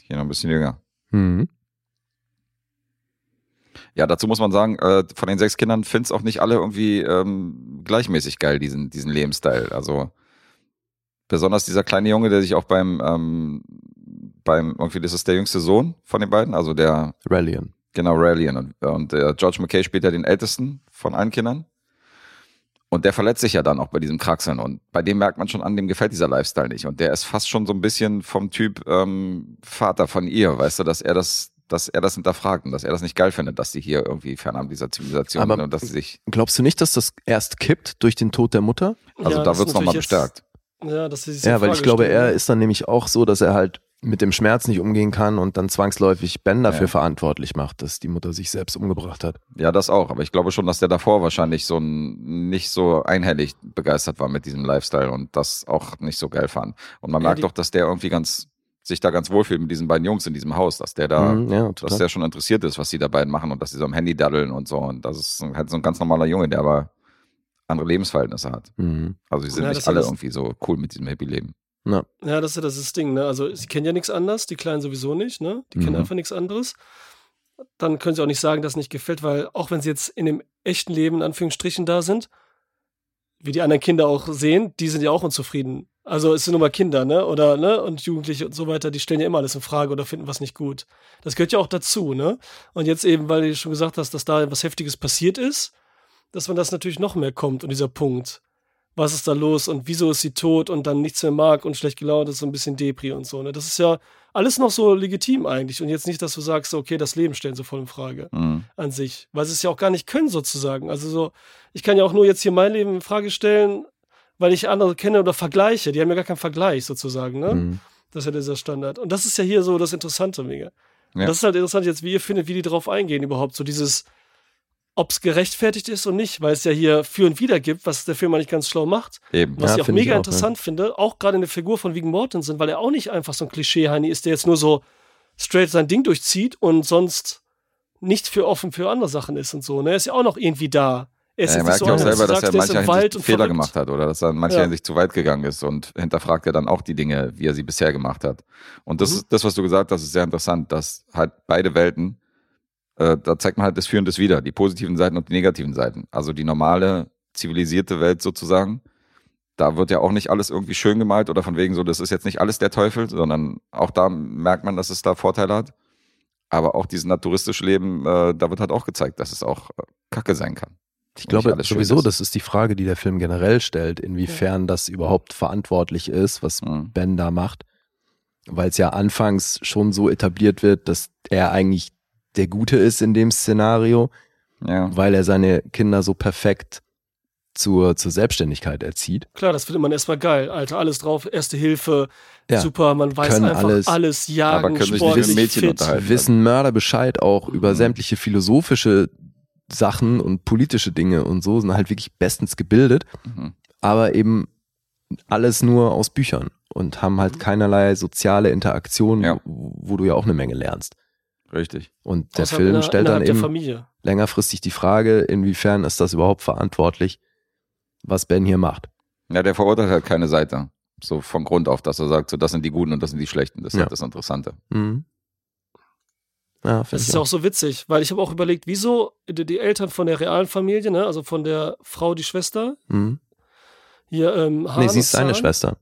Hier 0.01 0.17
noch 0.17 0.25
ein 0.25 0.29
bisschen 0.29 0.49
jünger. 0.51 0.81
Mhm. 1.11 1.47
Ja, 3.95 4.07
dazu 4.07 4.27
muss 4.27 4.41
man 4.41 4.51
sagen, 4.51 4.79
äh, 4.79 5.05
von 5.15 5.29
den 5.29 5.37
sechs 5.37 5.59
Kindern 5.59 5.85
finden's 5.85 6.11
auch 6.11 6.23
nicht 6.23 6.41
alle 6.41 6.55
irgendwie 6.55 7.03
ähm, 7.03 7.83
gleichmäßig 7.85 8.39
geil, 8.39 8.59
diesen, 8.59 8.89
diesen 8.89 9.11
Lebensstil. 9.11 9.69
Also 9.73 10.11
besonders 11.29 11.67
dieser 11.67 11.85
kleine 11.85 12.09
Junge, 12.09 12.31
der 12.31 12.41
sich 12.41 12.55
auch 12.55 12.65
beim, 12.65 13.03
ähm, 13.05 13.63
beim, 14.45 14.75
irgendwie, 14.79 15.01
das 15.01 15.13
ist 15.13 15.27
der 15.27 15.35
jüngste 15.35 15.61
Sohn 15.61 15.95
von 16.05 16.21
den 16.21 16.31
beiden, 16.31 16.55
also 16.55 16.75
der, 16.75 17.15
Rallian. 17.29 17.73
genau, 17.93 18.15
Rallian. 18.15 18.57
Und, 18.57 18.75
und 18.87 19.13
äh, 19.13 19.35
George 19.37 19.59
McKay 19.61 19.83
spielt 19.85 20.05
ja 20.05 20.11
den 20.11 20.25
ältesten 20.25 20.81
von 20.91 21.15
allen 21.15 21.31
Kindern. 21.31 21.65
Und 22.91 23.05
der 23.05 23.13
verletzt 23.13 23.41
sich 23.41 23.55
ja 23.55 23.63
dann 23.65 23.81
auch 23.81 23.89
bei 23.89 23.99
diesem 23.99 24.19
Kraxeln. 24.19 24.61
Und 24.61 24.81
bei 24.93 25.03
dem 25.03 25.19
merkt 25.19 25.37
man 25.37 25.49
schon 25.49 25.63
an, 25.63 25.75
dem 25.77 25.89
gefällt 25.89 26.13
dieser 26.13 26.29
Lifestyle 26.29 26.69
nicht. 26.69 26.87
Und 26.87 27.01
der 27.01 27.13
ist 27.13 27.25
fast 27.25 27.49
schon 27.49 27.67
so 27.67 27.73
ein 27.73 27.81
bisschen 27.81 28.23
vom 28.23 28.51
Typ 28.51 28.87
ähm, 28.87 29.57
Vater 29.65 30.07
von 30.07 30.29
ihr, 30.29 30.57
weißt 30.57 30.79
du, 30.79 30.85
dass 30.85 31.01
er 31.03 31.13
das, 31.15 31.51
dass 31.67 31.89
er 31.89 32.01
das 32.01 32.15
hinterfragt 32.15 32.67
und 32.67 32.71
dass 32.71 32.85
er 32.85 32.93
das 32.93 33.03
nicht 33.03 33.17
geil 33.17 33.33
findet, 33.33 33.59
dass 33.59 33.73
die 33.73 33.81
hier 33.81 34.07
irgendwie 34.07 34.37
fernab 34.37 34.69
dieser 34.69 34.93
Zivilisation 34.93 35.43
Aber- 35.43 35.55
sind 35.55 35.65
und 35.65 35.73
dass 35.75 35.81
sie 35.81 35.89
sich, 35.89 36.21
Glaubst 36.31 36.57
du 36.57 36.63
nicht, 36.63 36.81
dass 36.81 36.93
das 36.93 37.13
erst 37.27 37.59
kippt 37.59 38.01
durch 38.03 38.15
den 38.15 38.31
Tod 38.31 38.55
der 38.55 38.61
Mutter? 38.61 38.95
also 39.17 39.31
Ja, 39.31 39.37
da 39.39 39.45
das 39.45 39.59
wird's 39.59 39.71
ist 39.73 39.75
nochmal 39.75 39.95
bestärkt. 39.95 40.45
Ja, 40.85 41.09
sie 41.17 41.33
sich 41.33 41.43
Ja, 41.43 41.61
weil 41.61 41.73
ich 41.73 41.83
glaube, 41.83 42.05
stellen, 42.05 42.17
er 42.21 42.33
ist 42.33 42.49
dann 42.49 42.59
nämlich 42.61 42.87
auch 42.87 43.09
so, 43.09 43.25
dass 43.25 43.41
er 43.41 43.55
halt 43.55 43.81
mit 44.05 44.21
dem 44.21 44.31
Schmerz 44.33 44.69
nicht 44.69 44.81
umgehen 44.81 45.11
kann 45.11 45.39
und 45.39 45.57
dann 45.57 45.69
zwangsläufig 45.69 46.43
Ben 46.45 46.63
dafür 46.63 46.83
Ja. 46.83 46.87
verantwortlich 46.89 47.57
macht, 47.57 47.83
dass 47.83 47.99
die 47.99 48.09
Mutter 48.09 48.33
sich 48.33 48.51
selbst 48.51 48.77
umgebracht 48.77 49.25
hat. 49.25 49.37
Ja, 49.57 49.73
das 49.73 49.91
auch. 49.91 50.11
Aber 50.11 50.23
ich 50.23 50.31
glaube 50.31 50.53
schon, 50.53 50.67
dass 50.67 50.79
der 50.79 50.89
davor 50.89 51.23
wahrscheinlich 51.23 51.67
so 51.67 51.79
ein, 51.79 52.49
nicht 52.51 52.71
so 52.71 53.03
einhellig 53.03 53.55
begeistert 53.63 54.21
war 54.21 54.29
mit 54.29 54.47
diesem 54.47 54.65
Lifestyle 54.65 55.11
und 55.11 55.35
das 55.35 55.67
auch 55.67 55.99
nicht 56.01 56.19
so 56.19 56.29
geil 56.29 56.49
fand. 56.49 56.75
Und 57.01 57.11
man 57.11 57.23
Ja, 57.23 57.29
merkt 57.29 57.39
die- 57.39 57.43
doch, 57.43 57.53
dass 57.53 57.71
der 57.71 57.87
irgendwie 57.87 58.09
ganz, 58.11 58.49
sich 58.83 59.01
da 59.01 59.11
ganz 59.11 59.31
wohlfühlt 59.31 59.61
mit 59.63 59.71
diesen 59.71 59.89
beiden 59.89 60.05
Jungs 60.05 60.27
in 60.27 60.35
diesem 60.35 60.57
Haus, 60.57 60.77
dass 60.79 60.93
der 60.95 61.09
da, 61.09 61.33
Mhm, 61.33 61.49
ja, 61.53 61.73
dass 61.73 61.97
der 61.97 62.09
schon 62.11 62.23
interessiert 62.23 62.63
ist, 62.65 62.79
was 62.79 62.91
die 62.91 62.99
da 62.99 63.09
beiden 63.09 63.31
machen 63.33 63.51
und 63.51 63.63
dass 63.63 63.71
sie 63.71 63.79
so 63.79 63.85
am 63.87 63.95
Handy 63.95 64.15
daddeln 64.15 64.51
und 64.51 64.69
so. 64.69 64.79
Und 64.79 65.05
das 65.07 65.19
ist 65.19 65.43
halt 65.55 65.71
so 65.71 65.77
ein 65.77 65.83
ganz 65.83 65.99
normaler 65.99 66.27
Junge, 66.27 66.49
der 66.49 66.59
aber 66.59 66.91
andere 67.67 67.89
Lebensverhältnisse 67.89 68.53
hat. 68.53 68.71
Mhm. 68.77 69.17
Also 69.31 69.47
sie 69.47 69.53
sind 69.53 69.63
Ja, 69.65 69.71
nicht 69.71 69.89
alle 69.89 70.01
irgendwie 70.03 70.31
so 70.31 70.53
cool 70.69 70.77
mit 70.77 70.93
diesem 70.93 71.07
Hippie-Leben. 71.07 71.55
Ja. 71.87 72.05
Ja, 72.25 72.41
das 72.41 72.53
ist 72.53 72.57
ja 72.57 72.63
das, 72.63 72.77
ist 72.77 72.85
das 72.87 72.93
Ding, 72.95 73.13
ne? 73.15 73.27
Also, 73.27 73.55
sie 73.55 73.67
kennen 73.67 73.85
ja 73.87 73.93
nichts 73.93 74.11
anderes, 74.11 74.47
die 74.47 74.57
Kleinen 74.57 74.81
sowieso 74.81 75.15
nicht, 75.15 75.41
ne? 75.41 75.65
Die 75.73 75.79
kennen 75.79 75.91
Mhm. 75.93 75.97
einfach 75.97 76.15
nichts 76.15 76.33
anderes. 76.33 76.75
Dann 77.79 77.99
können 77.99 78.17
sie 78.17 78.23
auch 78.23 78.27
nicht 78.27 78.41
sagen, 78.41 78.63
dass 78.63 78.73
es 78.73 78.77
nicht 78.77 78.91
gefällt, 78.91 79.23
weil 79.23 79.49
auch 79.53 79.71
wenn 79.71 79.81
sie 79.81 79.91
jetzt 79.91 80.09
in 80.09 80.27
dem 80.27 80.43
echten 80.65 80.93
Leben 80.93 81.17
in 81.17 81.23
Anführungsstrichen 81.23 81.87
da 81.87 82.03
sind, 82.03 82.29
wie 83.39 83.53
die 83.53 83.61
anderen 83.61 83.81
Kinder 83.81 84.09
auch 84.09 84.27
sehen, 84.29 84.73
die 84.81 84.89
sind 84.89 85.03
ja 85.03 85.11
auch 85.11 85.23
unzufrieden. 85.23 85.89
Also 86.03 86.35
es 86.35 86.45
sind 86.45 86.53
nun 86.53 86.61
mal 86.61 86.71
Kinder, 86.71 87.05
ne? 87.05 87.25
Oder, 87.27 87.57
ne? 87.57 87.83
Und 87.83 88.01
Jugendliche 88.03 88.47
und 88.47 88.55
so 88.55 88.67
weiter, 88.67 88.91
die 88.91 89.01
stellen 89.01 89.21
ja 89.21 89.27
immer 89.27 89.39
alles 89.39 89.55
in 89.55 89.61
Frage 89.61 89.93
oder 89.93 90.05
finden 90.05 90.27
was 90.27 90.41
nicht 90.41 90.55
gut. 90.55 90.87
Das 91.23 91.37
gehört 91.37 91.53
ja 91.53 91.59
auch 91.59 91.67
dazu, 91.67 92.15
ne? 92.15 92.39
Und 92.73 92.87
jetzt 92.87 93.05
eben, 93.05 93.29
weil 93.29 93.43
du 93.43 93.55
schon 93.55 93.71
gesagt 93.71 93.99
hast, 93.99 94.13
dass 94.15 94.25
da 94.25 94.51
was 94.51 94.63
Heftiges 94.65 94.97
passiert 94.97 95.39
ist, 95.39 95.73
dass 96.33 96.49
man 96.49 96.57
das 96.57 96.73
natürlich 96.73 96.99
noch 96.99 97.15
mehr 97.15 97.33
kommt 97.33 97.63
und 97.63 97.71
dieser 97.71 97.89
Punkt. 97.89 98.43
Was 98.97 99.13
ist 99.13 99.27
da 99.27 99.33
los 99.33 99.67
und 99.69 99.89
wieso 99.89 100.11
ist 100.13 100.21
sie 100.21 100.31
tot 100.33 100.71
und 100.71 100.87
dann 100.87 101.01
nichts 101.01 101.23
mehr 101.23 101.33
mag 101.33 101.65
und 101.65 101.77
schlecht 101.77 101.99
gelaunt 101.99 102.29
ist, 102.29 102.39
so 102.39 102.47
ein 102.47 102.53
bisschen 102.53 102.77
Depri 102.77 103.11
und 103.13 103.27
so, 103.27 103.43
ne? 103.43 103.51
Das 103.53 103.67
ist 103.67 103.79
ja 103.79 103.99
alles 104.33 104.59
noch 104.59 104.71
so 104.71 104.95
legitim 104.95 105.47
eigentlich 105.47 105.83
und 105.83 105.89
jetzt 105.89 106.07
nicht, 106.07 106.23
dass 106.23 106.35
du 106.35 106.41
sagst, 106.41 106.75
okay, 106.75 106.97
das 106.97 107.17
Leben 107.17 107.35
stellen 107.35 107.55
sie 107.57 107.65
voll 107.65 107.81
in 107.81 107.87
Frage 107.87 108.29
Mhm. 108.33 108.65
an 108.77 108.91
sich, 108.93 109.29
weil 109.33 109.45
sie 109.47 109.53
es 109.53 109.63
ja 109.63 109.71
auch 109.71 109.77
gar 109.77 109.91
nicht 109.91 110.07
können 110.07 110.29
sozusagen. 110.29 110.91
Also 110.91 111.09
so, 111.09 111.33
ich 111.73 111.83
kann 111.83 111.97
ja 111.97 112.05
auch 112.05 112.13
nur 112.13 112.25
jetzt 112.25 112.43
hier 112.43 112.53
mein 112.53 112.73
Leben 112.73 112.95
in 112.95 113.01
Frage 113.01 113.31
stellen, 113.31 113.85
weil 114.39 114.53
ich 114.53 114.69
andere 114.69 114.95
kenne 114.95 115.21
oder 115.21 115.33
vergleiche. 115.33 115.91
Die 115.93 116.01
haben 116.01 116.09
ja 116.09 116.15
gar 116.17 116.25
keinen 116.25 116.37
Vergleich 116.37 116.85
sozusagen, 116.85 117.41
ne? 117.41 117.55
Mhm. 117.55 117.81
Das 118.13 118.23
ist 118.23 118.27
ja 118.27 118.33
dieser 118.33 118.57
Standard. 118.57 118.99
Und 119.01 119.11
das 119.11 119.27
ist 119.27 119.37
ja 119.39 119.45
hier 119.45 119.63
so 119.65 119.77
das 119.79 119.93
Interessante, 119.93 120.45
mega. 120.45 120.71
Und 121.15 121.21
Ja. 121.23 121.27
Das 121.27 121.39
ist 121.39 121.43
halt 121.43 121.55
interessant 121.57 121.85
jetzt, 121.87 122.03
wie 122.05 122.13
ihr 122.13 122.21
findet, 122.21 122.47
wie 122.47 122.55
die 122.55 122.63
drauf 122.63 122.89
eingehen 122.89 123.23
überhaupt. 123.25 123.57
So 123.57 123.65
dieses, 123.65 124.05
ob 124.97 125.11
es 125.11 125.21
gerechtfertigt 125.21 125.89
ist 125.89 126.07
und 126.07 126.17
nicht, 126.17 126.41
weil 126.41 126.53
es 126.53 126.65
ja 126.65 126.71
hier 126.73 127.03
für 127.05 127.27
und 127.27 127.41
wider 127.41 127.59
gibt, 127.61 127.85
was 127.87 128.05
der 128.05 128.15
Film 128.15 128.33
nicht 128.33 128.49
ganz 128.51 128.69
schlau 128.69 128.87
macht. 128.87 129.21
Eben. 129.33 129.57
Was 129.61 129.71
Ja, 129.71 129.77
ich 129.77 129.83
auch 129.83 129.87
finde 129.87 130.01
ich 130.01 130.07
mega 130.07 130.15
auch, 130.15 130.19
interessant 130.21 130.59
finde, 130.59 130.99
auch 130.99 131.19
gerade 131.19 131.35
in 131.37 131.41
der 131.41 131.51
Figur 131.51 131.79
von 131.79 131.95
Vigen 131.95 132.11
Mortensen, 132.11 132.59
weil 132.59 132.69
er 132.69 132.79
auch 132.79 132.91
nicht 132.91 133.11
einfach 133.11 133.35
so 133.35 133.45
ein 133.45 133.51
Klischee-Heini 133.51 134.09
ist, 134.09 134.25
der 134.25 134.31
jetzt 134.33 134.47
nur 134.47 134.57
so 134.57 134.83
straight 135.37 135.71
sein 135.71 135.89
Ding 135.89 136.05
durchzieht 136.05 136.57
und 136.61 136.85
sonst 136.87 137.43
nicht 138.01 138.29
für 138.29 138.47
offen 138.47 138.71
für 138.71 138.89
andere 138.91 139.09
Sachen 139.09 139.37
ist 139.37 139.53
und 139.55 139.65
so. 139.65 139.83
Ne? 139.83 139.91
Er 139.91 139.97
ist 139.97 140.07
ja 140.07 140.13
auch 140.13 140.23
noch 140.23 140.37
irgendwie 140.37 140.69
da. 140.69 141.09
Er 141.37 141.47
ist 141.47 141.53
Ja, 141.53 141.57
er 141.59 141.65
merkt 141.65 141.79
so 141.81 141.87
ja 141.87 141.93
auch 141.95 141.97
einer, 142.01 142.05
selber, 142.15 142.27
dass 142.29 142.43
er 142.45 142.53
sagst, 142.53 142.69
ist 142.69 142.75
mancher 142.75 142.93
Hinsicht 142.93 143.25
Fehler 143.25 143.37
verrückt. 143.39 143.49
gemacht 143.51 143.75
hat 143.77 143.91
oder 143.91 144.07
dass 144.07 144.23
er 144.23 144.31
in 144.31 144.37
mancher 144.37 144.57
Ja. 144.59 144.63
Hinsicht 144.63 144.87
zu 144.87 144.95
weit 144.95 145.13
gegangen 145.13 145.43
ist 145.43 145.65
und 145.65 145.91
hinterfragt 145.97 146.47
er 146.47 146.53
dann 146.53 146.69
auch 146.69 146.83
die 146.83 146.95
Dinge, 146.95 147.33
wie 147.35 147.47
er 147.47 147.55
sie 147.55 147.65
bisher 147.65 147.93
gemacht 147.93 148.23
hat. 148.23 148.45
Und 148.85 149.01
das 149.01 149.11
Mhm. 149.11 149.17
ist 149.17 149.27
das, 149.31 149.43
was 149.43 149.55
du 149.55 149.63
gesagt 149.63 149.91
hast, 149.91 150.03
ist 150.05 150.13
sehr 150.13 150.23
interessant, 150.23 150.71
dass 150.71 151.05
halt 151.13 151.33
beide 151.49 151.75
Welten, 151.75 152.21
äh, 152.97 153.17
da 153.17 153.39
zeigt 153.39 153.59
man 153.59 153.65
halt 153.67 153.77
das 153.77 153.87
Für 153.87 153.99
und 153.99 154.07
das 154.07 154.19
Wider, 154.19 154.41
die 154.41 154.53
positiven 154.53 154.97
Seiten 154.97 155.17
und 155.17 155.29
die 155.29 155.33
negativen 155.33 155.75
Seiten. 155.75 156.05
Also 156.11 156.33
die 156.33 156.45
normale, 156.45 157.11
zivilisierte 157.33 158.01
Welt 158.01 158.23
sozusagen, 158.23 158.81
da 159.57 159.77
wird 159.77 159.91
ja 159.91 160.01
auch 160.01 160.13
nicht 160.13 160.31
alles 160.31 160.51
irgendwie 160.51 160.75
schön 160.75 160.99
gemalt 160.99 161.31
oder 161.31 161.43
von 161.43 161.57
wegen 161.57 161.75
so, 161.75 161.83
das 161.83 162.01
ist 162.01 162.11
jetzt 162.11 162.25
nicht 162.25 162.41
alles 162.41 162.59
der 162.59 162.71
Teufel, 162.71 163.09
sondern 163.09 163.59
auch 163.71 163.91
da 163.91 164.09
merkt 164.09 164.65
man, 164.65 164.77
dass 164.77 164.91
es 164.91 165.03
da 165.03 165.15
Vorteile 165.15 165.55
hat. 165.55 165.75
Aber 166.51 166.75
auch 166.75 166.87
dieses 166.87 167.05
naturistische 167.05 167.65
Leben, 167.65 168.07
äh, 168.07 168.35
da 168.35 168.51
wird 168.51 168.61
halt 168.61 168.71
auch 168.71 168.85
gezeigt, 168.85 169.19
dass 169.19 169.33
es 169.33 169.43
auch 169.43 169.71
äh, 169.71 169.83
Kacke 170.11 170.35
sein 170.35 170.55
kann. 170.55 170.77
Ich 171.17 171.27
glaube 171.27 171.57
sowieso, 171.63 171.97
ist. 171.97 172.07
das 172.07 172.21
ist 172.21 172.35
die 172.35 172.41
Frage, 172.41 172.75
die 172.75 172.85
der 172.85 172.97
Film 172.97 173.19
generell 173.19 173.61
stellt, 173.61 174.01
inwiefern 174.01 174.67
das 174.67 174.89
überhaupt 174.89 175.33
verantwortlich 175.33 176.09
ist, 176.09 176.43
was 176.43 176.61
Mhm. 176.63 176.91
Ben 176.93 177.17
da 177.17 177.31
macht. 177.31 177.65
Weil 178.47 178.69
es 178.69 178.77
ja 178.77 178.91
anfangs 178.91 179.59
schon 179.63 179.93
so 179.93 180.11
etabliert 180.11 180.63
wird, 180.63 180.89
dass 180.89 181.11
er 181.31 181.53
eigentlich 181.53 181.93
der 182.37 182.47
Gute 182.49 182.77
ist 182.77 183.03
in 183.03 183.15
dem 183.15 183.31
Szenario, 183.31 184.11
Ja. 184.67 184.95
weil 184.97 185.15
er 185.15 185.25
seine 185.25 185.63
Kinder 185.73 186.03
so 186.03 186.15
perfekt 186.15 186.83
zur, 187.55 187.95
zur 187.95 188.11
Selbstständigkeit 188.11 188.83
erzieht. 188.83 189.29
Klar, 189.35 189.53
das 189.53 189.65
findet 189.65 189.81
man 189.81 189.93
erstmal 189.93 190.19
geil. 190.19 190.51
Alter, 190.51 190.77
alles 190.79 190.99
drauf, 190.99 191.29
Erste 191.31 191.57
Hilfe, 191.57 192.09
Ja. 192.51 192.61
super, 192.61 192.95
man 192.97 193.17
weiß 193.17 193.35
Können 193.35 193.45
einfach 193.45 193.65
alles, 193.69 193.87
alles. 193.87 194.27
jagen, 194.29 194.59
Aber 194.59 194.69
können 194.69 194.81
sich 194.81 194.91
nicht 194.91 195.01
sportlich, 195.01 195.27
mit 195.29 195.37
Mädchen 195.37 195.61
fit. 195.61 195.71
unterhalten. 195.71 196.09
Wissen 196.09 196.43
Mörder 196.43 196.73
Bescheid 196.73 197.23
auch 197.23 197.49
über 197.49 197.71
Mhm. 197.71 197.77
sämtliche 197.77 198.17
philosophische 198.17 199.09
Sachen 199.73 200.21
und 200.21 200.45
politische 200.45 200.91
Dinge 200.93 201.25
und 201.25 201.43
so, 201.45 201.61
sind 201.61 201.73
halt 201.73 201.91
wirklich 201.91 202.13
bestens 202.19 202.57
gebildet, 202.57 203.05
Mhm. 203.25 203.55
aber 203.81 204.15
eben 204.17 204.49
alles 205.29 205.63
nur 205.63 205.93
aus 205.93 206.11
Büchern 206.11 206.49
und 206.75 207.03
haben 207.03 207.15
Mhm. 207.15 207.21
halt 207.21 207.39
keinerlei 207.39 207.95
soziale 207.95 208.51
Interaktion, 208.51 209.23
Ja. 209.23 209.39
wo, 209.45 209.73
wo 209.77 209.97
du 209.97 210.05
ja 210.07 210.15
auch 210.15 210.25
eine 210.25 210.35
Menge 210.35 210.55
lernst. 210.55 210.97
Richtig. 211.55 211.93
Und 212.03 212.37
der 212.37 212.43
Außer 212.43 212.57
Film 212.57 212.69
inner- 212.71 212.83
stellt 212.83 213.07
dann 213.09 213.21
der 213.21 213.31
eben 213.31 213.39
Familie. 213.39 213.87
längerfristig 214.03 214.61
die 214.61 214.71
Frage, 214.73 215.21
inwiefern 215.21 215.85
ist 215.85 216.01
das 216.01 216.13
überhaupt 216.13 216.43
verantwortlich, 216.43 217.21
was 218.03 218.27
Ben 218.27 218.45
hier 218.45 218.59
macht. 218.59 218.89
Ja, 219.31 219.43
der 219.43 219.55
verurteilt 219.55 219.91
halt 219.91 220.05
keine 220.05 220.27
Seite. 220.29 220.71
So 221.03 221.21
von 221.21 221.45
Grund 221.45 221.69
auf, 221.69 221.81
dass 221.83 221.99
er 221.99 222.09
sagt, 222.09 222.31
so 222.31 222.37
das 222.37 222.51
sind 222.53 222.65
die 222.65 222.71
Guten 222.71 222.93
und 222.93 223.03
das 223.03 223.11
sind 223.11 223.19
die 223.21 223.27
Schlechten. 223.27 223.63
Das 223.63 223.73
ist 223.73 223.79
Ja. 223.79 223.85
halt 223.85 223.93
das 223.93 224.01
Interessante. 224.01 224.55
Mhm. 224.71 225.05
Ja, 226.65 226.79
Das 226.91 226.93
ist 226.95 227.09
ja 227.13 227.19
auch. 227.21 227.23
auch 227.23 227.27
so 227.27 227.43
witzig, 227.43 227.85
weil 227.89 228.03
ich 228.03 228.11
habe 228.11 228.23
auch 228.23 228.33
überlegt, 228.33 228.67
wieso 228.67 229.13
die, 229.29 229.59
Eltern 229.59 229.91
von 229.91 230.07
der 230.07 230.19
realen 230.19 230.47
Familie, 230.47 230.91
ne, 230.91 231.05
also 231.05 231.23
von 231.23 231.45
der 231.45 231.77
Frau, 231.83 232.15
die 232.15 232.25
Schwester, 232.25 232.77
Mhm. 232.89 233.21
hier, 234.09 234.35
ähm, 234.35 234.73
Hahn 234.73 234.81
Nee, 234.81 234.89
sie 234.89 235.01
ist 235.01 235.11
seine. 235.13 235.35
Schwester. 235.35 235.77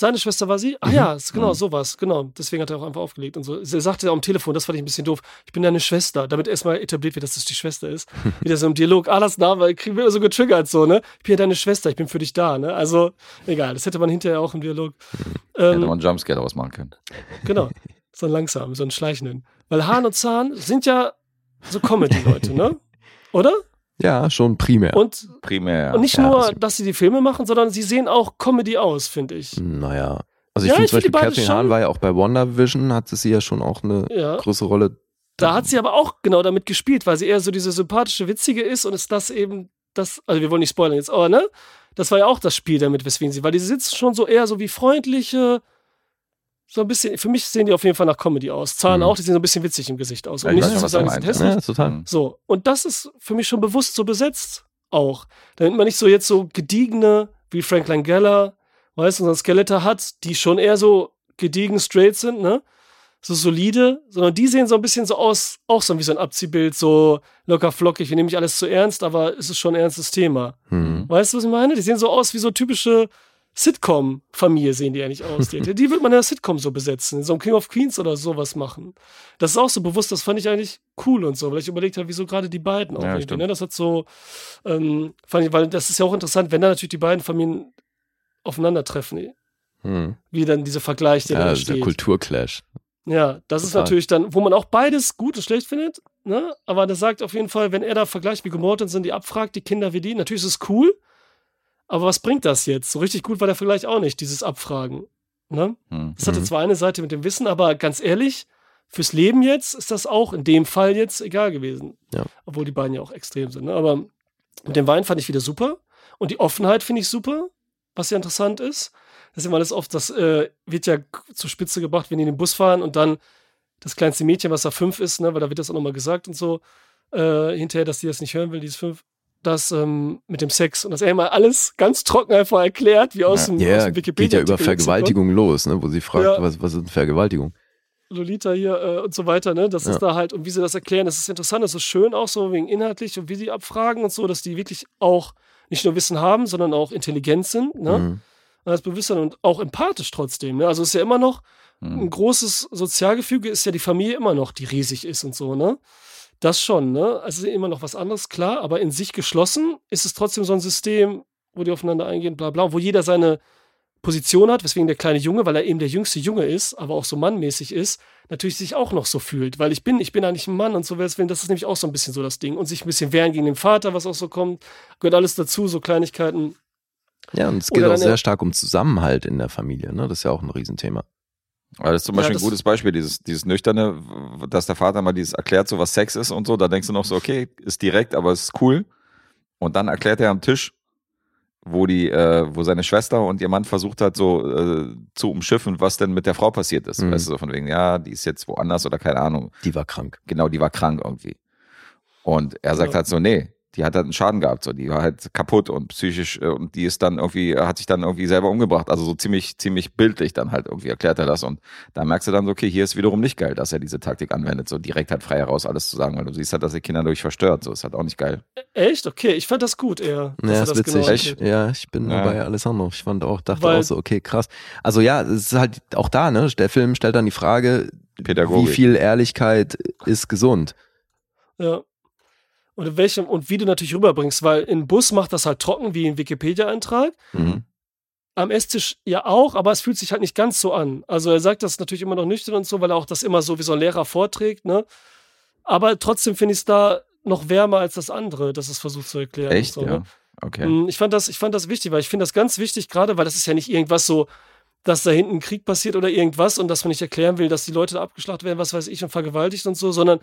Seine 0.00 0.16
Schwester 0.16 0.46
war 0.46 0.60
sie? 0.60 0.76
Ach 0.80 0.90
Mhm. 0.90 0.94
ja, 0.94 1.12
ist 1.14 1.32
genau, 1.32 1.48
Mhm. 1.48 1.54
sowas, 1.54 1.98
genau. 1.98 2.22
Deswegen 2.38 2.62
hat 2.62 2.70
er 2.70 2.76
auch 2.78 2.84
einfach 2.86 3.00
aufgelegt 3.00 3.36
und 3.36 3.42
so. 3.42 3.64
Sie 3.64 3.80
sagte 3.80 4.06
ja 4.06 4.12
am 4.12 4.22
Telefon, 4.22 4.54
das 4.54 4.64
fand 4.64 4.76
ich 4.76 4.82
ein 4.82 4.84
bisschen 4.84 5.04
doof, 5.04 5.18
ich 5.44 5.50
bin 5.50 5.64
deine 5.64 5.80
Schwester, 5.80 6.28
damit 6.28 6.46
erstmal 6.46 6.76
etabliert 6.76 7.16
wird, 7.16 7.24
dass 7.24 7.34
das 7.34 7.44
die 7.46 7.54
Schwester 7.54 7.88
ist. 7.88 8.08
Wieder 8.40 8.56
so 8.56 8.68
im 8.68 8.74
Dialog, 8.74 9.08
ah, 9.08 9.18
das 9.18 9.38
Name, 9.38 9.74
kriegen 9.74 9.96
wir 9.96 10.04
immer 10.04 10.12
so 10.12 10.20
getriggert, 10.20 10.68
so, 10.68 10.86
ne? 10.86 11.02
Ich 11.16 11.24
bin 11.24 11.32
ja 11.32 11.36
deine 11.38 11.56
Schwester, 11.56 11.90
ich 11.90 11.96
bin 11.96 12.06
für 12.06 12.20
dich 12.20 12.32
da, 12.32 12.58
ne? 12.58 12.74
Also, 12.74 13.10
egal, 13.48 13.74
das 13.74 13.86
hätte 13.86 13.98
man 13.98 14.08
hinterher 14.08 14.40
auch 14.40 14.54
im 14.54 14.60
Dialog. 14.60 14.94
Hätte 15.56 15.74
Ähm, 15.74 15.80
man 15.80 15.90
einen 15.90 16.00
Jumpscare 16.00 16.36
daraus 16.36 16.54
machen 16.54 16.70
können. 16.70 16.90
Genau. 17.44 17.68
So 18.12 18.26
einen 18.26 18.34
langsamen, 18.34 18.76
so 18.76 18.84
einen 18.84 18.92
schleichenden. 18.92 19.44
Weil 19.68 19.84
Hahn 19.88 20.06
und 20.06 20.14
Zahn 20.14 20.54
sind 20.54 20.86
ja 20.86 21.12
so 21.70 21.80
Comedy-Leute, 21.80 22.52
ne? 22.54 22.76
Oder? 23.32 23.50
Ja, 24.00 24.30
schon 24.30 24.56
primär. 24.56 24.96
Und, 24.96 25.28
Primär. 25.42 25.92
und 25.94 26.02
nicht 26.02 26.16
ja, 26.16 26.22
nur, 26.28 26.38
das- 26.40 26.52
dass 26.58 26.76
sie 26.76 26.84
die 26.84 26.92
Filme 26.92 27.20
machen, 27.20 27.46
sondern 27.46 27.70
sie 27.70 27.82
sehen 27.82 28.06
auch 28.08 28.38
Comedy 28.38 28.76
aus, 28.78 29.08
finde 29.08 29.34
ich. 29.34 29.58
Naja. 29.60 30.20
Also 30.54 30.66
ich 30.66 30.70
Ja, 30.70 30.74
finde 30.74 30.84
ich 30.84 30.90
zum 30.90 31.00
find 31.00 31.02
Beispiel, 31.02 31.10
beide 31.10 31.26
Catherine 31.34 31.54
Hahn 31.54 31.68
war 31.70 31.80
ja 31.80 31.88
auch 31.88 31.98
bei 31.98 32.14
WandaVision, 32.14 32.92
hatte 32.92 33.16
sie 33.16 33.30
ja 33.30 33.40
schon 33.40 33.60
auch 33.62 33.82
eine 33.82 34.06
Ja. 34.10 34.36
große 34.36 34.64
Rolle. 34.64 34.96
Da 35.36 35.54
hat 35.54 35.66
sie 35.66 35.78
aber 35.78 35.94
auch 35.94 36.16
genau 36.22 36.42
damit 36.42 36.66
gespielt, 36.66 37.06
weil 37.06 37.16
sie 37.16 37.26
eher 37.26 37.40
so 37.40 37.50
diese 37.52 37.70
sympathische, 37.72 38.26
witzige 38.28 38.62
ist 38.62 38.84
und 38.84 38.92
ist 38.92 39.10
das 39.12 39.30
eben 39.30 39.68
das, 39.94 40.20
also 40.26 40.40
wir 40.40 40.50
wollen 40.50 40.60
nicht 40.60 40.70
spoilern 40.70 40.96
jetzt, 40.96 41.10
aber 41.10 41.28
ne? 41.28 41.42
Das 41.94 42.10
war 42.12 42.18
ja 42.18 42.26
auch 42.26 42.38
das 42.38 42.54
Spiel 42.54 42.78
damit, 42.78 43.04
weswegen 43.04 43.32
sie, 43.32 43.42
weil 43.42 43.50
die 43.52 43.58
sitzen 43.58 43.96
schon 43.96 44.14
so 44.14 44.26
eher 44.28 44.46
so 44.46 44.58
wie 44.60 44.68
freundliche, 44.68 45.60
so 46.70 46.82
ein 46.82 46.86
bisschen, 46.88 47.16
für 47.16 47.28
mich 47.30 47.44
sehen 47.46 47.64
die 47.66 47.72
auf 47.72 47.82
jeden 47.82 47.96
Fall 47.96 48.06
nach 48.06 48.16
Comedy 48.18 48.50
aus. 48.50 48.76
Zahlen 48.76 49.00
Mhm. 49.00 49.06
auch, 49.06 49.16
die 49.16 49.22
sehen 49.22 49.32
so 49.32 49.38
ein 49.38 49.42
bisschen 49.42 49.62
witzig 49.62 49.88
im 49.88 49.96
Gesicht 49.96 50.28
aus. 50.28 50.42
Ja, 50.42 50.50
Und 50.50 50.58
ich 50.58 50.64
nicht 50.66 50.78
zu 50.78 50.86
sagen, 50.86 51.08
sind 51.08 51.24
hässlich. 51.24 51.48
Ja, 51.54 51.60
total. 51.60 51.90
Mhm. 51.90 52.02
So, 52.06 52.38
und 52.46 52.66
das 52.66 52.84
ist 52.84 53.10
für 53.18 53.34
mich 53.34 53.48
schon 53.48 53.60
bewusst 53.60 53.94
so 53.94 54.04
besetzt 54.04 54.64
auch. 54.90 55.24
Damit 55.56 55.76
man 55.76 55.86
nicht 55.86 55.96
so 55.96 56.06
jetzt 56.06 56.26
so 56.26 56.48
gediegene 56.52 57.30
wie 57.50 57.62
Frank 57.62 57.88
Langella, 57.88 58.52
weißt 58.96 59.20
du, 59.20 59.24
so 59.24 59.30
ein 59.30 59.36
Skeletter 59.36 59.82
hat, 59.82 60.22
die 60.24 60.34
schon 60.34 60.58
eher 60.58 60.76
so 60.76 61.12
gediegen 61.38 61.78
straight 61.80 62.16
sind, 62.16 62.40
ne? 62.42 62.62
So 63.20 63.34
solide, 63.34 64.00
sondern 64.10 64.32
die 64.34 64.46
sehen 64.46 64.66
so 64.68 64.76
ein 64.76 64.80
bisschen 64.82 65.04
so 65.06 65.16
aus, 65.16 65.58
auch 65.66 65.82
so 65.82 65.98
wie 65.98 66.02
so 66.04 66.12
ein 66.12 66.18
Abziehbild, 66.18 66.74
so 66.76 67.18
locker 67.46 67.72
flockig. 67.72 68.08
Wir 68.10 68.14
nehmen 68.16 68.26
nicht 68.26 68.36
alles 68.36 68.58
zu 68.58 68.66
ernst, 68.66 69.02
aber 69.02 69.36
es 69.36 69.50
ist 69.50 69.58
schon 69.58 69.74
ein 69.74 69.80
ernstes 69.80 70.10
Thema. 70.12 70.54
Hm. 70.68 71.04
Weißt 71.08 71.32
du, 71.32 71.38
was 71.38 71.44
ich 71.44 71.50
meine? 71.50 71.74
Die 71.74 71.80
sehen 71.82 71.98
so 71.98 72.08
aus 72.08 72.32
wie 72.32 72.38
so 72.38 72.50
typische 72.52 73.08
Sitcom-Familie 73.58 74.72
sehen 74.72 74.92
die 74.92 75.02
eigentlich 75.02 75.24
aus. 75.24 75.48
Die, 75.48 75.60
die 75.74 75.90
wird 75.90 76.00
man 76.02 76.12
in 76.12 76.16
der 76.16 76.22
Sitcom 76.22 76.58
so 76.58 76.70
besetzen, 76.70 77.18
in 77.18 77.24
so 77.24 77.32
einem 77.32 77.40
King 77.40 77.54
of 77.54 77.68
Queens 77.68 77.98
oder 77.98 78.16
sowas 78.16 78.54
machen. 78.54 78.94
Das 79.38 79.50
ist 79.52 79.56
auch 79.56 79.68
so 79.70 79.80
bewusst, 79.80 80.12
das 80.12 80.22
fand 80.22 80.38
ich 80.38 80.48
eigentlich 80.48 80.80
cool 81.06 81.24
und 81.24 81.36
so, 81.36 81.50
weil 81.50 81.58
ich 81.58 81.68
überlegt 81.68 81.96
habe, 81.96 82.08
wieso 82.08 82.24
gerade 82.24 82.48
die 82.48 82.58
beiden 82.60 82.96
auch 82.96 83.02
Ja, 83.02 83.18
ne? 83.36 83.46
Das 83.48 83.60
hat 83.60 83.72
so, 83.72 84.04
ähm, 84.64 85.14
fand 85.26 85.46
ich, 85.46 85.52
weil 85.52 85.66
das 85.66 85.90
ist 85.90 85.98
ja 85.98 86.06
auch 86.06 86.14
interessant, 86.14 86.52
wenn 86.52 86.60
da 86.60 86.68
natürlich 86.68 86.90
die 86.90 86.98
beiden 86.98 87.22
Familien 87.22 87.72
aufeinandertreffen, 88.44 89.32
Hm. 89.82 90.16
wie 90.32 90.44
dann 90.44 90.64
dieser 90.64 90.80
Vergleich, 90.80 91.24
der 91.24 91.38
Ja, 91.38 91.44
da 91.44 91.50
das 91.50 91.60
ist 91.60 91.68
der 91.68 91.74
steht. 91.74 91.84
Kulturclash. 91.84 92.62
Ja, 93.06 93.40
das 93.48 93.62
ist 93.62 93.70
Total. 93.70 93.82
natürlich 93.84 94.06
dann, 94.06 94.34
wo 94.34 94.40
man 94.40 94.52
auch 94.52 94.66
beides 94.66 95.16
gut 95.16 95.36
und 95.36 95.42
schlecht 95.42 95.66
findet, 95.66 96.02
ne? 96.24 96.52
Aber 96.66 96.86
das 96.86 96.98
sagt 96.98 97.22
auf 97.22 97.32
jeden 97.32 97.48
Fall, 97.48 97.72
wenn 97.72 97.82
er 97.82 97.94
da 97.94 98.04
vergleicht, 98.04 98.44
wie 98.44 98.50
Mortensen 98.50 99.02
die 99.02 99.12
abfragt, 99.12 99.54
die 99.54 99.60
Kinder 99.62 99.92
wie 99.92 100.00
die, 100.00 100.14
natürlich 100.14 100.42
ist 100.42 100.60
es 100.60 100.68
cool, 100.68 100.92
aber 101.88 102.06
was 102.06 102.20
bringt 102.20 102.44
das 102.44 102.66
jetzt? 102.66 102.92
So 102.92 102.98
richtig 103.00 103.22
gut 103.22 103.40
war 103.40 103.46
der 103.46 103.56
Vergleich 103.56 103.86
auch 103.86 104.00
nicht, 104.00 104.20
dieses 104.20 104.42
Abfragen. 104.42 105.06
Ne? 105.48 105.76
Hm. 105.90 106.14
Das 106.16 106.26
hatte 106.28 106.40
Mhm. 106.40 106.44
zwar 106.44 106.60
eine 106.60 106.76
Seite 106.76 107.02
mit 107.02 107.10
dem 107.10 107.24
Wissen, 107.24 107.46
aber 107.46 107.74
ganz 107.74 108.00
ehrlich, 108.00 108.46
fürs 108.86 109.12
Leben 109.12 109.42
jetzt 109.42 109.74
ist 109.74 109.90
das 109.90 110.06
auch 110.06 110.32
in 110.32 110.44
dem 110.44 110.64
Fall 110.66 110.96
jetzt 110.96 111.20
egal 111.20 111.50
gewesen. 111.52 111.96
Ja. 112.14 112.24
Obwohl 112.46 112.64
die 112.64 112.72
beiden 112.72 112.94
ja 112.94 113.00
auch 113.00 113.10
extrem 113.12 113.50
sind. 113.50 113.64
Ne? 113.64 113.72
Aber 113.74 113.96
mit 114.64 114.76
dem 114.76 114.86
Wein 114.86 115.04
fand 115.04 115.20
ich 115.20 115.28
wieder 115.28 115.40
super. 115.40 115.78
Und 116.18 116.30
die 116.30 116.40
Offenheit 116.40 116.82
finde 116.82 117.00
ich 117.00 117.08
super, 117.08 117.48
was 117.94 118.10
ja 118.10 118.16
interessant 118.16 118.60
ist. 118.60 118.92
Das 119.34 119.44
ist 119.44 119.46
immer 119.46 119.56
alles 119.56 119.72
oft, 119.72 119.92
das 119.94 120.10
äh, 120.10 120.50
wird 120.66 120.86
ja 120.86 120.98
zur 121.34 121.48
Spitze 121.50 121.80
gebracht, 121.80 122.10
wenn 122.10 122.18
die 122.18 122.22
in 122.22 122.30
den 122.30 122.36
Bus 122.36 122.54
fahren 122.54 122.82
und 122.82 122.96
dann 122.96 123.18
das 123.80 123.94
kleinste 123.94 124.24
Mädchen, 124.24 124.50
was 124.50 124.62
da 124.62 124.70
fünf 124.70 124.98
ist, 125.00 125.20
ne, 125.20 125.32
weil 125.32 125.40
da 125.40 125.48
wird 125.48 125.58
das 125.58 125.70
auch 125.70 125.74
nochmal 125.74 125.92
gesagt 125.92 126.26
und 126.26 126.34
so, 126.34 126.60
äh, 127.12 127.56
hinterher, 127.56 127.84
dass 127.84 128.00
die 128.00 128.06
das 128.08 128.20
nicht 128.20 128.34
hören 128.34 128.50
will, 128.50 128.58
dieses 128.60 128.76
fünf, 128.76 129.04
das 129.42 129.70
ähm, 129.70 130.20
mit 130.26 130.40
dem 130.40 130.50
Sex 130.50 130.84
und 130.84 130.90
das 130.90 131.00
er 131.02 131.10
immer 131.10 131.32
alles 131.32 131.76
ganz 131.76 132.04
trocken 132.04 132.32
einfach 132.34 132.60
erklärt, 132.60 133.14
wie 133.14 133.24
aus 133.24 133.46
Ja. 133.46 133.46
dem, 133.46 133.54
aus 133.56 133.60
Ja, 133.62 133.76
dem 133.84 133.84
geht 133.86 133.96
Wikipedia. 133.96 134.38
ja 134.38 134.42
über 134.42 134.58
Vergewaltigung 134.58 135.30
los, 135.30 135.66
ne? 135.66 135.80
wo 135.82 135.88
sie 135.88 136.00
fragt, 136.00 136.24
Ja. 136.24 136.42
was, 136.42 136.60
was 136.60 136.74
ist 136.74 136.80
denn 136.80 136.88
Vergewaltigung? 136.88 137.52
Lolita 138.10 138.52
hier 138.52 138.80
äh, 138.80 138.98
und 139.00 139.14
so 139.14 139.26
weiter, 139.26 139.52
ne? 139.54 139.68
Das 139.68 139.84
Ja. 139.84 139.92
ist 139.92 139.98
da 140.00 140.14
halt, 140.14 140.32
und 140.32 140.44
wie 140.46 140.50
sie 140.50 140.60
das 140.62 140.74
erklären, 140.74 141.04
das 141.06 141.18
ist 141.18 141.28
interessant, 141.28 141.62
das 141.62 141.74
ist 141.74 141.82
schön 141.82 142.14
auch 142.14 142.26
so 142.28 142.52
wegen 142.52 142.66
inhaltlich 142.68 143.18
und 143.18 143.28
wie 143.28 143.34
sie 143.34 143.50
abfragen 143.50 144.02
und 144.02 144.12
so, 144.12 144.26
dass 144.26 144.40
die 144.42 144.56
wirklich 144.56 144.86
auch 144.98 145.34
nicht 145.68 145.84
nur 145.84 145.94
Wissen 145.94 146.18
haben, 146.18 146.46
sondern 146.46 146.72
auch 146.72 146.90
intelligent 146.90 147.46
sind, 147.46 147.74
ne? 147.74 147.98
Mhm. 147.98 148.20
Und 148.64 148.72
das 148.72 148.80
Bewusstsein 148.82 149.18
und 149.18 149.38
auch 149.42 149.60
empathisch 149.60 150.10
trotzdem, 150.10 150.56
ne? 150.56 150.66
Also 150.66 150.82
es 150.82 150.88
ist 150.88 150.94
ja 150.94 151.02
immer 151.02 151.18
noch 151.18 151.42
ein 151.80 152.00
Hm. 152.00 152.10
großes 152.10 152.68
Sozialgefüge, 152.72 153.48
ist 153.50 153.64
ja 153.64 153.70
die 153.72 153.78
Familie 153.78 154.16
immer 154.16 154.34
noch, 154.34 154.50
die 154.52 154.64
riesig 154.64 155.04
ist 155.06 155.22
und 155.22 155.34
so, 155.34 155.54
ne? 155.54 155.78
Das 156.40 156.60
schon, 156.60 156.92
ne? 156.92 157.20
Also 157.20 157.46
immer 157.46 157.68
noch 157.68 157.82
was 157.82 157.96
anderes, 157.96 158.28
klar, 158.28 158.60
aber 158.60 158.80
in 158.80 158.90
sich 158.90 159.12
geschlossen 159.12 159.76
ist 159.90 160.06
es 160.06 160.14
trotzdem 160.14 160.44
so 160.44 160.52
ein 160.52 160.60
System, 160.60 161.24
wo 161.54 161.64
die 161.64 161.70
aufeinander 161.70 162.06
eingehen, 162.06 162.36
bla 162.36 162.50
bla, 162.50 162.72
wo 162.72 162.78
jeder 162.78 163.02
seine 163.02 163.40
Position 164.02 164.50
hat, 164.50 164.62
weswegen 164.62 164.86
der 164.86 164.96
kleine 164.96 165.18
Junge, 165.18 165.44
weil 165.44 165.56
er 165.56 165.64
eben 165.64 165.80
der 165.80 165.88
jüngste 165.88 166.20
Junge 166.20 166.44
ist, 166.44 166.74
aber 166.74 166.94
auch 166.94 167.04
so 167.04 167.16
mannmäßig 167.16 167.74
ist, 167.74 168.00
natürlich 168.28 168.56
sich 168.56 168.76
auch 168.76 168.92
noch 168.92 169.06
so 169.06 169.18
fühlt, 169.18 169.58
weil 169.58 169.72
ich 169.72 169.82
bin, 169.82 170.00
ich 170.00 170.12
bin 170.12 170.24
eigentlich 170.24 170.46
ein 170.46 170.56
Mann 170.56 170.76
und 170.76 170.86
so 170.86 170.94
deswegen, 170.94 171.26
das 171.26 171.42
ist 171.42 171.48
nämlich 171.48 171.66
auch 171.66 171.76
so 171.76 171.88
ein 171.88 171.92
bisschen 171.92 172.14
so 172.14 172.22
das 172.22 172.38
Ding 172.38 172.56
und 172.56 172.66
sich 172.66 172.84
ein 172.84 172.86
bisschen 172.86 173.12
wehren 173.12 173.32
gegen 173.32 173.46
den 173.46 173.56
Vater, 173.56 173.94
was 173.94 174.06
auch 174.06 174.14
so 174.14 174.28
kommt, 174.28 174.64
gehört 175.00 175.14
alles 175.14 175.34
dazu, 175.34 175.66
so 175.66 175.80
Kleinigkeiten. 175.80 176.54
Ja, 177.32 177.48
und 177.48 177.58
es 177.58 177.72
Oder 177.72 177.80
geht 177.80 177.84
auch 177.84 177.90
dann 177.90 177.98
sehr 177.98 178.16
stark 178.16 178.40
um 178.40 178.52
Zusammenhalt 178.52 179.26
in 179.26 179.38
der 179.38 179.48
Familie, 179.48 179.92
ne? 179.92 180.08
Das 180.08 180.18
ist 180.18 180.22
ja 180.22 180.30
auch 180.30 180.42
ein 180.42 180.50
Riesenthema. 180.50 181.04
Aber 181.76 181.92
das 181.92 182.02
ist 182.02 182.06
zum 182.06 182.14
Ja, 182.14 182.20
Beispiel 182.22 182.34
das- 182.34 182.42
ein 182.42 182.46
gutes 182.46 182.62
Beispiel, 182.62 182.92
dieses, 182.92 183.18
dieses 183.20 183.44
Nüchterne, 183.44 184.02
dass 184.48 184.66
der 184.66 184.74
Vater 184.76 185.02
mal 185.02 185.12
dieses 185.12 185.34
erklärt, 185.34 185.68
so 185.68 185.78
was 185.78 185.92
Sex 185.92 186.16
ist 186.16 186.30
und 186.30 186.46
so. 186.46 186.56
Da 186.56 186.66
denkst 186.68 186.86
du 186.86 186.92
noch 186.92 187.04
so, 187.04 187.14
okay, 187.16 187.48
ist 187.60 187.82
direkt, 187.82 188.14
aber 188.14 188.32
es 188.32 188.44
ist 188.44 188.60
cool. 188.60 188.86
Und 189.58 189.76
dann 189.76 189.88
erklärt 189.88 190.20
er 190.20 190.30
am 190.30 190.40
Tisch, 190.40 190.72
wo 191.62 191.86
die, 191.86 192.08
äh, 192.10 192.46
wo 192.54 192.62
seine 192.62 192.82
Schwester 192.82 193.20
und 193.26 193.40
ihr 193.42 193.48
Mann 193.48 193.64
versucht 193.64 194.00
hat, 194.00 194.16
so 194.16 194.48
äh, 194.50 194.96
zu 195.14 195.30
umschiffen, 195.30 195.78
was 195.80 195.98
denn 195.98 196.12
mit 196.14 196.24
der 196.24 196.34
Frau 196.34 196.50
passiert 196.50 196.86
ist. 196.86 197.02
Mhm. 197.02 197.12
Weißt 197.12 197.26
du, 197.26 197.32
so 197.32 197.38
von 197.38 197.52
wegen, 197.52 197.66
ja, 197.66 197.98
die 197.98 198.12
ist 198.12 198.24
jetzt 198.24 198.48
woanders 198.48 198.86
oder 198.86 198.98
keine 198.98 199.20
Ahnung. 199.20 199.52
Die 199.64 199.74
war 199.74 199.84
krank. 199.84 200.18
Genau, 200.26 200.48
die 200.48 200.60
war 200.60 200.70
krank 200.70 201.00
irgendwie. 201.04 201.36
Und 202.22 202.56
er 202.64 202.74
sagt 202.76 202.90
Ja. 202.92 202.96
halt 202.96 203.06
so, 203.06 203.18
nee, 203.18 203.52
die 203.74 203.84
hat 203.84 203.94
halt 203.94 204.04
einen 204.04 204.12
Schaden 204.14 204.40
gehabt, 204.40 204.64
so, 204.64 204.72
die 204.72 204.88
war 204.88 205.02
halt 205.02 205.28
kaputt 205.34 205.68
und 205.68 205.88
psychisch 205.88 206.38
äh, 206.40 206.46
und 206.46 206.74
die 206.74 206.84
ist 206.84 207.02
dann 207.02 207.18
irgendwie, 207.18 207.54
hat 207.54 207.76
sich 207.76 207.86
dann 207.86 208.02
irgendwie 208.02 208.26
selber 208.26 208.48
umgebracht. 208.48 208.88
Also 208.90 209.04
so 209.04 209.14
ziemlich, 209.14 209.58
ziemlich 209.58 209.94
bildlich 209.94 210.32
dann 210.32 210.52
halt 210.52 210.66
irgendwie 210.66 210.88
erklärt 210.88 211.18
er 211.18 211.26
das. 211.26 211.42
Und 211.44 211.60
da 211.92 212.04
merkst 212.04 212.26
du 212.26 212.32
dann 212.32 212.46
so, 212.46 212.52
okay, 212.52 212.68
hier 212.70 212.82
ist 212.82 212.96
wiederum 212.96 213.20
nicht 213.20 213.36
geil, 213.36 213.54
dass 213.54 213.72
er 213.72 213.78
diese 213.78 214.00
Taktik 214.00 214.32
anwendet, 214.32 214.68
so 214.70 214.78
direkt 214.78 215.10
halt 215.10 215.22
frei 215.22 215.36
heraus 215.36 215.66
alles 215.66 215.90
zu 215.90 215.96
sagen, 215.96 216.16
weil 216.16 216.24
du 216.24 216.32
siehst 216.32 216.52
halt, 216.52 216.62
dass 216.62 216.72
die 216.72 216.80
Kinder 216.80 217.02
durch 217.04 217.20
verstört. 217.20 217.62
So 217.62 217.70
ist 217.70 217.84
halt 217.84 217.94
auch 217.94 218.02
nicht 218.02 218.16
geil. 218.16 218.42
Echt? 218.72 219.06
Okay, 219.06 219.32
ich 219.34 219.46
fand 219.46 219.62
das 219.62 219.76
gut 219.76 220.00
eher. 220.00 220.34
Ja, 220.42 220.48
er 220.50 220.62
ist 220.62 220.70
das 220.70 220.78
witzig. 220.78 220.94
genau 220.94 221.06
erklärt. 221.06 221.40
ja, 221.42 221.68
ich 221.70 221.88
bin 221.90 222.10
Ja. 222.10 222.24
bei 222.24 222.40
Alessandro. 222.40 222.88
Ich 222.90 223.02
fand 223.02 223.22
auch, 223.22 223.42
dachte 223.42 223.62
Weil- 223.62 223.78
auch 223.80 223.82
so, 223.82 223.96
okay, 223.98 224.20
krass. 224.22 224.48
Also 224.82 225.02
ja, 225.02 225.20
es 225.20 225.52
ist 225.52 225.52
halt 225.52 225.78
auch 225.94 226.08
da, 226.08 226.30
ne? 226.30 226.48
Der 226.58 226.70
Film 226.70 226.94
stellt 226.94 227.14
dann 227.16 227.26
die 227.26 227.30
Frage, 227.30 227.90
Pädagogik. 228.24 228.68
wie 228.70 228.72
viel 228.72 228.96
Ehrlichkeit 228.96 229.76
ist 230.06 230.28
gesund? 230.28 230.74
Ja. 231.58 231.82
Und 232.78 232.96
welchem, 232.96 233.24
und 233.24 233.50
wie 233.50 233.56
du 233.56 233.64
natürlich 233.64 233.92
rüberbringst, 233.92 234.44
weil 234.44 234.62
in 234.62 234.86
Bus 234.86 235.10
macht 235.10 235.32
das 235.32 235.46
halt 235.46 235.58
trocken 235.58 235.94
wie 235.94 236.06
ein 236.06 236.16
Wikipedia-Eintrag. 236.16 237.12
Mhm. 237.32 237.64
Am 238.36 238.52
Esstisch 238.52 238.98
ja 239.04 239.26
auch, 239.26 239.56
aber 239.56 239.72
es 239.72 239.80
fühlt 239.80 239.98
sich 239.98 240.12
halt 240.12 240.20
nicht 240.20 240.36
ganz 240.36 240.60
so 240.60 240.72
an. 240.72 241.02
Also 241.08 241.32
er 241.32 241.40
sagt 241.40 241.64
das 241.64 241.80
natürlich 241.80 242.02
immer 242.02 242.14
noch 242.14 242.24
nüchtern 242.24 242.54
und 242.54 242.68
so, 242.68 242.80
weil 242.80 242.92
er 242.92 242.96
auch 242.96 243.04
das 243.04 243.24
immer 243.24 243.42
so 243.42 243.58
wie 243.58 243.64
so 243.64 243.72
ein 243.72 243.80
Lehrer 243.80 244.04
vorträgt, 244.04 244.64
ne? 244.64 244.86
Aber 245.64 245.98
trotzdem 245.98 246.36
finde 246.36 246.52
ich 246.52 246.60
es 246.60 246.66
da 246.66 247.00
noch 247.24 247.48
wärmer 247.48 247.78
als 247.78 247.94
das 247.94 248.10
andere, 248.10 248.52
das 248.52 248.68
es 248.68 248.78
versucht 248.78 249.08
zu 249.08 249.18
erklären. 249.18 249.50
Echt? 249.50 249.74
So, 249.74 249.82
ja. 249.82 249.98
ne? 249.98 250.02
Okay. 250.40 250.64
Mm, 250.64 250.88
Ich 250.88 250.98
fand 250.98 251.12
das, 251.12 251.26
ich 251.26 251.36
fand 251.36 251.56
das 251.56 251.68
wichtig, 251.68 251.90
weil 251.90 251.98
ich 251.98 252.08
finde 252.08 252.22
das 252.22 252.32
ganz 252.32 252.58
wichtig, 252.58 252.88
gerade 252.88 253.18
weil 253.18 253.24
das 253.24 253.34
ist 253.34 253.46
ja 253.46 253.54
nicht 253.54 253.68
irgendwas 253.68 254.06
so, 254.06 254.28
dass 254.84 255.02
da 255.02 255.10
hinten 255.10 255.38
ein 255.38 255.40
Krieg 255.40 255.64
passiert 255.64 255.96
oder 255.96 256.10
irgendwas 256.10 256.58
und 256.58 256.68
dass 256.68 256.84
man 256.84 256.90
nicht 256.90 257.02
erklären 257.02 257.38
will, 257.38 257.48
dass 257.48 257.64
die 257.64 257.72
Leute 257.72 257.94
da 257.94 258.02
abgeschlachtet 258.02 258.44
werden, 258.44 258.58
was 258.60 258.72
weiß 258.72 258.86
ich, 258.86 259.02
und 259.02 259.10
vergewaltigt 259.10 259.66
und 259.66 259.74
so, 259.74 259.90
sondern 259.90 260.20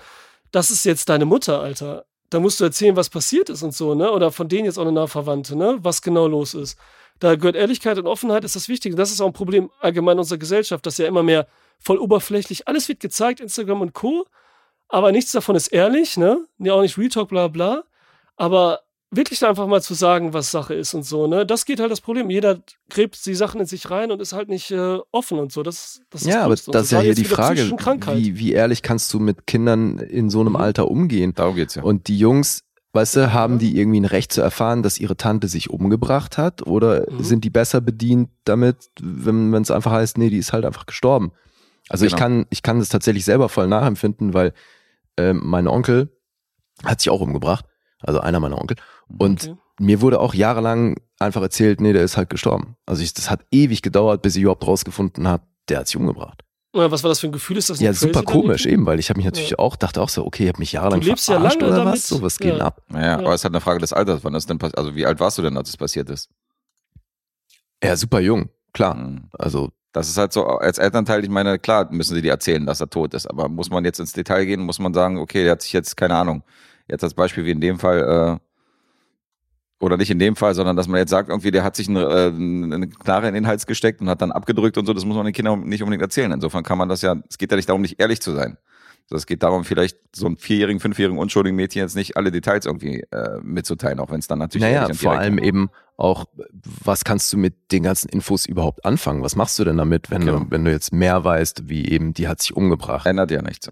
das 0.51 0.71
ist 0.71 0.85
jetzt 0.85 1.09
deine 1.09 1.25
Mutter, 1.25 1.59
Alter. 1.59 2.05
Da 2.29 2.39
musst 2.39 2.59
du 2.59 2.63
erzählen, 2.63 2.95
was 2.95 3.09
passiert 3.09 3.49
ist 3.49 3.63
und 3.63 3.73
so, 3.73 3.95
ne? 3.95 4.11
Oder 4.11 4.31
von 4.31 4.47
denen 4.49 4.65
jetzt 4.65 4.77
auch 4.77 4.83
eine 4.83 4.91
Nahverwandte, 4.91 5.55
ne? 5.55 5.77
Was 5.81 6.01
genau 6.01 6.27
los 6.27 6.53
ist. 6.53 6.77
Da 7.19 7.35
gehört 7.35 7.55
Ehrlichkeit 7.55 7.97
und 7.97 8.07
Offenheit, 8.07 8.43
ist 8.43 8.55
das 8.55 8.67
Wichtige. 8.67 8.95
Das 8.95 9.11
ist 9.11 9.21
auch 9.21 9.27
ein 9.27 9.33
Problem 9.33 9.69
allgemein 9.79 10.19
unserer 10.19 10.37
Gesellschaft, 10.37 10.85
dass 10.85 10.97
ja 10.97 11.07
immer 11.07 11.23
mehr 11.23 11.47
voll 11.79 11.97
oberflächlich, 11.97 12.67
alles 12.67 12.89
wird 12.89 12.99
gezeigt, 12.99 13.39
Instagram 13.39 13.81
und 13.81 13.93
Co., 13.93 14.25
aber 14.87 15.11
nichts 15.11 15.31
davon 15.31 15.55
ist 15.55 15.67
ehrlich, 15.69 16.15
ne? 16.17 16.45
Ja, 16.59 16.73
auch 16.73 16.81
nicht 16.81 16.97
Real 16.97 17.09
Talk, 17.09 17.29
bla 17.29 17.47
bla. 17.47 17.83
Aber 18.37 18.81
wirklich 19.11 19.45
einfach 19.45 19.67
mal 19.67 19.81
zu 19.81 19.93
sagen, 19.93 20.33
was 20.33 20.51
Sache 20.51 20.73
ist 20.73 20.93
und 20.93 21.03
so, 21.03 21.27
ne? 21.27 21.45
Das 21.45 21.65
geht 21.65 21.79
halt 21.79 21.91
das 21.91 22.01
Problem. 22.01 22.29
Jeder 22.29 22.59
gräbt 22.89 23.25
die 23.25 23.35
Sachen 23.35 23.61
in 23.61 23.65
sich 23.67 23.89
rein 23.89 24.11
und 24.11 24.21
ist 24.21 24.33
halt 24.33 24.49
nicht 24.49 24.71
äh, 24.71 24.97
offen 25.11 25.39
und 25.39 25.51
so. 25.51 25.63
Das, 25.63 26.01
das 26.09 26.21
ist 26.21 26.27
Ja, 26.27 26.43
aber 26.43 26.55
das 26.55 26.67
ist 26.67 26.91
ja 26.91 26.99
hier 27.01 27.15
die 27.15 27.23
Frage, 27.23 27.71
wie, 27.71 28.37
wie 28.37 28.53
ehrlich 28.53 28.81
kannst 28.81 29.13
du 29.13 29.19
mit 29.19 29.47
Kindern 29.47 29.99
in 29.99 30.29
so 30.29 30.41
einem 30.41 30.53
Mhm. 30.53 30.55
Alter 30.57 30.89
umgehen? 30.89 31.33
Darum 31.33 31.55
geht's 31.55 31.75
ja. 31.75 31.83
Und 31.83 32.07
die 32.07 32.17
Jungs, 32.17 32.63
weißt 32.93 33.15
du, 33.17 33.33
haben 33.33 33.57
die 33.59 33.77
irgendwie 33.77 34.01
ein 34.01 34.05
Recht 34.05 34.33
zu 34.33 34.41
erfahren, 34.41 34.83
dass 34.83 34.99
ihre 34.99 35.15
Tante 35.15 35.47
sich 35.47 35.69
umgebracht 35.69 36.37
hat? 36.37 36.65
Oder 36.67 37.05
Mhm. 37.09 37.23
sind 37.23 37.43
die 37.43 37.49
besser 37.49 37.81
bedient 37.81 38.29
damit, 38.43 38.89
wenn 39.01 39.53
es 39.53 39.71
einfach 39.71 39.91
heißt, 39.91 40.17
nee, 40.17 40.29
die 40.29 40.37
ist 40.39 40.51
halt 40.51 40.65
einfach 40.65 40.85
gestorben? 40.87 41.31
Also 41.87 42.05
ich 42.05 42.13
Genau. 42.13 42.19
kann, 42.19 42.45
ich 42.49 42.63
kann 42.63 42.79
das 42.79 42.89
tatsächlich 42.89 43.23
selber 43.25 43.47
voll 43.47 43.67
nachempfinden, 43.67 44.33
weil 44.33 44.53
ähm, 45.17 45.41
mein 45.43 45.67
Onkel 45.67 46.09
hat 46.83 46.99
sich 46.99 47.09
auch 47.09 47.21
umgebracht, 47.21 47.65
also 48.01 48.19
einer 48.19 48.39
meiner 48.39 48.59
Onkel. 48.59 48.77
Und 49.17 49.43
Okay. 49.43 49.55
mir 49.79 50.01
wurde 50.01 50.19
auch 50.19 50.33
jahrelang 50.33 50.95
einfach 51.19 51.41
erzählt, 51.41 51.81
nee, 51.81 51.93
der 51.93 52.03
ist 52.03 52.17
halt 52.17 52.29
gestorben. 52.29 52.75
Also 52.85 53.01
ich, 53.03 53.13
das 53.13 53.29
hat 53.29 53.45
ewig 53.51 53.81
gedauert, 53.81 54.21
bis 54.21 54.35
ich 54.35 54.41
überhaupt 54.43 54.65
rausgefunden 54.67 55.27
habe, 55.27 55.43
der 55.69 55.79
hat 55.79 55.87
sich 55.87 55.97
umgebracht. 55.97 56.41
Ja, 56.75 56.91
was 56.91 57.03
war 57.03 57.09
das 57.09 57.21
für 57.21 57.27
ein 57.27 57.31
Gefühl? 57.31 57.55
Ist 57.57 57.69
das 57.69 57.79
Ja, 57.79 57.91
nicht 57.91 57.99
super 58.01 58.23
komisch 58.23 58.65
eben, 58.65 58.85
weil 58.85 58.99
ich 58.99 59.09
habe 59.09 59.17
mich 59.17 59.25
natürlich 59.25 59.57
auch, 59.57 59.77
dachte 59.77 60.01
auch 60.01 60.09
so, 60.09 60.25
okay, 60.25 60.43
ich 60.43 60.49
habe 60.49 60.59
mich 60.59 60.73
jahrelang 60.73 60.99
Du 60.99 61.07
lebst 61.07 61.29
ja 61.29 61.35
verarscht 61.35 61.61
lange 61.61 61.71
oder 61.73 61.83
damit. 61.85 61.93
was? 61.93 62.07
So, 62.09 62.21
was 62.21 62.37
geht 62.37 62.51
denn 62.51 62.59
Ja. 62.59 62.65
ab? 62.65 62.81
Ja, 62.91 63.13
aber 63.19 63.29
es 63.33 63.41
ist 63.41 63.45
halt 63.45 63.53
eine 63.53 63.61
Frage 63.61 63.79
des 63.79 63.93
Alters. 63.93 64.23
Wann 64.25 64.35
ist 64.35 64.49
denn 64.49 64.57
passiert? 64.57 64.77
Also 64.77 64.93
wie 64.93 65.05
alt 65.05 65.19
warst 65.21 65.37
du 65.37 65.41
denn, 65.41 65.55
als 65.55 65.69
es 65.69 65.77
passiert 65.77 66.09
ist? 66.09 66.29
Ja, 67.83 67.95
super 67.95 68.19
jung, 68.19 68.49
klar. 68.73 68.95
Mhm. 68.95 69.29
Also 69.37 69.69
Das 69.93 70.09
ist 70.09 70.17
halt 70.17 70.33
so, 70.33 70.45
als 70.45 70.77
Elternteil, 70.77 71.23
ich 71.23 71.29
meine, 71.29 71.57
klar 71.57 71.87
müssen 71.89 72.15
sie 72.15 72.21
dir 72.21 72.31
erzählen, 72.31 72.65
dass 72.65 72.81
er 72.81 72.89
tot 72.89 73.13
ist, 73.13 73.27
aber 73.27 73.47
muss 73.47 73.69
man 73.69 73.85
jetzt 73.85 74.01
ins 74.01 74.11
Detail 74.11 74.43
gehen, 74.43 74.59
muss 74.59 74.77
man 74.79 74.93
sagen, 74.93 75.17
okay, 75.17 75.43
der 75.43 75.53
hat 75.53 75.61
sich 75.61 75.71
jetzt, 75.71 75.95
keine 75.95 76.15
Ahnung, 76.15 76.43
jetzt 76.87 77.03
als 77.03 77.13
Beispiel 77.13 77.45
wie 77.45 77.51
in 77.51 77.61
dem 77.61 77.79
Fall, 77.79 78.39
äh, 78.39 79.83
oder 79.83 79.97
nicht 79.97 80.09
in 80.09 80.19
dem 80.19 80.35
Fall, 80.35 80.55
sondern 80.55 80.75
dass 80.77 80.87
man 80.87 80.99
jetzt 80.99 81.09
sagt, 81.09 81.29
irgendwie, 81.29 81.51
der 81.51 81.63
hat 81.63 81.75
sich 81.75 81.89
eine, 81.89 82.01
äh, 82.03 82.27
eine 82.27 82.87
Knarre 82.87 83.27
in 83.27 83.33
den 83.33 83.45
Hals 83.47 83.65
gesteckt 83.65 84.01
und 84.01 84.09
hat 84.09 84.21
dann 84.21 84.31
abgedrückt 84.31 84.77
und 84.77 84.85
so, 84.85 84.93
das 84.93 85.05
muss 85.05 85.15
man 85.17 85.25
den 85.25 85.33
Kindern 85.33 85.61
nicht 85.63 85.83
unbedingt 85.83 86.01
erzählen. 86.01 86.31
Insofern 86.31 86.63
kann 86.63 86.77
man 86.77 86.87
das 86.89 87.01
ja, 87.01 87.15
es 87.29 87.37
geht 87.37 87.51
ja 87.51 87.57
nicht 87.57 87.67
darum, 87.69 87.81
nicht 87.81 87.99
ehrlich 87.99 88.21
zu 88.21 88.31
sein. 88.33 88.57
Also 89.11 89.17
Es 89.17 89.25
geht 89.27 89.43
darum, 89.43 89.63
vielleicht 89.65 89.97
so 90.15 90.25
einem 90.25 90.37
vierjährigen, 90.37 90.79
fünfjährigen, 90.79 91.19
unschuldigen 91.19 91.55
Mädchen 91.55 91.81
jetzt 91.81 91.95
nicht 91.95 92.17
alle 92.17 92.31
Details 92.31 92.65
irgendwie 92.65 93.01
äh, 93.11 93.37
mitzuteilen, 93.43 93.99
auch 93.99 94.09
wenn 94.09 94.17
es 94.19 94.27
dann 94.27 94.39
natürlich 94.39 94.63
naja, 94.63 94.91
vor 94.95 95.11
allem 95.11 95.37
ist. 95.37 95.45
eben 95.45 95.69
auch, 95.97 96.25
was 96.83 97.03
kannst 97.03 97.31
du 97.31 97.37
mit 97.37 97.71
den 97.71 97.83
ganzen 97.83 98.09
Infos 98.09 98.47
überhaupt 98.47 98.83
anfangen? 98.83 99.21
Was 99.21 99.35
machst 99.35 99.59
du 99.59 99.63
denn 99.63 99.77
damit, 99.77 100.09
wenn 100.09 100.21
Genau. 100.25 100.39
du, 100.39 100.45
wenn 100.49 100.65
du 100.65 100.71
jetzt 100.71 100.91
mehr 100.91 101.23
weißt, 101.23 101.69
wie 101.69 101.85
eben, 101.87 102.13
die 102.13 102.27
hat 102.27 102.41
sich 102.41 102.55
umgebracht? 102.55 103.05
ändert 103.05 103.29
ja 103.29 103.43
nichts. 103.43 103.69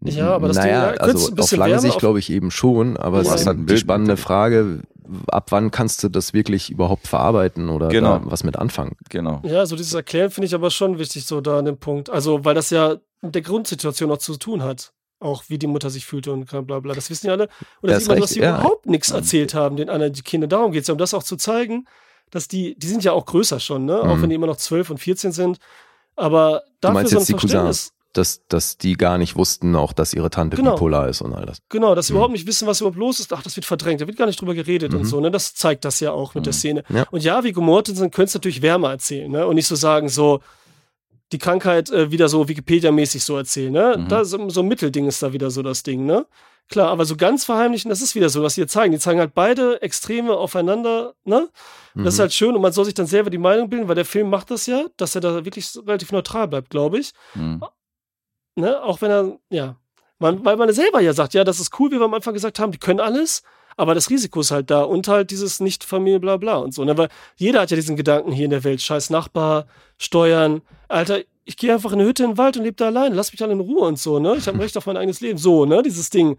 Ja, 0.00 0.34
aber 0.34 0.48
das 0.48 0.56
naja, 0.58 0.90
Ding, 0.90 0.96
ja, 0.96 1.00
also 1.02 1.18
ein 1.26 1.30
auf 1.32 1.34
bisschen 1.36 1.58
lange 1.58 1.78
Sicht 1.80 1.98
glaube 1.98 2.18
ich 2.20 2.30
eben 2.30 2.50
schon, 2.50 2.96
aber 2.96 3.22
Du 3.22 3.28
es 3.28 3.34
ist 3.40 3.46
halt 3.46 3.68
die 3.68 3.76
spannende. 3.78 4.16
Frage, 4.16 4.82
ab 5.26 5.50
wann 5.50 5.70
kannst 5.70 6.02
du 6.04 6.08
das 6.08 6.32
wirklich 6.32 6.70
überhaupt 6.70 7.08
verarbeiten 7.08 7.68
oder 7.68 7.88
Genau. 7.88 8.18
da 8.18 8.22
was 8.26 8.44
mit 8.44 8.56
anfangen? 8.56 8.96
Genau. 9.10 9.40
Ja, 9.44 9.66
so 9.66 9.74
dieses 9.74 9.94
Erklären 9.94 10.30
finde 10.30 10.46
ich 10.46 10.54
aber 10.54 10.70
schon 10.70 10.98
wichtig, 10.98 11.24
so 11.26 11.40
da 11.40 11.58
an 11.58 11.64
dem 11.64 11.78
Punkt. 11.78 12.10
Also, 12.10 12.44
weil 12.44 12.54
das 12.54 12.70
ja 12.70 12.96
mit 13.22 13.34
der 13.34 13.42
Grundsituation 13.42 14.10
auch 14.12 14.18
zu 14.18 14.36
tun 14.36 14.62
hat. 14.62 14.92
Auch 15.20 15.42
wie 15.48 15.58
die 15.58 15.66
Mutter 15.66 15.90
sich 15.90 16.06
fühlte 16.06 16.30
und 16.32 16.44
bla 16.48 16.78
bla. 16.78 16.94
Das 16.94 17.10
wissen 17.10 17.26
ja 17.26 17.32
alle. 17.32 17.48
Und 17.80 17.88
da 17.90 17.94
Das 17.94 18.04
sieht 18.04 18.08
man, 18.10 18.20
dass 18.20 18.30
sie 18.30 18.38
ja. 18.40 18.56
überhaupt 18.60 18.86
nichts 18.86 19.10
erzählt 19.10 19.52
haben, 19.52 19.74
den 19.76 19.90
anderen, 19.90 20.12
die 20.12 20.22
Kinder. 20.22 20.46
Darum 20.46 20.70
geht 20.70 20.82
es 20.82 20.86
ja, 20.88 20.92
um 20.92 20.98
das 20.98 21.12
auch 21.12 21.24
zu 21.24 21.34
zeigen, 21.36 21.86
dass 22.30 22.46
die, 22.46 22.78
die 22.78 22.86
sind 22.86 23.02
ja 23.02 23.10
auch 23.10 23.26
größer 23.26 23.58
schon, 23.58 23.84
ne? 23.84 23.98
Auch 24.00 24.14
Mhm. 24.14 24.22
wenn 24.22 24.28
die 24.30 24.36
immer 24.36 24.46
noch 24.46 24.58
12 24.58 24.90
und 24.90 24.98
14 24.98 25.32
sind. 25.32 25.58
Aber 26.14 26.62
dafür 26.80 26.94
meinst 26.94 27.10
so 27.10 27.16
ein 27.16 27.20
jetzt 27.20 27.28
die 27.30 27.32
Cousins? 27.34 27.92
Dass, 28.18 28.44
dass 28.48 28.76
die 28.78 28.94
gar 28.94 29.16
nicht 29.16 29.36
wussten 29.36 29.76
auch, 29.76 29.92
dass 29.92 30.12
ihre 30.12 30.28
Tante 30.28 30.56
Genau. 30.56 30.72
bipolar 30.74 31.08
ist 31.08 31.20
und 31.22 31.32
all 31.34 31.46
das. 31.46 31.58
Genau, 31.68 31.94
dass 31.94 32.08
sie 32.08 32.12
Mhm. 32.12 32.16
überhaupt 32.16 32.32
nicht 32.32 32.46
wissen, 32.46 32.66
was 32.66 32.80
überhaupt 32.80 32.98
los 32.98 33.20
ist. 33.20 33.32
Ach, 33.32 33.42
das 33.42 33.54
wird 33.56 33.64
verdrängt, 33.64 34.00
da 34.00 34.06
wird 34.06 34.16
gar 34.18 34.26
nicht 34.26 34.40
drüber 34.40 34.54
geredet 34.54 34.92
und 34.92 35.02
Mhm. 35.02 35.06
so, 35.06 35.20
ne? 35.20 35.30
Das 35.30 35.54
zeigt 35.54 35.84
das 35.84 36.00
ja 36.00 36.10
auch 36.10 36.34
mit 36.34 36.44
der 36.46 36.52
Szene. 36.52 36.82
Ja. 36.88 37.06
Und 37.10 37.22
ja, 37.22 37.44
wie 37.44 37.52
Mortensen 37.52 38.10
können 38.10 38.26
es 38.26 38.34
natürlich 38.34 38.60
wärmer 38.60 38.90
erzählen, 38.90 39.30
ne? 39.30 39.46
Und 39.46 39.54
nicht 39.54 39.66
so 39.68 39.76
sagen, 39.76 40.08
so 40.08 40.40
die 41.32 41.38
Krankheit 41.38 41.90
äh, 41.90 42.10
wieder 42.10 42.28
so 42.28 42.48
Wikipedia-mäßig 42.48 43.22
so 43.22 43.36
erzählen, 43.36 43.72
ne? 43.72 43.96
Mhm. 43.98 44.08
Da 44.08 44.24
so, 44.24 44.48
so 44.48 44.60
ein 44.62 44.68
Mittelding 44.68 45.06
ist 45.06 45.22
da 45.22 45.32
wieder 45.32 45.50
so 45.50 45.62
das 45.62 45.82
Ding, 45.82 46.04
ne? 46.06 46.26
Klar, 46.70 46.88
aber 46.90 47.04
so 47.06 47.16
ganz 47.16 47.44
verheimlichen, 47.46 47.88
das 47.88 48.02
ist 48.02 48.14
wieder 48.14 48.28
so, 48.28 48.42
was 48.42 48.54
sie 48.54 48.60
hier 48.62 48.68
zeigen. 48.68 48.92
Die 48.92 48.98
zeigen 48.98 49.20
halt 49.20 49.32
beide 49.34 49.80
Extreme 49.80 50.36
aufeinander, 50.36 51.14
ne? 51.24 51.48
Und 51.94 52.04
Das 52.04 52.14
ist 52.14 52.18
Mhm. 52.18 52.22
halt 52.22 52.32
schön 52.34 52.54
und 52.56 52.62
man 52.62 52.72
soll 52.72 52.84
sich 52.84 52.94
dann 52.94 53.06
selber 53.06 53.30
die 53.30 53.38
Meinung 53.38 53.68
bilden, 53.70 53.88
weil 53.88 53.94
der 53.94 54.04
Film 54.04 54.28
macht 54.30 54.50
das 54.50 54.66
ja, 54.66 54.84
dass 54.96 55.14
er 55.14 55.20
da 55.20 55.44
wirklich 55.44 55.68
relativ 55.86 56.12
neutral 56.12 56.46
bleibt, 56.48 56.70
glaube 56.70 56.98
ich. 56.98 57.12
Mhm. 57.34 57.62
Ne? 58.58 58.82
Auch 58.82 59.00
wenn 59.00 59.10
er, 59.10 59.38
ja, 59.50 59.76
man, 60.18 60.44
weil 60.44 60.56
man 60.56 60.72
selber 60.72 61.00
ja 61.00 61.12
sagt, 61.12 61.34
ja, 61.34 61.44
das 61.44 61.60
ist 61.60 61.78
cool, 61.78 61.90
wie 61.90 61.98
wir 61.98 62.04
am 62.04 62.14
Anfang 62.14 62.34
gesagt 62.34 62.58
haben, 62.58 62.72
die 62.72 62.78
können 62.78 63.00
alles, 63.00 63.42
aber 63.76 63.94
das 63.94 64.10
Risiko 64.10 64.40
ist 64.40 64.50
halt 64.50 64.70
da 64.70 64.82
und 64.82 65.06
halt 65.06 65.30
dieses 65.30 65.60
Nicht-Familie, 65.60 66.18
bla 66.18 66.36
bla 66.36 66.56
und 66.56 66.74
so. 66.74 66.84
Ne? 66.84 66.98
Weil 66.98 67.08
jeder 67.36 67.60
hat 67.60 67.70
ja 67.70 67.76
diesen 67.76 67.96
Gedanken 67.96 68.32
hier 68.32 68.46
in 68.46 68.50
der 68.50 68.64
Welt, 68.64 68.82
scheiß 68.82 69.10
Nachbar, 69.10 69.66
Steuern, 69.96 70.62
Alter, 70.88 71.20
ich 71.44 71.56
gehe 71.56 71.72
einfach 71.72 71.92
in 71.92 72.00
eine 72.00 72.08
Hütte 72.08 72.24
in 72.24 72.32
den 72.32 72.38
Wald 72.38 72.56
und 72.56 72.64
lebe 72.64 72.76
da 72.76 72.86
alleine, 72.86 73.14
lass 73.14 73.32
mich 73.32 73.42
alle 73.42 73.52
in 73.52 73.60
Ruhe 73.60 73.86
und 73.86 73.98
so, 73.98 74.18
ne? 74.18 74.36
Ich 74.36 74.46
habe 74.48 74.58
Recht 74.58 74.76
auf 74.76 74.86
mein 74.86 74.96
eigenes 74.96 75.20
Leben. 75.20 75.38
So, 75.38 75.64
ne? 75.64 75.82
Dieses 75.82 76.10
Ding, 76.10 76.38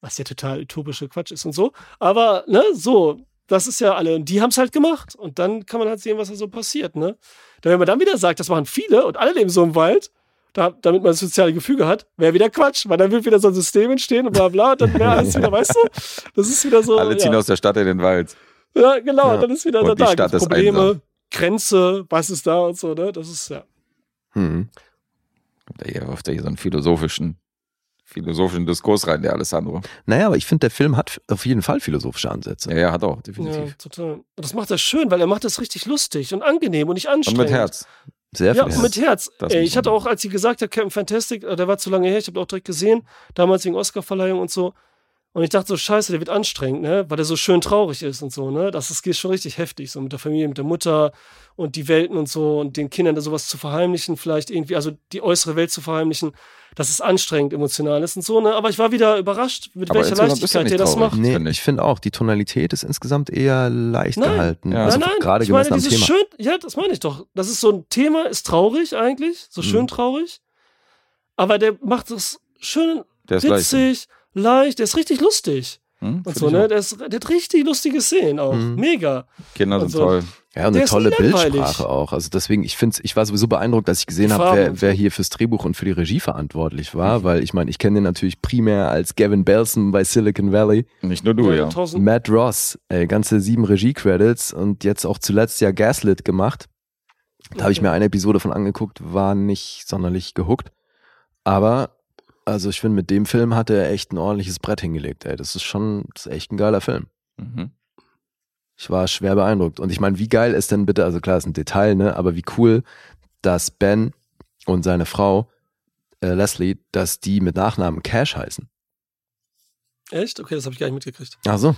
was 0.00 0.18
ja 0.18 0.24
total 0.24 0.60
utopische 0.62 1.08
Quatsch 1.08 1.30
ist 1.30 1.44
und 1.44 1.52
so. 1.52 1.72
Aber, 2.00 2.44
ne, 2.48 2.64
so, 2.72 3.20
das 3.46 3.66
ist 3.66 3.80
ja 3.80 3.94
alle. 3.94 4.16
Und 4.16 4.24
die 4.28 4.40
haben 4.40 4.50
es 4.50 4.58
halt 4.58 4.72
gemacht. 4.72 5.14
Und 5.14 5.38
dann 5.38 5.64
kann 5.66 5.78
man 5.78 5.88
halt 5.88 6.00
sehen, 6.00 6.18
was 6.18 6.28
da 6.28 6.34
so 6.34 6.48
passiert, 6.48 6.96
ne? 6.96 7.16
Da, 7.60 7.70
wenn 7.70 7.78
man 7.78 7.86
dann 7.86 8.00
wieder 8.00 8.16
sagt, 8.18 8.40
das 8.40 8.48
machen 8.48 8.66
viele 8.66 9.06
und 9.06 9.16
alle 9.16 9.32
leben 9.32 9.50
so 9.50 9.62
im 9.62 9.74
Wald, 9.74 10.10
da, 10.58 10.70
damit 10.82 11.02
man 11.02 11.12
das 11.12 11.20
soziale 11.20 11.52
Gefüge 11.52 11.86
hat, 11.86 12.06
wäre 12.16 12.34
wieder 12.34 12.50
Quatsch, 12.50 12.88
weil 12.88 12.96
dann 12.98 13.10
wird 13.10 13.24
wieder 13.24 13.38
so 13.38 13.48
ein 13.48 13.54
System 13.54 13.90
entstehen 13.92 14.26
und 14.26 14.32
bla 14.32 14.48
bla, 14.48 14.72
und 14.72 14.80
dann 14.80 14.94
wäre 14.94 15.10
alles 15.10 15.36
wieder, 15.36 15.52
weißt 15.52 15.74
du? 15.74 15.88
Das 16.34 16.48
ist 16.48 16.64
wieder 16.64 16.82
so. 16.82 16.98
Alle 16.98 17.16
ziehen 17.16 17.32
ja. 17.32 17.38
aus 17.38 17.46
der 17.46 17.56
Stadt 17.56 17.76
in 17.76 17.86
den 17.86 18.00
Wald. 18.02 18.36
ja, 18.74 18.98
genau, 18.98 19.28
Ja. 19.34 19.36
dann 19.38 19.50
ist 19.50 19.64
wieder 19.64 19.80
Und 19.82 19.88
da, 19.88 19.94
die 19.94 19.98
da 20.02 20.12
Stadt 20.12 20.30
gibt's 20.32 20.42
ist 20.44 20.48
Probleme, 20.48 20.80
einsam. 20.80 21.02
Grenze, 21.30 22.06
was 22.08 22.30
ist 22.30 22.46
da 22.46 22.58
und 22.60 22.76
so, 22.78 22.94
ne? 22.94 23.12
Das 23.12 23.28
ist 23.28 23.48
ja. 23.50 23.62
Mhm. 24.34 24.68
Er 25.78 25.90
hier, 25.92 26.08
wirft 26.08 26.26
er 26.28 26.34
hier 26.34 26.42
so 26.42 26.48
einen 26.48 26.56
philosophischen, 26.56 27.36
philosophischen 28.04 28.66
Diskurs 28.66 29.06
rein, 29.06 29.20
der 29.22 29.34
Alessandro. 29.34 29.82
Naja, 30.06 30.26
aber 30.26 30.36
ich 30.36 30.46
finde, 30.46 30.60
der 30.60 30.70
Film 30.70 30.96
hat 30.96 31.20
auf 31.28 31.44
jeden 31.46 31.60
Fall 31.62 31.80
philosophische 31.80 32.30
Ansätze. 32.30 32.70
Ja, 32.72 32.78
ja, 32.78 32.92
hat 32.92 33.04
auch, 33.04 33.16
Ja, 33.16 33.22
definitiv. 33.22 33.76
total. 33.76 34.12
Und 34.14 34.24
das 34.36 34.54
macht 34.54 34.70
er 34.70 34.78
schön, 34.78 35.10
weil 35.10 35.20
er 35.20 35.26
macht 35.26 35.44
das 35.44 35.60
richtig 35.60 35.84
lustig 35.86 36.32
und 36.34 36.42
angenehm 36.42 36.88
und 36.88 36.94
nicht 36.94 37.06
Und 37.08 37.14
anstrengend. 37.14 37.42
mit 37.42 37.50
Herz. 37.50 37.86
Sehr 38.32 38.54
Ja, 38.54 38.66
viel. 38.66 38.76
und 38.76 38.82
mit 38.82 38.96
Herz. 38.96 39.30
Das 39.38 39.52
Ey, 39.54 39.62
ich 39.62 39.76
hatte 39.76 39.90
auch, 39.90 40.06
als 40.06 40.22
sie 40.22 40.28
gesagt 40.28 40.60
hat, 40.62 40.70
Captain 40.70 40.90
Fantastic, 40.90 41.44
äh, 41.44 41.56
der 41.56 41.66
war 41.68 41.78
zu 41.78 41.90
lange 41.90 42.08
her, 42.08 42.18
ich 42.18 42.26
habe 42.26 42.38
auch 42.40 42.46
direkt 42.46 42.66
gesehen, 42.66 43.06
damals 43.34 43.64
wegen 43.64 43.74
Oscarverleihung 43.74 44.38
und 44.40 44.50
so. 44.50 44.74
Und 45.32 45.42
ich 45.44 45.50
dachte 45.50 45.68
so, 45.68 45.76
scheiße, 45.76 46.12
der 46.12 46.20
wird 46.20 46.30
anstrengend, 46.30 46.82
ne? 46.82 47.04
Weil 47.08 47.16
der 47.16 47.24
so 47.24 47.36
schön 47.36 47.60
traurig 47.60 48.02
ist 48.02 48.22
und 48.22 48.32
so, 48.32 48.50
ne? 48.50 48.70
Das 48.70 48.90
ist 48.90 49.02
geht 49.02 49.16
schon 49.16 49.30
richtig 49.30 49.58
heftig, 49.58 49.90
so 49.90 50.00
mit 50.00 50.10
der 50.12 50.18
Familie, 50.18 50.48
mit 50.48 50.58
der 50.58 50.64
Mutter 50.64 51.12
und 51.54 51.76
die 51.76 51.86
Welten 51.86 52.16
und 52.16 52.28
so 52.28 52.60
und 52.60 52.76
den 52.76 52.90
Kindern 52.90 53.14
da 53.14 53.20
sowas 53.20 53.46
zu 53.46 53.56
verheimlichen, 53.58 54.16
vielleicht 54.16 54.50
irgendwie, 54.50 54.74
also 54.74 54.92
die 55.12 55.22
äußere 55.22 55.54
Welt 55.54 55.70
zu 55.70 55.80
verheimlichen, 55.80 56.32
dass 56.78 56.90
es 56.90 57.00
anstrengend 57.00 57.52
emotional 57.52 58.00
ist 58.04 58.14
und 58.14 58.22
so, 58.22 58.40
ne? 58.40 58.54
Aber 58.54 58.70
ich 58.70 58.78
war 58.78 58.92
wieder 58.92 59.18
überrascht, 59.18 59.70
mit 59.74 59.90
Aber 59.90 59.98
welcher 59.98 60.16
er 60.16 60.28
Leichtigkeit 60.28 60.70
der 60.70 60.78
das 60.78 60.94
macht. 60.94 61.18
Nee, 61.18 61.36
ich. 61.36 61.46
ich 61.48 61.60
finde 61.60 61.82
auch, 61.82 61.98
die 61.98 62.12
Tonalität 62.12 62.72
ist 62.72 62.84
insgesamt 62.84 63.30
eher 63.30 63.68
leicht 63.68 64.16
Nein. 64.18 64.30
gehalten. 64.30 64.70
Ja. 64.72 64.84
Also 64.84 64.98
nein, 65.00 65.08
nein, 65.10 65.18
gerade 65.20 65.42
ich 65.42 65.50
meine, 65.50 65.68
dieses 65.72 65.92
Thema. 65.92 66.06
schön, 66.06 66.24
ja, 66.38 66.56
das 66.56 66.76
meine 66.76 66.92
ich 66.92 67.00
doch. 67.00 67.26
Das 67.34 67.48
ist 67.48 67.58
so 67.60 67.72
ein 67.72 67.88
Thema, 67.90 68.26
ist 68.26 68.46
traurig 68.46 68.94
eigentlich, 68.96 69.48
so 69.50 69.60
schön 69.60 69.82
Mhm. 69.82 69.88
traurig. 69.88 70.40
Aber 71.36 71.58
der 71.58 71.76
macht 71.82 72.12
das 72.12 72.38
schön 72.60 73.02
Der 73.28 73.38
ist 73.38 73.42
leicht. 73.48 73.72
witzig, 73.72 74.06
leicht, 74.34 74.78
der 74.78 74.84
ist 74.84 74.96
richtig 74.96 75.20
lustig. 75.20 75.80
Hm? 76.00 76.22
Und 76.24 76.36
so, 76.36 76.48
ne? 76.48 76.68
Der, 76.68 76.78
ist, 76.78 76.98
der 77.00 77.16
hat 77.16 77.28
richtig 77.28 77.64
lustige 77.64 78.00
Szenen 78.00 78.38
auch. 78.38 78.54
Mhm. 78.54 78.76
Mega. 78.76 79.26
Kinder 79.54 79.80
sind 79.80 79.90
so. 79.90 79.98
toll. 79.98 80.22
Ja, 80.54 80.68
und 80.68 80.76
eine 80.76 80.86
tolle. 80.86 81.10
Bildsprache 81.10 81.88
auch. 81.88 82.12
Also 82.12 82.30
deswegen, 82.32 82.64
ich 82.64 82.76
finde 82.76 82.98
ich 83.02 83.14
war 83.16 83.24
sowieso 83.26 83.46
beeindruckt, 83.46 83.86
dass 83.86 84.00
ich 84.00 84.06
gesehen 84.06 84.32
habe, 84.32 84.56
wer, 84.56 84.80
wer 84.80 84.92
hier 84.92 85.12
fürs 85.12 85.30
Drehbuch 85.30 85.64
und 85.64 85.76
für 85.76 85.84
die 85.84 85.92
Regie 85.92 86.20
verantwortlich 86.20 86.94
war, 86.94 87.22
weil 87.22 87.42
ich 87.42 87.52
meine, 87.52 87.70
ich 87.70 87.78
kenne 87.78 87.96
den 87.96 88.04
natürlich 88.04 88.40
primär 88.42 88.90
als 88.90 89.14
Gavin 89.14 89.44
Belson 89.44 89.92
bei 89.92 90.02
Silicon 90.04 90.52
Valley. 90.52 90.86
Nicht 91.02 91.24
nur 91.24 91.34
du, 91.34 91.52
ja. 91.52 91.68
Tausend, 91.68 92.04
Matt 92.04 92.28
Ross, 92.28 92.78
ey, 92.88 93.06
ganze 93.06 93.40
sieben 93.40 93.64
Regie-Credits 93.64 94.52
und 94.52 94.84
jetzt 94.84 95.04
auch 95.04 95.18
zuletzt 95.18 95.60
ja 95.60 95.70
Gaslit 95.70 96.24
gemacht. 96.24 96.68
Da 97.54 97.64
habe 97.64 97.72
ich 97.72 97.80
mir 97.80 97.90
eine 97.90 98.06
Episode 98.06 98.40
von 98.40 98.52
angeguckt, 98.52 98.98
war 99.02 99.34
nicht 99.34 99.84
sonderlich 99.86 100.34
gehuckt. 100.34 100.70
Aber, 101.44 101.97
also 102.48 102.70
ich 102.70 102.80
finde, 102.80 102.96
mit 102.96 103.10
dem 103.10 103.26
Film 103.26 103.54
hat 103.54 103.70
er 103.70 103.90
echt 103.90 104.12
ein 104.12 104.18
ordentliches 104.18 104.58
Brett 104.58 104.80
hingelegt, 104.80 105.24
ey. 105.24 105.36
Das 105.36 105.54
ist 105.54 105.62
schon, 105.62 106.04
das 106.14 106.26
ist 106.26 106.32
echt 106.32 106.52
ein 106.52 106.56
geiler 106.56 106.80
Film. 106.80 107.06
Mhm. 107.36 107.70
Ich 108.76 108.90
war 108.90 109.08
schwer 109.08 109.34
beeindruckt. 109.34 109.80
Und 109.80 109.90
ich 109.90 110.00
meine, 110.00 110.18
wie 110.18 110.28
geil 110.28 110.54
ist 110.54 110.70
denn 110.70 110.86
bitte, 110.86 111.04
also 111.04 111.20
klar, 111.20 111.36
ist 111.36 111.46
ein 111.46 111.52
Detail, 111.52 111.94
ne, 111.94 112.16
aber 112.16 112.34
wie 112.34 112.44
cool, 112.56 112.82
dass 113.42 113.70
Ben 113.70 114.12
und 114.66 114.82
seine 114.82 115.04
Frau, 115.04 115.50
äh, 116.20 116.32
Leslie, 116.32 116.78
dass 116.92 117.20
die 117.20 117.40
mit 117.40 117.56
Nachnamen 117.56 118.02
Cash 118.02 118.36
heißen. 118.36 118.68
Echt? 120.10 120.40
Okay, 120.40 120.54
das 120.54 120.64
habe 120.64 120.72
ich 120.72 120.78
gar 120.78 120.86
nicht 120.86 120.94
mitgekriegt. 120.94 121.38
Ach 121.46 121.58
so. 121.58 121.76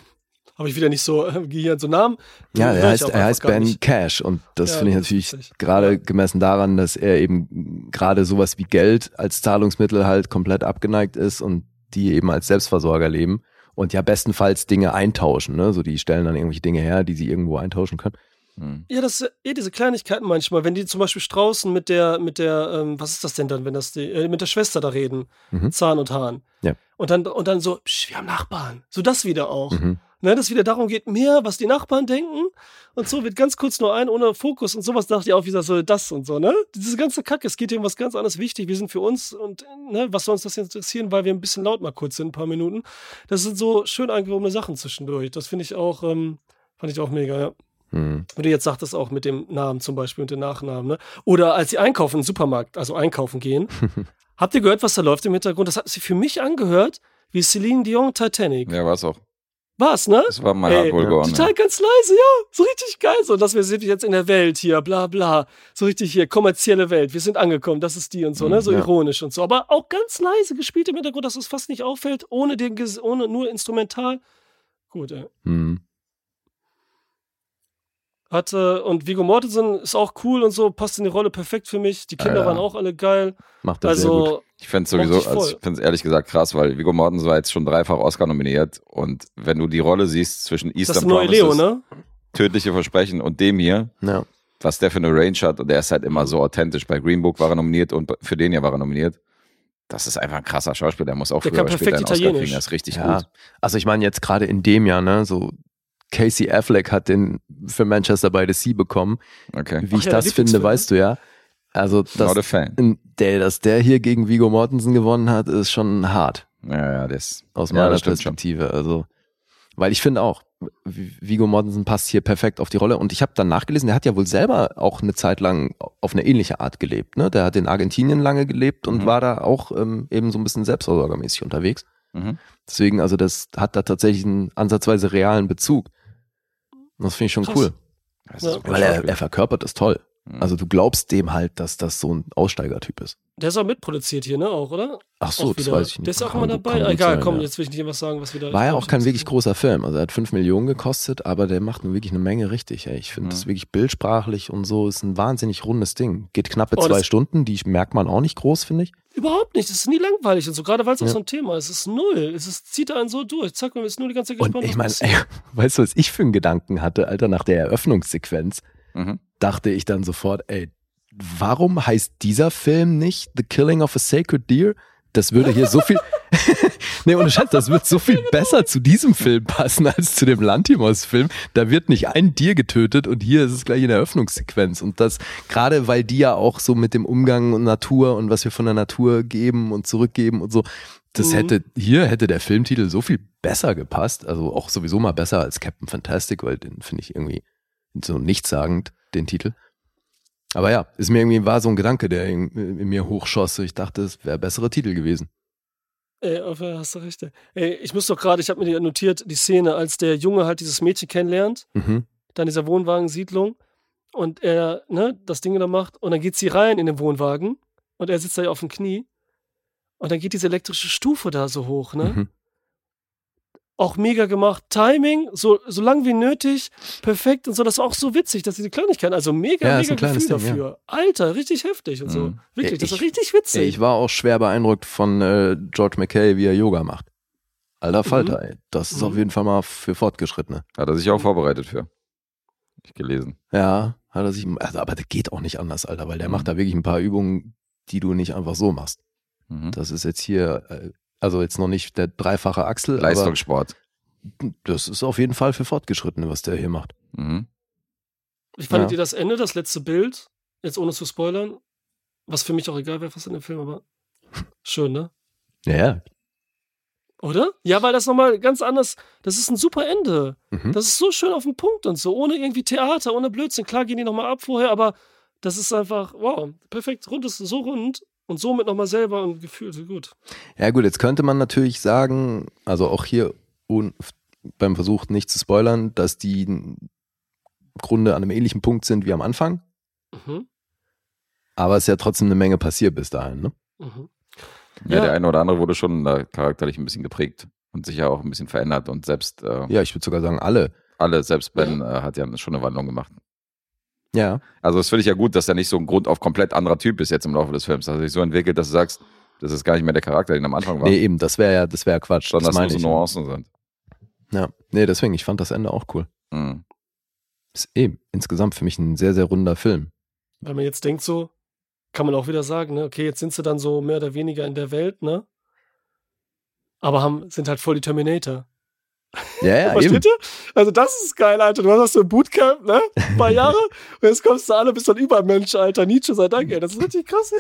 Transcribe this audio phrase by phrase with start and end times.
[0.60, 2.18] Habe ich wieder nicht so äh, Gehirn, so Namen.
[2.54, 3.80] Ja, er heißt, er heißt Ben nicht.
[3.80, 5.96] Cash und das Ja, finde ich natürlich gerade Ja.
[5.96, 11.40] gemessen daran, dass er eben gerade sowas wie Geld als Zahlungsmittel halt komplett abgeneigt ist
[11.40, 11.64] und
[11.94, 13.40] die eben als Selbstversorger leben
[13.74, 15.72] und ja bestenfalls Dinge eintauschen, ne?
[15.72, 18.16] So die stellen dann irgendwelche Dinge her, die sie irgendwo eintauschen können.
[18.58, 18.84] Hm.
[18.90, 22.70] Ja, das eh diese Kleinigkeiten manchmal, wenn die zum Beispiel Straußen mit der, mit der,
[22.82, 25.24] ähm, was ist das denn dann, wenn das die, äh, mit der Schwester da reden,
[25.52, 25.72] Mhm.
[25.72, 26.42] Zahn und Hahn.
[26.60, 26.74] Ja.
[26.98, 28.82] Und dann, und dann so, psch, wir haben Nachbarn.
[28.90, 29.72] So das wieder auch.
[29.72, 29.96] Mhm.
[30.22, 32.48] Ne, dass wieder darum geht, mehr, was die Nachbarn denken.
[32.94, 35.62] Und so wird ganz kurz nur ein, ohne Fokus und sowas dachte ich auch wieder
[35.62, 36.54] so, das und so, ne?
[36.74, 38.68] Diese ganze Kacke, es geht hier um was ganz anderes wichtig.
[38.68, 41.40] Wir sind für uns und, ne, was soll uns das jetzt interessieren, weil wir ein
[41.40, 42.82] bisschen laut mal kurz sind, ein paar Minuten.
[43.28, 45.30] Das sind so schön eingehobene Sachen zwischendurch.
[45.30, 46.38] Das finde ich auch, ähm,
[46.76, 47.52] fand ich auch mega, ja.
[47.92, 48.26] Mhm.
[48.36, 50.98] Wie du jetzt sagtest, auch mit dem Namen zum Beispiel und den Nachnamen, ne?
[51.24, 53.68] Oder als sie einkaufen im Supermarkt, also einkaufen gehen.
[54.36, 55.68] Habt ihr gehört, was da läuft im Hintergrund?
[55.68, 58.70] Das hat sich für mich angehört wie Celine Dion Titanic.
[58.70, 59.16] Ja, war's auch.
[59.80, 60.22] War's, ne?
[60.26, 61.30] Das war mal Ey, hart wohl geworden.
[61.30, 61.52] Total Ja.
[61.54, 62.46] ganz leise, ja.
[62.52, 63.16] So richtig geil.
[63.24, 65.46] So, dass wir sind jetzt in der Welt hier, bla bla.
[65.74, 67.12] So richtig hier, kommerzielle Welt.
[67.14, 68.60] Wir sind angekommen, das ist die und so, ne?
[68.62, 68.78] So Ja.
[68.78, 69.42] ironisch und so.
[69.42, 73.26] Aber auch ganz leise gespielt im Hintergrund, dass es fast nicht auffällt, ohne den ohne
[73.26, 74.20] nur instrumental.
[74.90, 75.26] Gut, ey.
[75.44, 75.80] Mhm.
[78.30, 81.66] Hat, äh, und Viggo Mortensen ist auch cool und so, passt in die Rolle perfekt
[81.66, 82.06] für mich.
[82.06, 82.46] Die Kinder Ja, ja.
[82.46, 83.34] waren auch alle geil.
[83.62, 84.42] Macht das sehr gut.
[84.60, 87.50] Ich fände sowieso, also ich finde es ehrlich gesagt krass, weil Viggo Mortensen war jetzt
[87.50, 91.16] schon dreifach Oscar nominiert und wenn du die Rolle siehst zwischen das ist Eastern der
[91.16, 91.82] neue Leo, Promises, ne?
[92.34, 94.24] Tödliche Versprechen und dem hier, Ja.
[94.60, 96.86] was der für eine Range hat und der ist halt immer so authentisch.
[96.86, 99.18] Bei Green Book war er nominiert und für den hier war er nominiert.
[99.88, 102.04] Das ist einfach ein krasser Schauspieler, der muss auch Der früher kann oder später einen
[102.04, 103.16] Oscar kriegen, das ist richtig ja.
[103.16, 103.26] gut.
[103.60, 105.50] Also ich meine jetzt gerade in dem Jahr, ne, so
[106.12, 109.18] Casey Affleck hat den für Manchester by the Sea bekommen.
[109.52, 109.80] Okay.
[109.82, 111.18] Wie ich ja, das finde, Lieblingsfilm, weißt du ja.
[111.72, 112.98] Also, dass fan.
[113.18, 117.44] der, dass der hier gegen Vigo Mortensen gewonnen hat, ist schon hart Ja, ja, das.
[117.54, 118.34] aus Ja, meiner das stimmt schon.
[118.34, 118.72] Perspektive.
[118.74, 119.06] Also,
[119.76, 120.42] weil ich finde auch,
[120.84, 122.98] Vigo Mortensen passt hier perfekt auf die Rolle.
[122.98, 126.12] Und ich habe dann nachgelesen, der hat ja wohl selber auch eine Zeit lang auf
[126.12, 127.16] eine ähnliche Art gelebt.
[127.16, 127.30] Ne?
[127.30, 129.06] Der hat in Argentinien lange gelebt und Mhm.
[129.06, 131.84] war da auch ähm, eben so ein bisschen selbstversorgermäßig unterwegs.
[132.12, 132.36] Mhm.
[132.68, 135.86] Deswegen, also das hat da tatsächlich einen ansatzweise realen Bezug.
[136.72, 137.56] Und das finde ich schon Krass.
[137.56, 137.72] cool.
[138.42, 138.58] Ja.
[138.64, 139.98] Weil er, er verkörpert das toll.
[140.26, 140.42] Mhm.
[140.42, 143.16] Also du glaubst dem halt, dass das so ein Aussteigertyp ist.
[143.36, 144.50] Der ist auch mitproduziert hier, ne?
[144.50, 144.98] Auch, oder?
[145.18, 145.76] Ach so, auch das wieder.
[145.76, 146.06] weiß ich nicht.
[146.06, 146.78] Der ist auch immer dabei.
[146.80, 147.42] gut Egal, sein, komm, ja.
[147.42, 148.52] jetzt will ich nicht irgendwas sagen, was wieder.
[148.52, 149.44] War ja auch kein wirklich groß.
[149.44, 149.84] großer Film.
[149.86, 152.86] Also er hat 5 Millionen gekostet, aber der macht nur wirklich eine Menge richtig.
[152.86, 152.98] Ey.
[152.98, 153.30] Ich finde Mhm.
[153.30, 154.88] das wirklich bildsprachlich und so.
[154.88, 156.28] Ist ein wahnsinnig rundes Ding.
[156.34, 158.92] Geht knappe Oh, zwei das- Stunden, die merkt man auch nicht groß, finde ich.
[159.14, 159.70] Überhaupt nicht.
[159.70, 161.12] Es ist nie langweilig und so, gerade weil es auch Ja.
[161.12, 161.70] so ein Thema ist.
[161.70, 162.32] Es ist null.
[162.36, 163.54] Es ist, zieht einen so durch.
[163.54, 164.64] Zack, man ist nur die ganze Zeit Und gespannt.
[164.70, 165.14] ich was meine,
[165.54, 168.60] weißt du, was ich für einen Gedanken hatte, Alter, nach der Eröffnungssequenz,
[168.94, 169.18] Mhm.
[169.40, 170.70] Dachte ich dann sofort, ey,
[171.12, 174.74] warum heißt dieser Film nicht The Killing of a Sacred Deer?
[175.12, 175.98] Das würde hier so viel,
[177.04, 180.40] nee, ohne Scheiß, das wird so viel besser zu diesem Film passen als zu dem
[180.40, 181.28] Lantimos-Film.
[181.52, 184.82] Da wird nicht ein Tier getötet und hier ist es gleich in der Eröffnungssequenz.
[184.82, 185.18] Und das,
[185.48, 188.66] gerade weil die ja auch so mit dem Umgang und Natur und was wir von
[188.66, 190.62] der Natur geben und zurückgeben und so,
[191.12, 191.34] das Mhm.
[191.34, 194.24] hätte, hier hätte der Filmtitel so viel besser gepasst.
[194.28, 197.42] Also auch sowieso mal besser als Captain Fantastic, weil den finde ich irgendwie
[198.04, 199.52] so nichtssagend, den Titel.
[200.54, 203.58] Aber ja, ist mir irgendwie war so ein Gedanke, der in, in mir hochschoss.
[203.60, 205.28] Ich dachte, es wäre bessere Titel gewesen.
[206.22, 207.22] Ey, auf, hast du recht.
[207.54, 207.74] Ey.
[207.76, 210.80] Ich muss doch gerade, ich habe mir notiert, die Szene, als der Junge halt dieses
[210.82, 212.04] Mädchen kennenlernt, Mhm.
[212.34, 213.56] da in dieser Wohnwagensiedlung
[214.12, 217.58] und er, ne, das Ding da macht und dann geht sie rein in den Wohnwagen
[217.96, 219.06] und er sitzt da ja auf dem Knie
[219.98, 222.04] und dann geht diese elektrische Stufe da so hoch, ne?
[222.04, 222.28] Mhm.
[223.80, 224.62] Auch mega gemacht.
[224.68, 226.68] Timing, so, so lang wie nötig,
[227.00, 227.62] perfekt und so.
[227.62, 230.34] Das war auch so witzig, dass diese Kleinigkeiten, also mega, Ja, mega Gefühl Ding, ja.
[230.36, 230.78] dafür.
[230.86, 232.18] Alter, richtig heftig und so.
[232.20, 232.40] Mhm.
[232.54, 233.62] Wirklich, Ja, das war ich- richtig witzig.
[233.68, 237.06] Ich war auch schwer beeindruckt von äh, George McKay, wie er Yoga macht.
[237.80, 238.56] Alter Falter, ey.
[238.70, 239.06] Das ist Mhm.
[239.06, 240.64] auf jeden Fall mal für Fortgeschrittene.
[240.76, 241.78] Hat er sich auch vorbereitet für.
[241.78, 241.88] Hab
[242.84, 243.38] Ich gelesen.
[243.50, 244.46] Ja, hat er sich.
[244.58, 246.32] Also, aber das geht auch nicht anders, Alter, weil der Mhm.
[246.32, 247.54] macht da wirklich ein paar Übungen,
[247.88, 249.00] die du nicht einfach so machst.
[249.48, 249.70] Mhm.
[249.70, 250.90] Das ist jetzt hier, äh,
[251.20, 253.76] also jetzt noch nicht der dreifache Achsel, Leistungssport.
[254.40, 256.94] aber das ist auf jeden Fall für Fortgeschrittene, was der hier macht.
[257.12, 257.46] Mhm.
[258.56, 258.94] Wie fandet Ja.
[258.94, 260.28] ihr das Ende, das letzte Bild?
[260.62, 261.58] Jetzt ohne zu spoilern.
[262.26, 263.82] Was für mich auch egal wäre, was in dem Film, aber
[264.62, 265.10] schön, ne?
[265.64, 266.02] Ja, ja.
[267.22, 267.52] Oder?
[267.64, 270.36] Ja, weil das nochmal ganz anders, das ist ein super Ende.
[270.50, 270.72] Mhm.
[270.72, 273.66] Das ist so schön auf den Punkt und so, ohne irgendwie Theater, ohne Blödsinn.
[273.66, 274.94] Klar gehen die nochmal ab vorher, aber
[275.42, 279.74] das ist einfach, wow, perfekt, rund ist so rund und somit nochmal selber und gefühlt
[279.74, 280.12] so gut.
[280.56, 283.34] Ja gut, jetzt könnte man natürlich sagen, also auch hier
[283.68, 283.92] un-
[284.56, 286.76] beim Versuch nicht zu spoilern, dass die im
[287.82, 289.62] Grunde an einem ähnlichen Punkt sind wie am Anfang,
[290.26, 290.46] Mhm.
[291.56, 293.40] aber es ist ja trotzdem eine Menge passiert bis dahin.
[293.40, 293.52] Ne?
[293.78, 294.08] Mhm.
[294.86, 295.02] Ja, Ja.
[295.02, 298.22] der eine oder andere wurde schon äh, charakterlich ein bisschen geprägt und sich ja auch
[298.22, 298.88] ein bisschen verändert.
[298.88, 300.72] Und selbst äh, Ja, ich würde sogar sagen alle.
[300.98, 303.12] alle, selbst Ben äh, hat ja schon eine Wandlung gemacht.
[304.14, 306.52] Ja, Also das finde ich ja gut, dass er nicht so ein Grund auf komplett
[306.52, 307.86] anderer Typ ist jetzt im Laufe des Films.
[307.86, 309.00] Dass er sich so entwickelt, dass du sagst,
[309.40, 310.88] das ist gar nicht mehr der Charakter, den er am Anfang war.
[310.88, 312.30] nee, eben, das wäre ja, das wäre ja Quatsch.
[312.30, 312.88] sondern das dass meine nur so.
[312.88, 313.50] Nuancen sind.
[314.32, 316.06] Ja, nee, deswegen, ich fand das Ende auch cool.
[316.30, 316.64] Mhm.
[317.54, 319.90] Ist eben insgesamt für mich ein sehr, sehr runder Film.
[320.40, 321.30] Wenn man jetzt denkt so,
[321.92, 324.44] kann man auch wieder sagen, ne, okay, jetzt sind sie dann so mehr oder weniger
[324.46, 325.26] in der Welt, ne?
[326.80, 328.46] Aber haben, sind halt voll die Terminator.
[329.42, 329.80] Ja, ja, eben.
[329.80, 330.16] Versteht ihr?
[330.54, 331.62] Also das ist geil, Alter.
[331.62, 332.80] Du hast so ein Bootcamp, ne?
[332.94, 333.56] Ein paar Jahre
[334.00, 335.86] und jetzt kommst du alle, bist so ein Übermensch, Alter.
[335.86, 336.60] Nietzsche sei Dank, ey.
[336.60, 337.32] Das ist richtig krass.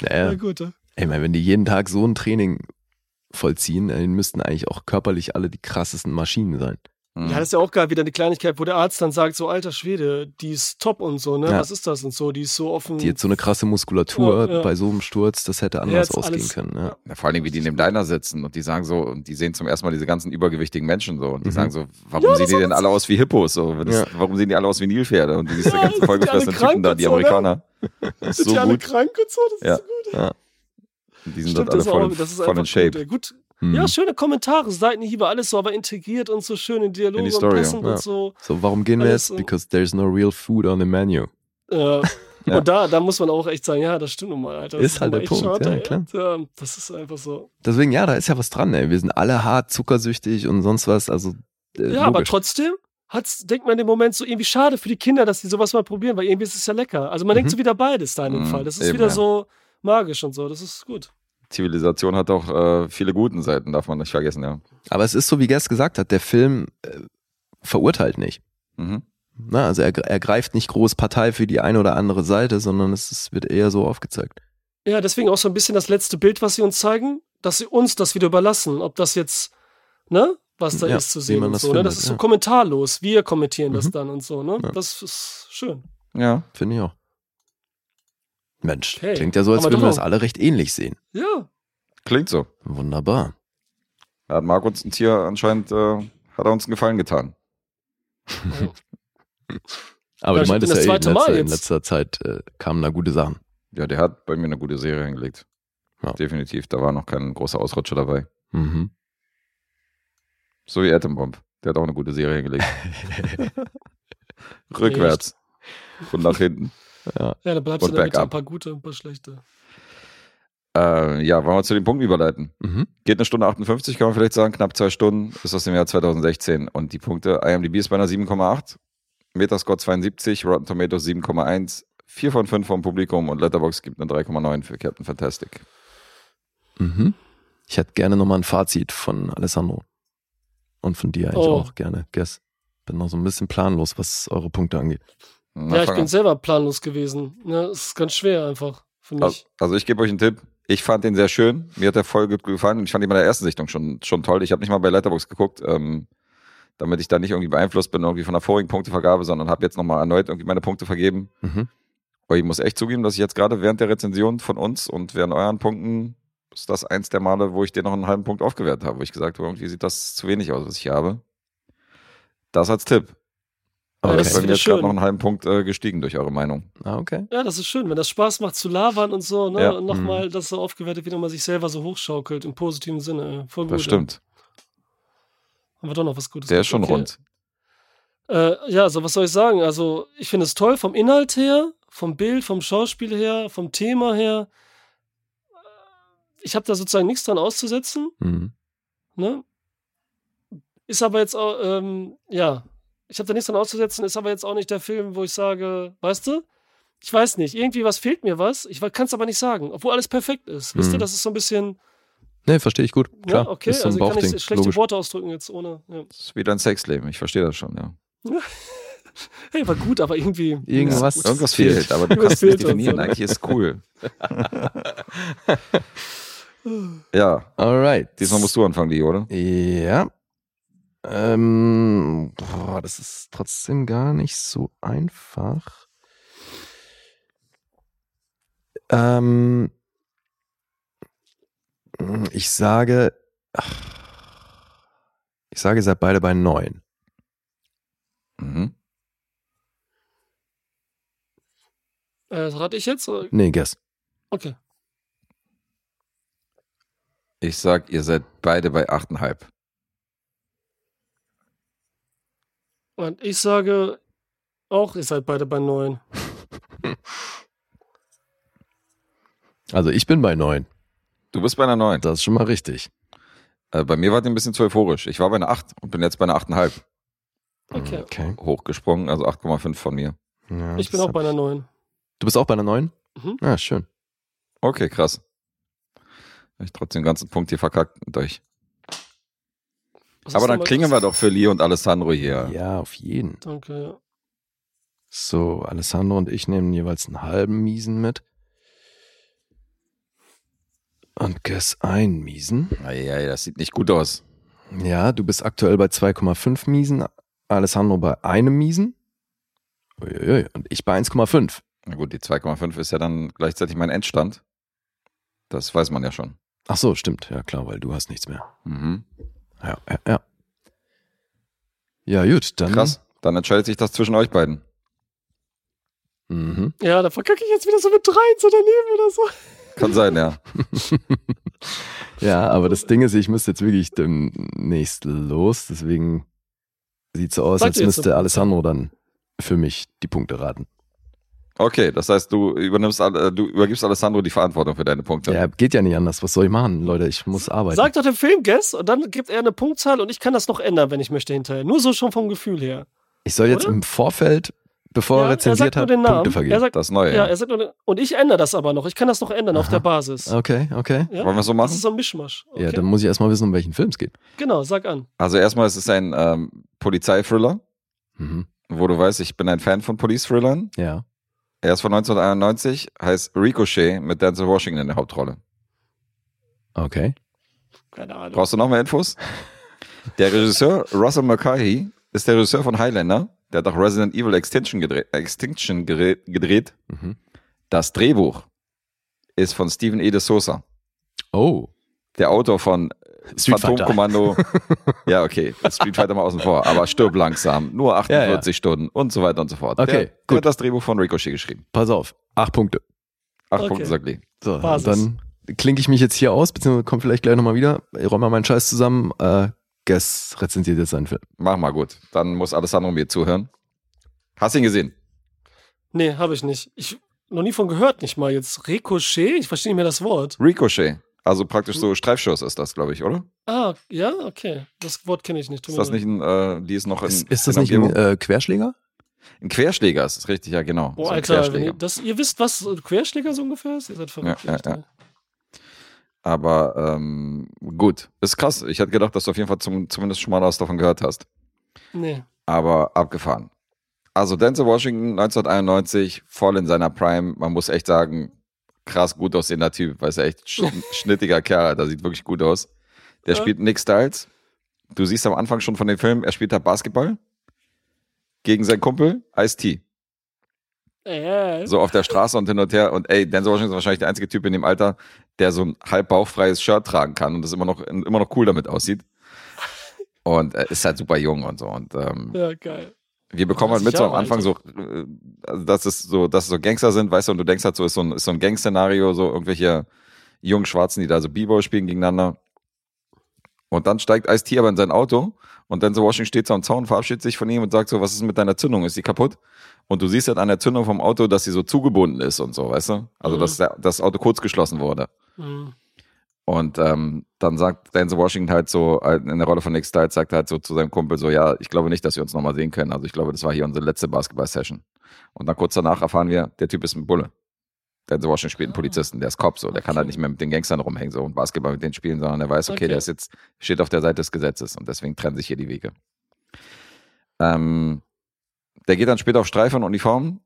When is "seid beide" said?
245.82-246.20, 258.02-258.70, 265.04-265.46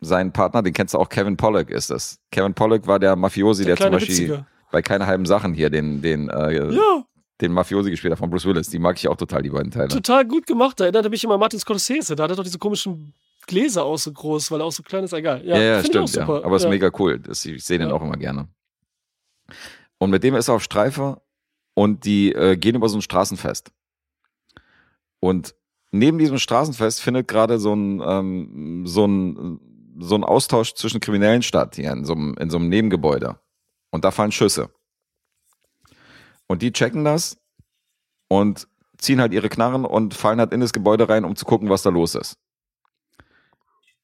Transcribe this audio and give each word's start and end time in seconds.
Sein 0.00 0.32
Partner, 0.32 0.62
den 0.62 0.72
kennst 0.72 0.94
du 0.94 0.98
auch, 0.98 1.08
Kevin 1.08 1.36
Pollock 1.36 1.70
ist 1.70 1.92
es. 1.92 2.18
Kevin 2.32 2.54
Pollock 2.54 2.88
war 2.88 2.98
der 2.98 3.14
Mafiosi, 3.14 3.64
der, 3.64 3.76
Der 3.76 3.86
zum 3.86 3.92
Beispiel 3.92 4.14
Witzige. 4.16 4.46
Bei 4.70 4.82
keine 4.82 5.06
halben 5.06 5.26
Sachen 5.26 5.54
hier 5.54 5.70
den, 5.70 6.02
den, 6.02 6.28
äh, 6.28 6.74
Ja, 6.74 7.04
den 7.40 7.52
Mafiosi 7.52 7.90
gespielt 7.90 8.12
hat 8.12 8.18
von 8.18 8.30
Bruce 8.30 8.46
Willis. 8.46 8.68
Die 8.68 8.78
mag 8.78 8.96
ich 8.96 9.08
auch 9.08 9.16
total, 9.16 9.42
die 9.42 9.50
beiden 9.50 9.70
Teile. 9.70 9.88
total 9.88 10.26
gut 10.26 10.46
gemacht. 10.46 10.80
Da 10.80 10.84
erinnert 10.84 11.08
mich 11.10 11.22
immer 11.22 11.34
an 11.34 11.40
Martin 11.40 11.60
Scorsese. 11.60 12.16
Da 12.16 12.24
hat 12.24 12.30
er 12.30 12.36
doch 12.36 12.42
diese 12.42 12.58
komischen 12.58 13.14
Gläser 13.46 13.84
auch 13.84 13.96
so 13.96 14.12
groß, 14.12 14.50
weil 14.50 14.60
er 14.60 14.66
auch 14.66 14.72
so 14.72 14.82
klein 14.82 15.04
ist. 15.04 15.12
Egal. 15.12 15.44
Ja, 15.44 15.56
Ja, 15.56 15.62
ja, 15.62 15.84
stimmt, 15.84 16.14
ja. 16.14 16.28
Aber 16.28 16.56
ist 16.56 16.64
ja. 16.64 16.68
mega 16.68 16.90
cool. 16.98 17.18
Das, 17.18 17.44
ich 17.44 17.64
sehe 17.64 17.78
den 17.78 17.92
auch 17.92 18.02
immer 18.02 18.16
gerne. 18.16 18.48
Und 19.98 20.10
mit 20.10 20.22
dem 20.22 20.34
ist 20.34 20.48
er 20.48 20.54
auf 20.54 20.62
Streife 20.62 21.20
und 21.74 22.04
die 22.04 22.32
äh, 22.32 22.56
gehen 22.56 22.76
über 22.76 22.88
so 22.88 22.98
ein 22.98 23.02
Straßenfest. 23.02 23.70
Und 25.20 25.54
neben 25.90 26.18
diesem 26.18 26.38
Straßenfest 26.38 27.00
findet 27.00 27.28
gerade 27.28 27.58
so 27.58 27.74
ein, 27.74 28.02
ähm, 28.04 28.86
so 28.86 29.06
ein, 29.06 29.60
so 30.00 30.14
ein 30.14 30.24
Austausch 30.24 30.74
zwischen 30.74 31.00
Kriminellen 31.00 31.42
statt, 31.42 31.76
hier 31.76 31.92
in 31.92 32.04
so 32.04 32.14
einem, 32.14 32.36
in 32.38 32.50
so 32.50 32.58
einem 32.58 32.68
Nebengebäude. 32.68 33.38
Und 33.90 34.04
da 34.04 34.10
fallen 34.10 34.32
Schüsse. 34.32 34.70
Und 36.46 36.62
die 36.62 36.72
checken 36.72 37.04
das 37.04 37.38
und 38.28 38.68
ziehen 38.96 39.20
halt 39.20 39.32
ihre 39.32 39.48
Knarren 39.48 39.84
und 39.84 40.14
fallen 40.14 40.40
halt 40.40 40.52
in 40.52 40.60
das 40.60 40.72
Gebäude 40.72 41.08
rein, 41.08 41.24
um 41.24 41.36
zu 41.36 41.44
gucken, 41.44 41.68
was 41.68 41.82
da 41.82 41.90
los 41.90 42.14
ist. 42.14 42.38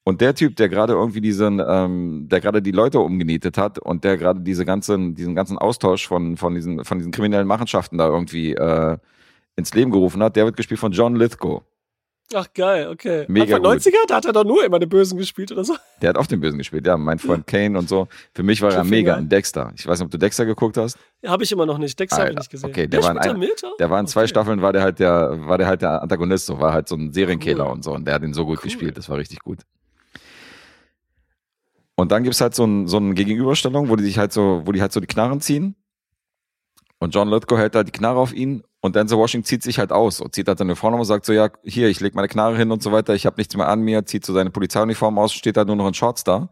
Und 0.07 0.21
der 0.21 0.35
Typ, 0.35 0.57
der 0.57 0.69
gerade 0.69 0.93
irgendwie 0.93 1.23
diesen, 1.23 1.63
ähm, 1.67 2.29
der 2.29 2.41
gerade 2.43 2.61
die 2.61 2.73
Leute 2.73 3.01
umgenietet 3.01 3.57
hat 3.57 3.79
und 3.79 4.05
der 4.05 4.19
gerade 4.19 4.41
diese 4.41 4.67
ganzen, 4.67 5.15
diesen 5.15 5.35
ganzen 5.35 5.57
Austausch 5.57 6.07
von, 6.07 6.37
von 6.37 6.55
diesen, 6.55 6.85
von 6.85 6.99
diesen 6.99 7.11
kriminellen 7.11 7.47
Machenschaften 7.47 7.97
da 7.97 8.09
irgendwie 8.09 8.53
äh, 8.53 8.99
ins 9.57 9.73
Leben 9.73 9.91
gerufen 9.91 10.23
hat, 10.23 10.37
der 10.37 10.45
wird 10.45 10.59
gespielt 10.59 10.81
von 10.81 10.93
John 10.93 11.17
Lithgow. 11.17 11.63
Ach, 12.33 12.47
geil, 12.55 12.89
okay. 12.89 13.27
Mega 13.29 13.57
Anfang 13.57 13.73
gut. 13.75 13.83
90er, 13.83 14.07
da 14.09 14.17
hat 14.17 14.25
er 14.25 14.33
doch 14.33 14.45
nur 14.45 14.65
immer 14.65 14.79
den 14.79 14.89
Bösen 14.89 15.19
gespielt 15.19 15.53
oder 15.53 15.63
so. 15.63 15.77
Der 16.01 16.09
hat 16.09 16.17
auch 16.17 16.27
den 16.27 16.41
Bösen 16.41 16.57
gespielt, 16.59 16.87
ja, 16.87 16.97
mein 16.97 17.19
Freund 17.19 17.47
Kane 17.47 17.79
und 17.79 17.89
so. 17.89 18.09
Für 18.33 18.43
mich 18.43 18.63
war 18.63 18.73
er 18.73 18.83
mega 18.83 19.15
in 19.17 19.29
Dexter. 19.29 19.73
Ich 19.77 19.87
weiß 19.87 19.99
nicht, 19.99 20.07
ob 20.07 20.11
du 20.11 20.19
Dexter 20.19 20.47
geguckt 20.47 20.77
hast. 20.79 20.97
Ja, 21.23 21.31
habe 21.31 21.45
ich 21.45 21.53
immer 21.53 21.67
noch 21.67 21.77
nicht. 21.79 22.01
Dexter 22.01 22.23
habe 22.23 22.31
ich 22.31 22.37
nicht 22.39 22.51
gesehen. 22.51 22.71
okay, 22.71 22.87
der 22.87 23.03
war 23.03 23.11
in 23.11 23.17
da 23.17 23.31
ein-? 23.31 23.47
Der 23.79 23.91
war 23.91 24.01
in 24.01 24.07
zwei 24.07 24.23
Okay. 24.23 24.29
Staffeln, 24.29 24.63
war 24.63 24.73
der 24.73 24.83
halt 24.83 24.99
der, 25.01 25.47
war 25.47 25.59
der 25.59 25.67
halt 25.67 25.83
der 25.83 26.03
Antagonist, 26.03 26.47
so 26.47 26.59
war 26.59 26.73
halt 26.73 26.89
so 26.89 26.97
ein 26.97 27.13
Serienkiller 27.13 27.67
Cool. 27.67 27.73
und 27.73 27.85
so. 27.85 27.93
Und 27.93 28.07
der 28.07 28.15
hat 28.15 28.23
ihn 28.23 28.33
so 28.33 28.47
gut 28.47 28.59
Cool. 28.59 28.65
gespielt, 28.65 28.97
das 28.97 29.09
war 29.11 29.19
richtig 29.19 29.41
gut. 29.41 29.59
Und 31.97 32.11
dann 32.11 32.25
gibt's 32.25 32.41
halt 32.41 32.55
so 32.55 32.65
ein, 32.65 32.89
so 32.89 32.97
eine 32.97 33.15
Gegenüberstellung, 33.15 33.89
wo 33.89 33.97
die 33.97 34.05
sich 34.05 34.19
halt 34.19 34.33
so, 34.33 34.63
wo 34.65 34.73
die 34.73 34.81
halt 34.81 34.93
so 34.93 35.01
die 35.01 35.07
Knarren 35.07 35.41
ziehen. 35.41 35.77
Und 36.99 37.15
John 37.15 37.29
Lithgow 37.29 37.59
hält 37.59 37.77
halt 37.77 37.87
die 37.89 37.93
Knarre 37.93 38.19
auf 38.19 38.33
ihn 38.33 38.65
und 38.85 38.97
Denzel 38.97 39.17
Washington 39.17 39.47
zieht 39.47 39.63
sich 39.63 39.79
halt 39.79 39.93
aus 39.93 40.21
und 40.21 40.35
zieht 40.35 40.47
halt 40.47 40.59
seine 40.59 40.73
Uniform 40.73 40.93
und 40.93 41.07
sagt 41.07 41.25
so, 41.25 41.33
ja, 41.33 41.49
hier, 41.63 41.89
ich 41.89 42.01
leg 42.01 42.15
meine 42.15 42.29
Knarre 42.29 42.59
hin 42.59 42.71
und 42.71 42.83
so 42.83 42.93
weiter, 42.93 43.15
ich 43.15 43.25
habe 43.25 43.37
nichts 43.39 43.57
mehr 43.57 43.67
an 43.67 43.81
mir, 43.81 44.05
zieht 44.05 44.27
so 44.27 44.35
seine 44.35 44.51
Polizeiuniform 44.51 45.17
aus, 45.19 45.33
steht 45.33 45.57
halt 45.57 45.69
nur 45.69 45.77
noch 45.77 45.89
in 45.89 45.95
Shorts 45.95 46.23
da 46.23 46.51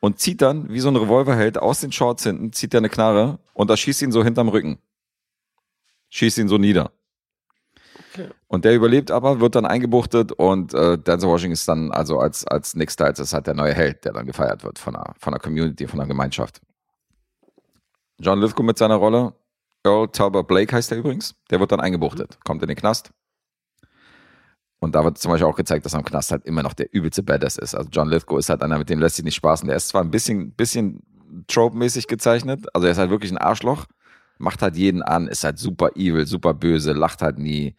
und 0.00 0.18
zieht 0.18 0.42
dann, 0.42 0.68
wie 0.70 0.80
so 0.80 0.88
ein 0.88 0.96
Revolverheld, 0.96 1.58
aus 1.58 1.82
den 1.82 1.92
Shorts 1.92 2.24
hinten, 2.24 2.52
zieht 2.52 2.74
er 2.74 2.78
eine 2.78 2.88
Knarre 2.88 3.38
und 3.54 3.70
da 3.70 3.76
schießt 3.76 4.02
ihn 4.02 4.10
so 4.10 4.24
hinterm 4.24 4.48
Rücken. 4.48 4.78
Schießt 6.08 6.38
ihn 6.38 6.48
so 6.48 6.58
nieder. 6.58 6.90
Okay. 8.10 8.28
Und 8.48 8.64
der 8.64 8.74
überlebt 8.74 9.12
aber, 9.12 9.38
wird 9.38 9.54
dann 9.54 9.66
eingebuchtet 9.66 10.32
und 10.32 10.74
äh, 10.74 10.98
Denzel 10.98 11.28
Washington 11.28 11.52
ist 11.52 11.68
dann 11.68 11.92
also 11.92 12.18
als, 12.18 12.44
als 12.44 12.74
Nick 12.74 12.90
Stiles 12.90 13.20
ist 13.20 13.34
halt 13.34 13.46
der 13.46 13.54
neue 13.54 13.72
Held, 13.72 14.04
der 14.04 14.14
dann 14.14 14.26
gefeiert 14.26 14.64
wird 14.64 14.80
von 14.80 14.94
der, 14.94 15.14
von 15.20 15.32
der 15.32 15.38
Community, 15.38 15.86
von 15.86 16.00
der 16.00 16.08
Gemeinschaft. 16.08 16.60
John 18.18 18.40
Lithgow 18.40 18.64
mit 18.66 18.78
seiner 18.78 18.96
Rolle, 18.96 19.32
Earl 19.86 20.08
Talbot 20.08 20.46
Blake 20.48 20.74
heißt 20.74 20.92
er 20.92 20.98
übrigens, 20.98 21.34
der 21.50 21.60
wird 21.60 21.72
dann 21.72 21.80
eingebuchtet, 21.80 22.38
kommt 22.44 22.62
in 22.62 22.68
den 22.68 22.76
Knast. 22.76 23.10
Und 24.78 24.94
da 24.94 25.04
wird 25.04 25.16
zum 25.18 25.30
Beispiel 25.30 25.46
auch 25.46 25.56
gezeigt, 25.56 25.86
dass 25.86 25.94
er 25.94 26.00
im 26.00 26.04
Knast 26.04 26.30
halt 26.30 26.44
immer 26.44 26.62
noch 26.62 26.74
der 26.74 26.92
übelste 26.92 27.22
Badass 27.22 27.56
ist. 27.56 27.74
Also 27.74 27.88
John 27.90 28.08
Lithgow 28.08 28.38
ist 28.38 28.50
halt 28.50 28.62
einer, 28.62 28.78
mit 28.78 28.90
dem 28.90 29.00
lässt 29.00 29.16
sich 29.16 29.24
nicht 29.24 29.34
spaßen. 29.34 29.66
Der 29.66 29.76
ist 29.76 29.88
zwar 29.88 30.02
ein 30.02 30.10
bisschen, 30.10 30.52
bisschen 30.52 31.02
trope-mäßig 31.48 32.06
gezeichnet, 32.06 32.66
also 32.74 32.86
er 32.86 32.92
ist 32.92 32.98
halt 32.98 33.10
wirklich 33.10 33.32
ein 33.32 33.38
Arschloch, 33.38 33.86
macht 34.38 34.62
halt 34.62 34.76
jeden 34.76 35.02
an, 35.02 35.28
ist 35.28 35.44
halt 35.44 35.58
super 35.58 35.90
evil, 35.96 36.26
super 36.26 36.54
böse, 36.54 36.92
lacht 36.92 37.22
halt 37.22 37.38
nie. 37.38 37.74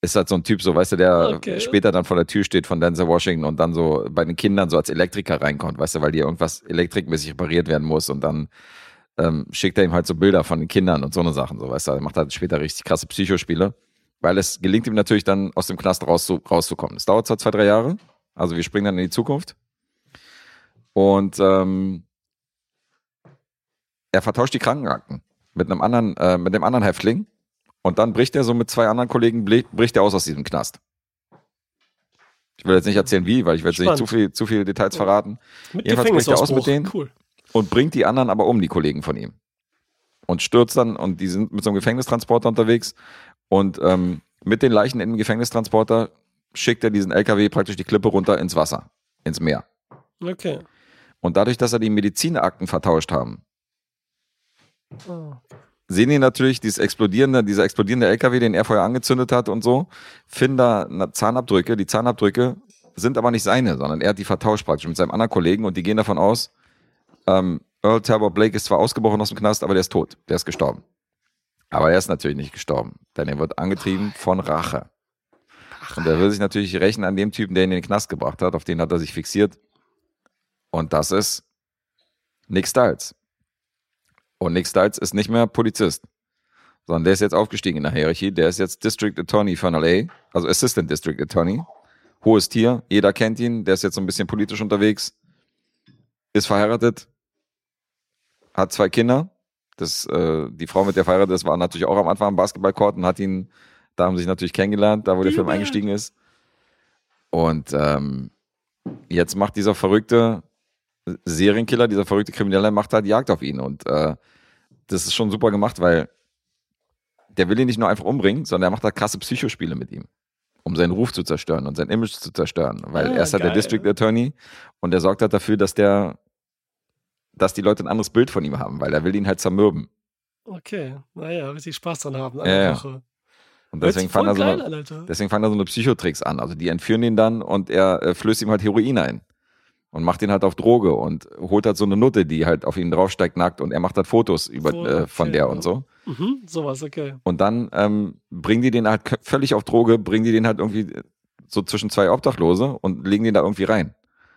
ist 0.00 0.16
halt 0.16 0.28
so 0.28 0.34
ein 0.34 0.44
Typ, 0.44 0.62
so, 0.62 0.74
weißt 0.74 0.92
du, 0.92 0.96
der 0.96 1.34
Okay. 1.36 1.60
später 1.60 1.92
dann 1.92 2.04
vor 2.04 2.16
der 2.16 2.26
Tür 2.26 2.44
steht 2.44 2.66
von 2.66 2.80
Denzel 2.80 3.06
Washington 3.06 3.44
und 3.44 3.60
dann 3.60 3.72
so 3.74 4.04
bei 4.10 4.24
den 4.24 4.36
Kindern 4.36 4.68
so 4.70 4.76
als 4.76 4.88
Elektriker 4.90 5.40
reinkommt, 5.40 5.78
weißt 5.78 5.96
du, 5.96 6.00
weil 6.02 6.12
dir 6.12 6.24
irgendwas 6.24 6.62
elektrikmäßig 6.62 7.30
repariert 7.32 7.68
werden 7.68 7.86
muss 7.86 8.10
und 8.10 8.20
dann 8.22 8.48
ähm, 9.18 9.46
schickt 9.50 9.78
er 9.78 9.84
ihm 9.84 9.92
halt 9.92 10.06
so 10.06 10.14
Bilder 10.14 10.44
von 10.44 10.58
den 10.58 10.68
Kindern 10.68 11.04
und 11.04 11.12
so 11.14 11.20
eine 11.20 11.32
Sachen, 11.32 11.58
so, 11.58 11.68
weißt 11.68 11.88
du, 11.88 11.92
er 11.92 12.00
macht 12.00 12.16
halt 12.16 12.32
später 12.32 12.60
richtig 12.60 12.84
krasse 12.84 13.06
Psychospiele, 13.06 13.74
weil 14.20 14.38
es 14.38 14.60
gelingt 14.60 14.86
ihm 14.86 14.94
natürlich 14.94 15.24
dann 15.24 15.50
aus 15.54 15.66
dem 15.66 15.76
Knast 15.76 16.06
raus, 16.06 16.32
rauszukommen. 16.50 16.96
Es 16.96 17.04
dauert 17.04 17.26
zwar 17.26 17.38
zwei, 17.38 17.50
drei 17.50 17.64
Jahre, 17.64 17.96
also 18.34 18.56
wir 18.56 18.62
springen 18.62 18.86
dann 18.86 18.98
in 18.98 19.04
die 19.04 19.10
Zukunft 19.10 19.56
und 20.92 21.38
ähm, 21.40 22.04
er 24.12 24.22
vertauscht 24.22 24.54
die 24.54 24.58
Krankenakten 24.58 25.22
mit 25.54 25.70
einem 25.70 25.82
anderen, 25.82 26.16
äh, 26.16 26.38
mit 26.38 26.54
dem 26.54 26.64
anderen 26.64 26.82
Häftling 26.82 27.26
und 27.82 27.98
dann 27.98 28.12
bricht 28.12 28.36
er 28.36 28.44
so 28.44 28.54
mit 28.54 28.70
zwei 28.70 28.86
anderen 28.88 29.08
Kollegen, 29.08 29.44
bricht 29.44 29.96
er 29.96 30.02
aus 30.02 30.14
aus 30.14 30.24
diesem 30.24 30.44
Knast. 30.44 30.80
Ich 32.56 32.64
will 32.64 32.76
jetzt 32.76 32.86
nicht 32.86 32.96
erzählen 32.96 33.26
wie, 33.26 33.44
weil 33.44 33.56
ich 33.56 33.64
will 33.64 33.72
jetzt 33.72 33.80
nicht 33.80 33.96
zu 33.96 34.06
viel, 34.06 34.30
zu 34.32 34.46
viele 34.46 34.64
Details 34.64 34.94
verraten. 34.94 35.38
Mit 35.72 35.86
Jedenfalls 35.86 36.10
bricht 36.10 36.28
er 36.28 36.40
aus 36.40 36.52
mit 36.52 36.66
denen. 36.66 36.88
Cool. 36.92 37.10
Und 37.52 37.70
bringt 37.70 37.94
die 37.94 38.06
anderen 38.06 38.30
aber 38.30 38.46
um, 38.46 38.60
die 38.60 38.68
Kollegen 38.68 39.02
von 39.02 39.16
ihm. 39.16 39.32
Und 40.26 40.40
stürzt 40.42 40.76
dann, 40.76 40.96
und 40.96 41.20
die 41.20 41.28
sind 41.28 41.52
mit 41.52 41.64
so 41.64 41.70
einem 41.70 41.74
Gefängnistransporter 41.76 42.48
unterwegs. 42.48 42.94
Und 43.48 43.78
ähm, 43.82 44.22
mit 44.44 44.62
den 44.62 44.72
Leichen 44.72 45.00
in 45.00 45.10
dem 45.10 45.18
Gefängnistransporter 45.18 46.10
schickt 46.54 46.84
er 46.84 46.90
diesen 46.90 47.12
LKW 47.12 47.48
praktisch 47.48 47.76
die 47.76 47.84
Klippe 47.84 48.08
runter 48.08 48.38
ins 48.38 48.56
Wasser, 48.56 48.90
ins 49.24 49.40
Meer. 49.40 49.64
Okay. 50.22 50.60
Und 51.20 51.36
dadurch, 51.36 51.56
dass 51.58 51.72
er 51.72 51.78
die 51.78 51.90
Medizinakten 51.90 52.66
vertauscht 52.66 53.12
haben, 53.12 53.42
Oh. 55.08 55.32
sehen 55.88 56.10
die 56.10 56.18
natürlich 56.18 56.60
dieses 56.60 56.78
explodierende, 56.78 57.42
dieser 57.42 57.64
explodierende 57.64 58.06
LKW, 58.08 58.38
den 58.40 58.52
er 58.54 58.64
vorher 58.64 58.84
angezündet 58.84 59.32
hat 59.32 59.48
und 59.48 59.64
so, 59.64 59.86
finden 60.26 60.58
da 60.58 60.86
na- 60.90 61.10
Zahnabdrücke. 61.12 61.76
Die 61.76 61.86
Zahnabdrücke 61.86 62.56
sind 62.94 63.16
aber 63.16 63.30
nicht 63.30 63.42
seine, 63.42 63.78
sondern 63.78 64.00
er 64.02 64.10
hat 64.10 64.18
die 64.18 64.24
vertauscht 64.24 64.66
praktisch 64.66 64.86
mit 64.86 64.96
seinem 64.96 65.10
anderen 65.10 65.30
Kollegen 65.30 65.64
und 65.64 65.76
die 65.76 65.82
gehen 65.82 65.96
davon 65.96 66.18
aus, 66.18 66.52
ähm, 67.26 67.60
Earl 67.82 68.00
Talbot 68.00 68.34
Blake 68.34 68.56
ist 68.56 68.66
zwar 68.66 68.78
ausgebrochen 68.78 69.20
aus 69.20 69.28
dem 69.28 69.38
Knast, 69.38 69.64
aber 69.64 69.74
der 69.74 69.80
ist 69.80 69.92
tot. 69.92 70.16
Der 70.28 70.36
ist 70.36 70.44
gestorben. 70.44 70.84
Aber 71.70 71.90
er 71.90 71.98
ist 71.98 72.08
natürlich 72.08 72.36
nicht 72.36 72.52
gestorben, 72.52 72.96
denn 73.16 73.28
er 73.28 73.38
wird 73.38 73.58
angetrieben 73.58 74.12
von 74.16 74.40
Rache. 74.40 74.90
Und 75.96 76.06
er 76.06 76.18
will 76.18 76.30
sich 76.30 76.38
natürlich 76.38 76.76
rächen 76.76 77.04
an 77.04 77.16
dem 77.16 77.32
Typen, 77.32 77.54
der 77.54 77.64
ihn 77.64 77.72
in 77.72 77.78
den 77.78 77.84
Knast 77.84 78.08
gebracht 78.08 78.40
hat, 78.42 78.54
auf 78.54 78.64
den 78.64 78.80
hat 78.80 78.92
er 78.92 78.98
sich 78.98 79.12
fixiert. 79.12 79.58
Und 80.70 80.92
das 80.92 81.10
ist 81.10 81.44
Nick 82.48 82.68
Stiles. 82.68 83.14
Und 84.38 84.52
Nick 84.52 84.66
Stiles 84.66 84.98
ist 84.98 85.14
nicht 85.14 85.28
mehr 85.28 85.46
Polizist, 85.46 86.04
sondern 86.86 87.04
der 87.04 87.12
ist 87.14 87.20
jetzt 87.20 87.34
aufgestiegen 87.34 87.78
in 87.78 87.82
der 87.84 87.92
Hierarchie. 87.92 88.32
Der 88.32 88.48
ist 88.48 88.58
jetzt 88.58 88.84
District 88.84 89.14
Attorney 89.16 89.56
von 89.56 89.74
LA, 89.74 90.12
also 90.32 90.48
Assistant 90.48 90.90
District 90.90 91.20
Attorney. 91.20 91.62
Hohes 92.24 92.48
Tier, 92.48 92.82
jeder 92.88 93.12
kennt 93.12 93.40
ihn. 93.40 93.64
Der 93.64 93.74
ist 93.74 93.82
jetzt 93.82 93.94
so 93.94 94.00
ein 94.00 94.06
bisschen 94.06 94.26
politisch 94.26 94.60
unterwegs, 94.60 95.16
ist 96.32 96.46
verheiratet, 96.46 97.08
hat 98.54 98.72
zwei 98.72 98.88
Kinder. 98.88 99.30
Das, 99.76 100.06
äh, 100.06 100.48
die 100.50 100.66
Frau, 100.66 100.84
mit 100.84 100.96
der 100.96 101.02
er 101.02 101.04
verheiratet 101.04 101.34
ist, 101.34 101.44
war 101.44 101.56
natürlich 101.56 101.86
auch 101.86 101.96
am 101.96 102.08
Anfang 102.08 102.28
am 102.28 102.36
Basketballcourt 102.36 102.96
und 102.96 103.06
hat 103.06 103.18
ihn, 103.18 103.48
da 103.96 104.04
haben 104.04 104.16
sie 104.16 104.20
sich 104.22 104.28
natürlich 104.28 104.52
kennengelernt, 104.52 105.08
da 105.08 105.16
wo 105.16 105.22
der 105.22 105.32
Film 105.32 105.48
eingestiegen 105.48 105.88
ist. 105.88 106.14
Und 107.30 107.72
ähm, 107.72 108.30
jetzt 109.08 109.34
macht 109.36 109.56
dieser 109.56 109.74
verrückte 109.74 110.42
Serienkiller, 111.24 111.88
dieser 111.88 112.04
verrückte 112.04 112.32
Kriminelle, 112.32 112.70
macht 112.70 112.92
halt 112.92 113.06
Jagd 113.06 113.30
auf 113.30 113.42
ihn. 113.42 113.58
Und 113.60 113.86
äh, 113.86 114.14
das 114.88 115.06
ist 115.06 115.14
schon 115.14 115.30
super 115.30 115.50
gemacht, 115.50 115.80
weil 115.80 116.08
der 117.28 117.48
will 117.48 117.58
ihn 117.58 117.66
nicht 117.66 117.78
nur 117.78 117.88
einfach 117.88 118.04
umbringen, 118.04 118.44
sondern 118.44 118.68
er 118.68 118.70
macht 118.72 118.84
halt 118.84 118.94
krasse 118.94 119.18
Psychospiele 119.18 119.74
mit 119.74 119.90
ihm, 119.90 120.04
um 120.64 120.76
seinen 120.76 120.90
Ruf 120.92 121.12
zu 121.12 121.22
zerstören 121.22 121.66
und 121.66 121.76
sein 121.76 121.88
Image 121.88 122.12
zu 122.12 122.30
zerstören. 122.30 122.82
Weil 122.86 123.06
Ah, 123.08 123.14
er 123.14 123.22
ist 123.22 123.32
halt 123.32 123.42
der 123.42 123.50
geil. 123.50 123.56
District 123.56 123.86
Attorney 123.88 124.34
und 124.80 124.92
er 124.92 125.00
sorgt 125.00 125.22
halt 125.22 125.32
dafür, 125.32 125.56
dass 125.56 125.72
der, 125.72 126.18
dass 127.32 127.54
die 127.54 127.62
Leute 127.62 127.84
ein 127.84 127.88
anderes 127.88 128.10
Bild 128.10 128.30
von 128.30 128.44
ihm 128.44 128.58
haben, 128.58 128.80
weil 128.80 128.92
er 128.92 129.04
will 129.04 129.14
ihn 129.14 129.26
halt 129.26 129.40
zermürben. 129.40 129.88
Okay. 130.44 130.96
Naja, 131.14 131.50
richtig 131.50 131.76
Spaß 131.76 132.00
dran 132.00 132.16
haben. 132.16 132.38
Ja, 132.38 132.46
ja. 132.46 132.74
Woche. 132.74 133.02
Und 133.70 133.82
deswegen 133.82 134.10
fangen, 134.10 134.26
da 134.26 134.34
so 134.34 134.42
eine, 134.42 134.64
an, 134.64 134.74
Alter. 134.74 135.06
deswegen 135.08 135.30
fangen 135.30 135.44
da 135.44 135.48
so 135.48 135.54
eine 135.54 135.64
Psychotricks 135.64 136.22
an. 136.22 136.40
Also 136.40 136.54
die 136.54 136.68
entführen 136.68 137.02
ihn 137.02 137.16
dann 137.16 137.40
und 137.40 137.70
er 137.70 138.02
äh, 138.02 138.14
flößt 138.14 138.42
ihm 138.42 138.50
halt 138.50 138.62
Heroin 138.62 138.98
ein. 138.98 139.20
Und 139.90 140.04
macht 140.04 140.22
ihn 140.22 140.30
halt 140.30 140.42
auf 140.42 140.54
Droge 140.54 140.94
und 140.94 141.28
holt 141.38 141.66
halt 141.66 141.76
so 141.76 141.84
eine 141.84 141.98
Nutte, 141.98 142.24
die 142.24 142.46
halt 142.46 142.64
auf 142.64 142.78
ihn 142.78 142.90
draufsteigt 142.90 143.36
nackt 143.36 143.60
und 143.60 143.72
er 143.72 143.80
macht 143.80 143.96
halt 143.96 144.06
Fotos 144.06 144.46
über, 144.46 144.70
So, 144.70 144.86
äh, 144.86 145.06
von 145.06 145.28
okay, 145.28 145.32
der 145.32 145.44
ja. 145.44 145.50
und 145.50 145.62
so. 145.62 145.84
Mhm, 146.06 146.42
sowas, 146.46 146.82
okay. 146.82 147.14
Und 147.24 147.42
dann 147.42 147.68
ähm, 147.72 148.14
bringen 148.30 148.62
die 148.62 148.70
den 148.70 148.88
halt 148.88 149.02
völlig 149.20 149.52
auf 149.52 149.64
Droge, 149.64 149.98
bringen 149.98 150.24
die 150.24 150.32
den 150.32 150.46
halt 150.46 150.60
irgendwie 150.60 150.86
so 151.46 151.60
zwischen 151.60 151.90
zwei 151.90 152.10
Obdachlose 152.10 152.78
und 152.80 153.06
legen 153.06 153.24
den 153.24 153.34
da 153.34 153.40
irgendwie 153.40 153.64
rein. 153.64 153.94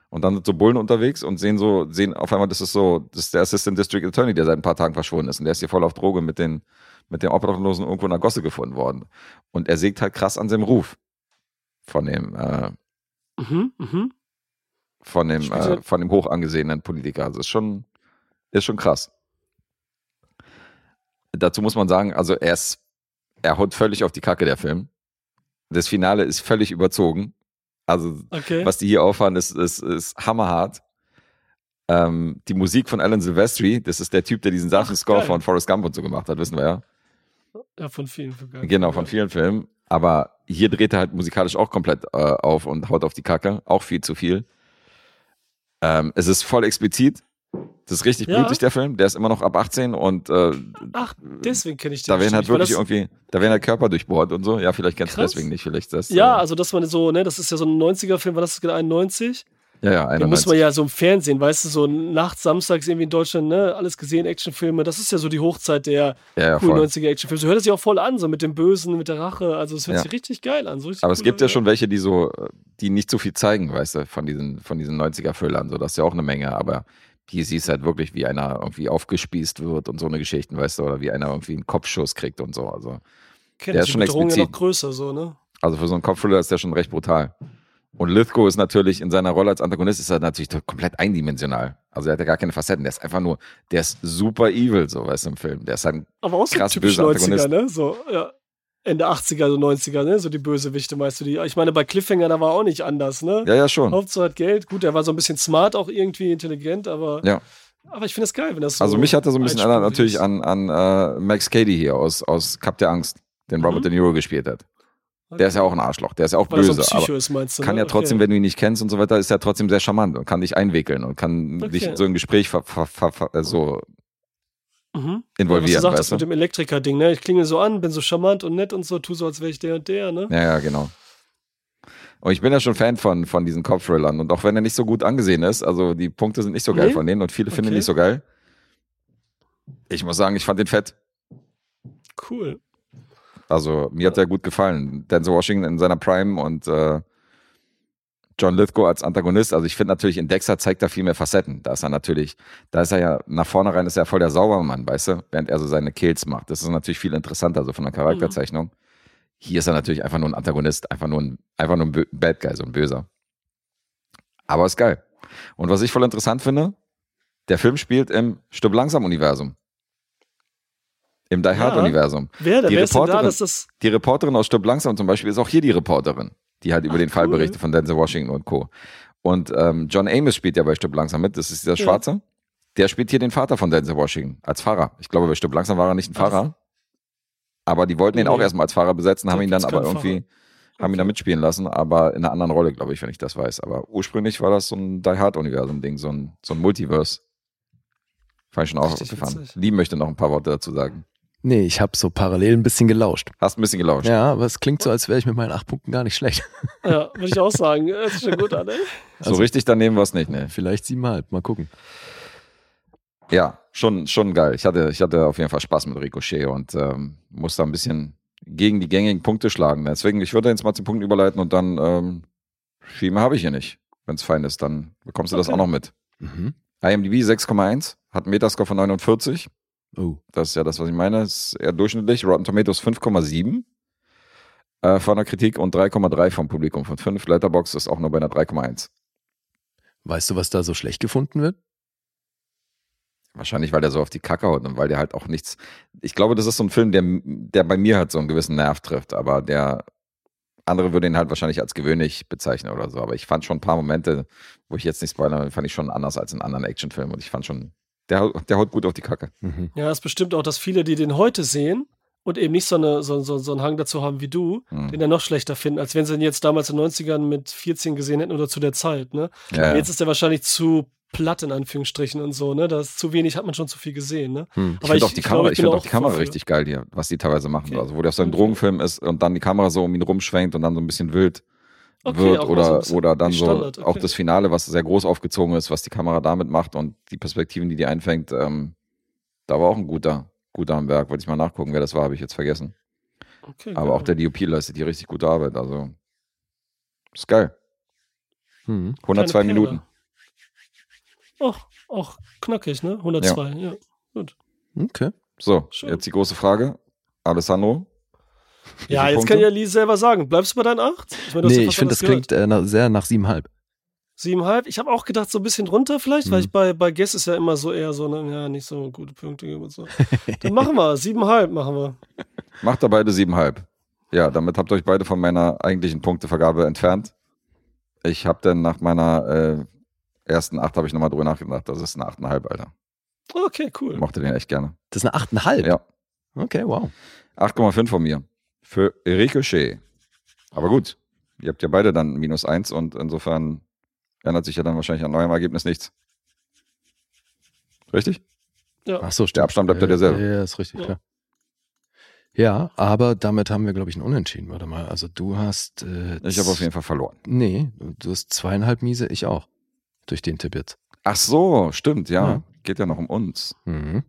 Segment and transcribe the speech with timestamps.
[0.10, 3.08] Und dann sind so Bullen unterwegs und sehen so, sehen auf einmal, das ist so,
[3.12, 5.40] das ist der Assistant District Attorney, der seit ein paar Tagen verschwunden ist.
[5.40, 6.62] Und der ist hier voll auf Droge mit den,
[7.10, 9.06] mit den Obdachlosen irgendwo in der Gosse gefunden worden.
[9.52, 10.98] Und er sägt halt krass an seinem Ruf.
[11.88, 12.72] Von dem, äh,
[13.38, 14.14] Mhm, mhm.
[15.02, 17.26] von dem, äh, von dem hoch angesehenen Politiker.
[17.26, 17.86] Also ist schon,
[18.52, 19.12] ist schon krass.
[21.32, 22.80] Dazu muss man sagen, also er ist,
[23.42, 24.88] er haut völlig auf die Kacke, der Film.
[25.70, 27.34] Das Finale ist völlig überzogen.
[27.88, 28.66] Also, Okay.
[28.66, 30.82] was die hier auffahren, ist, ist, ist hammerhart.
[31.88, 35.28] Ähm, die Musik von Alan Silvestri, das ist der Typ, der diesen Ach, Score geil.
[35.28, 36.82] von Forrest Gump und so gemacht hat, wissen wir ja.
[37.80, 38.32] Ja, von vielen.
[38.32, 39.68] Von Genau, von vielen Filmen.
[39.88, 43.62] Aber hier dreht er halt musikalisch auch komplett äh, auf und haut auf die Kacke.
[43.66, 44.46] Auch viel zu viel.
[45.82, 47.24] Ähm, es ist voll explizit.
[47.88, 48.40] Das ist richtig Ja.
[48.40, 48.98] blutig, der Film.
[48.98, 50.52] Der ist immer noch ab 18 und äh,
[50.94, 52.14] Ach, deswegen kenne ich den.
[52.16, 54.60] da werden halt wirklich das, irgendwie, da werden halt Körper durchbohrt und so.
[54.60, 55.32] Ja, vielleicht kennst Krass.
[55.32, 55.62] du deswegen nicht.
[55.64, 56.10] Vielleicht das.
[56.10, 58.60] Ja, äh, also dass man so, ne, das ist ja so ein 90er-Film, war das
[58.60, 59.46] genau 91?
[59.82, 60.48] ja, ja, Den muss 91.
[60.48, 63.98] man ja so im Fernsehen, weißt du, so nachts, samstags irgendwie in Deutschland, ne, alles
[63.98, 66.86] gesehen, Actionfilme, das ist ja so die Hochzeit der ja, ja, coolen voll.
[66.88, 67.40] 90er Actionfilme.
[67.40, 69.76] So hört es sich auch voll an, so mit dem Bösen, mit der Rache, also
[69.76, 70.02] es hört Ja.
[70.04, 70.80] sich richtig geil an.
[70.80, 72.32] So richtig Aber es gibt ja schon welche, die so,
[72.80, 75.70] die nicht so viel zeigen, weißt du, von diesen, von diesen 90er-Füllern.
[75.70, 76.84] So, das ist ja auch eine Menge, aber
[77.30, 80.80] hier siehst du halt wirklich, wie einer irgendwie aufgespießt wird und so eine Geschichten, weißt
[80.80, 82.68] du, oder wie einer irgendwie einen Kopfschuss kriegt und so.
[82.70, 83.00] Also,
[83.58, 84.52] Kenn der ist schon die Bedrohung ja explizit.
[84.52, 85.36] noch größer, so, ne?
[85.62, 87.34] also für so einen Kopfthriller ist der schon recht brutal.
[87.98, 91.78] Und Lithgow ist natürlich in seiner Rolle als Antagonist ist er natürlich komplett eindimensional.
[91.92, 92.84] Also er hat ja gar keine Facetten.
[92.84, 93.38] Der ist einfach nur,
[93.72, 95.64] der ist super evil, so weißt du, im Film.
[95.64, 97.14] Der ist halt ein Aber auch so Krass typisch böser 90er,
[97.44, 97.50] Antagonist.
[97.50, 97.70] ne?
[97.70, 98.32] So, ja.
[98.86, 100.20] Ende 80er, so 90er, ne?
[100.20, 101.38] So die Bösewichte, meinst du die?
[101.40, 103.44] Ich meine, bei Cliffhanger, da war auch nicht anders, ne?
[103.48, 103.92] Ja, ja, schon.
[103.92, 104.68] Hauptsache hat Geld.
[104.68, 107.42] Gut, der war so ein bisschen smart, auch irgendwie intelligent, aber, Ja.
[107.90, 108.84] aber ich finde das geil, wenn das so.
[108.84, 111.96] Also mich hat er so ein bisschen erinnert natürlich an, an äh, Max Cady hier
[111.96, 113.18] aus, aus Cup der Angst,
[113.52, 113.84] den Robert Mhm.
[113.84, 114.66] De Niro gespielt hat.
[115.32, 117.18] Der ist ja auch ein Arschloch, der ist ja auch Weil er so böse, aber
[117.18, 117.64] ist, meinst du?
[117.64, 117.82] kann ne?
[117.82, 118.24] ja trotzdem, okay.
[118.24, 120.40] wenn du ihn nicht kennst und so weiter, ist er trotzdem sehr charmant und kann
[120.42, 121.72] dich einwickeln und kann Okay.
[121.72, 123.82] dich in so ein Gespräch ver, ver, ver, ver, äh, so
[124.96, 125.24] Mhm.
[125.38, 126.16] involvieren, Ja, was du sagtest weißt du?
[126.16, 127.12] mit dem Elektriker-Ding, ne?
[127.12, 129.50] Ich klinge so an, bin so charmant und nett und so, tu so, als wäre
[129.50, 130.28] ich der und der, ne?
[130.32, 130.90] Ja, ja, genau.
[132.22, 134.20] Und ich bin ja schon Fan von, von diesen Cop-Thrillern.
[134.20, 136.74] Und auch wenn er nicht so gut angesehen ist, also die Punkte sind nicht so
[136.74, 136.94] geil Nee?
[136.94, 137.76] von denen und viele finden ihn Okay.
[137.78, 138.24] nicht so geil.
[139.90, 140.96] Ich muss sagen, ich fand den fett.
[142.30, 142.60] Cool.
[143.48, 145.06] Also mir hat er gut gefallen.
[145.08, 147.02] Denzel Washington in seiner Prime und äh,
[148.40, 149.54] John Lithgow als Antagonist.
[149.54, 151.64] Also ich finde natürlich, in Dexter zeigt er viel mehr Facetten.
[151.64, 152.36] Da ist er natürlich,
[152.72, 155.50] da ist er ja, nach vorne rein ist er voll der Saubermann, weißt du, während
[155.50, 156.50] er so seine Kills macht.
[156.50, 158.72] Das ist natürlich viel interessanter, so von der Charakterzeichnung.
[159.38, 162.40] Hier ist er natürlich einfach nur ein Antagonist, einfach nur ein, einfach nur ein Bad
[162.42, 163.06] Guy, so ein Böser.
[164.48, 165.02] Aber ist geil.
[165.56, 166.74] Und was ich voll interessant finde,
[167.48, 169.56] der Film spielt im Stück langsam Universum.
[171.30, 171.82] Im Die Hard Ja.
[171.82, 172.30] Universum.
[172.40, 173.68] Wer, Die wer da, Reporterin- dass das.
[173.82, 176.32] Die Reporterin aus Stirb langsam zum Beispiel ist auch hier die Reporterin,
[176.66, 177.32] die halt über Ach, den Fall cool.
[177.38, 178.70] berichtet von Denzel Washington und Co.
[179.22, 181.84] Und ähm, John Amos spielt ja bei Stirb langsam mit, das ist dieser Ja.
[181.84, 182.22] Schwarze.
[182.78, 184.92] Der spielt hier den Vater von Denzel Washington als Fahrer.
[185.00, 186.58] Ich glaube, bei Stirb langsam war er nicht ein das- Fahrer.
[187.64, 190.24] Aber die wollten ihn auch erstmal als Fahrer besetzen, haben ihn dann aber irgendwie,
[190.80, 193.36] haben ihn da mitspielen lassen, aber in einer anderen Rolle, glaube ich, wenn ich das
[193.36, 193.62] weiß.
[193.62, 197.22] Aber ursprünglich war das so ein Die Hard-Universum-Ding, so ein, so ein Multiverse.
[198.52, 199.40] Fand ich schon auch Richtig aufgefallen.
[199.46, 199.56] witzig.
[199.56, 201.06] Lee möchte noch ein paar Worte dazu sagen.
[201.48, 203.30] Nee, ich habe so parallel ein bisschen gelauscht.
[203.40, 204.08] Hast ein bisschen gelauscht.
[204.08, 206.44] Ja, aber es klingt so, als wäre ich mit meinen acht Punkten gar nicht schlecht.
[206.84, 207.88] Ja, würde ich auch sagen.
[207.88, 208.76] Hört sich schon gut an, ey.
[209.20, 210.48] So Also- richtig daneben war es nicht, ne?
[210.50, 211.70] Vielleicht siebenhalb, mal gucken.
[213.32, 214.56] Ja, schon, schon geil.
[214.56, 217.72] Ich hatte, ich hatte auf jeden Fall Spaß mit Ricochet und ähm, muss da ein
[217.72, 218.16] bisschen
[218.46, 219.86] gegen die gängigen Punkte schlagen.
[219.86, 222.24] Deswegen, ich würde jetzt mal zu Punkten überleiten und dann ähm,
[223.02, 223.78] mehr habe ich hier nicht.
[224.08, 225.54] Wenn es fein ist, dann bekommst du das Okay.
[225.54, 225.94] auch noch mit.
[226.20, 226.54] Mhm.
[226.82, 229.48] IMDb 6,1, hat einen Metascore von 49.
[229.98, 230.18] Oh.
[230.32, 231.22] Das ist ja das, was ich meine.
[231.22, 232.26] Ist eher durchschnittlich.
[232.26, 233.64] Rotten Tomatoes 5,7
[234.82, 237.28] äh, von der Kritik und 3,3 vom Publikum von 5.
[237.28, 238.90] Letterbox ist auch nur bei einer 3,1.
[240.04, 241.58] Weißt du, was da so schlecht gefunden wird?
[243.34, 245.58] Wahrscheinlich, weil der so auf die Kacke haut und weil der halt auch nichts.
[246.02, 248.56] Ich glaube, das ist so ein Film, der, der bei mir halt so einen gewissen
[248.56, 249.84] Nerv trifft, aber der
[250.66, 253.02] andere würde ihn halt wahrscheinlich als gewöhnlich bezeichnen oder so.
[253.02, 254.26] Aber ich fand schon ein paar Momente,
[254.70, 257.30] wo ich jetzt nicht spoilere, fand ich schon anders als in anderen Actionfilmen und ich
[257.30, 257.74] fand schon,
[258.10, 259.32] der, der haut gut auf die Kacke.
[259.42, 259.72] Mhm.
[259.76, 261.88] Ja, es bestimmt auch, dass viele, die den heute sehen
[262.24, 264.90] und eben nicht so, eine, so, so, so einen Hang dazu haben wie du, Hm.
[264.92, 267.50] den dann noch schlechter finden, als wenn sie ihn jetzt damals in den 90ern mit
[267.50, 269.14] 14 gesehen hätten oder zu der Zeit.
[269.14, 269.30] Ne?
[269.52, 269.76] Ja, ja.
[269.76, 272.68] Jetzt ist der wahrscheinlich zu platt in Anführungsstrichen und so, ne?
[272.68, 274.48] Da ist zu wenig, hat man schon zu viel gesehen, ne?
[274.54, 274.80] Hm.
[274.82, 277.18] Ich finde auch die Kamera, ich finde auch die Kamera richtig geil hier, was die
[277.18, 277.68] teilweise machen.
[277.70, 277.80] Okay.
[277.80, 278.38] Also wo der so ein Okay.
[278.38, 281.14] Drogenfilm ist und dann die Kamera so um ihn rumschwenkt und dann so ein bisschen
[281.14, 281.42] wild
[282.06, 284.00] Okay, wird mal so oder, oder dann so Standard, auch okay.
[284.00, 287.68] das Finale, was sehr groß aufgezogen ist, was die Kamera damit macht und die Perspektiven,
[287.68, 288.76] die die einfängt, ähm,
[289.48, 291.10] da war auch ein guter, guter am Werk.
[291.10, 292.76] Wollte ich mal nachgucken, wer das war, habe ich jetzt vergessen.
[293.42, 293.96] Okay, Aber geil.
[293.96, 295.56] auch der DOP leistet hier richtig gute Arbeit.
[295.58, 295.90] Also
[297.14, 297.56] ist geil.
[298.66, 298.96] Hm.
[299.02, 299.54] 102 Kleine Perle.
[299.54, 299.82] Minuten.
[301.40, 302.94] Auch, auch knackig, ne?
[302.94, 303.74] 102, ja.
[304.14, 304.36] Gut.
[304.76, 305.12] Okay.
[305.40, 305.90] So, Schön.
[305.90, 306.78] jetzt die große Frage.
[307.24, 307.88] Alessandro?
[308.88, 309.34] Wie Ja, jetzt Punkte?
[309.34, 310.28] kann ja Lee selber sagen.
[310.30, 311.18] Bleibst du bei deinen 8?
[311.28, 313.50] Ich, meine, Nee, ich finde, das klingt äh, nach, sehr nach siebenhalb.
[314.18, 314.66] Siebenhalb.
[314.68, 316.46] Ich habe auch gedacht, so ein bisschen runter vielleicht, weil Mhm.
[316.46, 319.14] ich bei, bei Guess ist ja immer so eher so, ne, ja, nicht so gute
[319.14, 319.88] Punkte und so.
[320.40, 321.96] Dann machen wir, siebenhalb machen wir.
[322.62, 323.62] Macht da beide siebenhalb.
[324.14, 327.14] Ja, damit habt ihr euch beide von meiner eigentlichen Punktevergabe entfernt.
[328.04, 329.66] Ich habe dann nach meiner äh,
[330.24, 331.68] ersten acht habe ich nochmal drüber nachgedacht.
[331.68, 332.72] Das ist eine achteinhalb, Alter.
[333.34, 333.94] Okay, cool.
[333.96, 334.76] Ich mochte den echt gerne.
[334.92, 335.66] Das ist eine achteinhalb?
[335.66, 335.82] Ja.
[336.36, 336.90] Okay, wow.
[337.36, 338.24] 8,5 von mir.
[338.68, 339.80] Für Ricochet.
[340.52, 340.98] Aber gut,
[341.40, 343.62] ihr habt ja beide dann minus eins und insofern
[344.24, 345.92] ändert sich ja dann wahrscheinlich an neuem Ergebnis nichts.
[347.94, 348.22] Richtig?
[348.90, 349.38] Ach so, stimmt.
[349.38, 350.22] Der Abstand bleibt ja derselbe.
[350.22, 350.86] Ja, ist richtig, Ja.
[350.86, 351.00] klar.
[352.34, 354.50] Ja, aber damit haben wir, glaube ich, ein Unentschieden.
[354.50, 355.84] Warte mal, also du hast.
[355.84, 357.16] Äh, Ich habe auf jeden Fall verloren.
[357.26, 359.48] Nee, du hast zweieinhalb Miese, ich auch.
[360.08, 360.78] Durch den Tipp jetzt.
[361.04, 362.28] Ach so, stimmt, ja.
[362.28, 362.44] Ja.
[362.64, 363.56] Geht ja noch um uns.
[363.64, 364.04] Mhm.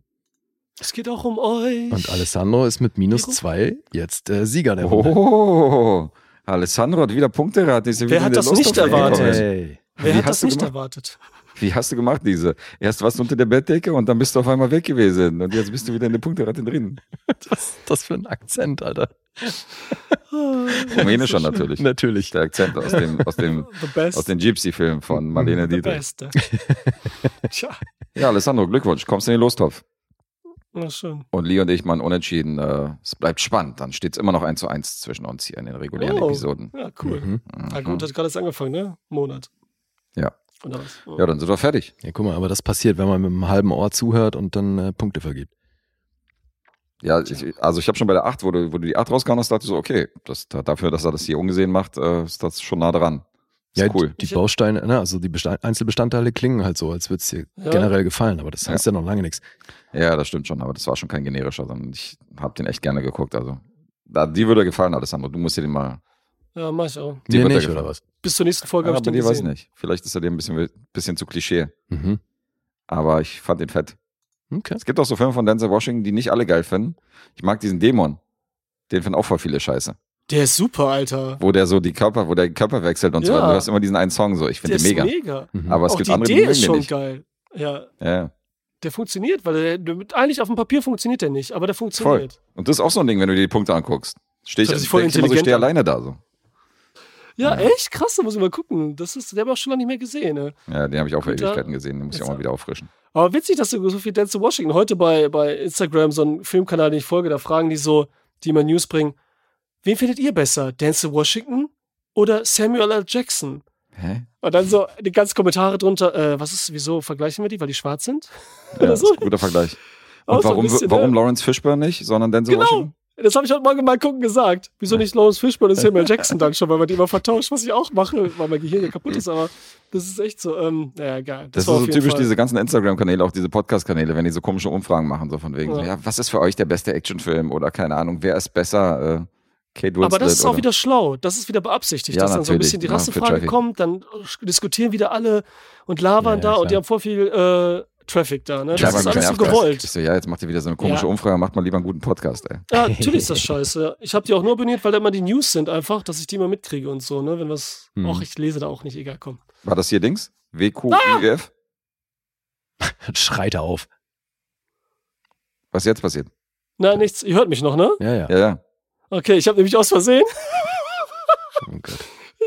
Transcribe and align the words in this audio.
Es 0.79 0.93
geht 0.93 1.09
auch 1.09 1.23
um 1.25 1.39
euch. 1.39 1.91
Und 1.91 2.09
Alessandro 2.09 2.65
ist 2.65 2.79
mit 2.79 2.97
minus 2.97 3.23
zwei 3.23 3.77
jetzt 3.93 4.29
äh, 4.29 4.45
Sieger 4.45 4.75
der 4.75 4.85
Runde. 4.85 5.09
Oh, 5.09 6.09
Alessandro 6.45 7.01
hat 7.01 7.13
wieder 7.13 7.29
Punkte 7.29 7.61
erraten. 7.61 7.89
Ist 7.89 8.01
ja 8.01 8.09
Wer 8.09 8.21
hat 8.21 8.27
in 8.27 8.33
der 8.33 8.43
das 8.43 8.51
Lust 8.51 8.63
nicht 8.65 8.77
erwartet? 8.77 9.35
Hey. 9.35 9.79
Wer 9.95 10.13
Wie 10.13 10.17
hat 10.19 10.25
hast 10.25 10.29
das 10.29 10.39
du 10.41 10.45
nicht 10.47 10.59
gemacht? 10.59 10.73
erwartet? 10.75 11.19
Wie 11.59 11.73
hast 11.73 11.91
du 11.91 11.95
gemacht, 11.95 12.21
diese? 12.23 12.55
Erst 12.79 13.01
warst 13.01 13.17
du 13.17 13.23
unter 13.23 13.35
der 13.35 13.45
Bettdecke 13.45 13.91
und 13.91 14.07
dann 14.07 14.19
bist 14.19 14.35
du 14.35 14.39
auf 14.39 14.47
einmal 14.47 14.69
weg 14.69 14.83
gewesen. 14.83 15.41
Und 15.41 15.51
jetzt 15.55 15.71
bist 15.71 15.87
du 15.89 15.93
wieder 15.93 16.05
in 16.05 16.11
der 16.11 16.19
Punkterate 16.19 16.63
drin. 16.63 17.01
Was 17.49 17.59
ist 17.59 17.77
das 17.87 18.03
für 18.03 18.13
ein 18.13 18.27
Akzent, 18.27 18.83
Alter? 18.83 19.09
Rumänischer 20.31 21.39
natürlich. 21.39 21.79
Natürlich. 21.79 22.29
Der 22.29 22.41
Akzent 22.43 22.77
aus 22.77 22.91
dem, 22.91 23.19
aus 23.25 23.35
dem, 23.35 23.65
aus 23.95 24.25
den 24.25 24.37
Gypsy-Filmen 24.37 25.01
von 25.01 25.27
Marlene 25.31 25.63
The 25.63 25.77
Dietrich. 25.77 25.95
beste. 25.95 26.29
Tja, 27.49 27.69
Ja, 28.15 28.27
Alessandro, 28.29 28.67
Glückwunsch. 28.67 29.05
Kommst 29.07 29.27
in 29.27 29.31
den 29.33 29.39
Lostopf. 29.41 29.83
Na 30.77 30.89
schön. 30.89 31.23
Und 31.31 31.45
Lee 31.45 31.59
und 31.59 31.69
ich 31.69 31.83
mal 31.85 31.99
unentschieden. 31.99 32.59
Äh, 32.59 32.91
es 33.03 33.15
bleibt 33.15 33.39
spannend. 33.41 33.79
Dann 33.79 33.91
steht 33.93 34.13
es 34.13 34.17
immer 34.17 34.31
noch 34.31 34.43
1 34.43 34.59
zu 34.59 34.67
1 34.67 35.01
zwischen 35.01 35.25
uns 35.25 35.45
hier 35.45 35.57
in 35.57 35.65
den 35.65 35.75
regulären 35.75 36.17
Oh. 36.21 36.27
Episoden. 36.27 36.71
Ja, 36.75 36.89
cool. 37.03 37.19
Mhm. 37.21 37.41
Ah, 37.73 37.81
gut, 37.81 38.01
hat 38.01 38.13
gerade 38.13 38.27
erst 38.27 38.37
angefangen, 38.37 38.71
ne? 38.71 38.97
Monat. 39.09 39.49
Ja. 40.15 40.31
Oder 40.63 40.79
was? 40.79 40.99
Oh. 41.05 41.17
Ja, 41.19 41.25
dann 41.25 41.39
sind 41.39 41.49
wir 41.49 41.57
fertig. 41.57 41.93
Ja, 42.01 42.11
guck 42.11 42.25
mal, 42.25 42.35
aber 42.35 42.47
das 42.47 42.61
passiert, 42.61 42.97
wenn 42.97 43.07
man 43.07 43.21
mit 43.21 43.31
einem 43.31 43.47
halben 43.47 43.71
Ohr 43.71 43.91
zuhört 43.91 44.35
und 44.35 44.55
dann 44.55 44.77
äh, 44.79 44.93
Punkte 44.93 45.21
vergibt. 45.21 45.53
Ja, 47.03 47.21
ich, 47.21 47.45
also 47.61 47.79
ich 47.79 47.87
habe 47.87 47.97
schon 47.97 48.07
bei 48.07 48.13
der 48.13 48.25
8, 48.25 48.43
wo 48.43 48.49
du, 48.49 48.73
wo 48.73 48.79
du 48.79 48.87
die 48.87 48.97
8 48.97 49.11
rausgehauen 49.11 49.39
hast, 49.39 49.51
dachte 49.51 49.65
ich 49.65 49.69
so, 49.69 49.77
okay, 49.77 50.07
das, 50.25 50.47
dafür, 50.47 50.89
dass 50.89 51.05
er 51.05 51.11
das 51.11 51.21
hier 51.23 51.37
ungesehen 51.37 51.71
macht, 51.71 51.97
äh, 51.97 52.23
ist 52.23 52.41
das 52.41 52.59
schon 52.61 52.79
nah 52.79 52.91
dran. 52.91 53.23
Ist 53.77 53.83
Ja, 53.83 53.93
cool. 53.93 54.13
Die 54.19 54.25
Bausteine, 54.25 54.85
ne, 54.85 54.97
also 54.99 55.19
die 55.19 55.29
Besta 55.29 55.57
Einzelbestandteile 55.61 56.31
klingen 56.31 56.63
halt 56.63 56.77
so, 56.77 56.91
als 56.91 57.09
würde 57.09 57.21
es 57.21 57.29
dir 57.29 57.45
Ja. 57.57 57.69
generell 57.71 58.03
gefallen, 58.03 58.39
aber 58.39 58.49
das 58.51 58.67
heißt 58.67 58.85
ja, 58.87 58.91
noch 58.91 59.03
lange 59.05 59.21
nichts. 59.21 59.39
Ja, 59.93 60.15
das 60.15 60.27
stimmt 60.27 60.47
schon, 60.47 60.61
aber 60.61 60.73
das 60.73 60.87
war 60.87 60.95
schon 60.95 61.07
kein 61.09 61.23
generischer, 61.23 61.65
sondern 61.65 61.91
ich 61.93 62.17
habe 62.39 62.53
den 62.55 62.65
echt 62.65 62.81
gerne 62.81 63.01
geguckt. 63.01 63.35
Also, 63.35 63.59
da, 64.05 64.25
die 64.25 64.47
würde 64.47 64.65
gefallen, 64.65 64.93
Alessandro. 64.95 65.29
Du 65.29 65.37
musst 65.39 65.57
dir 65.57 65.61
den 65.61 65.71
mal. 65.71 65.99
Ja, 66.55 66.71
mach 66.71 66.85
ich 66.85 66.97
auch. 66.97 67.17
Die 67.27 67.37
dir 67.37 67.47
nicht, 67.47 67.69
oder 67.69 67.85
was? 67.85 68.01
Bis 68.21 68.35
zur 68.35 68.45
nächsten 68.45 68.67
Folge 68.67 68.89
Ja, 68.89 68.95
habe 68.95 68.99
ich 68.99 69.03
den 69.03 69.13
dir 69.13 69.23
weiß 69.23 69.37
ich 69.37 69.43
gesehen. 69.43 69.49
nicht. 69.51 69.69
Vielleicht 69.75 70.05
ist 70.05 70.15
er 70.15 70.21
dir 70.21 70.31
ein 70.31 70.37
bisschen, 70.37 70.69
bisschen 70.91 71.15
zu 71.15 71.25
Klischee. 71.27 71.67
Mhm. 71.89 72.19
Aber 72.87 73.21
ich 73.21 73.41
fand 73.41 73.61
den 73.61 73.69
fett. 73.69 73.95
Okay. 74.49 74.73
Es 74.75 74.85
gibt 74.85 74.99
auch 74.99 75.05
so 75.05 75.15
Filme 75.15 75.33
von 75.33 75.45
Denzel 75.45 75.69
Washington, 75.69 76.03
die 76.03 76.11
nicht 76.11 76.31
alle 76.31 76.45
geil 76.45 76.63
finden. 76.63 76.95
Ich 77.35 77.43
mag 77.43 77.59
diesen 77.59 77.79
Dämon. 77.79 78.17
Den 78.91 79.03
finden 79.03 79.15
auch 79.19 79.25
voll 79.25 79.37
viele 79.39 79.59
scheiße. 79.59 79.95
Der 80.29 80.43
ist 80.43 80.57
super, 80.57 80.87
Alter. 80.87 81.37
Wo 81.39 81.51
der 81.53 81.65
so 81.67 81.79
die 81.79 81.93
Körper, 81.93 82.27
wo 82.27 82.35
der 82.35 82.49
Körper 82.49 82.83
wechselt 82.83 83.15
und 83.15 83.25
so 83.25 83.31
Ja. 83.31 83.37
weiter. 83.39 83.47
Du 83.51 83.55
hast 83.55 83.67
immer 83.69 83.79
diesen 83.79 83.95
einen 83.95 84.11
Song 84.11 84.35
so. 84.35 84.49
Ich 84.49 84.59
finde 84.59 84.77
den 84.77 84.85
ist 84.85 84.89
mega. 84.89 85.05
mega. 85.05 85.47
Aber 85.69 85.85
es 85.85 85.93
Auch 85.93 85.97
gibt 85.97 86.07
die 86.09 86.13
andere, 86.13 86.31
Idee 86.31 86.45
die 86.45 86.51
ist 86.51 86.63
schon 86.65 86.77
nicht. 86.77 86.89
geil. 86.89 87.23
Ja, 87.55 87.85
Ja. 88.01 88.31
der 88.83 88.91
funktioniert, 88.91 89.45
weil 89.45 89.77
der, 89.79 89.95
eigentlich 90.13 90.41
auf 90.41 90.47
dem 90.49 90.55
Papier 90.57 90.81
funktioniert 90.81 91.21
der 91.21 91.29
nicht, 91.29 91.53
aber 91.53 91.65
der 91.65 91.73
Voll. 91.73 91.91
funktioniert. 91.91 92.41
Und 92.55 92.67
das 92.67 92.75
ist 92.77 92.79
auch 92.81 92.91
so 92.91 92.99
ein 92.99 93.07
Ding, 93.07 93.19
wenn 93.21 93.29
du 93.29 93.35
dir 93.35 93.41
die 93.41 93.47
Punkte 93.47 93.73
anguckst. 93.73 94.17
Steh 94.45 94.63
ich, 94.63 94.69
Das 94.69 94.85
voll 94.85 95.01
immer 95.01 95.11
so, 95.11 95.33
ich 95.33 95.39
stehe 95.39 95.55
alleine 95.55 95.83
da 95.83 96.01
so. 96.01 96.15
Ja, 97.37 97.55
echt 97.55 97.91
krass, 97.91 98.15
da 98.15 98.23
muss 98.23 98.33
ich 98.33 98.41
mal 98.41 98.49
gucken. 98.49 98.95
Das 98.95 99.15
ist, 99.15 99.31
der 99.31 99.41
habe 99.41 99.51
ich 99.51 99.53
auch 99.53 99.57
schon 99.57 99.71
lange 99.71 99.77
nicht 99.85 99.87
mehr 99.87 99.97
gesehen. 99.97 100.35
Ne? 100.35 100.53
Ja, 100.67 100.87
den 100.87 100.99
habe 100.99 101.07
ich 101.07 101.15
auch 101.15 101.23
vor 101.23 101.33
Ewigkeiten 101.33 101.71
gesehen. 101.71 101.99
Den 101.99 102.07
muss 102.07 102.15
ich 102.15 102.23
auch 102.23 102.29
mal 102.29 102.39
wieder 102.39 102.51
auffrischen. 102.51 102.89
Aber 103.13 103.31
witzig, 103.33 103.57
dass 103.57 103.69
du 103.69 103.87
so 103.89 103.99
viel 103.99 104.11
Dance 104.11 104.33
to 104.37 104.41
Washington 104.43 104.73
heute 104.73 104.95
bei, 104.95 105.29
bei 105.29 105.55
Instagram, 105.55 106.11
so 106.11 106.23
ein 106.23 106.43
Filmkanal, 106.43 106.89
den 106.89 106.97
ich 106.97 107.05
folge, 107.05 107.29
da 107.29 107.37
fragen 107.37 107.69
die 107.69 107.77
so, 107.77 108.07
die 108.43 108.49
immer 108.49 108.63
News 108.63 108.87
bringen, 108.87 109.13
wen 109.87 109.95
findet 109.97 110.19
ihr 110.19 110.33
besser, 110.33 110.71
Dance 110.73 111.07
to 111.07 111.13
Washington 111.13 111.69
oder 112.13 112.43
Samuel 112.45 112.91
L. 112.91 113.03
Jackson? 113.07 113.63
Hä? 113.95 114.23
Und 114.41 114.53
dann 114.53 114.67
so 114.67 114.85
die 115.01 115.11
ganzen 115.11 115.33
Kommentare 115.33 115.77
drunter, 115.77 116.13
äh, 116.13 116.39
was 116.39 116.53
ist, 116.53 116.71
wieso 116.71 117.01
vergleichen 117.01 117.43
wir 117.43 117.49
die, 117.49 117.59
weil 117.59 117.67
die 117.67 117.73
schwarz 117.73 118.03
sind? 118.05 118.29
Ja, 118.79 118.95
so. 118.95 119.07
ist 119.07 119.17
ein 119.19 119.23
guter 119.23 119.37
Vergleich. 119.37 119.75
Und 120.27 120.43
warum, 120.43 120.63
bisschen, 120.63 120.91
warum 120.91 121.11
ne? 121.11 121.15
Lawrence 121.15 121.41
Fishburne 121.41 121.85
nicht, 121.85 122.05
sondern 122.05 122.31
Denzel 122.33 122.55
Genau. 122.55 122.65
Washington? 122.65 122.93
Das 123.23 123.33
habe 123.33 123.45
ich 123.47 123.51
heute 123.51 123.63
Morgen 123.63 123.83
mal 123.83 123.97
gucken 123.97 124.19
gesagt. 124.21 124.69
Wieso 124.77 124.95
nicht 124.97 125.15
Lawrence 125.15 125.39
Fishburne 125.39 125.73
und 125.73 125.79
Samuel 125.79 126.05
Jackson 126.07 126.37
dann 126.37 126.53
schon, 126.53 126.69
weil 126.69 126.77
man 126.77 126.85
die 126.87 126.93
immer 126.93 127.07
vertauscht, 127.07 127.49
was 127.49 127.63
ich 127.63 127.71
auch 127.73 127.91
mache, 127.93 128.29
weil 128.37 128.47
mein 128.47 128.61
Gehirn 128.61 128.83
ja 128.83 128.89
kaputt 128.91 129.15
ist, 129.15 129.27
aber 129.27 129.49
das 129.89 130.05
ist 130.05 130.19
echt 130.19 130.39
so, 130.39 130.55
ähm, 130.59 130.91
naja, 130.97 131.21
geil. 131.21 131.47
Das, 131.51 131.65
war 131.65 131.75
ist 131.79 131.85
so 131.87 131.91
typisch 131.91 132.11
Fall- 132.11 132.19
diese 132.19 132.35
ganzen 132.35 132.57
Instagram-Kanäle, 132.57 133.23
auch 133.23 133.31
diese 133.31 133.49
Podcast-Kanäle, 133.49 134.15
wenn 134.15 134.25
die 134.25 134.29
so 134.31 134.41
komische 134.41 134.69
Umfragen 134.69 135.07
machen, 135.07 135.29
so 135.31 135.39
von 135.39 135.55
wegen, 135.55 135.71
Ja. 135.71 135.75
so, 135.77 135.81
ja, 135.83 135.97
was 136.03 136.19
ist 136.19 136.29
für 136.29 136.39
euch 136.41 136.55
der 136.55 136.65
beste 136.65 136.93
Actionfilm 136.93 137.51
oder 137.51 137.71
keine 137.71 137.95
Ahnung, 137.95 138.17
wer 138.21 138.35
ist 138.35 138.49
besser, 138.53 139.15
äh, 139.21 139.25
Aber 139.83 140.19
das 140.19 140.33
ist 140.33 140.45
auch 140.45 140.49
oder? 140.49 140.57
wieder 140.57 140.73
schlau. 140.73 141.17
Das 141.17 141.37
ist 141.37 141.47
wieder 141.47 141.61
beabsichtigt, 141.61 142.15
Ja, 142.17 142.23
dass 142.23 142.33
dann 142.33 142.43
so 142.43 142.53
ein 142.53 142.59
bisschen 142.59 142.79
die 142.79 142.87
Ja, 142.87 142.93
Rassefrage 142.93 143.33
Traffic. 143.33 143.49
kommt, 143.49 143.79
dann 143.79 144.03
diskutieren 144.41 144.91
wieder 144.91 145.11
alle 145.11 145.43
und 145.85 146.01
labern 146.01 146.39
Ja, 146.39 146.41
da 146.41 146.51
ja, 146.51 146.55
und 146.57 146.63
die 146.69 146.73
klar. 146.73 146.77
haben 146.79 146.83
voll 146.85 146.99
viel 146.99 147.27
äh, 147.27 147.83
Traffic 148.05 148.45
da. 148.45 148.63
Ne? 148.63 148.71
Ja, 148.77 148.89
Das 148.91 148.99
ist 149.01 149.07
alles 149.07 149.27
so 149.27 149.33
gewollt. 149.35 149.83
Ich 149.83 149.91
so, 149.91 149.99
ja, 149.99 150.13
jetzt 150.15 150.27
macht 150.27 150.41
ihr 150.41 150.47
wieder 150.47 150.61
so 150.61 150.69
eine 150.69 150.77
komische 150.77 151.03
Ja. 151.03 151.09
Umfrage, 151.09 151.37
macht 151.37 151.55
mal 151.55 151.61
lieber 151.61 151.75
einen 151.77 151.85
guten 151.85 151.99
Podcast, 151.99 152.49
ey. 152.49 152.57
Ja, 152.71 152.87
natürlich 152.87 153.15
ist 153.17 153.29
das 153.29 153.41
scheiße. 153.41 153.97
Ich 153.99 154.15
habe 154.15 154.25
die 154.25 154.33
auch 154.33 154.43
nur 154.43 154.53
abonniert, 154.53 154.83
weil 154.85 154.91
da 154.93 154.97
immer 154.99 155.11
die 155.11 155.21
News 155.21 155.51
sind 155.51 155.67
einfach, 155.69 156.03
dass 156.03 156.19
ich 156.19 156.27
die 156.27 156.35
immer 156.37 156.47
mitkriege 156.47 156.89
und 156.89 157.01
so, 157.03 157.21
ne? 157.21 157.37
Wenn 157.37 157.49
was. 157.49 157.89
Hm. 157.95 158.05
Och, 158.07 158.21
ich 158.21 158.37
lese 158.37 158.59
da 158.59 158.67
auch 158.67 158.83
nicht, 158.85 158.95
egal, 158.95 159.17
komm. 159.19 159.39
War 159.63 159.75
das 159.75 159.89
hier 159.89 159.99
Dings? 159.99 160.31
WQIF? 160.53 161.51
Schreit 163.13 163.55
er 163.55 163.61
auf. 163.63 163.87
Was 165.71 165.83
jetzt 165.83 166.01
passiert? 166.01 166.27
Na, 166.77 166.95
nichts, 166.95 167.23
ihr 167.23 167.35
hört 167.35 167.49
mich 167.49 167.61
noch, 167.61 167.75
ne? 167.75 167.91
Ja, 167.99 168.13
ja. 168.13 168.29
Ja, 168.29 168.37
ja. 168.39 168.59
Okay, 169.09 169.37
ich 169.37 169.47
habe 169.47 169.57
nämlich 169.57 169.75
aus 169.77 169.89
Versehen, 169.89 170.23
Oh 171.67 171.71
Gott. 171.81 171.97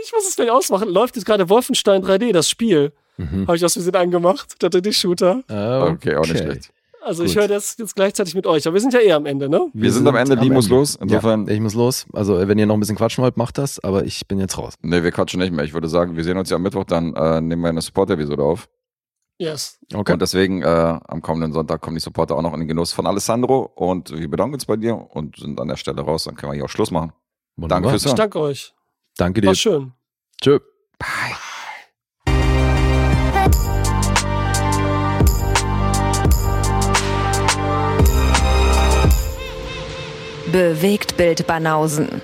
ich 0.04 0.12
muss 0.12 0.26
es 0.28 0.36
gleich 0.36 0.50
ausmachen, 0.50 0.88
läuft 0.88 1.16
jetzt 1.16 1.24
gerade 1.24 1.48
Wolfenstein 1.48 2.02
3D, 2.04 2.32
das 2.32 2.48
Spiel. 2.48 2.92
Mhm. 3.16 3.46
Habe 3.46 3.56
ich 3.56 3.64
aus 3.64 3.74
Versehen 3.74 3.96
angemacht, 3.96 4.60
der 4.62 4.70
3D-Shooter. 4.70 5.42
Ah, 5.48 5.86
Okay, 5.88 6.16
auch 6.16 6.26
nicht 6.26 6.38
schlecht. 6.38 6.70
Also 7.02 7.24
ich 7.24 7.32
Gut. 7.32 7.40
höre 7.42 7.48
das 7.48 7.76
jetzt 7.78 7.96
gleichzeitig 7.96 8.34
mit 8.34 8.46
euch, 8.46 8.66
aber 8.66 8.74
wir 8.74 8.80
sind 8.82 8.92
ja 8.92 9.00
eh 9.00 9.12
am 9.12 9.24
Ende, 9.24 9.48
ne? 9.48 9.68
Wir 9.72 9.90
sind 9.90 10.06
am 10.06 10.16
Ende, 10.16 10.34
Lee 10.34 10.50
muss 10.50 10.68
los. 10.68 10.96
Insofern, 11.00 11.46
Ja, 11.46 11.54
ich 11.54 11.60
muss 11.60 11.72
los. 11.72 12.04
Also, 12.12 12.38
äh, 12.38 12.46
wenn 12.46 12.58
ihr 12.58 12.66
noch 12.66 12.74
ein 12.74 12.80
bisschen 12.80 12.96
quatschen 12.96 13.24
wollt, 13.24 13.38
macht 13.38 13.56
das, 13.56 13.82
aber 13.82 14.04
ich 14.04 14.26
bin 14.28 14.38
jetzt 14.38 14.58
raus. 14.58 14.74
nee, 14.82 15.02
wir 15.02 15.10
quatschen 15.10 15.40
nicht 15.40 15.50
mehr. 15.52 15.64
Ich 15.64 15.72
würde 15.72 15.88
sagen, 15.88 16.14
wir 16.16 16.24
sehen 16.24 16.36
uns 16.36 16.50
ja 16.50 16.56
am 16.56 16.62
Mittwoch, 16.62 16.84
dann 16.84 17.14
äh, 17.14 17.40
nehmen 17.40 17.62
wir 17.62 17.70
eine 17.70 17.80
Support-Episode 17.80 18.42
auf. 18.42 18.68
Yes. 19.40 19.78
Okay. 19.94 20.12
Und 20.12 20.20
deswegen 20.20 20.60
äh, 20.60 20.66
am 20.66 21.22
kommenden 21.22 21.54
Sonntag 21.54 21.80
kommen 21.80 21.96
die 21.96 22.00
Supporter 22.02 22.36
auch 22.36 22.42
noch 22.42 22.52
in 22.52 22.60
den 22.60 22.68
Genuss 22.68 22.92
von 22.92 23.06
Alessandro. 23.06 23.72
Und 23.74 24.10
wir 24.10 24.28
bedanken 24.28 24.52
uns 24.52 24.66
bei 24.66 24.76
dir 24.76 24.94
und 24.94 25.36
sind 25.36 25.58
an 25.58 25.68
der 25.68 25.76
Stelle 25.76 26.02
raus. 26.02 26.24
Dann 26.24 26.34
können 26.34 26.52
wir 26.52 26.56
hier 26.56 26.66
auch 26.66 26.68
Schluss 26.68 26.90
machen. 26.90 27.14
Wunderbar. 27.56 27.80
Danke 27.80 27.88
fürs 27.88 28.02
Ich 28.02 28.08
Hören. 28.08 28.16
danke 28.16 28.38
euch. 28.38 28.74
Danke 29.16 29.40
dir. 29.40 29.46
War 29.46 29.54
schön. 29.54 29.92
Tschö. 30.42 30.58
Bewegt 40.52 41.16
Bild 41.16 41.46
Banausen. 41.46 42.20